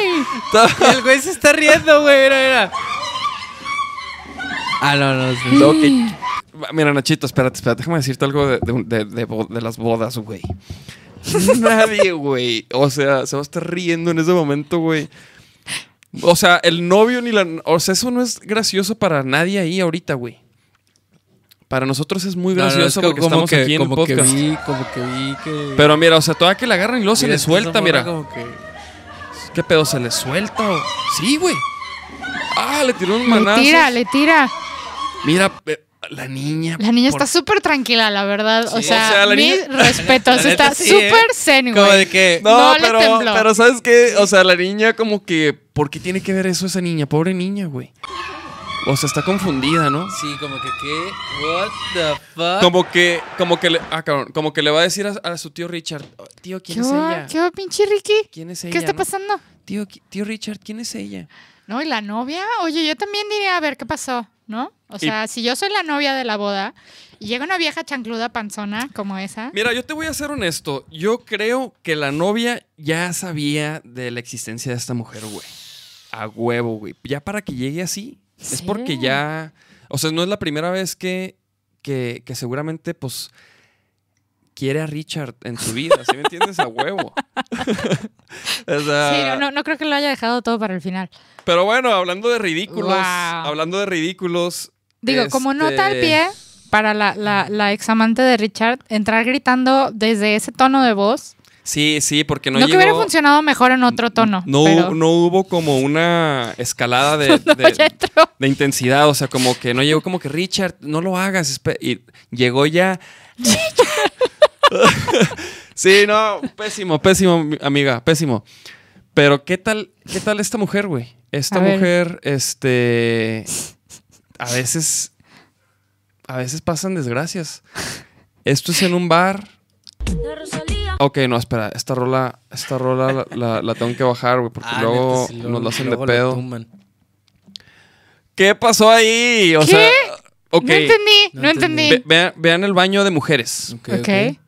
El 0.91 1.01
güey 1.03 1.21
se 1.21 1.29
está 1.31 1.53
riendo, 1.53 2.01
güey. 2.01 2.23
Mira, 2.23 2.35
mira. 2.35 2.71
Ah, 4.81 4.95
no, 4.97 5.13
no. 5.13 5.33
sí. 5.71 5.81
Que- 5.81 6.73
Mira, 6.73 6.93
Nachito, 6.93 7.25
espérate, 7.25 7.55
espérate, 7.55 7.79
déjame 7.83 7.97
decirte 7.99 8.25
algo 8.25 8.45
de, 8.45 8.59
de- 8.61 9.05
de- 9.05 9.45
de 9.49 9.61
las 9.61 9.77
bodas, 9.77 10.17
güey. 10.17 10.41
Nadie, 11.59 12.11
güey. 12.11 12.67
O 12.73 12.89
sea, 12.89 13.25
se 13.25 13.37
va 13.37 13.41
a 13.41 13.43
estar 13.43 13.65
riendo 13.71 14.11
en 14.11 14.19
ese 14.19 14.31
momento, 14.33 14.79
güey. 14.79 15.07
O 16.21 16.35
sea, 16.35 16.57
el 16.63 16.87
novio 16.87 17.21
ni 17.21 17.31
la. 17.31 17.45
O 17.65 17.79
sea, 17.79 17.93
eso 17.93 18.11
no 18.11 18.21
es 18.21 18.39
gracioso 18.39 18.95
para 18.95 19.23
nadie 19.23 19.59
ahí 19.59 19.79
ahorita, 19.79 20.13
güey. 20.13 20.39
Para 21.67 21.85
nosotros 21.87 22.23
es 22.25 22.35
muy 22.35 22.53
No, 22.53 22.61
no, 22.63 22.67
es 22.67 22.75
gracioso 22.75 23.01
co- 23.01 23.07
porque 23.07 23.21
estamos 23.21 23.49
que, 23.49 23.55
aquí 23.63 23.73
en 23.75 23.81
el 23.81 23.87
como 23.87 24.05
que 24.05 24.15
podcast. 24.15 24.35
vi, 24.35 24.57
como 24.65 24.91
que 24.93 25.01
vi 25.01 25.35
que. 25.43 25.73
Pero 25.75 25.97
mira, 25.97 26.17
o 26.17 26.21
sea, 26.21 26.35
todavía 26.35 26.57
que 26.57 26.67
la 26.67 26.75
agarran 26.75 26.99
y 26.99 27.03
luego 27.03 27.15
se 27.15 27.27
le 27.27 27.39
suelta, 27.39 27.81
mira. 27.81 28.03
Como 28.03 28.29
que... 28.29 28.45
¿Qué 29.55 29.63
pedo? 29.63 29.83
¿Se 29.85 29.99
le 29.99 30.11
suelta 30.11 30.69
o.? 30.69 30.79
Sí, 31.19 31.37
güey. 31.37 31.55
Ah, 32.57 32.83
le 32.85 32.93
tiró 32.93 33.15
un 33.15 33.23
Le 33.23 33.27
manazo. 33.27 33.61
tira, 33.61 33.89
le 33.89 34.05
tira. 34.05 34.49
Mira, 35.25 35.51
eh, 35.65 35.83
la 36.09 36.27
niña. 36.27 36.77
La 36.79 36.91
niña 36.91 37.11
por- 37.11 37.21
está 37.21 37.39
súper 37.39 37.61
tranquila, 37.61 38.09
la 38.11 38.25
verdad. 38.25 38.65
O 38.73 38.77
Sí, 38.77 38.83
sea, 38.83 39.09
o 39.09 39.11
sea, 39.13 39.25
la 39.25 39.35
mis 39.35 39.67
niña- 39.67 39.77
respetos. 39.83 40.35
La 40.43 40.49
neta 40.49 40.67
está 40.71 40.75
sí, 40.75 40.89
súper 40.89 41.13
¿eh? 41.13 41.33
zen, 41.33 41.73
Como 41.73 41.85
güey. 41.85 41.97
de 41.99 42.09
que. 42.09 42.41
No, 42.43 42.57
No 42.57 42.73
le 42.75 42.81
pero, 42.81 42.99
tembló. 42.99 43.33
pero 43.33 43.55
¿sabes 43.55 43.81
qué? 43.81 44.15
O 44.17 44.27
sea, 44.27 44.43
la 44.43 44.55
niña 44.55 44.93
como 44.93 45.23
que... 45.25 45.53
¿Por 45.73 45.89
qué 45.89 45.99
tiene 45.99 46.21
que 46.21 46.33
ver 46.33 46.45
eso 46.47 46.65
esa 46.65 46.81
niña? 46.81 47.05
Pobre 47.07 47.33
niña, 47.33 47.65
güey. 47.67 47.91
O 48.85 48.97
sea, 48.97 49.07
está 49.07 49.21
confundida, 49.23 49.89
¿no? 49.89 50.09
Sí, 50.19 50.27
como 50.41 50.55
que 50.59 50.67
qué. 50.81 51.45
What 51.45 51.69
the 51.93 52.21
fuck. 52.35 52.59
Como 52.61 52.91
que, 52.91 53.21
como 53.37 53.57
que 53.59 53.69
le, 53.69 53.79
ah, 53.91 54.03
cabrón, 54.03 54.31
como 54.33 54.51
que 54.51 54.61
le 54.61 54.71
va 54.71 54.81
a 54.81 54.83
decir 54.83 55.07
a, 55.07 55.11
a 55.23 55.37
su 55.37 55.51
tío 55.51 55.69
Richard, 55.69 56.03
"Oh, 56.17 56.25
tío, 56.41 56.61
¿quién 56.61 56.79
¿Qué 56.79 56.81
es 56.81 56.91
ella? 56.91 57.27
¿Qué 57.31 57.51
pinche 57.55 57.85
Ricky? 57.85 58.27
¿Quién 58.29 58.49
es 58.49 58.61
ella? 58.65 58.71
¿Qué 58.73 58.77
está 58.79 58.91
no? 58.91 58.97
pasando? 58.97 59.39
Tío, 59.63 59.85
tío 60.09 60.25
Richard, 60.25 60.59
¿quién 60.61 60.81
es 60.81 60.93
ella? 60.95 61.29
No, 61.65 61.81
y 61.81 61.85
la 61.85 62.01
novia, 62.01 62.43
oye, 62.61 62.85
yo 62.85 62.97
también 62.97 63.25
diría, 63.29 63.55
a 63.55 63.61
ver, 63.61 63.77
¿qué 63.77 63.85
pasó? 63.85 64.27
¿No? 64.47 64.73
O 64.93 64.99
sea, 64.99 65.27
si 65.27 65.41
yo 65.41 65.55
soy 65.55 65.69
la 65.71 65.81
novia 65.81 66.13
de 66.13 66.23
la 66.23 66.37
boda 66.37 66.75
y 67.17 67.25
llega 67.25 67.45
una 67.45 67.57
vieja 67.57 67.83
chancluda 67.83 68.29
panzona 68.29 68.89
como 68.93 69.17
esa, 69.17 69.49
Mira, 69.53 69.73
yo 69.73 69.83
te 69.83 69.93
voy 69.93 70.05
a 70.05 70.13
ser 70.13 70.29
honesto. 70.29 70.85
Yo 70.91 71.25
creo 71.25 71.73
que 71.81 71.95
la 71.95 72.11
novia 72.11 72.63
ya 72.77 73.11
sabía 73.13 73.81
de 73.83 74.11
la 74.11 74.19
existencia 74.19 74.71
de 74.71 74.77
esta 74.77 74.93
mujer, 74.93 75.23
güey. 75.25 75.45
A 76.11 76.27
huevo, 76.27 76.77
güey. 76.77 76.95
Ya 77.03 77.21
para 77.21 77.41
que 77.41 77.53
llegue 77.53 77.81
así, 77.81 78.19
es 78.37 78.61
porque 78.61 78.99
ya. 78.99 79.53
O 79.89 79.97
sea, 79.97 80.11
no 80.11 80.21
es 80.21 80.29
la 80.29 80.37
primera 80.37 80.69
vez 80.69 80.95
que, 80.95 81.37
que, 81.81 82.21
que 82.23 82.35
seguramente, 82.35 82.93
pues. 82.93 83.31
Quiere 84.55 84.81
a 84.81 84.85
Richard 84.85 85.33
en 85.45 85.57
su 85.57 85.73
vida, 85.73 85.95
¿sí 86.07 86.15
me 86.15 86.21
entiendes? 86.21 86.59
A 86.59 86.67
huevo. 86.67 87.15
o 88.67 88.79
sea, 88.81 89.15
sí, 89.15 89.23
no, 89.25 89.35
no, 89.39 89.49
no 89.49 89.63
creo 89.63 89.79
que 89.79 89.85
lo 89.85 89.95
haya 89.95 90.09
dejado 90.09 90.43
todo 90.43 90.59
para 90.59 90.75
el 90.75 90.81
final. 90.81 91.09
Pero 91.43 91.65
bueno, 91.65 91.91
hablando 91.91 92.29
de 92.29 92.37
ridículos. 92.37 92.89
Wow. 92.89 92.95
Hablando 92.99 93.79
de 93.79 93.87
ridículos. 93.87 94.71
Digo, 95.03 95.29
como 95.29 95.53
nota 95.53 95.85
al 95.87 95.93
este, 95.93 96.01
pie, 96.07 96.27
para 96.69 96.93
la, 96.93 97.13
la, 97.15 97.47
la 97.49 97.71
examante 97.71 98.21
de 98.21 98.37
Richard, 98.37 98.79
entrar 98.89 99.23
gritando 99.25 99.91
desde 99.93 100.35
ese 100.35 100.51
tono 100.51 100.83
de 100.83 100.93
voz, 100.93 101.35
Sí, 101.65 101.99
sí, 102.01 102.25
porque 102.25 102.51
no, 102.51 102.59
no, 102.59 102.67
que 102.67 102.75
hubiera 102.75 102.93
funcionado 102.93 103.41
mejor 103.41 103.71
en 103.71 103.83
otro 103.83 104.11
tono. 104.11 104.43
No, 104.45 104.65
pero 104.65 104.93
no 104.93 105.09
hubo 105.11 105.45
como 105.45 105.79
una 105.79 106.53
escalada 106.57 107.15
de, 107.15 107.29
no, 107.45 107.55
de- 107.55 108.47
intensidad. 108.49 109.07
O 109.07 109.13
sea, 109.13 109.29
como 109.29 109.57
que 109.57 109.73
no 109.73 109.81
llegó 109.81 110.01
como 110.01 110.19
que 110.19 110.27
Richard, 110.27 110.75
no 110.81 110.99
lo 110.99 111.17
hagas. 111.17 111.49
espe-". 111.49 111.77
Y 111.79 112.01
llegó 112.35 112.65
ya. 112.65 112.99
sí, 115.73 116.03
no, 116.05 116.41
pésimo, 116.55 117.01
pésimo, 117.01 117.43
mi- 117.43 117.57
amiga, 117.61 118.03
pésimo. 118.03 118.43
Pero 119.13 119.45
¿qué 119.45 119.57
tal, 119.57 119.91
qué 120.11 120.19
tal 120.19 120.41
esta 120.41 120.57
mujer, 120.57 120.87
güey? 120.87 121.15
Esta 121.31 121.57
A 121.57 121.59
ver. 121.61 121.75
mujer, 121.75 122.19
este. 122.23 123.45
A 124.43 124.53
veces. 124.53 125.11
A 126.27 126.37
veces 126.37 126.61
pasan 126.61 126.95
desgracias. 126.95 127.63
Esto 128.45 128.71
es 128.71 128.81
en 128.83 128.93
un 128.93 129.09
bar. 129.09 129.47
La 130.23 130.35
Rosalía 130.35 130.95
Ok, 130.99 131.17
no, 131.29 131.37
espera. 131.37 131.69
Esta 131.75 131.95
rola, 131.95 132.39
esta 132.51 132.77
rola 132.77 133.11
la, 133.11 133.35
la- 133.35 133.61
la 133.61 133.75
tengo 133.75 133.95
que 133.95 134.03
bajar, 134.03 134.39
güey, 134.39 134.51
porque 134.51 134.69
Ah, 134.71 134.81
luego 134.81 135.27
neta, 135.29 135.33
sí, 135.43 135.49
nos 135.49 135.63
la 135.63 135.69
hacen 135.69 135.89
de 135.89 135.97
pedo. 135.97 136.41
¿Qué 138.35 138.55
pasó 138.55 138.89
ahí? 138.89 139.55
O 139.55 139.61
¿Qué? 139.61 139.67
sea, 139.67 139.89
ok. 140.51 140.63
No 140.65 140.73
entendí, 140.73 141.11
no, 141.33 141.41
No 141.41 141.49
entendí. 141.49 141.89
Ve- 141.89 142.03
vean, 142.05 142.33
vean 142.37 142.63
el 142.63 142.73
baño 142.73 143.03
de 143.03 143.11
mujeres. 143.11 143.73
Ok, 143.75 143.89
ok. 143.89 143.99
ok. 143.99 144.39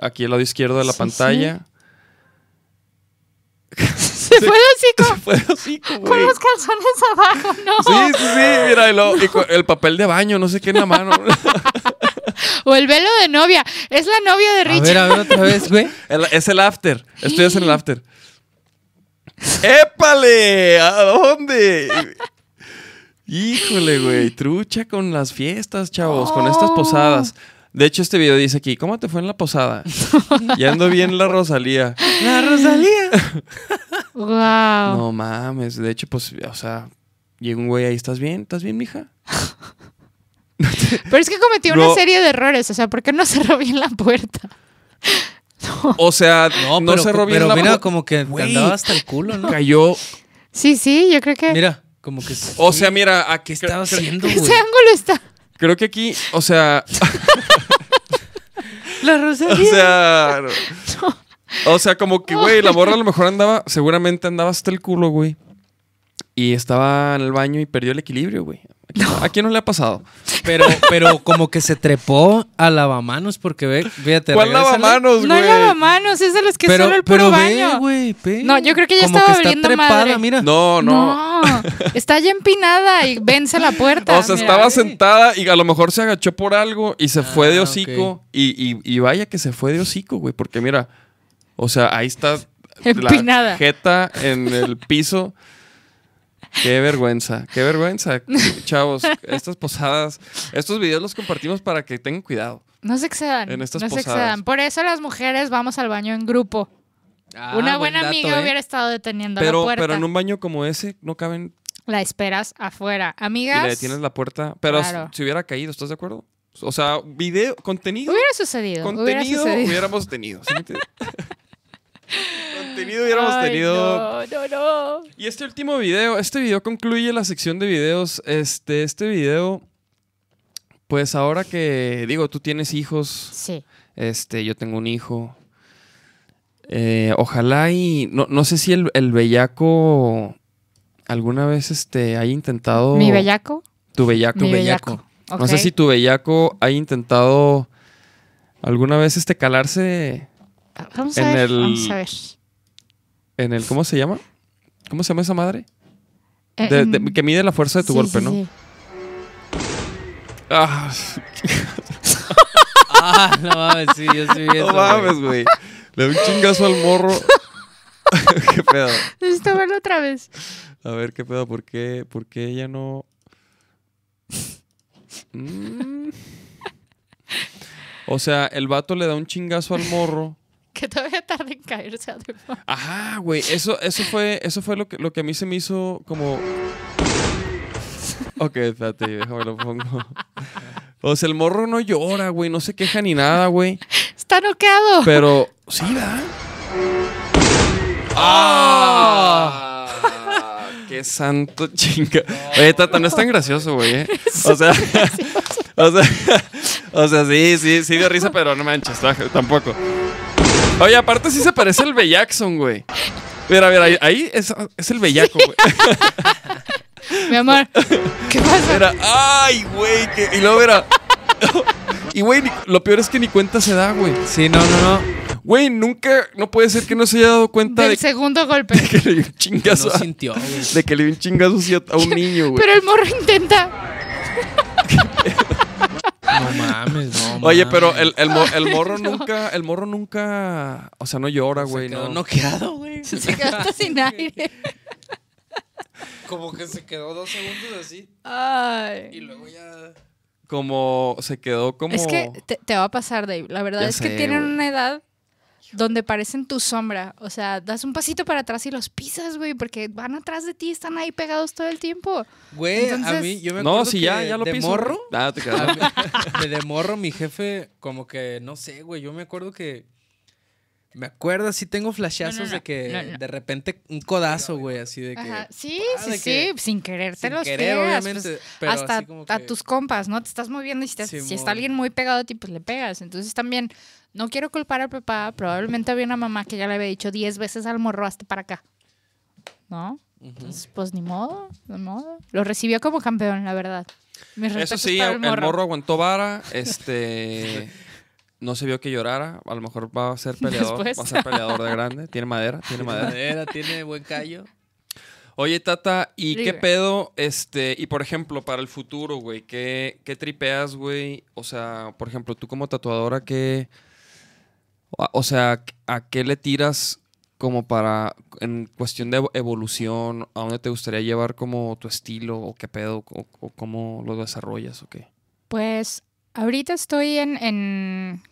Aquí 0.00 0.24
al 0.24 0.30
lado 0.30 0.40
izquierdo 0.42 0.78
de 0.78 0.84
la 0.84 0.92
Sí, 0.92 0.98
pantalla. 0.98 1.66
Se 4.40 4.46
fue 4.46 4.56
el 4.56 4.62
hocico 4.76 5.16
Fue 5.24 5.54
así, 5.54 5.80
como, 5.80 6.00
con 6.00 6.08
güey. 6.10 6.22
los 6.26 6.38
calzones 6.38 6.86
abajo, 7.12 7.56
no. 7.64 7.82
Sí, 7.82 8.12
sí, 8.18 8.24
sí. 8.24 8.40
Mira, 8.68 8.90
y 8.90 8.92
lo- 8.94 9.16
y 9.22 9.28
con 9.28 9.44
el 9.48 9.64
papel 9.64 9.96
de 9.96 10.06
baño, 10.06 10.38
no 10.38 10.48
sé 10.48 10.60
qué 10.60 10.70
en 10.70 10.76
la 10.80 10.86
mano. 10.86 11.10
O 12.64 12.74
el 12.74 12.86
velo 12.86 13.08
de 13.20 13.28
novia. 13.28 13.64
Es 13.90 14.06
la 14.06 14.18
novia 14.32 14.52
de 14.54 14.60
A 14.60 14.64
Richard. 14.64 14.84
ver, 14.86 14.98
a 14.98 15.06
ver 15.08 15.18
otra 15.20 15.40
vez, 15.42 15.68
güey. 15.68 15.88
El- 16.08 16.26
es 16.30 16.48
el 16.48 16.58
after. 16.60 17.04
Estoy 17.20 17.44
en 17.44 17.62
el 17.64 17.70
after. 17.70 18.02
¡Épale! 19.62 20.80
¿A 20.80 21.02
dónde? 21.02 22.14
Híjole, 23.26 23.98
güey. 23.98 24.30
Trucha 24.30 24.84
con 24.86 25.12
las 25.12 25.32
fiestas, 25.32 25.90
chavos. 25.90 26.32
Con 26.32 26.46
estas 26.46 26.70
Oh. 26.70 26.74
posadas. 26.74 27.34
De 27.72 27.86
hecho, 27.86 28.02
este 28.02 28.18
video 28.18 28.36
dice 28.36 28.58
aquí, 28.58 28.76
¿cómo 28.76 28.98
te 28.98 29.08
fue 29.08 29.20
en 29.20 29.26
la 29.26 29.36
posada? 29.36 29.82
Ya 30.58 30.72
ando 30.72 30.88
bien 30.90 31.16
la 31.18 31.28
Rosalía. 31.28 31.94
La 32.22 32.42
Rosalía. 32.42 33.10
Wow. 34.14 34.28
No 34.98 35.12
mames. 35.12 35.76
De 35.76 35.90
hecho, 35.90 36.06
pues, 36.06 36.34
o 36.46 36.54
sea, 36.54 36.88
llega 37.40 37.58
un 37.58 37.68
güey 37.68 37.86
ahí, 37.86 37.94
¿estás 37.94 38.18
bien? 38.18 38.42
¿Estás 38.42 38.62
bien, 38.62 38.76
mija? 38.76 39.06
Pero 40.58 41.16
es 41.16 41.30
que 41.30 41.38
cometió 41.38 41.74
No. 41.74 41.86
una 41.86 41.94
serie 41.94 42.20
de 42.20 42.28
errores. 42.28 42.70
O 42.70 42.74
sea, 42.74 42.88
¿por 42.88 43.02
qué 43.02 43.12
no 43.12 43.24
cerró 43.24 43.56
bien 43.58 43.80
la 43.80 43.88
puerta? 43.88 44.40
O 45.96 46.12
sea, 46.12 46.48
no, 46.64 46.80
No, 46.80 46.92
pero, 46.92 47.02
cerró 47.02 47.24
bien 47.26 47.38
pero 47.38 47.48
la 47.48 47.54
mira, 47.56 47.78
como 47.78 48.04
que 48.04 48.18
te 48.18 48.24
Güey. 48.24 48.48
andaba 48.48 48.74
hasta 48.74 48.92
el 48.92 49.04
culo, 49.04 49.38
¿no? 49.38 49.48
Cayó. 49.48 49.96
Sí, 50.52 50.76
sí, 50.76 51.08
yo 51.12 51.20
creo 51.20 51.34
que 51.34 51.52
Mira, 51.52 51.82
como 52.00 52.20
que... 52.20 52.34
O 52.58 52.72
sea, 52.72 52.90
mira, 52.90 53.32
aquí 53.32 53.54
¿Qué 53.56 53.66
estaba 53.66 53.82
haciendo, 53.84 54.26
güey? 54.28 54.38
ese 54.38 54.52
ángulo 54.52 54.90
está. 54.94 55.22
Creo 55.62 55.76
que 55.76 55.84
aquí, 55.84 56.12
o 56.32 56.42
sea, 56.42 56.84
La 59.02 59.14
o 59.14 59.18
Rosalía. 59.18 59.70
sea, 59.70 60.42
o 61.66 61.78
sea, 61.78 61.96
como 61.96 62.24
que, 62.24 62.34
güey, 62.34 62.62
la 62.62 62.72
morra 62.72 62.94
a 62.94 62.96
lo 62.96 63.04
mejor 63.04 63.28
andaba, 63.28 63.62
seguramente 63.66 64.26
andaba 64.26 64.50
hasta 64.50 64.72
el 64.72 64.80
culo, 64.80 65.10
güey. 65.10 65.36
Y 66.34 66.54
estaba 66.54 67.14
en 67.14 67.20
el 67.22 67.30
baño 67.30 67.60
y 67.60 67.66
perdió 67.66 67.92
el 67.92 68.00
equilibrio, 68.00 68.42
güey. 68.42 68.58
¿A 68.88 68.92
quién, 68.92 69.08
¿A 69.22 69.28
quién 69.28 69.44
no 69.44 69.50
le 69.52 69.58
ha 69.58 69.64
pasado? 69.64 70.02
Pero, 70.44 70.64
pero 70.88 71.18
como 71.20 71.48
que 71.48 71.60
se 71.60 71.76
trepó 71.76 72.44
a 72.56 72.68
lavamanos 72.70 73.38
porque 73.38 73.66
ve, 73.66 73.84
fíjate. 73.88 74.34
¿Cuál 74.34 74.52
lavamanos, 74.52 75.22
No 75.24 75.34
güey? 75.36 75.46
lava 75.46 75.74
manos, 75.74 76.20
es 76.20 76.34
de 76.34 76.42
los 76.42 76.58
que 76.58 76.66
Pero, 76.66 76.84
solo 76.84 76.96
el 76.96 77.04
puro 77.04 77.16
pero 77.18 77.30
baño. 77.30 77.68
ve, 77.74 77.78
güey, 77.78 78.16
ve. 78.24 78.42
No, 78.44 78.58
yo 78.58 78.74
creo 78.74 78.88
que 78.88 78.96
ya 78.98 79.04
Como 79.06 79.18
estaba 79.18 79.38
que 79.40 79.48
está 79.50 79.68
trepada, 79.68 79.88
madre. 80.06 80.18
mira. 80.18 80.42
No, 80.42 80.82
no. 80.82 80.92
No, 80.92 81.14
está 81.94 82.18
ya 82.18 82.30
empinada 82.30 83.06
y 83.06 83.18
vence 83.20 83.58
la 83.58 83.72
puerta. 83.72 84.18
O 84.18 84.22
sea, 84.22 84.34
mira. 84.36 84.46
estaba 84.46 84.70
sentada 84.70 85.36
y 85.36 85.48
a 85.48 85.56
lo 85.56 85.64
mejor 85.64 85.92
se 85.92 86.02
agachó 86.02 86.32
por 86.32 86.54
algo 86.54 86.94
y 86.98 87.08
se 87.08 87.22
fue 87.22 87.48
de 87.50 87.58
Ah, 87.58 87.62
hocico. 87.62 88.24
Y, 88.32 88.50
y- 88.72 88.80
y 88.84 88.98
vaya 88.98 89.26
que 89.26 89.38
se 89.38 89.52
fue 89.52 89.72
de 89.72 89.80
hocico, 89.80 90.16
güey. 90.18 90.32
Porque 90.34 90.60
mira, 90.60 90.88
o 91.56 91.68
sea, 91.68 91.96
ahí 91.96 92.06
está 92.06 92.38
Empinada. 92.84 93.50
la 93.52 93.56
jeta 93.58 94.10
en 94.22 94.48
el 94.48 94.76
piso. 94.76 95.34
Qué 96.62 96.80
vergüenza, 96.80 97.46
qué 97.52 97.62
vergüenza. 97.62 98.20
Chavos, 98.64 99.02
estas 99.22 99.56
posadas, 99.56 100.20
estos 100.52 100.78
videos 100.80 101.00
los 101.00 101.14
compartimos 101.14 101.62
para 101.62 101.82
que 101.84 101.98
tengan 101.98 102.20
cuidado. 102.22 102.62
No 102.82 102.98
se 102.98 103.06
excedan. 103.06 103.50
En 103.50 103.62
estas 103.62 103.80
no 103.80 103.88
se 103.88 104.00
excedan. 104.00 104.42
Por 104.42 104.60
eso 104.60 104.82
las 104.82 105.00
mujeres 105.00 105.48
vamos 105.50 105.78
al 105.78 105.88
baño 105.88 106.12
en 106.14 106.26
grupo. 106.26 106.68
Ah, 107.34 107.56
Una 107.56 107.78
buen 107.78 107.92
buena 107.92 107.98
dato, 108.02 108.08
amiga 108.08 108.38
¿eh? 108.38 108.42
hubiera 108.42 108.58
estado 108.60 108.88
deteniendo 108.90 109.40
la 109.40 109.46
Pero, 109.46 109.62
puerta. 109.64 109.82
pero 109.82 109.94
en 109.94 110.04
un 110.04 110.12
baño 110.12 110.38
como 110.40 110.64
ese 110.66 110.96
no 111.00 111.16
caben 111.16 111.54
La 111.86 112.00
esperas 112.02 112.54
afuera. 112.58 113.14
y 113.20 113.24
Amigas, 113.24 113.62
le 113.64 113.70
detienes 113.70 113.98
la 114.00 114.12
puerta. 114.12 114.54
Pero 114.60 114.80
Claro. 114.80 115.10
si 115.12 115.22
hubiera 115.22 115.42
caído, 115.44 115.70
¿estás 115.70 115.88
de 115.88 115.94
acuerdo? 115.94 116.24
O 116.60 116.70
sea, 116.72 116.98
video, 117.04 117.56
contenido. 117.56 118.12
hubiera 118.12 118.28
sucedido. 118.34 118.84
hubiera 118.88 118.96
contenido 119.20 119.42
sucedido. 119.44 119.68
hubiéramos 119.68 120.06
tenido. 120.08 120.40
contenido 122.58 123.04
hubiéramos 123.04 123.32
Ay, 123.34 123.48
tenido. 123.50 124.26
No, 124.26 124.26
no, 124.26 124.48
no. 124.48 125.02
Y 125.16 125.26
este 125.26 125.44
último 125.44 125.78
video, 125.78 126.18
este 126.18 126.40
video 126.40 126.62
concluye 126.62 127.12
la 127.12 127.24
sección 127.24 127.58
de 127.58 127.66
videos. 127.66 128.22
Este, 128.26 128.82
este 128.82 129.08
video, 129.08 129.62
pues 130.88 131.14
ahora 131.14 131.44
que 131.44 132.04
digo, 132.06 132.28
tú 132.28 132.38
tienes 132.40 132.74
hijos, 132.74 133.08
Sí. 133.08 133.64
este, 133.96 134.44
yo 134.44 134.54
tengo 134.54 134.76
un 134.78 134.86
hijo. 134.86 135.34
Eh, 136.74 137.12
ojalá 137.18 137.70
y 137.70 138.08
no, 138.12 138.26
no 138.30 138.44
sé 138.44 138.56
si 138.56 138.72
el, 138.72 138.90
el 138.94 139.12
bellaco 139.12 140.34
alguna 141.06 141.44
vez 141.46 141.70
este 141.70 142.16
haya 142.16 142.32
intentado 142.32 142.96
Mi 142.96 143.10
bellaco. 143.12 143.62
tu 143.94 144.06
bellaco, 144.06 144.38
Mi 144.40 144.52
bellaco. 144.52 144.90
bellaco. 145.28 145.38
no 145.38 145.48
sé 145.48 145.58
si 145.58 145.70
tu 145.70 145.86
bellaco 145.88 146.56
haya 146.60 146.76
intentado 146.76 147.68
alguna 148.62 148.96
vez 148.96 149.16
este 149.18 149.36
calarse 149.36 150.28
Vamos 150.96 151.18
a 151.18 151.34
ver. 151.34 151.50
el- 151.50 151.60
Vamos 151.60 151.90
a 151.90 151.94
ver. 151.96 152.08
en 153.36 153.52
el 153.52 153.64
¿cómo 153.66 153.84
se 153.84 153.98
llama? 153.98 154.18
¿Cómo 154.88 155.02
se 155.04 155.08
llama 155.08 155.20
esa 155.22 155.34
madre? 155.34 155.66
Eh, 156.56 156.68
De- 156.68 156.86
de- 156.86 156.96
en- 156.96 157.12
que 157.12 157.22
mide 157.22 157.42
la 157.42 157.52
fuerza 157.52 157.80
de 157.80 157.84
tu 157.86 157.92
sí, 157.92 157.98
golpe, 157.98 158.18
sí, 158.20 158.24
¿no? 158.24 158.30
sí. 158.30 158.46
Ah, 160.50 160.90
Ah, 163.04 163.36
no 163.42 163.48
mames, 163.50 163.88
sí, 163.96 164.06
yo 164.06 164.32
sí 164.32 164.42
vi 164.42 164.58
eso. 164.58 164.66
no 164.68 164.72
mames, 164.74 165.18
güey. 165.18 165.44
Le 165.94 166.04
doy 166.04 166.16
un 166.16 166.24
chingazo 166.24 166.66
al 166.66 166.76
morro. 166.82 167.12
¿Qué 168.54 168.62
pedo? 168.62 168.88
Necesito 169.20 169.56
verlo 169.56 169.76
otra 169.76 170.00
vez. 170.00 170.30
A 170.84 170.90
ver, 170.90 171.12
¿qué 171.12 171.24
pedo? 171.24 171.46
¿Por 171.46 171.64
qué, 171.64 172.04
por 172.08 172.26
qué 172.26 172.46
ella 172.46 172.68
no...? 172.68 173.06
Mm. 175.32 176.10
O 178.06 178.18
sea, 178.18 178.46
el 178.46 178.68
vato 178.68 178.94
le 178.94 179.06
da 179.06 179.14
un 179.14 179.26
chingazo 179.26 179.74
al 179.74 179.84
morro. 179.84 180.36
Que 180.72 180.88
todavía 180.88 181.20
tarda 181.20 181.52
en 181.52 181.60
caerse. 181.60 182.10
además. 182.10 182.58
Ajá, 182.66 183.18
güey. 183.18 183.40
Eso, 183.50 183.78
eso 183.82 184.02
fue, 184.04 184.40
eso 184.42 184.62
fue 184.62 184.74
lo 184.74 184.88
que, 184.88 184.96
lo 184.96 185.12
que 185.12 185.20
a 185.20 185.22
mí 185.22 185.34
se 185.34 185.44
me 185.44 185.56
hizo 185.56 186.00
como. 186.06 186.40
Ok, 188.38 188.56
espérate, 188.56 189.06
déjame 189.06 189.44
lo 189.44 189.58
pongo. 189.58 189.84
O 191.02 191.14
sea, 191.14 191.28
el 191.28 191.34
morro 191.34 191.66
no 191.66 191.78
llora, 191.78 192.30
güey. 192.30 192.48
No 192.48 192.58
se 192.58 192.74
queja 192.74 193.02
ni 193.02 193.14
nada, 193.14 193.48
güey. 193.48 193.78
Está 194.32 194.48
noqueado. 194.48 195.02
Pero. 195.04 195.50
Sí, 195.68 195.84
¿verdad? 195.92 196.22
¡Ah! 198.16 199.86
¡Qué 200.88 201.04
santo 201.04 201.66
chinga! 201.66 202.22
Oye, 202.56 202.72
Tata, 202.72 202.98
no 202.98 203.08
es 203.08 203.14
tan 203.14 203.28
gracioso, 203.28 203.74
güey, 203.74 203.94
¿eh? 203.94 204.06
O 204.46 204.56
sea. 204.56 204.70
o 205.76 205.90
sea. 205.90 206.10
O 206.92 207.08
sea, 207.08 207.26
sí, 207.26 207.58
sí, 207.58 207.84
sí 207.84 207.98
dio 207.98 208.08
risa, 208.08 208.32
pero 208.32 208.56
no 208.56 208.64
manches, 208.64 209.00
tampoco. 209.34 209.74
Oye, 210.80 210.96
aparte 210.96 211.30
sí 211.30 211.40
se 211.40 211.52
parece 211.52 211.82
el 211.82 211.92
Bellaxon, 211.92 212.56
güey. 212.56 212.86
Mira, 213.50 213.68
mira, 213.68 213.84
ahí, 213.84 213.98
ahí 214.00 214.30
es, 214.32 214.54
es 214.78 214.90
el 214.90 214.98
bellaco, 214.98 215.38
güey. 215.44 215.56
Mi 217.28 217.36
amor. 217.36 217.68
¿Qué 218.30 218.40
pasa? 218.40 218.72
Mira, 218.72 218.94
ay, 219.02 219.66
güey. 219.74 220.10
que- 220.14 220.30
Y 220.38 220.40
luego, 220.40 220.58
mira. 220.60 220.86
Y, 222.14 222.20
güey, 222.20 222.42
lo 222.66 222.84
peor 222.84 223.00
es 223.00 223.08
que 223.08 223.18
ni 223.18 223.28
cuenta 223.28 223.60
se 223.60 223.74
da, 223.74 223.92
güey. 223.92 224.12
Sí, 224.26 224.48
no, 224.48 224.58
no, 224.58 224.80
no. 224.82 225.00
Güey, 225.44 225.70
nunca, 225.70 226.28
no 226.36 226.50
puede 226.50 226.68
ser 226.70 226.84
que 226.84 226.94
no 226.94 227.06
se 227.06 227.18
haya 227.18 227.28
dado 227.28 227.48
cuenta 227.50 227.82
Del 227.82 227.92
de 227.92 227.96
segundo 227.96 228.46
golpe. 228.48 228.74
que 228.88 228.98
le 228.98 229.14
dio 229.14 229.24
un 229.26 229.34
chingazo. 229.34 229.88
No 229.88 229.94
a- 229.94 229.98
sintió, 229.98 230.34
güey. 230.34 230.64
de 230.74 230.82
que 230.84 230.94
le 230.96 231.04
dio 231.04 231.12
un 231.14 231.18
chingazo 231.18 231.56
a, 231.90 231.96
un 231.96 232.10
niño, 232.14 232.50
güey. 232.50 232.60
Pero 232.62 232.72
el 232.78 232.82
morro 232.82 233.04
intenta. 233.20 233.70
No 236.40 236.50
mames, 236.52 237.22
no 237.22 237.36
Oye, 237.46 237.64
mames. 237.64 237.66
pero 237.80 237.96
el, 237.96 238.14
el, 238.16 238.30
el 238.54 238.70
morro 238.70 238.98
nunca, 238.98 239.48
el 239.50 239.62
morro 239.62 239.86
nunca, 239.86 240.90
o 240.98 241.06
sea, 241.06 241.18
no 241.18 241.28
llora, 241.28 241.64
güey, 241.64 241.88
Se 241.88 241.94
quedó 241.94 242.08
no. 242.08 242.14
noqueado, 242.14 242.72
güey. 242.76 243.04
Se 243.04 243.18
quedó 243.34 243.56
hasta 243.56 243.72
sin 243.72 243.98
aire. 243.98 244.50
Como 246.28 246.52
que 246.52 246.66
se 246.66 246.84
quedó 246.86 247.14
dos 247.14 247.28
segundos 247.30 247.80
así. 247.80 247.96
Y 247.98 248.08
Ay. 248.24 249.20
luego 249.20 249.46
ya. 249.48 249.92
Como 250.52 251.16
se 251.20 251.40
quedó 251.40 251.78
como. 251.78 251.94
Es 251.94 252.06
que 252.06 252.30
te, 252.44 252.58
te 252.62 252.76
va 252.76 252.84
a 252.84 252.90
pasar, 252.90 253.26
Dave. 253.26 253.46
La 253.48 253.62
verdad 253.62 253.80
Ya 253.80 253.88
es 253.88 254.02
que 254.02 254.08
sé, 254.10 254.16
tienen 254.18 254.42
una 254.42 254.68
edad 254.68 255.02
donde 255.72 256.02
parecen 256.02 256.46
tu 256.46 256.60
sombra. 256.60 257.14
O 257.20 257.30
sea, 257.30 257.62
das 257.62 257.84
un 257.84 257.94
pasito 257.94 258.26
para 258.26 258.40
atrás 258.40 258.66
y 258.66 258.70
los 258.70 258.90
pisas, 258.90 259.38
güey, 259.38 259.54
porque 259.54 259.88
van 259.88 260.14
atrás 260.14 260.44
de 260.44 260.52
ti, 260.52 260.70
están 260.70 260.98
ahí 260.98 261.10
pegados 261.10 261.54
todo 261.54 261.68
el 261.68 261.78
tiempo. 261.78 262.26
Güey, 262.52 262.90
a 262.90 262.94
Entonces- 262.96 263.22
mí, 263.22 263.40
yo 263.40 263.54
me 263.54 263.62
No, 263.62 263.70
acuerdo 263.70 263.90
si 263.92 264.00
ya, 264.00 264.20
que 264.20 264.28
ya 264.28 264.36
lo 264.36 264.44
de 264.44 264.52
piso. 264.52 264.68
morro. 264.68 265.00
Ah, 265.10 265.32
te 265.34 265.40
a 265.50 265.72
quedas. 266.34 266.50
de 266.50 266.60
morro, 266.66 266.98
mi 266.98 267.10
jefe, 267.12 267.70
como 267.80 268.06
que, 268.06 268.40
no 268.42 268.56
sé, 268.56 268.82
güey. 268.82 269.00
Yo 269.00 269.14
me 269.14 269.22
acuerdo 269.22 269.52
que 269.52 269.86
Me 270.94 271.06
acuerdo, 271.06 271.52
sí 271.52 271.66
tengo 271.66 271.92
flashazos 271.92 272.38
No, 272.38 272.44
no, 272.44 272.50
no, 272.50 272.54
de 272.56 272.62
que 272.62 272.88
no, 272.92 273.02
no. 273.12 273.18
de 273.18 273.26
repente 273.26 273.80
un 273.88 274.00
codazo, 274.00 274.58
güey, 274.58 274.78
así 274.78 275.00
de 275.00 275.14
que. 275.14 275.20
Ajá. 275.20 275.46
Sí, 275.50 275.80
ah, 275.98 276.02
sí, 276.02 276.18
sí, 276.18 276.50
sin 276.56 276.82
querer 276.82 277.14
te 277.14 277.20
sin 277.28 277.32
los 277.32 277.44
querer, 277.44 277.76
pegas, 277.76 278.04
obviamente, 278.04 278.28
pues, 278.30 278.40
pero 278.60 278.72
hasta 278.72 278.96
así 278.98 279.06
como 279.06 279.24
a 279.28 279.38
tus 279.40 279.62
compas, 279.62 280.08
¿no? 280.08 280.22
Te 280.22 280.28
estás 280.28 280.48
moviendo 280.48 280.84
y 280.84 280.88
si, 280.88 280.96
te- 280.96 281.06
si 281.06 281.34
está 281.34 281.52
alguien 281.52 281.72
muy 281.74 281.90
pegado 281.90 282.20
a 282.20 282.24
ti, 282.24 282.34
pues 282.34 282.52
le 282.52 282.60
pegas. 282.60 283.00
Entonces 283.02 283.32
también, 283.34 283.70
no 284.12 284.28
quiero 284.28 284.50
culpar 284.50 284.80
al 284.82 284.88
papá, 284.90 285.32
probablemente 285.36 285.90
había 285.92 286.04
una 286.04 286.16
mamá 286.16 286.44
que 286.44 286.56
ya 286.56 286.66
le 286.66 286.74
había 286.74 286.88
dicho 286.88 287.10
10 287.10 287.38
veces 287.38 287.64
al 287.66 287.78
morro, 287.78 288.04
hasta 288.06 288.24
para 288.26 288.42
acá. 288.42 288.62
¿No? 289.68 289.98
Entonces, 290.20 290.68
pues 290.72 290.92
ni 290.94 291.02
modo, 291.02 291.48
ni 291.66 291.78
modo. 291.78 292.18
Lo 292.30 292.44
recibió 292.44 292.78
como 292.80 293.00
campeón, 293.00 293.44
la 293.44 293.54
verdad. 293.54 293.86
Mis 294.36 294.54
Eso 294.54 294.78
sí, 294.78 295.00
el 295.00 295.14
el 295.14 295.18
morro. 295.20 295.42
morro. 295.42 295.62
aguantó 295.62 295.96
vara. 295.96 296.42
Este. 296.52 297.68
No 298.42 298.54
se 298.56 298.66
vio 298.66 298.80
que 298.80 298.90
llorara. 298.90 299.40
A 299.46 299.54
lo 299.54 299.60
mejor 299.60 299.90
va 299.96 300.12
a 300.12 300.16
ser 300.16 300.36
peleador. 300.40 300.84
Después. 300.84 300.98
Va 300.98 301.02
a 301.02 301.06
ser 301.06 301.24
peleador 301.24 301.62
de 301.62 301.70
grande. 301.70 302.08
Tiene 302.08 302.26
madera, 302.26 302.60
tiene 302.68 302.82
madera. 302.84 303.06
Madera, 303.08 303.46
tiene 303.46 303.82
buen 303.84 304.02
callo. 304.02 304.44
Oye, 305.34 305.60
Tata, 305.60 306.12
¿y 306.14 306.36
qué 306.36 306.52
pedo? 306.52 307.12
Este, 307.16 307.74
y 307.78 307.86
por 307.86 308.02
ejemplo, 308.02 308.42
para 308.44 308.60
el 308.60 308.68
futuro, 308.68 309.16
güey, 309.16 309.40
¿qué, 309.42 309.98
qué 310.04 310.14
tripeas, 310.14 310.76
güey? 310.76 311.24
O 311.32 311.42
sea, 311.42 311.94
por 311.96 312.08
ejemplo, 312.08 312.34
tú 312.34 312.46
como 312.46 312.68
tatuadora, 312.68 313.24
¿qué. 313.24 313.68
O, 314.90 315.22
sea, 315.22 315.64
¿a 315.86 316.06
qué 316.08 316.22
le 316.22 316.36
tiras 316.36 317.00
como 317.38 317.66
para. 317.66 318.14
en 318.40 318.68
cuestión 318.76 319.10
de 319.10 319.20
evo- 319.22 319.30
evolución? 319.32 320.28
¿A 320.34 320.40
dónde 320.40 320.58
te 320.58 320.68
gustaría 320.68 321.00
llevar 321.00 321.34
como 321.34 321.76
tu 321.80 321.88
estilo? 321.88 322.38
¿O 322.38 322.54
qué 322.54 322.68
pedo? 322.68 322.98
¿O, 323.08 323.24
o 323.40 323.50
cómo 323.50 324.02
lo 324.06 324.16
desarrollas? 324.16 324.82
¿O 324.82 324.88
qué? 324.88 325.08
Pues 325.48 326.02
ahorita 326.34 326.74
estoy 326.74 327.16
en, 327.16 327.42
en 327.42 328.22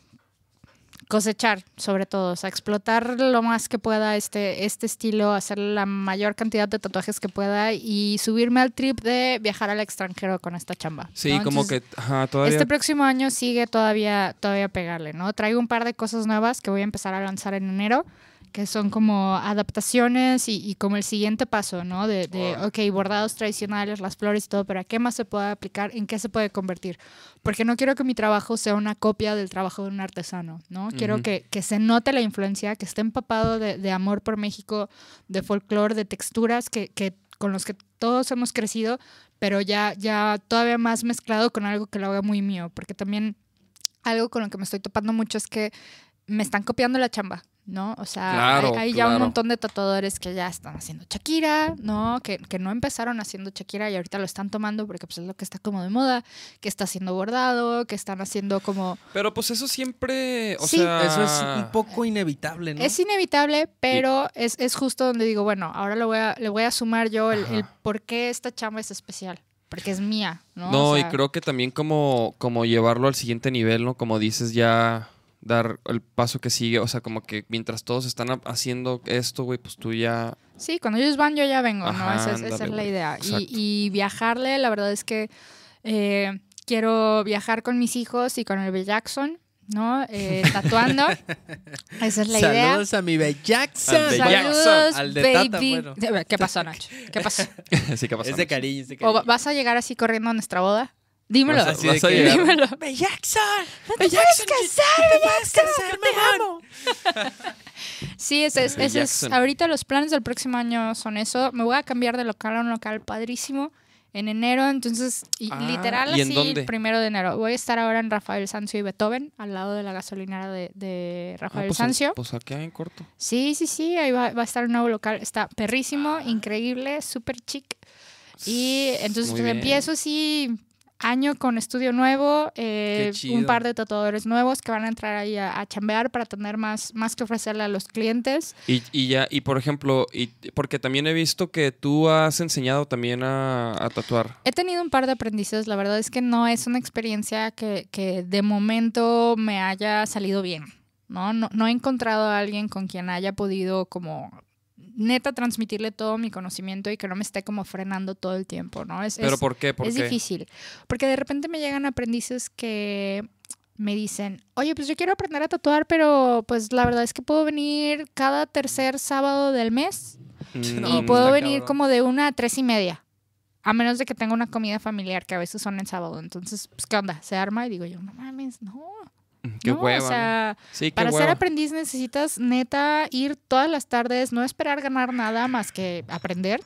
cosechar, 1.11 1.65
sobre 1.77 2.07
todo, 2.07 2.32
o 2.32 2.37
sea, 2.37 2.49
explotar 2.49 3.19
lo 3.19 3.43
más 3.43 3.69
que 3.69 3.81
pueda 3.81 4.15
este, 4.15 4.65
este 4.65 4.87
estilo, 4.87 5.32
hacer 5.32 5.59
la 5.59 5.85
mayor 5.85 6.37
cantidad 6.37 6.69
de 6.69 6.78
tatuajes 6.78 7.19
que 7.19 7.28
pueda 7.28 7.73
y 7.73 8.16
subirme 8.19 8.61
al 8.61 8.73
trip 8.73 9.01
de 9.01 9.41
viajar 9.43 9.70
al 9.70 9.81
extranjero 9.81 10.39
con 10.39 10.55
esta 10.55 10.77
chamba. 10.77 11.11
Sí, 11.12 11.37
¿no? 11.37 11.43
como 11.43 11.62
Entonces, 11.62 11.82
que. 11.82 12.01
Ajá, 12.01 12.28
todavía. 12.28 12.53
Este 12.53 12.65
próximo 12.65 13.03
año 13.03 13.31
sigue 13.31 13.66
todavía, 13.66 14.37
todavía 14.39 14.69
pegarle, 14.69 15.12
¿no? 15.12 15.32
Traigo 15.32 15.59
un 15.59 15.66
par 15.66 15.85
de 15.85 15.95
cosas 15.95 16.28
nuevas 16.28 16.61
que 16.61 16.70
voy 16.70 16.82
a 16.82 16.85
empezar 16.85 17.12
a 17.12 17.20
lanzar 17.20 17.55
en 17.55 17.69
enero, 17.69 18.07
que 18.52 18.66
son 18.66 18.90
como 18.90 19.36
adaptaciones 19.36 20.48
y, 20.48 20.56
y 20.56 20.74
como 20.74 20.97
el 20.97 21.02
siguiente 21.02 21.47
paso, 21.47 21.85
¿no? 21.85 22.06
De, 22.06 22.27
de, 22.28 22.56
ok, 22.64 22.93
bordados 22.93 23.35
tradicionales, 23.35 24.01
las 24.01 24.16
flores 24.16 24.44
y 24.47 24.48
todo, 24.48 24.64
pero 24.64 24.81
¿a 24.81 24.85
qué 24.85 24.98
más 24.98 25.14
se 25.14 25.24
puede 25.24 25.51
aplicar? 25.51 25.90
¿En 25.94 26.06
qué 26.06 26.18
se 26.18 26.28
puede 26.28 26.51
convertir? 26.51 26.98
Porque 27.43 27.64
no 27.64 27.77
quiero 27.77 27.94
que 27.94 28.05
mi 28.05 28.14
trabajo 28.14 28.56
sea 28.56 28.74
una 28.74 28.94
copia 28.94 29.35
del 29.35 29.51
trabajo 29.51 29.82
de 29.85 29.89
un 29.90 30.01
artesano, 30.01 30.60
¿no? 30.68 30.89
Quiero 30.97 31.14
Ujú. 31.14 31.22
que, 31.22 31.47
que 31.51 31.62
se 31.62 31.78
note 31.78 32.12
la 32.12 32.20
influencia, 32.20 32.77
que 32.77 32.85
esté 32.85 33.01
empapado 33.01 33.59
de, 33.59 33.78
de 33.78 33.93
amor 33.93 34.22
por 34.22 34.36
México, 34.36 34.89
de 35.28 35.43
folclore, 35.43 35.94
de 35.94 36.05
texturas 36.05 36.70
que, 36.70 36.89
que 36.89 37.14
con 37.39 37.52
los 37.52 37.64
que 37.64 37.74
todos 37.98 38.31
hemos 38.31 38.52
crecido, 38.52 38.98
pero 39.39 39.60
ya, 39.60 39.94
ya 39.94 40.39
todavía 40.47 40.77
más 40.77 41.05
mezclado 41.05 41.51
con 41.51 41.64
algo 41.64 41.86
que 41.86 41.98
lo 41.98 42.09
haga 42.09 42.22
muy 42.22 42.43
mío, 42.43 42.70
porque 42.74 42.94
también 42.94 43.36
algo 44.02 44.28
con 44.28 44.43
lo 44.43 44.51
que 44.51 44.59
me 44.59 44.64
estoy 44.64 44.81
topando 44.81 45.12
mucho 45.12 45.39
es 45.39 45.47
que 45.47 45.72
me 46.27 46.43
están 46.43 46.62
copiando 46.62 46.98
la 46.98 47.09
chamba, 47.10 47.43
¿no? 47.71 47.95
O 47.99 48.05
sea, 48.05 48.33
Claro, 48.33 48.73
hay, 48.73 48.91
hay 48.91 48.93
ya 48.93 49.09
un 49.09 49.19
montón 49.19 49.49
de 49.49 49.57
tatuadores 49.57 50.19
que 50.19 50.35
ya 50.35 50.49
están 50.49 50.77
haciendo 50.77 51.05
Shakira, 51.09 51.75
¿no? 51.79 52.21
Que, 52.23 52.39
que 52.39 52.59
no 52.59 52.71
empezaron 52.71 53.21
haciendo 53.21 53.51
Shakira 53.55 53.91
y 53.91 53.97
ahorita 53.97 54.19
lo 54.19 54.25
están 54.25 54.51
tomando 54.51 54.87
porque 54.87 55.07
pues 55.07 55.19
es 55.19 55.25
lo 55.25 55.35
que 55.35 55.45
está 55.45 55.59
como 55.59 55.83
de 55.83 55.91
moda, 55.91 56.25
que 56.61 56.69
está 56.69 56.85
haciendo 56.85 57.15
bordado, 57.15 57.87
que 57.87 57.95
están 57.95 58.21
haciendo 58.21 58.61
como... 58.61 58.99
Pero 59.13 59.33
pues 59.33 59.51
eso 59.51 59.69
siempre. 59.69 60.57
O 60.59 60.67
Sí, 60.67 60.79
sea. 60.79 61.05
Eso 61.07 61.23
es 61.23 61.43
un 61.65 61.71
poco 61.71 62.05
inevitable, 62.05 62.75
¿no? 62.75 62.83
Es 62.85 62.99
inevitable, 62.99 63.69
pero 63.81 64.29
es, 64.35 64.57
es 64.59 64.75
justo 64.75 65.05
donde 65.07 65.25
digo, 65.25 65.43
bueno, 65.43 65.71
ahora 65.75 65.97
lo 65.97 66.07
voy 66.07 66.19
a, 66.19 66.35
le 66.39 66.49
voy 66.49 66.65
a 66.65 66.71
sumar 66.71 67.11
yo 67.11 67.33
el, 67.33 67.65
por 67.83 68.03
qué 68.03 68.31
esta 68.31 68.55
chamba 68.55 68.81
es 68.81 68.91
especial. 68.91 69.41
Porque 69.69 69.93
es 69.93 70.01
mía, 70.01 70.43
¿no? 70.57 70.73
No, 70.73 70.91
O 70.91 70.99
y 70.99 71.05
creo 71.05 71.31
que 71.31 71.41
también 71.41 71.71
como, 71.71 72.35
como 72.39 72.65
llevarlo 72.65 73.07
al 73.07 73.15
siguiente 73.15 73.53
nivel, 73.53 73.85
¿no? 73.85 73.95
Como 73.95 74.19
dices, 74.19 74.53
ya 74.53 75.09
dar 75.41 75.81
el 75.87 76.01
paso 76.03 76.39
que 76.41 76.51
sigue. 76.51 76.79
O 76.81 76.87
sea, 76.89 77.01
como 77.01 77.23
que 77.23 77.45
mientras 77.49 77.85
todos 77.85 78.07
están 78.07 78.31
ha- 78.31 78.41
haciendo 78.45 79.01
esto, 79.07 79.45
güey, 79.45 79.59
pues 79.59 79.77
tú 79.77 79.93
ya. 79.93 80.37
Sí, 80.57 80.79
cuando 80.79 80.99
ellos 81.01 81.17
van 81.17 81.37
yo 81.37 81.45
ya 81.47 81.62
vengo, 81.62 81.91
¿no? 81.91 82.12
Esa 82.15 82.33
es, 82.33 82.41
esa 82.43 82.65
ándale, 82.65 82.65
es 82.65 82.71
la 82.71 82.85
idea. 82.85 83.19
Y, 83.23 83.47
y 83.87 83.91
viajarle, 83.91 84.59
la 84.59 84.69
verdad 84.71 84.93
es 84.93 85.05
que 85.05 85.31
eh, 85.85 86.41
quiero 86.67 87.25
viajar 87.25 87.62
con 87.62 87.79
mis 87.79 87.97
hijos 87.97 88.37
y 88.39 88.45
con 88.45 88.59
el 88.59 88.71
B. 88.71 88.85
Jackson, 88.85 89.39
¿no? 89.69 90.05
Eh, 90.11 90.43
tatuando. 90.53 91.07
Esa 92.03 92.23
es 92.23 92.29
la 92.29 92.39
idea. 92.41 92.69
Saludos 92.73 92.95
a 92.95 93.03
mi 93.03 93.17
B. 93.17 93.37
Jackson. 93.43 93.97
Al 93.97 94.11
B. 94.11 94.17
Jackson. 94.19 94.55
Saludos, 94.65 94.95
Al 94.97 95.15
de 95.15 95.23
baby. 95.23 95.49
Tata, 95.77 96.01
bueno. 96.11 96.25
¿Qué 96.29 96.37
pasó, 96.39 96.62
Nacho? 96.62 96.89
¿Qué 97.11 97.21
pasó? 97.23 97.43
sí, 97.97 98.07
¿qué 98.09 98.17
pasa? 98.17 98.31
Es 98.31 98.37
de 98.37 98.47
cariño, 98.47 98.83
es 98.83 98.89
de 98.89 98.97
¿O 98.97 98.99
cariño. 98.99 99.15
va- 99.15 99.23
vas 99.23 99.47
a 99.47 99.55
llegar 99.55 99.77
así 99.79 99.97
corriendo 99.97 100.29
a 100.29 100.35
nuestra 100.35 100.61
boda? 100.61 100.95
Dímelo. 101.31 101.65
Vas 101.65 101.82
vas 101.85 102.05
a 102.05 102.11
llegar. 102.11 102.36
Dímelo. 102.36 102.66
B. 102.78 102.94
Jackson. 102.94 103.40
¡No 103.89 103.94
te 103.94 104.09
puedes 104.09 104.44
casar. 104.44 105.20
Jackson! 105.23 106.01
¡Te 106.02 106.35
amo! 106.35 106.61
Sí, 108.16 108.44
ese 108.44 108.65
es, 108.66 108.73
ese 108.73 108.85
es- 108.85 108.93
Jackson. 109.20 109.32
ahorita 109.32 109.66
los 109.66 109.85
planes 109.85 110.11
del 110.11 110.23
próximo 110.23 110.59
año 110.59 110.94
son 110.94 111.16
eso. 111.16 111.51
Me 111.52 111.65
voy 111.65 111.77
a 111.77 111.82
cambiar 111.82 112.16
de 112.16 112.24
local 112.24 112.57
a 112.57 112.61
un 112.61 112.69
local 112.69 113.01
padrísimo 113.01 113.73
en 114.12 114.28
enero, 114.28 114.69
entonces, 114.69 115.23
y 115.39 115.51
Ah, 115.52 115.61
literal 115.61 116.16
¿y 116.19 116.20
en 116.20 116.31
así, 116.32 116.51
el 116.51 116.65
primero 116.65 116.98
de 116.98 117.07
enero. 117.07 117.39
Voy 117.39 117.52
a 117.52 117.55
estar 117.55 117.78
ahora 117.78 118.01
en 118.01 118.11
Rafael 118.11 118.47
Sancio 118.48 118.78
y 118.81 118.82
Beethoven, 118.82 119.32
al 119.39 119.55
lado 119.55 119.74
de 119.74 119.82
la 119.85 119.93
gasolinera 119.93 120.51
de, 120.51 120.70
de 120.74 121.35
Ah, 121.36 121.43
Rafael 121.43 121.69
pues, 121.69 121.78
Sancio. 121.78 122.12
pues 122.15 122.35
acá 122.35 122.61
en 122.61 122.70
corto. 122.73 123.07
Sí, 123.16 123.55
sí, 123.55 123.66
sí, 123.69 123.97
ahí 123.97 124.11
va, 124.11 124.32
va 124.32 124.43
a 124.43 124.44
estar 124.44 124.65
un 124.65 124.73
nuevo 124.73 124.89
local. 124.89 125.19
Está 125.23 125.48
perrísimo, 125.48 126.19
increíble, 126.27 127.01
súper 127.02 127.36
chic. 127.40 127.77
Y 128.47 128.94
entonces 129.01 129.31
pues, 129.32 129.44
empiezo 129.44 129.93
así 129.93 130.59
año 131.01 131.35
con 131.35 131.59
estudio 131.59 131.93
nuevo, 131.93 132.52
eh, 132.55 133.12
un 133.31 133.44
par 133.47 133.64
de 133.64 133.74
tatuadores 133.74 134.27
nuevos 134.27 134.62
que 134.62 134.70
van 134.70 134.85
a 134.85 134.89
entrar 134.89 135.16
ahí 135.16 135.36
a, 135.36 135.59
a 135.59 135.66
chambear 135.66 136.10
para 136.10 136.27
tener 136.27 136.56
más, 136.56 136.94
más 136.94 137.16
que 137.16 137.24
ofrecerle 137.24 137.64
a 137.64 137.68
los 137.68 137.89
clientes. 137.89 138.55
Y, 138.66 138.82
y 138.93 139.09
ya, 139.09 139.27
y 139.31 139.40
por 139.40 139.59
ejemplo, 139.59 140.06
y, 140.12 140.28
porque 140.55 140.78
también 140.78 141.06
he 141.06 141.12
visto 141.12 141.51
que 141.51 141.72
tú 141.72 142.09
has 142.09 142.40
enseñado 142.40 142.86
también 142.86 143.22
a, 143.22 143.72
a 143.82 143.89
tatuar. 143.90 144.36
He 144.44 144.52
tenido 144.52 144.82
un 144.82 144.90
par 144.90 145.06
de 145.06 145.12
aprendices, 145.12 145.66
la 145.66 145.77
verdad 145.77 145.98
es 145.98 146.10
que 146.10 146.20
no 146.20 146.47
es 146.47 146.66
una 146.66 146.78
experiencia 146.78 147.51
que, 147.51 147.89
que 147.90 148.22
de 148.22 148.43
momento 148.43 149.35
me 149.36 149.60
haya 149.60 150.06
salido 150.06 150.43
bien, 150.43 150.64
¿no? 151.09 151.32
¿no? 151.32 151.48
No 151.52 151.66
he 151.66 151.70
encontrado 151.70 152.24
a 152.24 152.39
alguien 152.39 152.68
con 152.68 152.86
quien 152.86 153.10
haya 153.10 153.32
podido 153.32 153.86
como 153.86 154.31
neta 155.01 155.32
transmitirle 155.32 155.90
todo 155.93 156.18
mi 156.18 156.31
conocimiento 156.31 156.90
y 156.90 156.97
que 156.97 157.09
no 157.09 157.16
me 157.16 157.22
esté 157.22 157.43
como 157.43 157.64
frenando 157.64 158.14
todo 158.14 158.36
el 158.36 158.47
tiempo, 158.47 158.85
¿no? 158.85 159.02
Es, 159.02 159.16
¿Pero 159.16 159.35
es- 159.35 159.40
por 159.40 159.56
qué? 159.56 159.74
¿Por 159.74 159.86
es 159.89 159.97
qué? 159.97 160.05
difícil. 160.05 160.47
Porque 160.86 161.06
de 161.06 161.16
repente 161.16 161.48
me 161.48 161.59
llegan 161.59 161.86
aprendices 161.86 162.51
que 162.51 163.28
me 163.77 163.94
dicen, 163.94 164.44
oye, 164.55 164.74
pues 164.74 164.86
yo 164.89 164.94
quiero 164.97 165.12
aprender 165.12 165.43
a 165.43 165.48
tatuar, 165.48 165.86
pero 165.86 166.44
pues 166.47 166.70
la 166.72 166.85
verdad 166.85 167.02
es 167.02 167.14
que 167.14 167.22
puedo 167.22 167.44
venir 167.44 168.05
cada 168.14 168.47
tercer 168.47 168.98
sábado 168.98 169.52
del 169.52 169.72
mes 169.72 170.18
Mm, 170.55 170.81
No, 170.81 170.98
y 170.98 171.02
puedo 171.02 171.20
está 171.27 171.32
venir 171.32 171.60
cabrón. 171.60 171.66
como 171.66 171.86
de 171.89 172.02
una 172.02 172.27
a 172.28 172.32
tres 172.32 172.56
y 172.59 172.62
media. 172.62 173.05
A 173.62 173.72
menos 173.74 173.98
de 173.98 174.06
que 174.06 174.14
tenga 174.14 174.32
una 174.35 174.47
comida 174.47 174.78
familiar, 174.81 175.24
que 175.27 175.35
a 175.35 175.39
veces 175.39 175.60
son 175.62 175.78
en 175.78 175.86
sábado. 175.86 176.18
Entonces, 176.18 176.66
pues, 176.68 176.86
¿qué 176.86 176.97
onda? 176.97 177.20
Se 177.22 177.36
arma 177.36 177.66
y 177.66 177.70
digo 177.70 177.85
yo, 177.85 178.01
no 178.01 178.12
mames, 178.14 178.60
no. 178.62 178.82
Qué 179.62 179.73
no, 179.73 179.81
hueva. 179.81 180.05
O 180.05 180.09
sea, 180.09 180.59
sí, 180.73 180.91
para 180.91 181.11
ser 181.11 181.21
hueva. 181.21 181.33
aprendiz 181.33 181.73
necesitas 181.73 182.39
neta 182.39 183.07
ir 183.11 183.37
todas 183.37 183.71
las 183.71 183.87
tardes, 183.87 184.33
no 184.33 184.45
esperar 184.45 184.81
ganar 184.81 185.15
nada 185.15 185.49
más 185.49 185.73
que 185.73 186.05
aprender. 186.09 186.61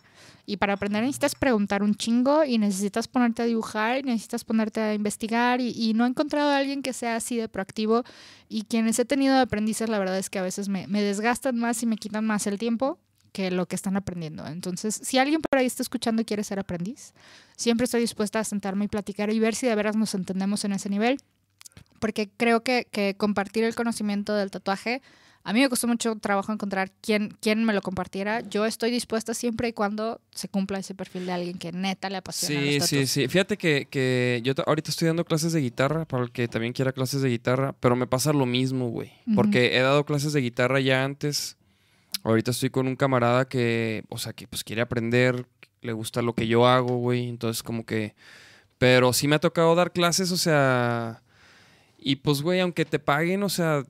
Y 0.46 0.58
para 0.58 0.74
aprender 0.74 1.02
necesitas 1.02 1.34
preguntar 1.34 1.82
un 1.82 1.94
chingo 1.94 2.44
y 2.44 2.58
necesitas 2.58 3.08
ponerte 3.08 3.42
a 3.42 3.44
dibujar 3.46 3.98
y 3.98 4.02
necesitas 4.02 4.44
ponerte 4.44 4.80
a 4.80 4.92
investigar 4.92 5.60
y, 5.60 5.70
y 5.70 5.94
no 5.94 6.04
he 6.04 6.08
encontrado 6.08 6.50
a 6.50 6.58
alguien 6.58 6.82
que 6.82 6.92
sea 6.92 7.16
así 7.16 7.36
de 7.36 7.48
proactivo 7.48 8.04
y 8.48 8.64
quienes 8.64 8.98
he 8.98 9.06
tenido 9.06 9.34
de 9.36 9.40
aprendices 9.40 9.88
la 9.88 9.98
verdad 9.98 10.18
es 10.18 10.28
que 10.28 10.38
a 10.38 10.42
veces 10.42 10.68
me, 10.68 10.86
me 10.86 11.00
desgastan 11.00 11.56
más 11.56 11.82
y 11.82 11.86
me 11.86 11.96
quitan 11.96 12.26
más 12.26 12.46
el 12.46 12.58
tiempo 12.58 12.98
que 13.32 13.50
lo 13.50 13.66
que 13.66 13.74
están 13.74 13.96
aprendiendo. 13.96 14.46
Entonces, 14.46 15.00
si 15.02 15.18
alguien 15.18 15.40
por 15.40 15.58
ahí 15.58 15.66
está 15.66 15.82
escuchando 15.82 16.22
y 16.22 16.24
quiere 16.24 16.44
ser 16.44 16.58
aprendiz, 16.58 17.14
siempre 17.56 17.84
estoy 17.84 18.00
dispuesta 18.00 18.38
a 18.38 18.44
sentarme 18.44 18.84
y 18.84 18.88
platicar 18.88 19.32
y 19.32 19.40
ver 19.40 19.54
si 19.54 19.66
de 19.66 19.74
veras 19.74 19.96
nos 19.96 20.14
entendemos 20.14 20.64
en 20.64 20.72
ese 20.72 20.90
nivel 20.90 21.18
porque 22.04 22.28
creo 22.36 22.62
que, 22.62 22.86
que 22.90 23.14
compartir 23.16 23.64
el 23.64 23.74
conocimiento 23.74 24.34
del 24.34 24.50
tatuaje, 24.50 25.00
a 25.42 25.54
mí 25.54 25.60
me 25.62 25.70
costó 25.70 25.86
mucho 25.86 26.14
trabajo 26.16 26.52
encontrar 26.52 26.92
quién, 27.00 27.34
quién 27.40 27.64
me 27.64 27.72
lo 27.72 27.80
compartiera. 27.80 28.42
Yo 28.42 28.66
estoy 28.66 28.90
dispuesta 28.90 29.32
siempre 29.32 29.68
y 29.68 29.72
cuando 29.72 30.20
se 30.30 30.50
cumpla 30.50 30.78
ese 30.78 30.94
perfil 30.94 31.24
de 31.24 31.32
alguien 31.32 31.56
que 31.56 31.72
neta 31.72 32.10
le 32.10 32.18
apasiona 32.18 32.60
Sí, 32.60 32.78
los 32.78 32.88
sí, 32.90 33.06
sí. 33.06 33.26
Fíjate 33.26 33.56
que, 33.56 33.88
que 33.90 34.42
yo 34.44 34.54
ta- 34.54 34.64
ahorita 34.66 34.90
estoy 34.90 35.06
dando 35.08 35.24
clases 35.24 35.54
de 35.54 35.62
guitarra, 35.62 36.04
para 36.04 36.24
el 36.24 36.30
que 36.30 36.46
también 36.46 36.74
quiera 36.74 36.92
clases 36.92 37.22
de 37.22 37.30
guitarra, 37.30 37.74
pero 37.80 37.96
me 37.96 38.06
pasa 38.06 38.34
lo 38.34 38.44
mismo, 38.44 38.90
güey. 38.90 39.10
Ujú. 39.26 39.36
Porque 39.36 39.74
he 39.78 39.80
dado 39.80 40.04
clases 40.04 40.34
de 40.34 40.42
guitarra 40.42 40.80
ya 40.80 41.04
antes. 41.04 41.56
Ahorita 42.22 42.50
estoy 42.50 42.68
con 42.68 42.86
un 42.86 42.96
camarada 42.96 43.48
que, 43.48 44.04
o 44.10 44.18
sea, 44.18 44.34
que 44.34 44.46
pues 44.46 44.62
quiere 44.62 44.82
aprender, 44.82 45.46
le 45.80 45.94
gusta 45.94 46.20
lo 46.20 46.34
que 46.34 46.48
yo 46.48 46.66
hago, 46.66 46.98
güey. 46.98 47.30
Entonces 47.30 47.62
como 47.62 47.86
que... 47.86 48.14
Pero 48.76 49.14
sí 49.14 49.26
me 49.26 49.36
ha 49.36 49.40
tocado 49.40 49.74
dar 49.74 49.90
clases, 49.90 50.32
o 50.32 50.36
sea... 50.36 51.22
Y 52.06 52.16
pues, 52.16 52.42
güey, 52.42 52.60
aunque 52.60 52.84
te 52.84 52.98
paguen, 52.98 53.42
o 53.42 53.48
sea, 53.48 53.82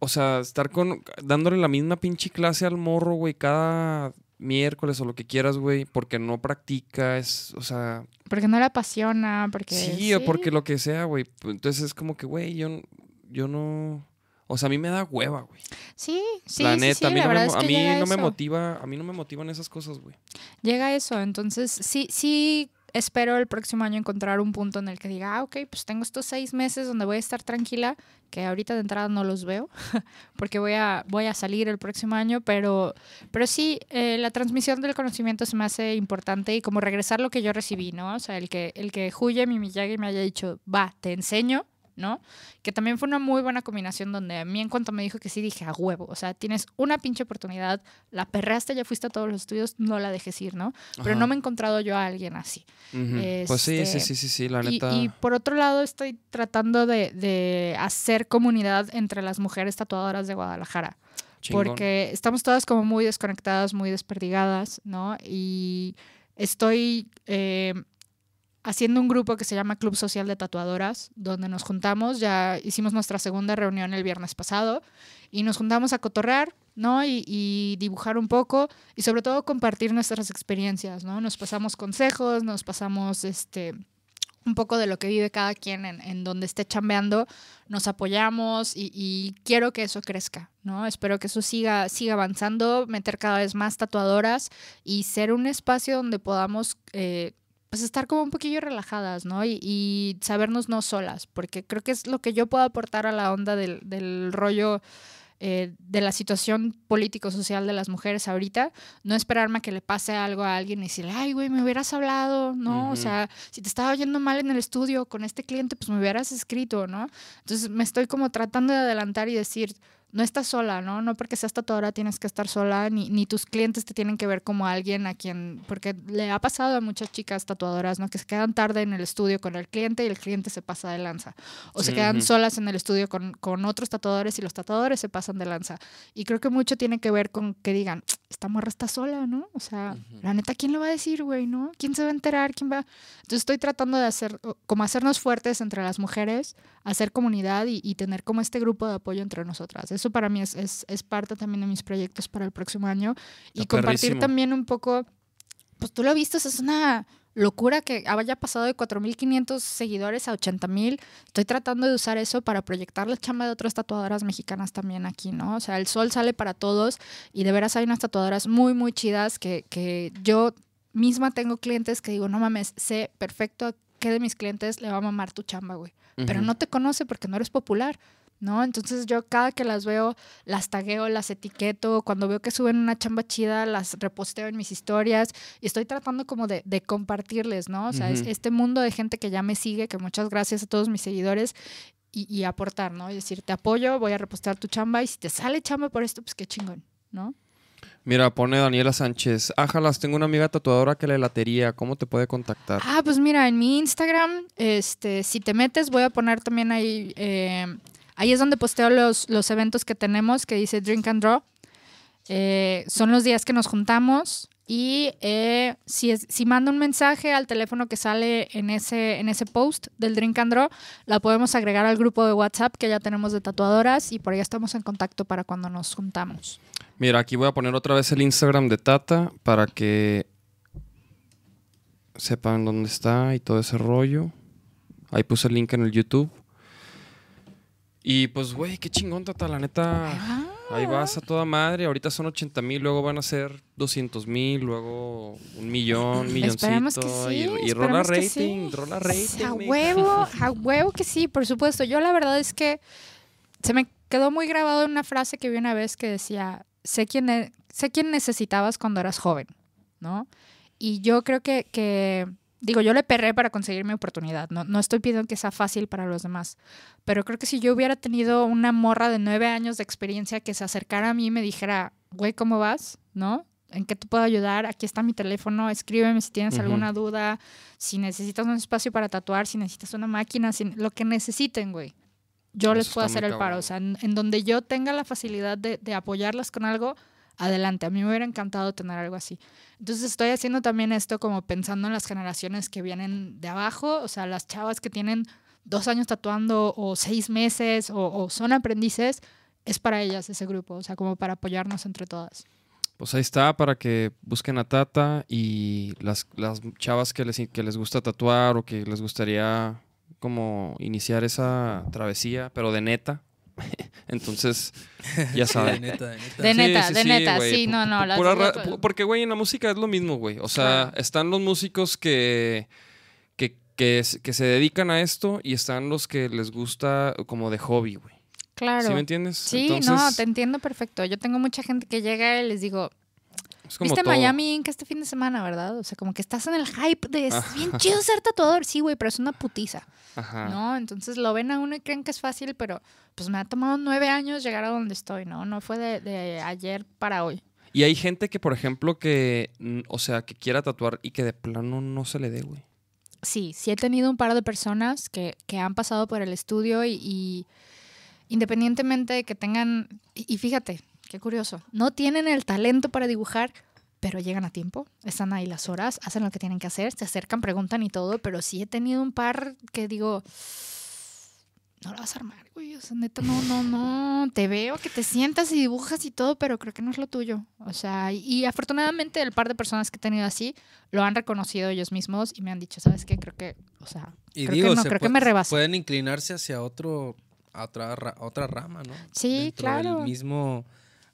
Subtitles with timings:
[0.00, 1.02] O sea, estar con.
[1.22, 5.84] dándole la misma pinche clase al morro, güey, cada miércoles o lo que quieras, güey,
[5.84, 7.54] porque no practica, es.
[7.54, 8.04] O sea.
[8.28, 9.76] Porque no le apasiona, porque...
[9.76, 11.26] Sí, o porque lo que sea, güey.
[11.44, 12.82] Entonces es como que, güey, yo,
[13.30, 14.04] yo no.
[14.48, 15.60] O sea, a mí me da hueva, güey.
[15.94, 18.06] Sí, sí, la sí, neta, sí, a mí, la no, me, es a mí no
[18.06, 20.16] me motiva, a mí no me motivan esas cosas, güey.
[20.62, 25.08] Llega eso, entonces sí, sí espero el próximo año encontrar un punto en el que
[25.08, 27.96] diga, ah, ok, pues tengo estos seis meses donde voy a estar tranquila,
[28.30, 29.68] que ahorita de entrada no los veo,
[30.36, 32.94] porque voy a, voy a salir el próximo año, pero,
[33.30, 37.30] pero sí, eh, la transmisión del conocimiento se me hace importante y como regresar lo
[37.30, 38.14] que yo recibí, ¿no?
[38.14, 41.66] O sea, el que, el que Huye mi Miyagi me haya dicho, va, te enseño,
[41.96, 42.20] ¿no?
[42.62, 45.28] Que también fue una muy buena combinación donde a mí en cuanto me dijo que
[45.28, 49.10] sí dije a huevo, o sea, tienes una pinche oportunidad, la perreaste, ya fuiste a
[49.10, 50.72] todos los estudios, no la dejes ir, ¿no?
[50.98, 51.18] Pero Ajá.
[51.20, 52.64] no me he encontrado yo a alguien así.
[53.46, 54.92] Pues sí, sí, Este, sí, sí, sí, la Y, neta.
[54.94, 60.34] y por otro lado estoy tratando de, de hacer comunidad entre las mujeres tatuadoras de
[60.34, 60.96] Guadalajara
[61.40, 61.64] chingón.
[61.66, 65.16] porque estamos todas como muy desconectadas, muy desperdigadas, ¿no?
[65.22, 65.96] Y
[66.36, 67.74] estoy eh,
[68.66, 72.92] haciendo un grupo que se llama Club Social de Tatuadoras, donde nos juntamos, ya hicimos
[72.92, 74.82] nuestra segunda reunión el viernes pasado,
[75.30, 77.04] y nos juntamos a cotorrear, ¿no?
[77.04, 81.20] Y, dibujar un poco, y sobre todo compartir nuestras experiencias, ¿no?
[81.20, 83.74] Nos pasamos consejos, nos pasamos, este
[84.44, 87.26] un poco de lo que vive cada quien en, donde esté chambeando,
[87.66, 90.86] nos apoyamos y, y quiero que eso crezca, ¿no?
[90.86, 94.50] Espero que eso siga, siga avanzando, meter cada vez más tatuadoras
[94.84, 97.32] y ser un espacio donde podamos eh,
[97.76, 99.44] pues estar como un poquillo relajadas, ¿no?
[99.44, 103.12] Y, y sabernos no solas, porque creo que es lo que yo puedo aportar a
[103.12, 104.80] la onda del, del rollo
[105.40, 108.72] eh, de la situación político-social de las mujeres ahorita,
[109.02, 111.92] no esperarme a que le pase algo a alguien y decirle, ay, güey, me hubieras
[111.92, 112.90] hablado, ¿no?
[112.90, 115.98] O sea, si te estaba yendo mal en el estudio con este cliente, pues me
[115.98, 117.08] hubieras escrito, ¿no?
[117.40, 119.74] Entonces me estoy como tratando de adelantar y decir,
[120.16, 121.02] no estás sola, ¿no?
[121.02, 124.26] No porque seas tatuadora tienes que estar sola, ni, ni tus clientes te tienen que
[124.26, 128.08] ver como alguien a quien, porque le ha pasado a muchas chicas tatuadoras, ¿no?
[128.08, 130.90] Que se quedan tarde en el estudio con el cliente y el cliente se pasa
[130.90, 131.36] de lanza.
[131.74, 135.10] O se quedan solas en el estudio con, con otros tatuadores y los tatuadores se
[135.10, 135.78] pasan de lanza.
[136.14, 139.50] Y creo que mucho tiene que ver con que digan, esta morra está sola, ¿no?
[139.52, 141.72] O sea, la neta, ¿quién lo va a decir, güey, no?
[141.76, 142.54] ¿Quién se va a enterar?
[142.54, 142.86] ¿Quién va?
[143.18, 147.96] Entonces estoy tratando de hacer, como hacernos fuertes entre las mujeres, hacer comunidad y, y
[147.96, 149.92] tener como este grupo de apoyo entre nosotras.
[149.92, 153.14] Eso para mí es, es, es parte también de mis proyectos para el próximo año.
[153.52, 155.06] Y Está compartir también un poco,
[155.78, 157.06] pues tú lo viste, es una
[157.36, 160.98] locura que haya pasado de 4.500 seguidores a 80.000.
[161.26, 165.32] Estoy tratando de usar eso para proyectar la chamba de otras tatuadoras mexicanas también aquí,
[165.32, 165.56] ¿no?
[165.56, 166.96] O sea, el sol sale para todos
[167.34, 170.54] y de veras hay unas tatuadoras muy, muy chidas que, que yo
[170.94, 174.90] misma tengo clientes que digo, no mames, sé perfecto a qué de mis clientes le
[174.90, 175.92] va a mamar tu chamba, güey.
[176.16, 177.98] Pero no te conoce porque no eres popular.
[178.38, 178.62] ¿No?
[178.62, 180.14] Entonces yo cada que las veo,
[180.44, 184.72] las tagueo, las etiqueto, cuando veo que suben una chamba chida, las reposteo en mis
[184.72, 185.30] historias
[185.60, 187.88] y estoy tratando como de, de compartirles, ¿no?
[187.88, 190.66] O sea, es este mundo de gente que ya me sigue, que muchas gracias a
[190.66, 191.54] todos mis seguidores
[192.12, 193.10] y, y aportar, ¿no?
[193.10, 196.02] Y decir, te apoyo, voy a repostear tu chamba y si te sale chamba por
[196.02, 197.34] esto, pues qué chingón, ¿no?
[198.04, 199.52] Mira, pone Daniela Sánchez.
[199.56, 201.72] Ájalas, tengo una amiga tatuadora que le latería.
[201.72, 202.80] ¿Cómo te puede contactar?
[202.84, 207.12] Ah, pues mira, en mi Instagram, este, si te metes, voy a poner también ahí,
[207.16, 207.66] eh,
[208.16, 211.42] ahí es donde posteo los, los eventos que tenemos, que dice Drink and Draw.
[212.28, 217.32] Eh, son los días que nos juntamos y eh, si, es, si manda un mensaje
[217.32, 220.68] al teléfono que sale en ese, en ese post del Drink and Draw,
[221.04, 224.40] la podemos agregar al grupo de WhatsApp que ya tenemos de tatuadoras y por ahí
[224.40, 226.60] estamos en contacto para cuando nos juntamos.
[226.98, 230.26] Mira, aquí voy a poner otra vez el Instagram de Tata para que
[232.16, 234.32] sepan dónde está y todo ese rollo.
[235.12, 236.28] Ahí puse el link en el YouTube.
[238.08, 239.48] Y pues, güey, qué chingón, Tata.
[239.48, 240.12] La neta,
[240.70, 241.86] ahí vas a toda madre.
[241.86, 246.66] Ahorita son 80 mil, luego van a ser 200 mil, luego un millón, milloncito.
[246.66, 247.50] Esperemos que sí.
[247.64, 248.70] y, y rola rating, sí.
[248.70, 249.44] rola rating.
[249.44, 251.82] A huevo, a huevo que sí, por supuesto.
[251.82, 252.80] Yo la verdad es que
[253.64, 257.06] se me quedó muy grabado en una frase que vi una vez que decía, sé
[257.06, 259.48] quién, e- sé quién necesitabas cuando eras joven,
[259.98, 260.28] ¿no?
[260.78, 262.28] Y yo creo que, que,
[262.60, 265.86] digo, yo le perré para conseguir mi oportunidad, no, no estoy pidiendo que sea fácil
[265.88, 266.56] para los demás,
[267.04, 270.54] pero creo que si yo hubiera tenido una morra de nueve años de experiencia que
[270.54, 272.98] se acercara a mí y me dijera, güey, ¿cómo vas?
[273.14, 273.44] ¿No?
[273.70, 274.64] ¿En qué te puedo ayudar?
[274.64, 277.40] Aquí está mi teléfono, escríbeme si tienes alguna duda,
[277.78, 281.94] si necesitas un espacio para tatuar, si necesitas una máquina, si- lo que necesiten, güey.
[282.52, 283.56] Yo les puedo hacer el paro.
[283.58, 286.96] O sea, en, en donde yo tenga la facilidad de, de apoyarlas con algo,
[287.36, 287.86] adelante.
[287.86, 289.38] A mí me hubiera encantado tener algo así.
[289.78, 294.08] Entonces estoy haciendo también esto como pensando en las generaciones que vienen de abajo, o
[294.08, 295.26] sea, las chavas que tienen
[295.64, 299.20] dos años tatuando o seis meses o, son aprendices.
[299.64, 302.44] es para ellas ese grupo, o sea, como para apoyarnos entre todas.
[302.96, 307.62] Pues ahí está, para que busquen a Tata y las, las chavas que les, que
[307.62, 309.82] les gusta tatuar o que les gustaría
[310.18, 313.22] como iniciar esa travesía, pero de neta.
[314.08, 314.72] Entonces,
[315.34, 315.82] ya De saben.
[315.82, 316.42] neta, de neta.
[316.42, 318.16] De neta, sí, de sí, neta, sí, no, no.
[318.16, 320.38] pura porque, güey, en la música es lo mismo, güey.
[320.38, 320.96] O sea, Claro.
[320.96, 322.68] están los músicos que,
[323.36, 327.96] que, que, se dedican a esto y están los que les gusta como de hobby,
[327.96, 328.14] güey.
[328.54, 328.86] Claro.
[328.86, 329.36] ¿Sí me entiendes?
[329.36, 331.04] Sí, no, te entiendo perfecto.
[331.04, 332.90] Yo tengo mucha gente que llega y les digo,
[333.68, 334.12] es como ¿viste todo.
[334.14, 335.78] Miami Ink este fin de semana, verdad?
[335.78, 337.54] O sea, como que estás en el hype de es Ajá.
[337.54, 338.64] bien chido ser tatuador.
[338.64, 340.48] Sí, güey, pero es una putiza, Ajá.
[340.48, 340.76] ¿no?
[340.76, 342.80] Entonces lo ven a uno y creen que es fácil, pero
[343.14, 345.44] pues me ha tomado nueve años llegar a donde estoy, ¿no?
[345.44, 347.42] No fue de, de ayer para hoy.
[347.72, 349.50] Y hay gente que, por ejemplo, que,
[349.88, 352.62] o sea, que quiera tatuar y que de plano no se le dé, güey.
[353.22, 356.84] Sí, sí he tenido un par de personas que, que han pasado por el estudio
[356.84, 357.46] y, y
[358.28, 363.52] independientemente de que tengan, y, y fíjate, qué curioso, no tienen el talento para dibujar,
[364.00, 367.04] pero llegan a tiempo, están ahí las horas, hacen lo que tienen que hacer, se
[367.04, 370.22] acercan, preguntan y todo, pero sí he tenido un par que digo,
[371.84, 374.88] no lo vas a armar, güey, o sea, neta, no, no, no, te veo que
[374.90, 377.44] te sientas y dibujas y todo, pero creo que no es lo tuyo.
[377.58, 380.54] O sea, y, y afortunadamente el par de personas que he tenido así
[380.90, 383.18] lo han reconocido ellos mismos y me han dicho, ¿sabes qué?
[383.18, 385.50] Creo que, o sea, Y creo digo, que no, se creo que me rebasa.
[385.50, 387.14] Pueden inclinarse hacia otro,
[387.52, 388.94] a otra, ra- otra rama, ¿no?
[389.12, 389.94] Sí, Dentro claro.
[389.96, 390.64] Del mismo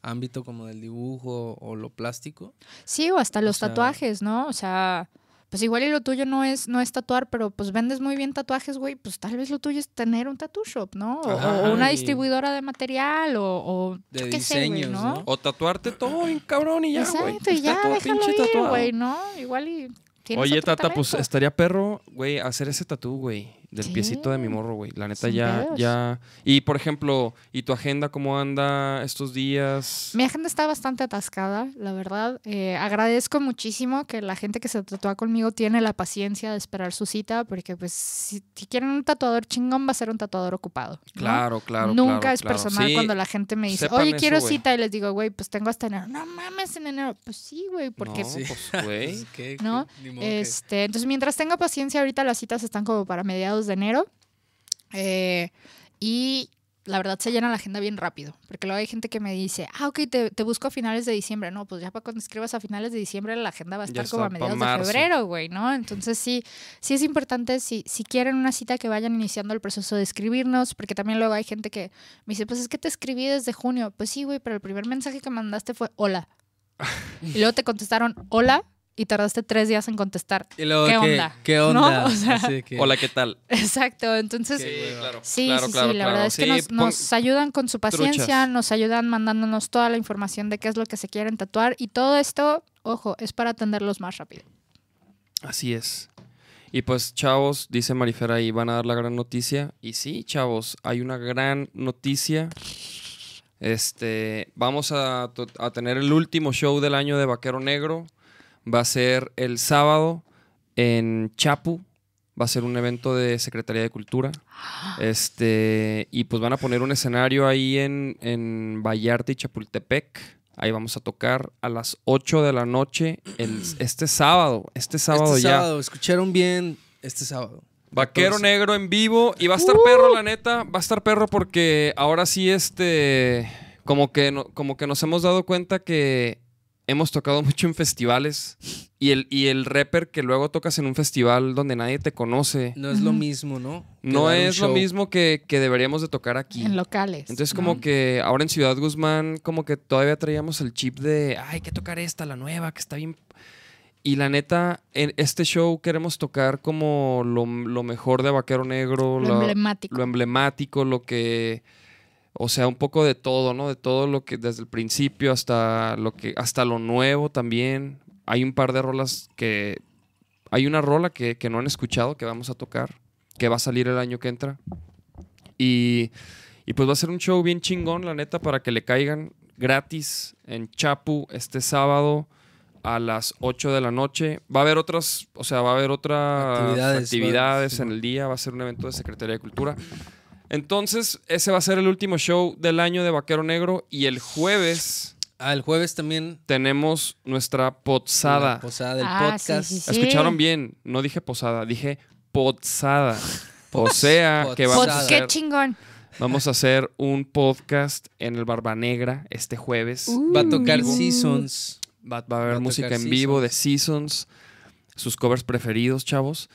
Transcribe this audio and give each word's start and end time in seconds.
ámbito 0.02 0.44
como 0.44 0.66
del 0.66 0.80
dibujo 0.80 1.56
o 1.60 1.76
lo 1.76 1.90
plástico. 1.90 2.54
Sí, 2.84 3.10
o 3.10 3.18
hasta 3.18 3.40
los 3.40 3.56
sea- 3.56 3.68
tatuajes, 3.68 4.20
¿no? 4.22 4.46
O 4.46 4.52
sea, 4.52 5.08
pues 5.48 5.62
igual 5.62 5.82
y 5.82 5.90
lo 5.90 6.00
tuyo 6.00 6.24
no 6.24 6.44
es, 6.44 6.66
no 6.66 6.80
es 6.80 6.92
tatuar, 6.92 7.28
pero 7.28 7.50
pues 7.50 7.72
vendes 7.72 8.00
muy 8.00 8.16
bien 8.16 8.32
tatuajes, 8.32 8.78
güey, 8.78 8.96
pues 8.96 9.18
tal 9.18 9.36
vez 9.36 9.50
lo 9.50 9.58
tuyo 9.58 9.78
es 9.80 9.88
tener 9.88 10.26
un 10.26 10.36
tattoo 10.38 10.64
shop, 10.64 10.94
¿no? 10.94 11.20
O, 11.20 11.30
Ajá, 11.30 11.68
o 11.68 11.74
una 11.74 11.88
distribuidora 11.90 12.52
de 12.52 12.62
material 12.62 13.36
o, 13.36 13.44
o 13.64 13.98
De 14.10 14.18
sé, 14.20 14.24
güey, 14.24 14.30
diseños, 14.38 14.90
¿no? 14.90 15.02
¿no? 15.16 15.22
O 15.26 15.36
tatuarte 15.36 15.92
todo 15.92 16.24
bien 16.24 16.40
cabrón 16.40 16.84
y 16.86 16.94
ya, 16.94 17.00
güey. 17.08 17.34
Exacto, 17.34 17.50
y 17.50 17.54
Está 17.56 17.66
ya 17.66 17.82
todo 17.82 17.92
déjalo 17.92 18.20
pinche 18.26 18.58
ir, 18.58 18.68
güey, 18.68 18.92
¿no? 18.92 19.16
Igual 19.38 19.68
y 19.68 19.88
Oye, 20.36 20.62
Tata, 20.62 20.94
pues 20.94 21.14
estaría 21.14 21.54
perro, 21.54 22.00
güey, 22.12 22.38
hacer 22.38 22.68
ese 22.68 22.84
tatú, 22.84 23.18
güey, 23.18 23.54
del 23.72 23.90
piecito 23.92 24.30
de 24.30 24.38
mi 24.38 24.48
morro, 24.48 24.74
güey. 24.74 24.92
La 24.94 25.08
neta, 25.08 25.28
ya, 25.30 25.62
pedos. 25.64 25.78
ya. 25.78 26.20
Y 26.44 26.60
por 26.60 26.76
ejemplo, 26.76 27.34
¿y 27.52 27.62
tu 27.62 27.72
agenda 27.72 28.10
cómo 28.10 28.38
anda 28.38 29.02
estos 29.02 29.32
días? 29.34 30.10
Mi 30.14 30.24
agenda 30.24 30.46
está 30.46 30.66
bastante 30.66 31.02
atascada, 31.02 31.66
la 31.76 31.92
verdad. 31.92 32.40
Eh, 32.44 32.76
agradezco 32.76 33.40
muchísimo 33.40 34.06
que 34.06 34.20
la 34.22 34.36
gente 34.36 34.60
que 34.60 34.68
se 34.68 34.82
tatúa 34.82 35.14
conmigo 35.14 35.52
tiene 35.52 35.80
la 35.80 35.92
paciencia 35.94 36.52
de 36.52 36.58
esperar 36.58 36.92
su 36.92 37.06
cita, 37.06 37.44
porque 37.44 37.76
pues 37.76 37.92
si, 37.92 38.42
si 38.54 38.66
quieren 38.66 38.90
un 38.90 39.04
tatuador 39.04 39.46
chingón 39.46 39.86
va 39.86 39.92
a 39.92 39.94
ser 39.94 40.10
un 40.10 40.18
tatuador 40.18 40.54
ocupado. 40.54 41.00
¿no? 41.14 41.20
Claro, 41.22 41.60
claro. 41.60 41.94
Nunca 41.94 42.20
claro, 42.20 42.34
es 42.34 42.40
claro. 42.42 42.54
personal 42.62 42.88
Sí, 42.88 42.94
cuando 42.94 43.14
la 43.14 43.24
gente 43.26 43.56
me 43.56 43.68
dice, 43.68 43.88
oye, 43.90 44.10
eso, 44.10 44.18
quiero 44.18 44.38
güey. 44.40 44.48
cita, 44.52 44.74
y 44.74 44.78
les 44.78 44.90
digo, 44.90 45.10
güey, 45.12 45.30
pues 45.30 45.48
tengo 45.48 45.70
hasta 45.70 45.86
enero. 45.86 46.06
No 46.08 46.26
mames, 46.26 46.76
en 46.76 46.86
enero. 46.88 47.16
Pues 47.24 47.36
sí, 47.38 47.64
güey, 47.72 47.90
porque... 47.90 48.22
No, 48.22 48.28
Sí. 48.28 48.44
pues, 48.46 48.84
güey. 48.84 49.06
Pues, 49.12 49.26
¿qué- 49.34 49.56
¿No? 49.62 49.86
Este, 50.20 50.84
entonces, 50.84 51.06
mientras 51.06 51.36
tenga 51.36 51.56
paciencia, 51.56 52.00
ahorita 52.00 52.22
las 52.24 52.36
citas 52.38 52.62
están 52.62 52.84
como 52.84 53.04
para 53.06 53.24
mediados 53.24 53.61
de 53.66 53.72
enero. 53.74 54.06
Eh, 54.92 55.50
y 56.00 56.50
la 56.84 56.98
verdad 56.98 57.18
se 57.18 57.30
llena 57.30 57.48
la 57.48 57.54
agenda 57.54 57.80
bien 57.80 57.96
rápido. 57.96 58.34
Porque 58.48 58.66
luego 58.66 58.78
hay 58.78 58.86
gente 58.86 59.08
que 59.08 59.20
me 59.20 59.32
dice, 59.34 59.68
ah, 59.78 59.88
ok, 59.88 60.00
te, 60.10 60.30
te 60.30 60.42
busco 60.42 60.68
a 60.68 60.70
finales 60.70 61.06
de 61.06 61.12
diciembre. 61.12 61.50
No, 61.50 61.64
pues 61.64 61.80
ya 61.80 61.90
para 61.90 62.02
cuando 62.02 62.18
escribas 62.18 62.54
a 62.54 62.60
finales 62.60 62.92
de 62.92 62.98
diciembre, 62.98 63.36
la 63.36 63.50
agenda 63.50 63.76
va 63.76 63.84
a 63.84 63.86
estar 63.86 64.08
como 64.08 64.24
a 64.24 64.28
mediados 64.28 64.58
de 64.58 64.84
febrero, 64.84 65.26
güey, 65.26 65.48
¿no? 65.48 65.72
Entonces, 65.72 66.18
sí, 66.18 66.42
sí 66.80 66.94
es 66.94 67.02
importante, 67.02 67.60
si, 67.60 67.84
si 67.86 68.04
quieren 68.04 68.36
una 68.36 68.52
cita, 68.52 68.78
que 68.78 68.88
vayan 68.88 69.14
iniciando 69.14 69.54
el 69.54 69.60
proceso 69.60 69.96
de 69.96 70.02
escribirnos. 70.02 70.74
Porque 70.74 70.94
también 70.94 71.18
luego 71.18 71.34
hay 71.34 71.44
gente 71.44 71.70
que 71.70 71.90
me 72.26 72.32
dice, 72.32 72.46
pues 72.46 72.60
es 72.60 72.68
que 72.68 72.78
te 72.78 72.88
escribí 72.88 73.26
desde 73.26 73.52
junio. 73.52 73.92
Pues 73.96 74.10
sí, 74.10 74.24
güey, 74.24 74.40
pero 74.40 74.56
el 74.56 74.60
primer 74.60 74.86
mensaje 74.86 75.20
que 75.20 75.30
mandaste 75.30 75.74
fue 75.74 75.90
hola. 75.96 76.28
y 77.22 77.38
luego 77.38 77.52
te 77.52 77.62
contestaron 77.62 78.16
hola 78.28 78.64
y 78.94 79.06
tardaste 79.06 79.42
tres 79.42 79.68
días 79.68 79.88
en 79.88 79.96
contestar. 79.96 80.46
Y 80.58 80.64
luego, 80.64 80.84
¿qué 80.86 80.92
¿qué, 80.92 80.98
onda? 80.98 81.36
¿Qué 81.42 81.56
¿No? 81.56 81.68
onda? 81.68 82.04
O 82.06 82.10
sea, 82.10 82.62
que- 82.62 82.78
Hola, 82.78 82.96
¿qué 82.96 83.08
tal? 83.08 83.38
Exacto, 83.48 84.14
entonces... 84.16 84.60
Sí, 84.60 84.68
claro. 84.98 85.20
Sí, 85.22 85.46
claro, 85.46 85.66
sí, 85.66 85.72
claro, 85.72 85.88
sí, 85.92 85.96
la 85.96 86.04
claro. 86.04 86.10
verdad 86.12 86.26
es 86.26 86.36
que 86.36 86.62
Sí, 86.62 86.68
nos, 86.74 87.12
ayudan 87.12 87.52
con 87.52 87.68
su 87.68 87.80
paciencia, 87.80 88.24
truchas. 88.24 88.48
nos 88.50 88.70
ayudan 88.72 89.08
mandándonos 89.08 89.70
toda 89.70 89.88
la 89.88 89.96
información 89.96 90.50
de 90.50 90.58
qué 90.58 90.68
es 90.68 90.76
lo 90.76 90.84
que 90.84 90.96
se 90.96 91.08
quieren 91.08 91.36
tatuar 91.36 91.74
y 91.78 91.88
todo 91.88 92.16
esto, 92.18 92.64
ojo, 92.82 93.16
es 93.18 93.32
para 93.32 93.50
atenderlos 93.50 94.00
más 94.00 94.18
rápido. 94.18 94.44
Así 95.42 95.72
es. 95.74 96.10
Y 96.70 96.82
pues, 96.82 97.14
chavos, 97.14 97.66
dice 97.70 97.92
Marifera 97.94 98.36
ahí, 98.36 98.50
van 98.50 98.68
a 98.70 98.74
dar 98.74 98.86
la 98.86 98.94
gran 98.94 99.14
noticia. 99.16 99.72
Y 99.80 99.92
sí, 99.94 100.24
chavos, 100.24 100.76
hay 100.82 101.00
una 101.00 101.18
gran 101.18 101.68
noticia. 101.74 102.48
Este, 103.60 104.50
vamos 104.54 104.90
a 104.92 105.30
tener 105.72 105.96
el 105.98 106.12
último 106.12 106.52
show 106.52 106.80
del 106.80 106.94
año 106.94 107.18
de 107.18 107.26
Vaquero 107.26 107.60
Negro. 107.60 108.06
Va 108.72 108.80
a 108.80 108.84
ser 108.84 109.32
el 109.36 109.58
sábado 109.58 110.22
en 110.76 111.32
Chapu. 111.36 111.80
Va 112.40 112.46
a 112.46 112.48
ser 112.48 112.64
un 112.64 112.76
evento 112.76 113.14
de 113.14 113.38
Secretaría 113.38 113.82
de 113.82 113.90
Cultura. 113.90 114.32
Este, 114.98 116.08
y 116.10 116.24
pues 116.24 116.40
van 116.40 116.52
a 116.52 116.56
poner 116.56 116.80
un 116.82 116.92
escenario 116.92 117.46
ahí 117.46 117.78
en, 117.78 118.16
en 118.20 118.82
Vallarta 118.82 119.32
y 119.32 119.34
Chapultepec. 119.34 120.18
Ahí 120.56 120.70
vamos 120.70 120.96
a 120.96 121.00
tocar 121.00 121.50
a 121.60 121.68
las 121.68 121.98
8 122.04 122.42
de 122.42 122.52
la 122.52 122.64
noche 122.66 123.18
el- 123.38 123.62
este 123.78 124.06
sábado. 124.06 124.66
Este 124.74 124.98
sábado 124.98 125.36
este 125.36 125.42
ya. 125.48 125.56
sábado, 125.56 125.80
escucharon 125.80 126.32
bien 126.32 126.78
este 127.02 127.24
sábado. 127.24 127.62
Vaquero 127.90 128.36
14. 128.36 128.42
negro 128.42 128.74
en 128.74 128.88
vivo. 128.88 129.34
Y 129.38 129.48
va 129.48 129.54
a 129.56 129.58
estar 129.58 129.76
perro, 129.84 130.14
la 130.14 130.22
neta. 130.22 130.64
Va 130.64 130.78
a 130.78 130.80
estar 130.80 131.02
perro 131.02 131.26
porque 131.26 131.92
ahora 131.96 132.24
sí, 132.26 132.48
este. 132.50 133.50
Como 133.84 134.12
que, 134.12 134.30
no- 134.30 134.44
como 134.44 134.76
que 134.76 134.86
nos 134.86 135.02
hemos 135.02 135.22
dado 135.22 135.44
cuenta 135.44 135.80
que 135.80 136.38
hemos 136.92 137.10
tocado 137.10 137.42
mucho 137.42 137.66
en 137.66 137.74
festivales. 137.74 138.56
Y 138.98 139.10
el, 139.10 139.26
y 139.30 139.46
el 139.48 139.64
rapper 139.64 140.08
que 140.10 140.22
luego 140.22 140.50
tocas 140.50 140.78
en 140.78 140.86
un 140.86 140.94
festival 140.94 141.54
donde 141.56 141.74
nadie 141.74 141.98
te 141.98 142.12
conoce. 142.12 142.72
No 142.76 142.90
es 142.90 143.00
lo 143.00 143.12
mismo, 143.12 143.58
¿no? 143.58 143.84
Que 144.00 144.08
No 144.08 144.30
es 144.30 144.60
lo 144.60 144.68
mismo 144.68 145.10
que, 145.10 145.42
que 145.48 145.58
deberíamos 145.58 146.02
de 146.02 146.08
tocar 146.08 146.36
aquí. 146.36 146.64
En 146.64 146.76
locales. 146.76 147.28
Entonces 147.28 147.52
¿no? 147.52 147.56
como 147.56 147.80
que 147.80 148.22
ahora 148.24 148.44
en 148.44 148.48
Ciudad 148.48 148.76
Guzmán 148.76 149.38
como 149.38 149.64
que 149.64 149.76
todavía 149.76 150.16
traíamos 150.16 150.60
el 150.60 150.72
chip 150.72 151.00
de, 151.00 151.36
ay, 151.36 151.54
hay 151.54 151.60
que 151.60 151.72
tocar 151.72 151.98
esta, 151.98 152.24
la 152.26 152.36
nueva, 152.36 152.70
que 152.72 152.78
está 152.78 152.94
bien. 152.94 153.16
Y 154.04 154.16
la 154.16 154.28
neta, 154.28 154.82
en 154.94 155.14
este 155.16 155.44
show 155.44 155.80
queremos 155.80 156.18
tocar 156.18 156.60
como 156.60 157.22
lo, 157.24 157.46
lo 157.46 157.82
mejor 157.84 158.22
de 158.22 158.30
Vaquero 158.30 158.64
Negro, 158.64 159.20
Lo 159.20 159.28
lo, 159.28 159.40
emblemático. 159.40 159.96
lo 159.96 160.02
emblemático, 160.02 160.84
lo 160.84 161.02
que, 161.02 161.62
o 162.44 162.48
sea, 162.48 162.66
un 162.66 162.74
poco 162.74 163.04
de 163.04 163.14
todo, 163.14 163.54
¿no? 163.54 163.68
De 163.68 163.76
todo 163.76 164.08
lo 164.08 164.24
que 164.24 164.36
desde 164.36 164.62
el 164.62 164.66
principio 164.66 165.30
hasta 165.30 165.94
lo 165.96 166.16
que, 166.16 166.34
hasta 166.36 166.64
lo 166.64 166.80
nuevo 166.80 167.30
también. 167.30 168.00
Hay 168.26 168.42
un 168.42 168.52
par 168.52 168.72
de 168.72 168.82
rolas 168.82 169.28
que, 169.36 169.78
hay 170.50 170.66
una 170.66 170.80
rola 170.80 171.10
que, 171.10 171.38
que 171.38 171.48
no 171.48 171.60
han 171.60 171.68
escuchado 171.68 172.16
que 172.16 172.24
vamos 172.24 172.50
a 172.50 172.54
tocar, 172.54 172.96
que 173.38 173.48
va 173.48 173.54
a 173.54 173.60
salir 173.60 173.86
el 173.86 173.96
año 173.96 174.18
que 174.18 174.26
entra. 174.26 174.58
Y, 175.56 176.10
y 176.66 176.72
pues 176.72 176.88
va 176.88 176.94
a 176.94 176.96
ser 176.96 177.10
un 177.10 177.18
show 177.18 177.40
bien 177.44 177.60
chingón, 177.60 178.04
la 178.04 178.12
neta, 178.12 178.40
para 178.40 178.60
que 178.60 178.72
le 178.72 178.82
caigan 178.82 179.32
gratis 179.56 180.34
en 180.44 180.68
Chapu 180.68 181.28
este 181.30 181.60
sábado 181.60 182.26
a 182.82 182.98
las 182.98 183.34
8 183.38 183.70
de 183.70 183.80
la 183.80 183.92
noche. 183.92 184.40
Va 184.52 184.60
a 184.60 184.62
haber 184.64 184.78
otras, 184.78 185.28
o 185.34 185.44
sea, 185.44 185.60
va 185.60 185.70
a 185.70 185.74
haber 185.76 185.92
otras 185.92 186.58
Actividades, 186.58 187.04
actividades, 187.04 187.78
en 187.78 187.92
el 187.92 188.00
día, 188.00 188.26
va 188.26 188.34
a 188.34 188.38
ser 188.38 188.52
un 188.52 188.62
evento 188.62 188.88
de 188.88 188.94
Secretaría 188.94 189.34
de 189.34 189.38
Cultura. 189.38 189.76
Entonces, 190.52 191.18
ese 191.26 191.50
va 191.50 191.58
a 191.58 191.62
ser 191.62 191.78
el 191.78 191.88
último 191.88 192.18
show 192.18 192.54
del 192.58 192.78
año 192.78 193.02
de 193.02 193.10
Vaquero 193.10 193.42
Negro 193.42 193.86
y 193.90 194.04
el 194.06 194.20
jueves 194.20 195.16
Ah, 195.38 195.52
el 195.54 195.62
jueves 195.62 195.96
también. 195.96 196.38
tenemos 196.46 197.16
nuestra 197.24 197.64
La 197.64 197.74
posada. 197.74 198.60
posada 198.60 198.94
del 198.94 199.06
Ah, 199.08 199.30
podcast. 199.32 199.68
sí, 199.68 199.80
sí. 199.80 199.90
Escucharon 199.90 200.36
bien, 200.36 200.76
no 200.84 201.02
dije 201.02 201.20
posada, 201.20 201.64
dije 201.66 201.98
posada. 202.30 203.18
O 203.72 203.88
sea, 203.90 204.46
que 204.56 204.66
vamos 204.68 204.84
a 204.84 204.86
Posada. 204.86 205.08
Qué 205.08 205.14
hacer 205.16 205.26
chingón. 205.26 205.76
Vamos 206.20 206.46
a 206.46 206.50
hacer 206.50 206.92
un 206.98 207.24
podcast 207.24 208.06
en 208.20 208.36
el 208.36 208.44
Barba 208.44 208.74
Negra 208.76 209.26
este 209.30 209.56
jueves. 209.56 210.06
Uh. 210.08 210.32
Va 210.32 210.42
a 210.42 210.48
tocar 210.48 210.80
Uh. 210.82 210.96
Seasons. 210.96 211.80
Va, 212.04 212.20
va 212.30 212.36
a 212.36 212.40
haber 212.42 212.52
Va 212.54 212.56
a 212.58 212.60
música 212.60 212.94
en 212.94 213.08
vivo 213.10 213.40
de 213.40 213.48
Seasons, 213.48 214.28
sus 214.94 215.16
covers 215.16 215.42
preferidos, 215.42 216.04
chavos. 216.04 216.50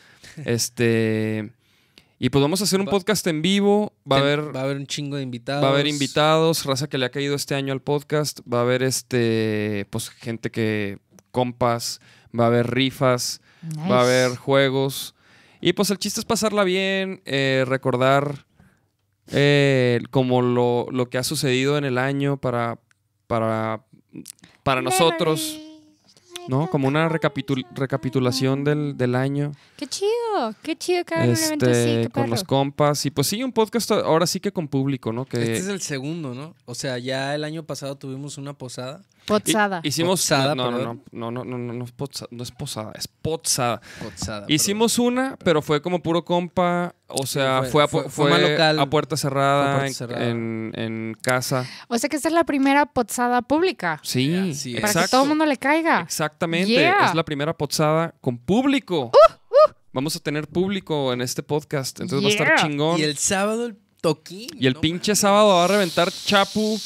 Este. 0.45 1.51
Y 2.19 2.29
pues 2.29 2.41
vamos 2.41 2.61
a 2.61 2.63
hacer 2.63 2.79
un 2.79 2.87
Va- 2.87 2.91
podcast 2.91 3.25
en 3.27 3.41
vivo. 3.41 3.93
Va 4.11 4.17
a 4.17 4.19
haber 4.19 4.55
va 4.55 4.61
a 4.61 4.63
haber 4.63 4.77
un 4.77 4.87
chingo 4.87 5.17
de 5.17 5.23
invitados. 5.23 5.63
Va 5.63 5.69
a 5.69 5.71
haber 5.71 5.87
invitados, 5.87 6.65
raza 6.65 6.87
que 6.87 6.97
le 6.97 7.05
ha 7.05 7.09
caído 7.11 7.35
este 7.35 7.53
año 7.55 7.73
al 7.73 7.81
podcast. 7.81 8.39
Va 8.51 8.59
a 8.59 8.61
haber 8.61 8.81
este, 8.83 9.85
pues 9.91 10.09
gente 10.09 10.49
que 10.49 10.97
compas, 11.31 11.99
va 12.37 12.45
a 12.45 12.47
haber 12.47 12.71
rifas, 12.71 13.41
va 13.89 13.99
a 13.99 14.01
haber 14.01 14.35
juegos. 14.35 15.13
Y 15.61 15.73
pues 15.73 15.91
el 15.91 15.97
chiste 15.99 16.19
es 16.19 16.25
pasarla 16.25 16.63
bien, 16.63 17.21
eh, 17.25 17.63
recordar 17.67 18.45
eh, 19.27 19.99
como 20.11 20.41
lo, 20.41 20.87
lo 20.91 21.09
que 21.09 21.17
ha 21.17 21.23
sucedido 21.23 21.77
en 21.77 21.83
el 21.85 21.97
año 21.97 22.37
para, 22.37 22.79
para, 23.27 23.83
para 24.63 24.81
nosotros, 24.81 25.59
¿no? 26.47 26.69
Como 26.69 26.87
una 26.87 27.09
recapitul- 27.09 27.65
recapitulación 27.71 28.63
del, 28.63 28.97
del 28.97 29.15
año. 29.15 29.51
Qué 29.75 29.87
chido, 29.87 30.53
qué 30.61 30.75
chido 30.75 31.03
que 31.05 31.13
hagan 31.15 31.29
un 31.29 31.35
evento 31.37 31.65
así, 31.69 31.77
Este, 31.79 32.01
qué 32.03 32.09
con 32.09 32.29
los 32.29 32.43
compas. 32.43 33.05
Y 33.05 33.11
pues 33.11 33.27
sí, 33.27 33.43
un 33.43 33.51
podcast 33.51 33.91
ahora 33.91 34.25
sí 34.27 34.39
que 34.39 34.51
con 34.51 34.67
público, 34.67 35.11
¿no? 35.11 35.25
Que 35.25 35.37
Este 35.41 35.57
es 35.57 35.67
el 35.67 35.81
segundo, 35.81 36.33
¿no? 36.33 36.55
O 36.65 36.75
sea, 36.75 36.97
ya 36.97 37.35
el 37.35 37.43
año 37.43 37.63
pasado 37.63 37.95
tuvimos 37.97 38.37
una 38.37 38.53
posada. 38.53 39.01
Pozada. 39.25 39.81
Hi- 39.83 39.87
Hicimos. 39.89 40.21
Posada, 40.21 40.55
no, 40.55 40.71
no, 40.71 40.77
no, 40.79 40.99
no, 41.11 41.31
no, 41.31 41.43
no, 41.43 41.57
no, 41.57 41.73
no 41.73 41.83
es 41.83 41.91
posada, 41.91 42.29
no 42.31 42.43
es 42.43 42.51
posada, 42.51 42.93
es 42.95 43.07
pozada. 43.07 43.81
Posada. 44.01 44.45
Hicimos 44.47 44.97
una, 44.99 45.37
pero 45.43 45.61
fue 45.61 45.81
como 45.81 46.01
puro 46.01 46.23
compa. 46.23 46.95
O 47.09 47.25
sea, 47.25 47.59
fue- 47.61 47.69
fue, 47.71 47.83
a, 47.83 47.87
fue- 47.87 48.03
pu- 48.05 48.09
fue 48.09 48.41
local. 48.51 48.79
a 48.79 48.85
puerta 48.89 49.15
cerrada, 49.15 49.63
Fue 49.63 49.69
a 49.69 49.73
puerta 49.75 49.87
en- 49.87 49.93
cerrada. 49.93 50.25
En, 50.29 50.71
en 50.75 51.17
casa. 51.21 51.65
O 51.87 51.97
sea 51.97 52.09
que 52.09 52.17
esta 52.17 52.27
es 52.27 52.33
la 52.33 52.43
primera 52.43 52.85
pozada 52.85 53.41
pública. 53.41 53.99
Sí, 54.03 54.33
es. 54.33 54.63
Para 54.81 54.87
exacto. 54.87 55.01
que 55.01 55.07
todo 55.11 55.23
el 55.23 55.29
mundo 55.29 55.45
le 55.45 55.57
caiga. 55.57 56.01
Exactamente. 56.01 56.67
Yeah. 56.71 57.07
Es 57.07 57.15
la 57.15 57.23
primera 57.23 57.55
pozada 57.55 58.13
con 58.19 58.37
público. 58.37 59.11
Vamos 59.93 60.15
a 60.15 60.19
tener 60.19 60.47
público 60.47 61.13
en 61.13 61.21
este 61.21 61.41
podcast. 61.43 61.99
Entonces 62.01 62.23
va 62.25 62.29
a 62.29 62.31
estar 62.43 62.67
chingón. 62.67 62.99
Y 62.99 63.03
el 63.03 63.17
sábado 63.17 63.65
el 63.67 63.77
toquín. 64.01 64.49
Y 64.59 64.67
el 64.67 64.73
no 64.73 64.81
pinche 64.81 65.15
sábado 65.15 65.47
va 65.55 65.63
a 65.63 65.67
reventar 65.67 66.11
Chapu. 66.11 66.77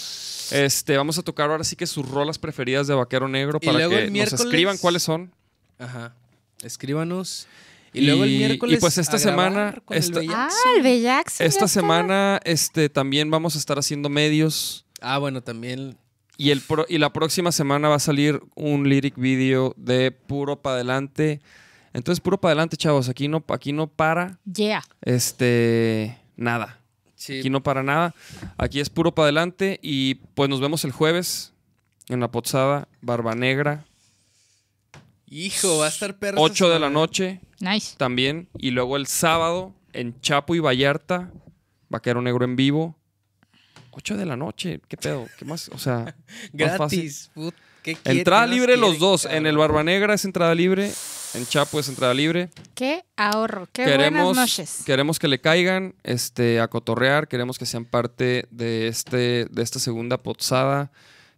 Este, 0.51 0.97
vamos 0.97 1.17
a 1.17 1.23
tocar 1.23 1.49
ahora 1.49 1.63
sí 1.63 1.75
que 1.75 1.87
sus 1.87 2.07
rolas 2.07 2.37
preferidas 2.37 2.85
de 2.85 2.93
Vaquero 2.93 3.27
Negro 3.27 3.59
para 3.59 3.79
que 3.89 4.03
el 4.03 4.13
nos 4.13 4.33
escriban 4.33 4.77
cuáles 4.77 5.01
son. 5.01 5.33
Ajá. 5.79 6.13
Escríbanos. 6.61 7.47
Y, 7.93 8.01
luego 8.05 8.23
el 8.23 8.29
miércoles. 8.29 8.77
y 8.77 8.79
pues 8.79 8.97
esta 8.97 9.17
semana- 9.19 9.75
con 9.83 9.97
el 9.97 10.03
esta- 10.03 10.21
Ah, 10.29 10.49
el 10.77 10.81
Bellax. 10.83 11.39
ya 11.39 11.45
Esta 11.45 11.67
semana 11.67 12.39
este, 12.45 12.89
también 12.89 13.29
vamos 13.29 13.55
a 13.55 13.59
estar 13.59 13.77
haciendo 13.77 14.07
medios. 14.09 14.85
Ah, 15.01 15.17
bueno, 15.17 15.41
también. 15.41 15.97
Y, 16.37 16.51
el 16.51 16.61
pro- 16.61 16.85
y 16.87 16.97
la 16.97 17.11
próxima 17.11 17.51
semana 17.51 17.89
va 17.89 17.95
a 17.95 17.99
salir 17.99 18.41
un 18.55 18.87
lyric 18.87 19.15
video 19.17 19.73
de 19.77 20.11
puro 20.11 20.61
para 20.61 20.75
adelante. 20.75 21.41
Entonces, 21.93 22.21
puro 22.21 22.39
para 22.39 22.51
adelante, 22.53 22.77
chavos. 22.77 23.09
Aquí 23.09 23.27
no, 23.27 23.43
aquí 23.49 23.73
no 23.73 23.87
para 23.87 24.39
Yeah. 24.51 24.83
este, 25.01 26.17
nada. 26.37 26.79
Sí. 27.15 27.39
Aquí 27.39 27.49
no 27.49 27.61
para 27.61 27.83
nada. 27.83 28.15
Aquí 28.57 28.79
es 28.79 28.89
puro 28.89 29.13
para 29.13 29.25
adelante. 29.25 29.79
Y 29.83 30.15
pues 30.33 30.49
nos 30.49 30.61
vemos 30.61 30.85
el 30.85 30.91
jueves 30.93 31.53
en 32.07 32.21
la 32.21 32.31
Pozada, 32.31 32.87
Barba 33.01 33.35
Negra, 33.35 33.85
Hijo, 35.27 35.77
va 35.77 35.85
a 35.85 35.89
estar 35.89 36.17
perro. 36.17 36.37
esta 36.37 36.41
8 36.41 36.69
de 36.69 36.79
la 36.79 36.89
noche 36.89 37.39
Nice. 37.61 37.95
también. 37.97 38.49
Y 38.57 38.71
luego 38.71 38.97
el 38.97 39.07
sábado 39.07 39.73
en 39.93 40.19
Chapo 40.21 40.55
y 40.55 40.59
Vallarta, 40.59 41.31
Vaquero 41.89 42.21
Negro 42.21 42.43
en 42.45 42.55
vivo. 42.55 42.95
8 43.91 44.15
de 44.17 44.25
la 44.25 44.37
noche, 44.37 44.79
¿qué 44.87 44.95
pedo? 44.97 45.27
¿Qué 45.37 45.43
más? 45.45 45.69
O 45.69 45.77
sea, 45.77 46.15
más 46.53 46.77
fácil. 46.77 46.99
Gratis. 47.01 47.31
put- 47.35 47.53
¿qué 47.83 47.95
quiere- 47.95 48.19
Entrada 48.19 48.47
libre 48.47 48.77
los 48.77 48.99
dos. 48.99 49.23
cabrón? 49.23 49.39
En 49.39 49.47
el 49.47 49.57
Barba 49.57 49.83
Negra 49.83 50.13
es 50.13 50.23
entrada 50.23 50.55
libre. 50.55 50.91
En 51.33 51.45
Chapo 51.45 51.79
es 51.79 51.87
entrada 51.89 52.13
libre. 52.13 52.49
Qué 52.75 53.03
ahorro. 53.17 53.67
Qué 53.73 53.83
queremos, 53.85 54.23
buenas 54.25 54.37
noches. 54.49 54.83
queremos 54.85 55.19
que 55.19 55.27
le 55.27 55.39
caigan 55.41 55.93
este, 56.03 56.59
a 56.61 56.67
cotorrear. 56.69 57.27
Queremos 57.27 57.57
que 57.57 57.65
sean 57.65 57.83
parte 57.85 58.47
de, 58.51 58.87
este, 58.87 59.45
de 59.49 59.61
esta 59.61 59.79
segunda 59.79 60.17
pozada 60.23 60.91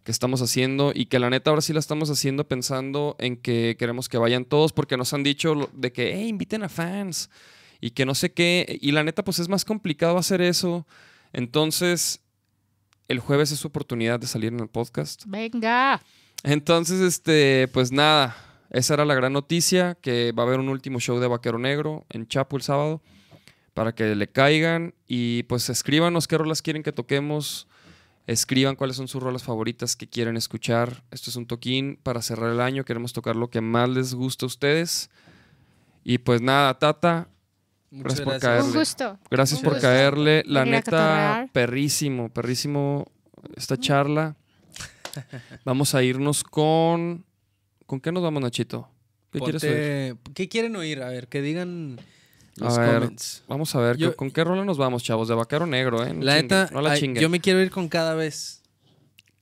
que 0.04 0.12
estamos 0.12 0.40
haciendo. 0.42 0.92
Y 0.94 1.06
que 1.06 1.18
la 1.18 1.30
neta 1.30 1.50
ahora 1.50 1.62
sí 1.62 1.72
la 1.72 1.80
estamos 1.80 2.10
haciendo 2.10 2.46
pensando 2.46 3.16
en 3.18 3.36
que 3.36 3.76
queremos 3.78 4.08
que 4.08 4.18
vayan 4.18 4.44
todos. 4.44 4.72
Porque 4.72 4.96
nos 4.96 5.12
han 5.12 5.24
dicho 5.24 5.68
de 5.72 5.92
que, 5.92 6.14
hey, 6.14 6.28
inviten 6.28 6.62
a 6.62 6.68
fans. 6.68 7.30
Y 7.80 7.90
que 7.90 8.06
no 8.06 8.14
sé 8.14 8.32
qué. 8.32 8.78
Y 8.80 8.92
la 8.92 9.02
neta, 9.02 9.24
pues 9.24 9.40
es 9.40 9.48
más 9.48 9.64
complicado 9.64 10.16
hacer 10.16 10.40
eso. 10.40 10.86
Entonces, 11.32 12.20
el 13.08 13.18
jueves 13.18 13.50
es 13.52 13.58
su 13.58 13.68
oportunidad 13.68 14.20
de 14.20 14.26
salir 14.26 14.52
en 14.52 14.60
el 14.60 14.68
podcast. 14.68 15.24
Venga. 15.26 16.00
Entonces, 16.42 17.00
este, 17.00 17.68
pues 17.68 17.90
nada, 17.90 18.36
esa 18.70 18.94
era 18.94 19.04
la 19.04 19.14
gran 19.14 19.32
noticia, 19.32 19.96
que 20.00 20.32
va 20.32 20.42
a 20.42 20.46
haber 20.46 20.60
un 20.60 20.68
último 20.68 21.00
show 21.00 21.18
de 21.18 21.26
Vaquero 21.26 21.58
Negro 21.58 22.04
en 22.10 22.26
Chapo 22.26 22.56
el 22.56 22.62
sábado, 22.62 23.02
para 23.72 23.94
que 23.94 24.14
le 24.14 24.28
caigan 24.28 24.94
y 25.06 25.44
pues 25.44 25.68
escríbanos 25.70 26.28
qué 26.28 26.38
rolas 26.38 26.62
quieren 26.62 26.82
que 26.82 26.92
toquemos, 26.92 27.66
escriban 28.26 28.76
cuáles 28.76 28.96
son 28.96 29.08
sus 29.08 29.22
rolas 29.22 29.42
favoritas 29.42 29.96
que 29.96 30.08
quieren 30.08 30.36
escuchar. 30.36 31.02
Esto 31.10 31.30
es 31.30 31.36
un 31.36 31.46
toquín 31.46 31.98
para 32.02 32.22
cerrar 32.22 32.50
el 32.52 32.60
año, 32.60 32.84
queremos 32.84 33.12
tocar 33.12 33.36
lo 33.36 33.48
que 33.50 33.60
más 33.60 33.88
les 33.88 34.14
gusta 34.14 34.46
a 34.46 34.48
ustedes. 34.48 35.10
Y 36.04 36.18
pues 36.18 36.40
nada, 36.42 36.78
Tata, 36.78 37.28
Muchas 37.90 38.20
Gracias 38.20 38.24
por 38.24 38.32
gracias. 38.32 38.50
caerle. 38.50 38.70
Un 38.70 38.74
gusto. 38.78 39.18
gracias 39.30 39.58
Un 39.60 39.64
por 39.64 39.72
gusto. 39.74 39.86
caerle. 39.86 40.42
La 40.46 40.64
neta, 40.64 40.90
cotorrear. 40.90 41.52
perrísimo, 41.52 42.28
perrísimo 42.28 43.06
esta 43.56 43.76
charla. 43.76 44.36
Vamos 45.64 45.94
a 45.94 46.02
irnos 46.02 46.42
con... 46.42 47.24
¿Con 47.86 48.00
qué 48.00 48.10
nos 48.10 48.22
vamos, 48.22 48.42
Nachito? 48.42 48.88
¿Qué 49.30 49.38
quieres 49.38 49.62
oír? 49.62 50.16
¿Qué 50.34 50.48
quieren 50.48 50.74
oír? 50.74 51.02
A 51.02 51.08
ver, 51.08 51.28
que 51.28 51.40
digan 51.40 52.00
A 52.60 52.64
los 52.64 52.78
ver, 52.78 52.94
comments. 53.00 53.42
Vamos 53.48 53.74
a 53.74 53.80
ver, 53.80 53.96
Yo- 53.96 54.14
¿con 54.16 54.30
qué 54.30 54.44
rola 54.44 54.64
nos 54.64 54.78
vamos, 54.78 55.02
chavos? 55.02 55.28
De 55.28 55.34
Vaquero 55.34 55.66
Negro, 55.66 56.04
¿eh? 56.04 56.12
No 56.14 56.22
La 56.24 56.34
neta, 56.36 56.68
no 56.72 56.80
la 56.80 56.92
ay, 56.92 57.00
chinguen. 57.00 57.20
yo 57.22 57.28
me 57.28 57.40
quiero 57.40 57.60
ir 57.60 57.70
con 57.70 57.88
cada 57.88 58.14
vez. 58.14 58.60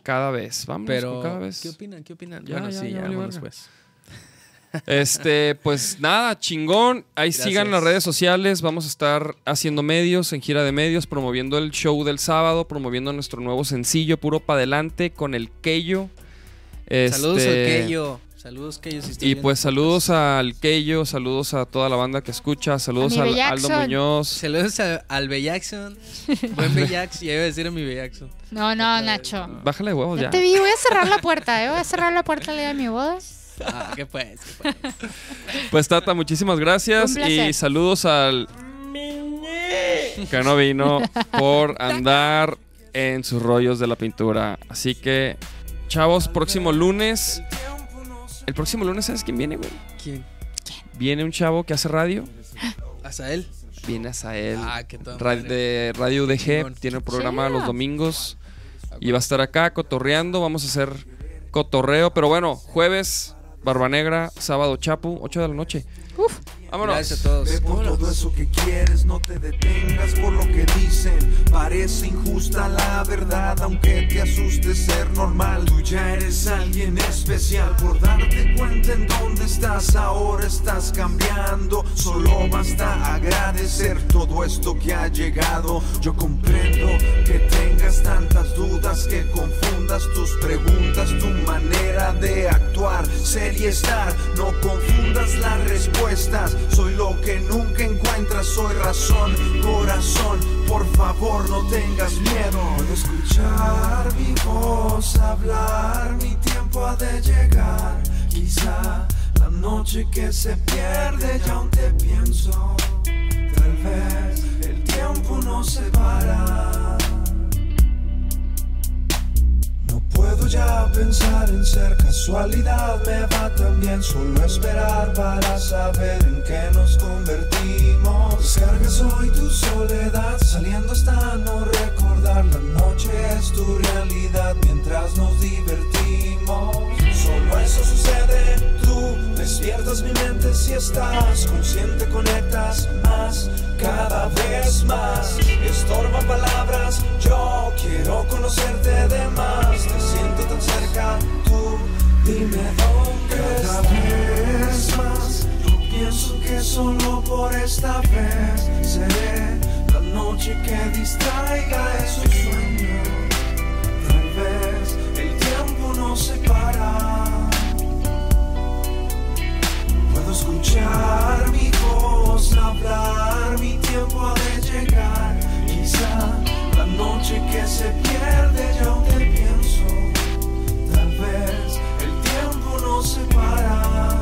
Cada 0.02 0.30
vez, 0.30 0.66
vamos 0.66 0.86
Pero, 0.86 1.14
con 1.14 1.22
cada 1.22 1.38
vez. 1.38 1.60
¿qué 1.60 1.68
opinan? 1.68 2.02
¿Qué 2.02 2.12
opinan? 2.14 2.44
Ya, 2.44 2.54
bueno, 2.54 2.70
ya, 2.70 2.80
sí, 2.80 2.90
ya 2.90 3.02
vámonos 3.02 3.38
pues. 3.38 3.68
Este, 4.86 5.54
pues 5.56 5.98
nada, 6.00 6.38
chingón. 6.38 7.04
Ahí 7.14 7.30
sigan 7.30 7.70
las 7.70 7.82
redes 7.84 8.02
sociales. 8.02 8.62
Vamos 8.62 8.86
a 8.86 8.88
estar 8.88 9.36
haciendo 9.44 9.82
medios, 9.82 10.32
en 10.32 10.40
gira 10.40 10.64
de 10.64 10.72
medios, 10.72 11.06
promoviendo 11.06 11.58
el 11.58 11.70
show 11.72 12.02
del 12.04 12.18
sábado, 12.18 12.66
promoviendo 12.66 13.12
nuestro 13.12 13.42
nuevo 13.42 13.64
sencillo, 13.64 14.16
puro 14.16 14.40
pa' 14.40 14.54
adelante, 14.54 15.10
con 15.12 15.34
el 15.34 15.50
Keyo. 15.60 16.08
Saludos 16.88 17.42
al 17.42 17.48
Este, 17.48 17.82
Keyo. 17.84 18.18
Saludos, 18.42 18.78
Keyo. 18.80 19.02
si 19.02 19.12
Y 19.24 19.36
pues 19.36 19.60
saludos 19.60 20.10
al 20.10 20.56
Keyo, 20.56 21.04
saludos 21.06 21.54
a 21.54 21.64
toda 21.64 21.88
la 21.88 21.94
banda 21.94 22.22
que 22.22 22.32
escucha, 22.32 22.76
saludos 22.80 23.12
mi 23.12 23.20
al 23.20 23.28
Bellaxon. 23.28 23.70
Aldo 23.72 23.80
Muñoz. 23.82 24.28
Saludos 24.28 24.80
a- 24.80 25.04
al 25.08 25.28
Bellaxon. 25.28 25.96
Buen 26.56 26.74
Bellax. 26.74 27.20
Ya 27.20 27.34
iba 27.34 27.42
a 27.42 27.44
decir 27.44 27.68
a 27.68 27.70
mi 27.70 27.84
Bellaxon. 27.84 28.30
No, 28.50 28.74
no, 28.74 29.00
Nacho. 29.00 29.46
Bájale 29.62 29.90
de 29.90 29.94
huevos 29.94 30.18
Ya 30.18 30.24
ya. 30.24 30.30
te 30.30 30.40
vi, 30.40 30.58
voy 30.58 30.68
a 30.70 30.76
cerrar 30.76 31.06
la 31.08 31.18
puerta, 31.18 31.64
¿eh? 31.64 31.68
Voy 31.70 31.78
a 31.78 31.84
cerrar 31.84 32.12
la 32.12 32.24
puerta 32.24 32.50
el 32.50 32.58
día 32.58 32.68
de 32.68 32.74
mi 32.74 32.88
boda. 32.88 33.18
Ah, 33.64 33.92
¿qué 33.94 34.06
pues? 34.06 34.40
¿Qué 34.60 34.72
pues? 34.72 34.94
Pues 35.70 35.86
Tata, 35.88 36.12
muchísimas 36.12 36.58
gracias 36.58 37.16
y 37.16 37.52
saludos 37.52 38.04
al 38.06 38.48
que 40.28 40.42
no 40.42 40.56
vino 40.56 41.00
por 41.38 41.80
andar 41.80 42.58
en 42.92 43.22
sus 43.22 43.40
rollos 43.40 43.78
de 43.78 43.86
la 43.86 43.94
pintura. 43.94 44.58
Así 44.68 44.96
que, 44.96 45.36
chavos, 45.86 46.26
próximo 46.26 46.72
lunes. 46.72 47.40
El 48.46 48.54
próximo 48.54 48.84
lunes, 48.84 49.04
¿sabes 49.06 49.24
quién 49.24 49.36
viene, 49.36 49.56
güey? 49.56 49.70
¿Quién? 50.02 50.24
Viene 50.98 51.24
un 51.24 51.30
chavo 51.32 51.64
que 51.64 51.74
hace 51.74 51.88
radio. 51.88 52.24
¿Hasta 53.04 53.32
él? 53.32 53.46
Viene 53.86 54.10
a 54.24 54.36
él. 54.36 54.58
Ah, 54.60 54.84
qué 54.84 54.98
todo. 54.98 55.18
ra- 55.18 55.34
de 55.36 55.92
Radio. 55.96 56.26
Chingón. 56.36 56.74
Tiene 56.74 56.98
un 56.98 57.02
programa 57.02 57.48
los 57.48 57.66
domingos. 57.66 58.38
Y 59.00 59.10
va 59.10 59.18
a 59.18 59.20
estar 59.20 59.40
acá 59.40 59.72
cotorreando. 59.72 60.40
Vamos 60.40 60.62
a 60.64 60.66
hacer 60.68 61.06
cotorreo. 61.50 62.12
Pero 62.14 62.28
bueno, 62.28 62.54
jueves, 62.54 63.34
Barba 63.64 63.88
Negra. 63.88 64.30
Sábado, 64.38 64.76
Chapu, 64.76 65.18
8 65.22 65.40
de 65.42 65.48
la 65.48 65.54
noche. 65.54 65.84
Uf. 66.16 66.38
Vámonos. 66.72 66.94
Gracias 66.94 67.20
a 67.20 67.22
todos. 67.24 67.50
Ve 67.50 67.60
por 67.60 67.84
todo 67.84 68.10
eso 68.10 68.32
que 68.32 68.48
quieres, 68.48 69.04
no 69.04 69.20
te 69.20 69.38
detengas 69.38 70.14
por 70.18 70.32
lo 70.32 70.40
que 70.40 70.64
dicen. 70.80 71.18
Parece 71.50 72.06
injusta 72.06 72.66
la 72.66 73.04
verdad, 73.04 73.60
aunque 73.60 74.08
te 74.10 74.22
asuste 74.22 74.74
ser 74.74 75.10
normal. 75.10 75.66
Tú 75.66 75.82
ya 75.82 76.14
eres 76.14 76.46
alguien 76.46 76.96
especial 76.96 77.76
por 77.76 78.00
darte 78.00 78.54
cuenta 78.56 78.94
en 78.94 79.06
dónde 79.06 79.44
estás. 79.44 79.94
Ahora 79.96 80.46
estás 80.46 80.92
cambiando, 80.96 81.84
solo 81.92 82.48
basta 82.48 83.16
agradecer 83.16 84.00
todo 84.08 84.42
esto 84.42 84.74
que 84.78 84.94
ha 84.94 85.08
llegado. 85.08 85.82
Yo 86.00 86.16
comprendo 86.16 86.86
que 87.26 87.38
tengas 87.50 88.02
tantas 88.02 88.56
dudas, 88.56 89.06
que 89.08 89.30
confundas 89.30 90.04
tus 90.14 90.30
preguntas, 90.40 91.10
tu 91.18 91.26
manera 91.46 92.14
de 92.14 92.48
actuar, 92.48 93.04
ser 93.06 93.60
y 93.60 93.66
estar. 93.66 94.16
No 94.38 94.58
confundas 94.62 95.34
las 95.34 95.64
respuestas. 95.68 96.56
Soy 96.70 96.94
lo 96.94 97.20
que 97.20 97.40
nunca 97.40 97.84
encuentras, 97.84 98.46
soy 98.46 98.74
razón, 98.74 99.34
corazón. 99.62 100.38
por 100.68 100.86
favor 100.96 101.48
no 101.50 101.66
tengas 101.68 102.12
miedo. 102.14 102.60
Puedo 102.76 102.94
escuchar 102.94 104.08
mi 104.18 104.34
voz 104.44 105.16
hablar, 105.18 106.12
mi 106.20 106.34
tiempo 106.36 106.86
ha 106.86 106.96
de 106.96 107.20
llegar. 107.20 108.02
Quizá 108.28 109.06
la 109.40 109.48
noche 109.50 110.06
que 110.10 110.32
se 110.32 110.56
pierde 110.56 111.40
ya 111.44 111.52
aún 111.54 111.70
te 111.70 111.90
pienso. 111.92 112.76
Tal 113.04 113.72
vez 113.84 114.44
el 114.66 114.82
tiempo 114.84 115.38
no 115.44 115.62
se 115.62 115.82
para. 115.90 117.01
Puedo 120.14 120.46
ya 120.46 120.90
pensar 120.92 121.48
en 121.48 121.64
ser 121.64 121.96
casualidad, 121.96 123.00
me 123.06 123.20
va 123.22 123.54
también 123.54 124.02
solo 124.02 124.44
esperar 124.44 125.12
para 125.12 125.58
saber 125.58 126.22
en 126.24 126.42
qué 126.42 126.70
nos 126.72 126.96
convertimos. 126.98 128.38
Descargas 128.38 129.00
hoy 129.00 129.30
tu 129.30 129.48
soledad, 129.48 130.38
saliendo 130.44 130.92
hasta 130.92 131.36
no 131.36 131.64
recordar 131.64 132.44
la 132.46 132.58
noche 132.80 133.10
es 133.38 133.52
tu 133.52 133.78
realidad 133.78 134.54
mientras 134.64 135.16
nos 135.16 135.40
divertimos. 135.40 136.76
Solo 137.14 137.58
eso 137.58 137.84
sucede, 137.84 138.56
Despiertas 139.42 140.02
mi 140.02 140.12
mente 140.12 140.54
si 140.54 140.72
estás 140.72 141.48
consciente, 141.48 142.06
conectas 142.10 142.88
más, 143.02 143.50
cada 143.76 144.28
vez 144.28 144.84
más. 144.84 145.36
Estorban 145.68 146.24
palabras, 146.28 147.04
yo 147.18 147.72
quiero 147.76 148.24
conocerte 148.28 149.08
de 149.08 149.28
más. 149.30 149.82
Te 149.82 150.00
siento 150.00 150.44
tan 150.44 150.62
cerca, 150.62 151.18
tú 151.44 151.76
dime 152.24 152.62
dónde 152.78 153.62
cada 153.62 153.80
vez 153.80 154.96
más. 154.96 155.48
Yo 155.66 155.76
pienso 155.90 156.38
que 156.38 156.60
solo 156.60 157.20
por 157.22 157.52
esta 157.52 158.00
vez 158.02 158.70
seré 158.88 159.58
la 159.92 160.00
noche 160.14 160.56
que 160.62 160.98
distraiga 161.00 161.98
esos 161.98 162.32
sueños. 162.32 163.08
Tal 164.06 164.22
vez 164.38 164.96
el 165.18 165.36
tiempo 165.36 165.94
no 165.96 166.14
se 166.14 166.34
para 166.48 167.11
escuchar 170.32 171.50
mi 171.52 171.70
voz 171.82 172.56
hablar, 172.56 173.58
mi 173.60 173.76
tiempo 173.78 174.20
ha 174.20 174.34
de 174.34 174.62
llegar. 174.62 175.38
Quizá 175.66 176.38
la 176.76 176.86
noche 176.86 177.42
que 177.50 177.66
se 177.66 177.88
pierde 178.02 178.74
yo 178.82 179.02
te 179.08 179.26
pienso, 179.26 179.84
tal 180.92 181.08
vez 181.08 181.80
el 182.00 182.12
tiempo 182.22 182.78
nos 182.80 183.12
separa. 183.12 184.21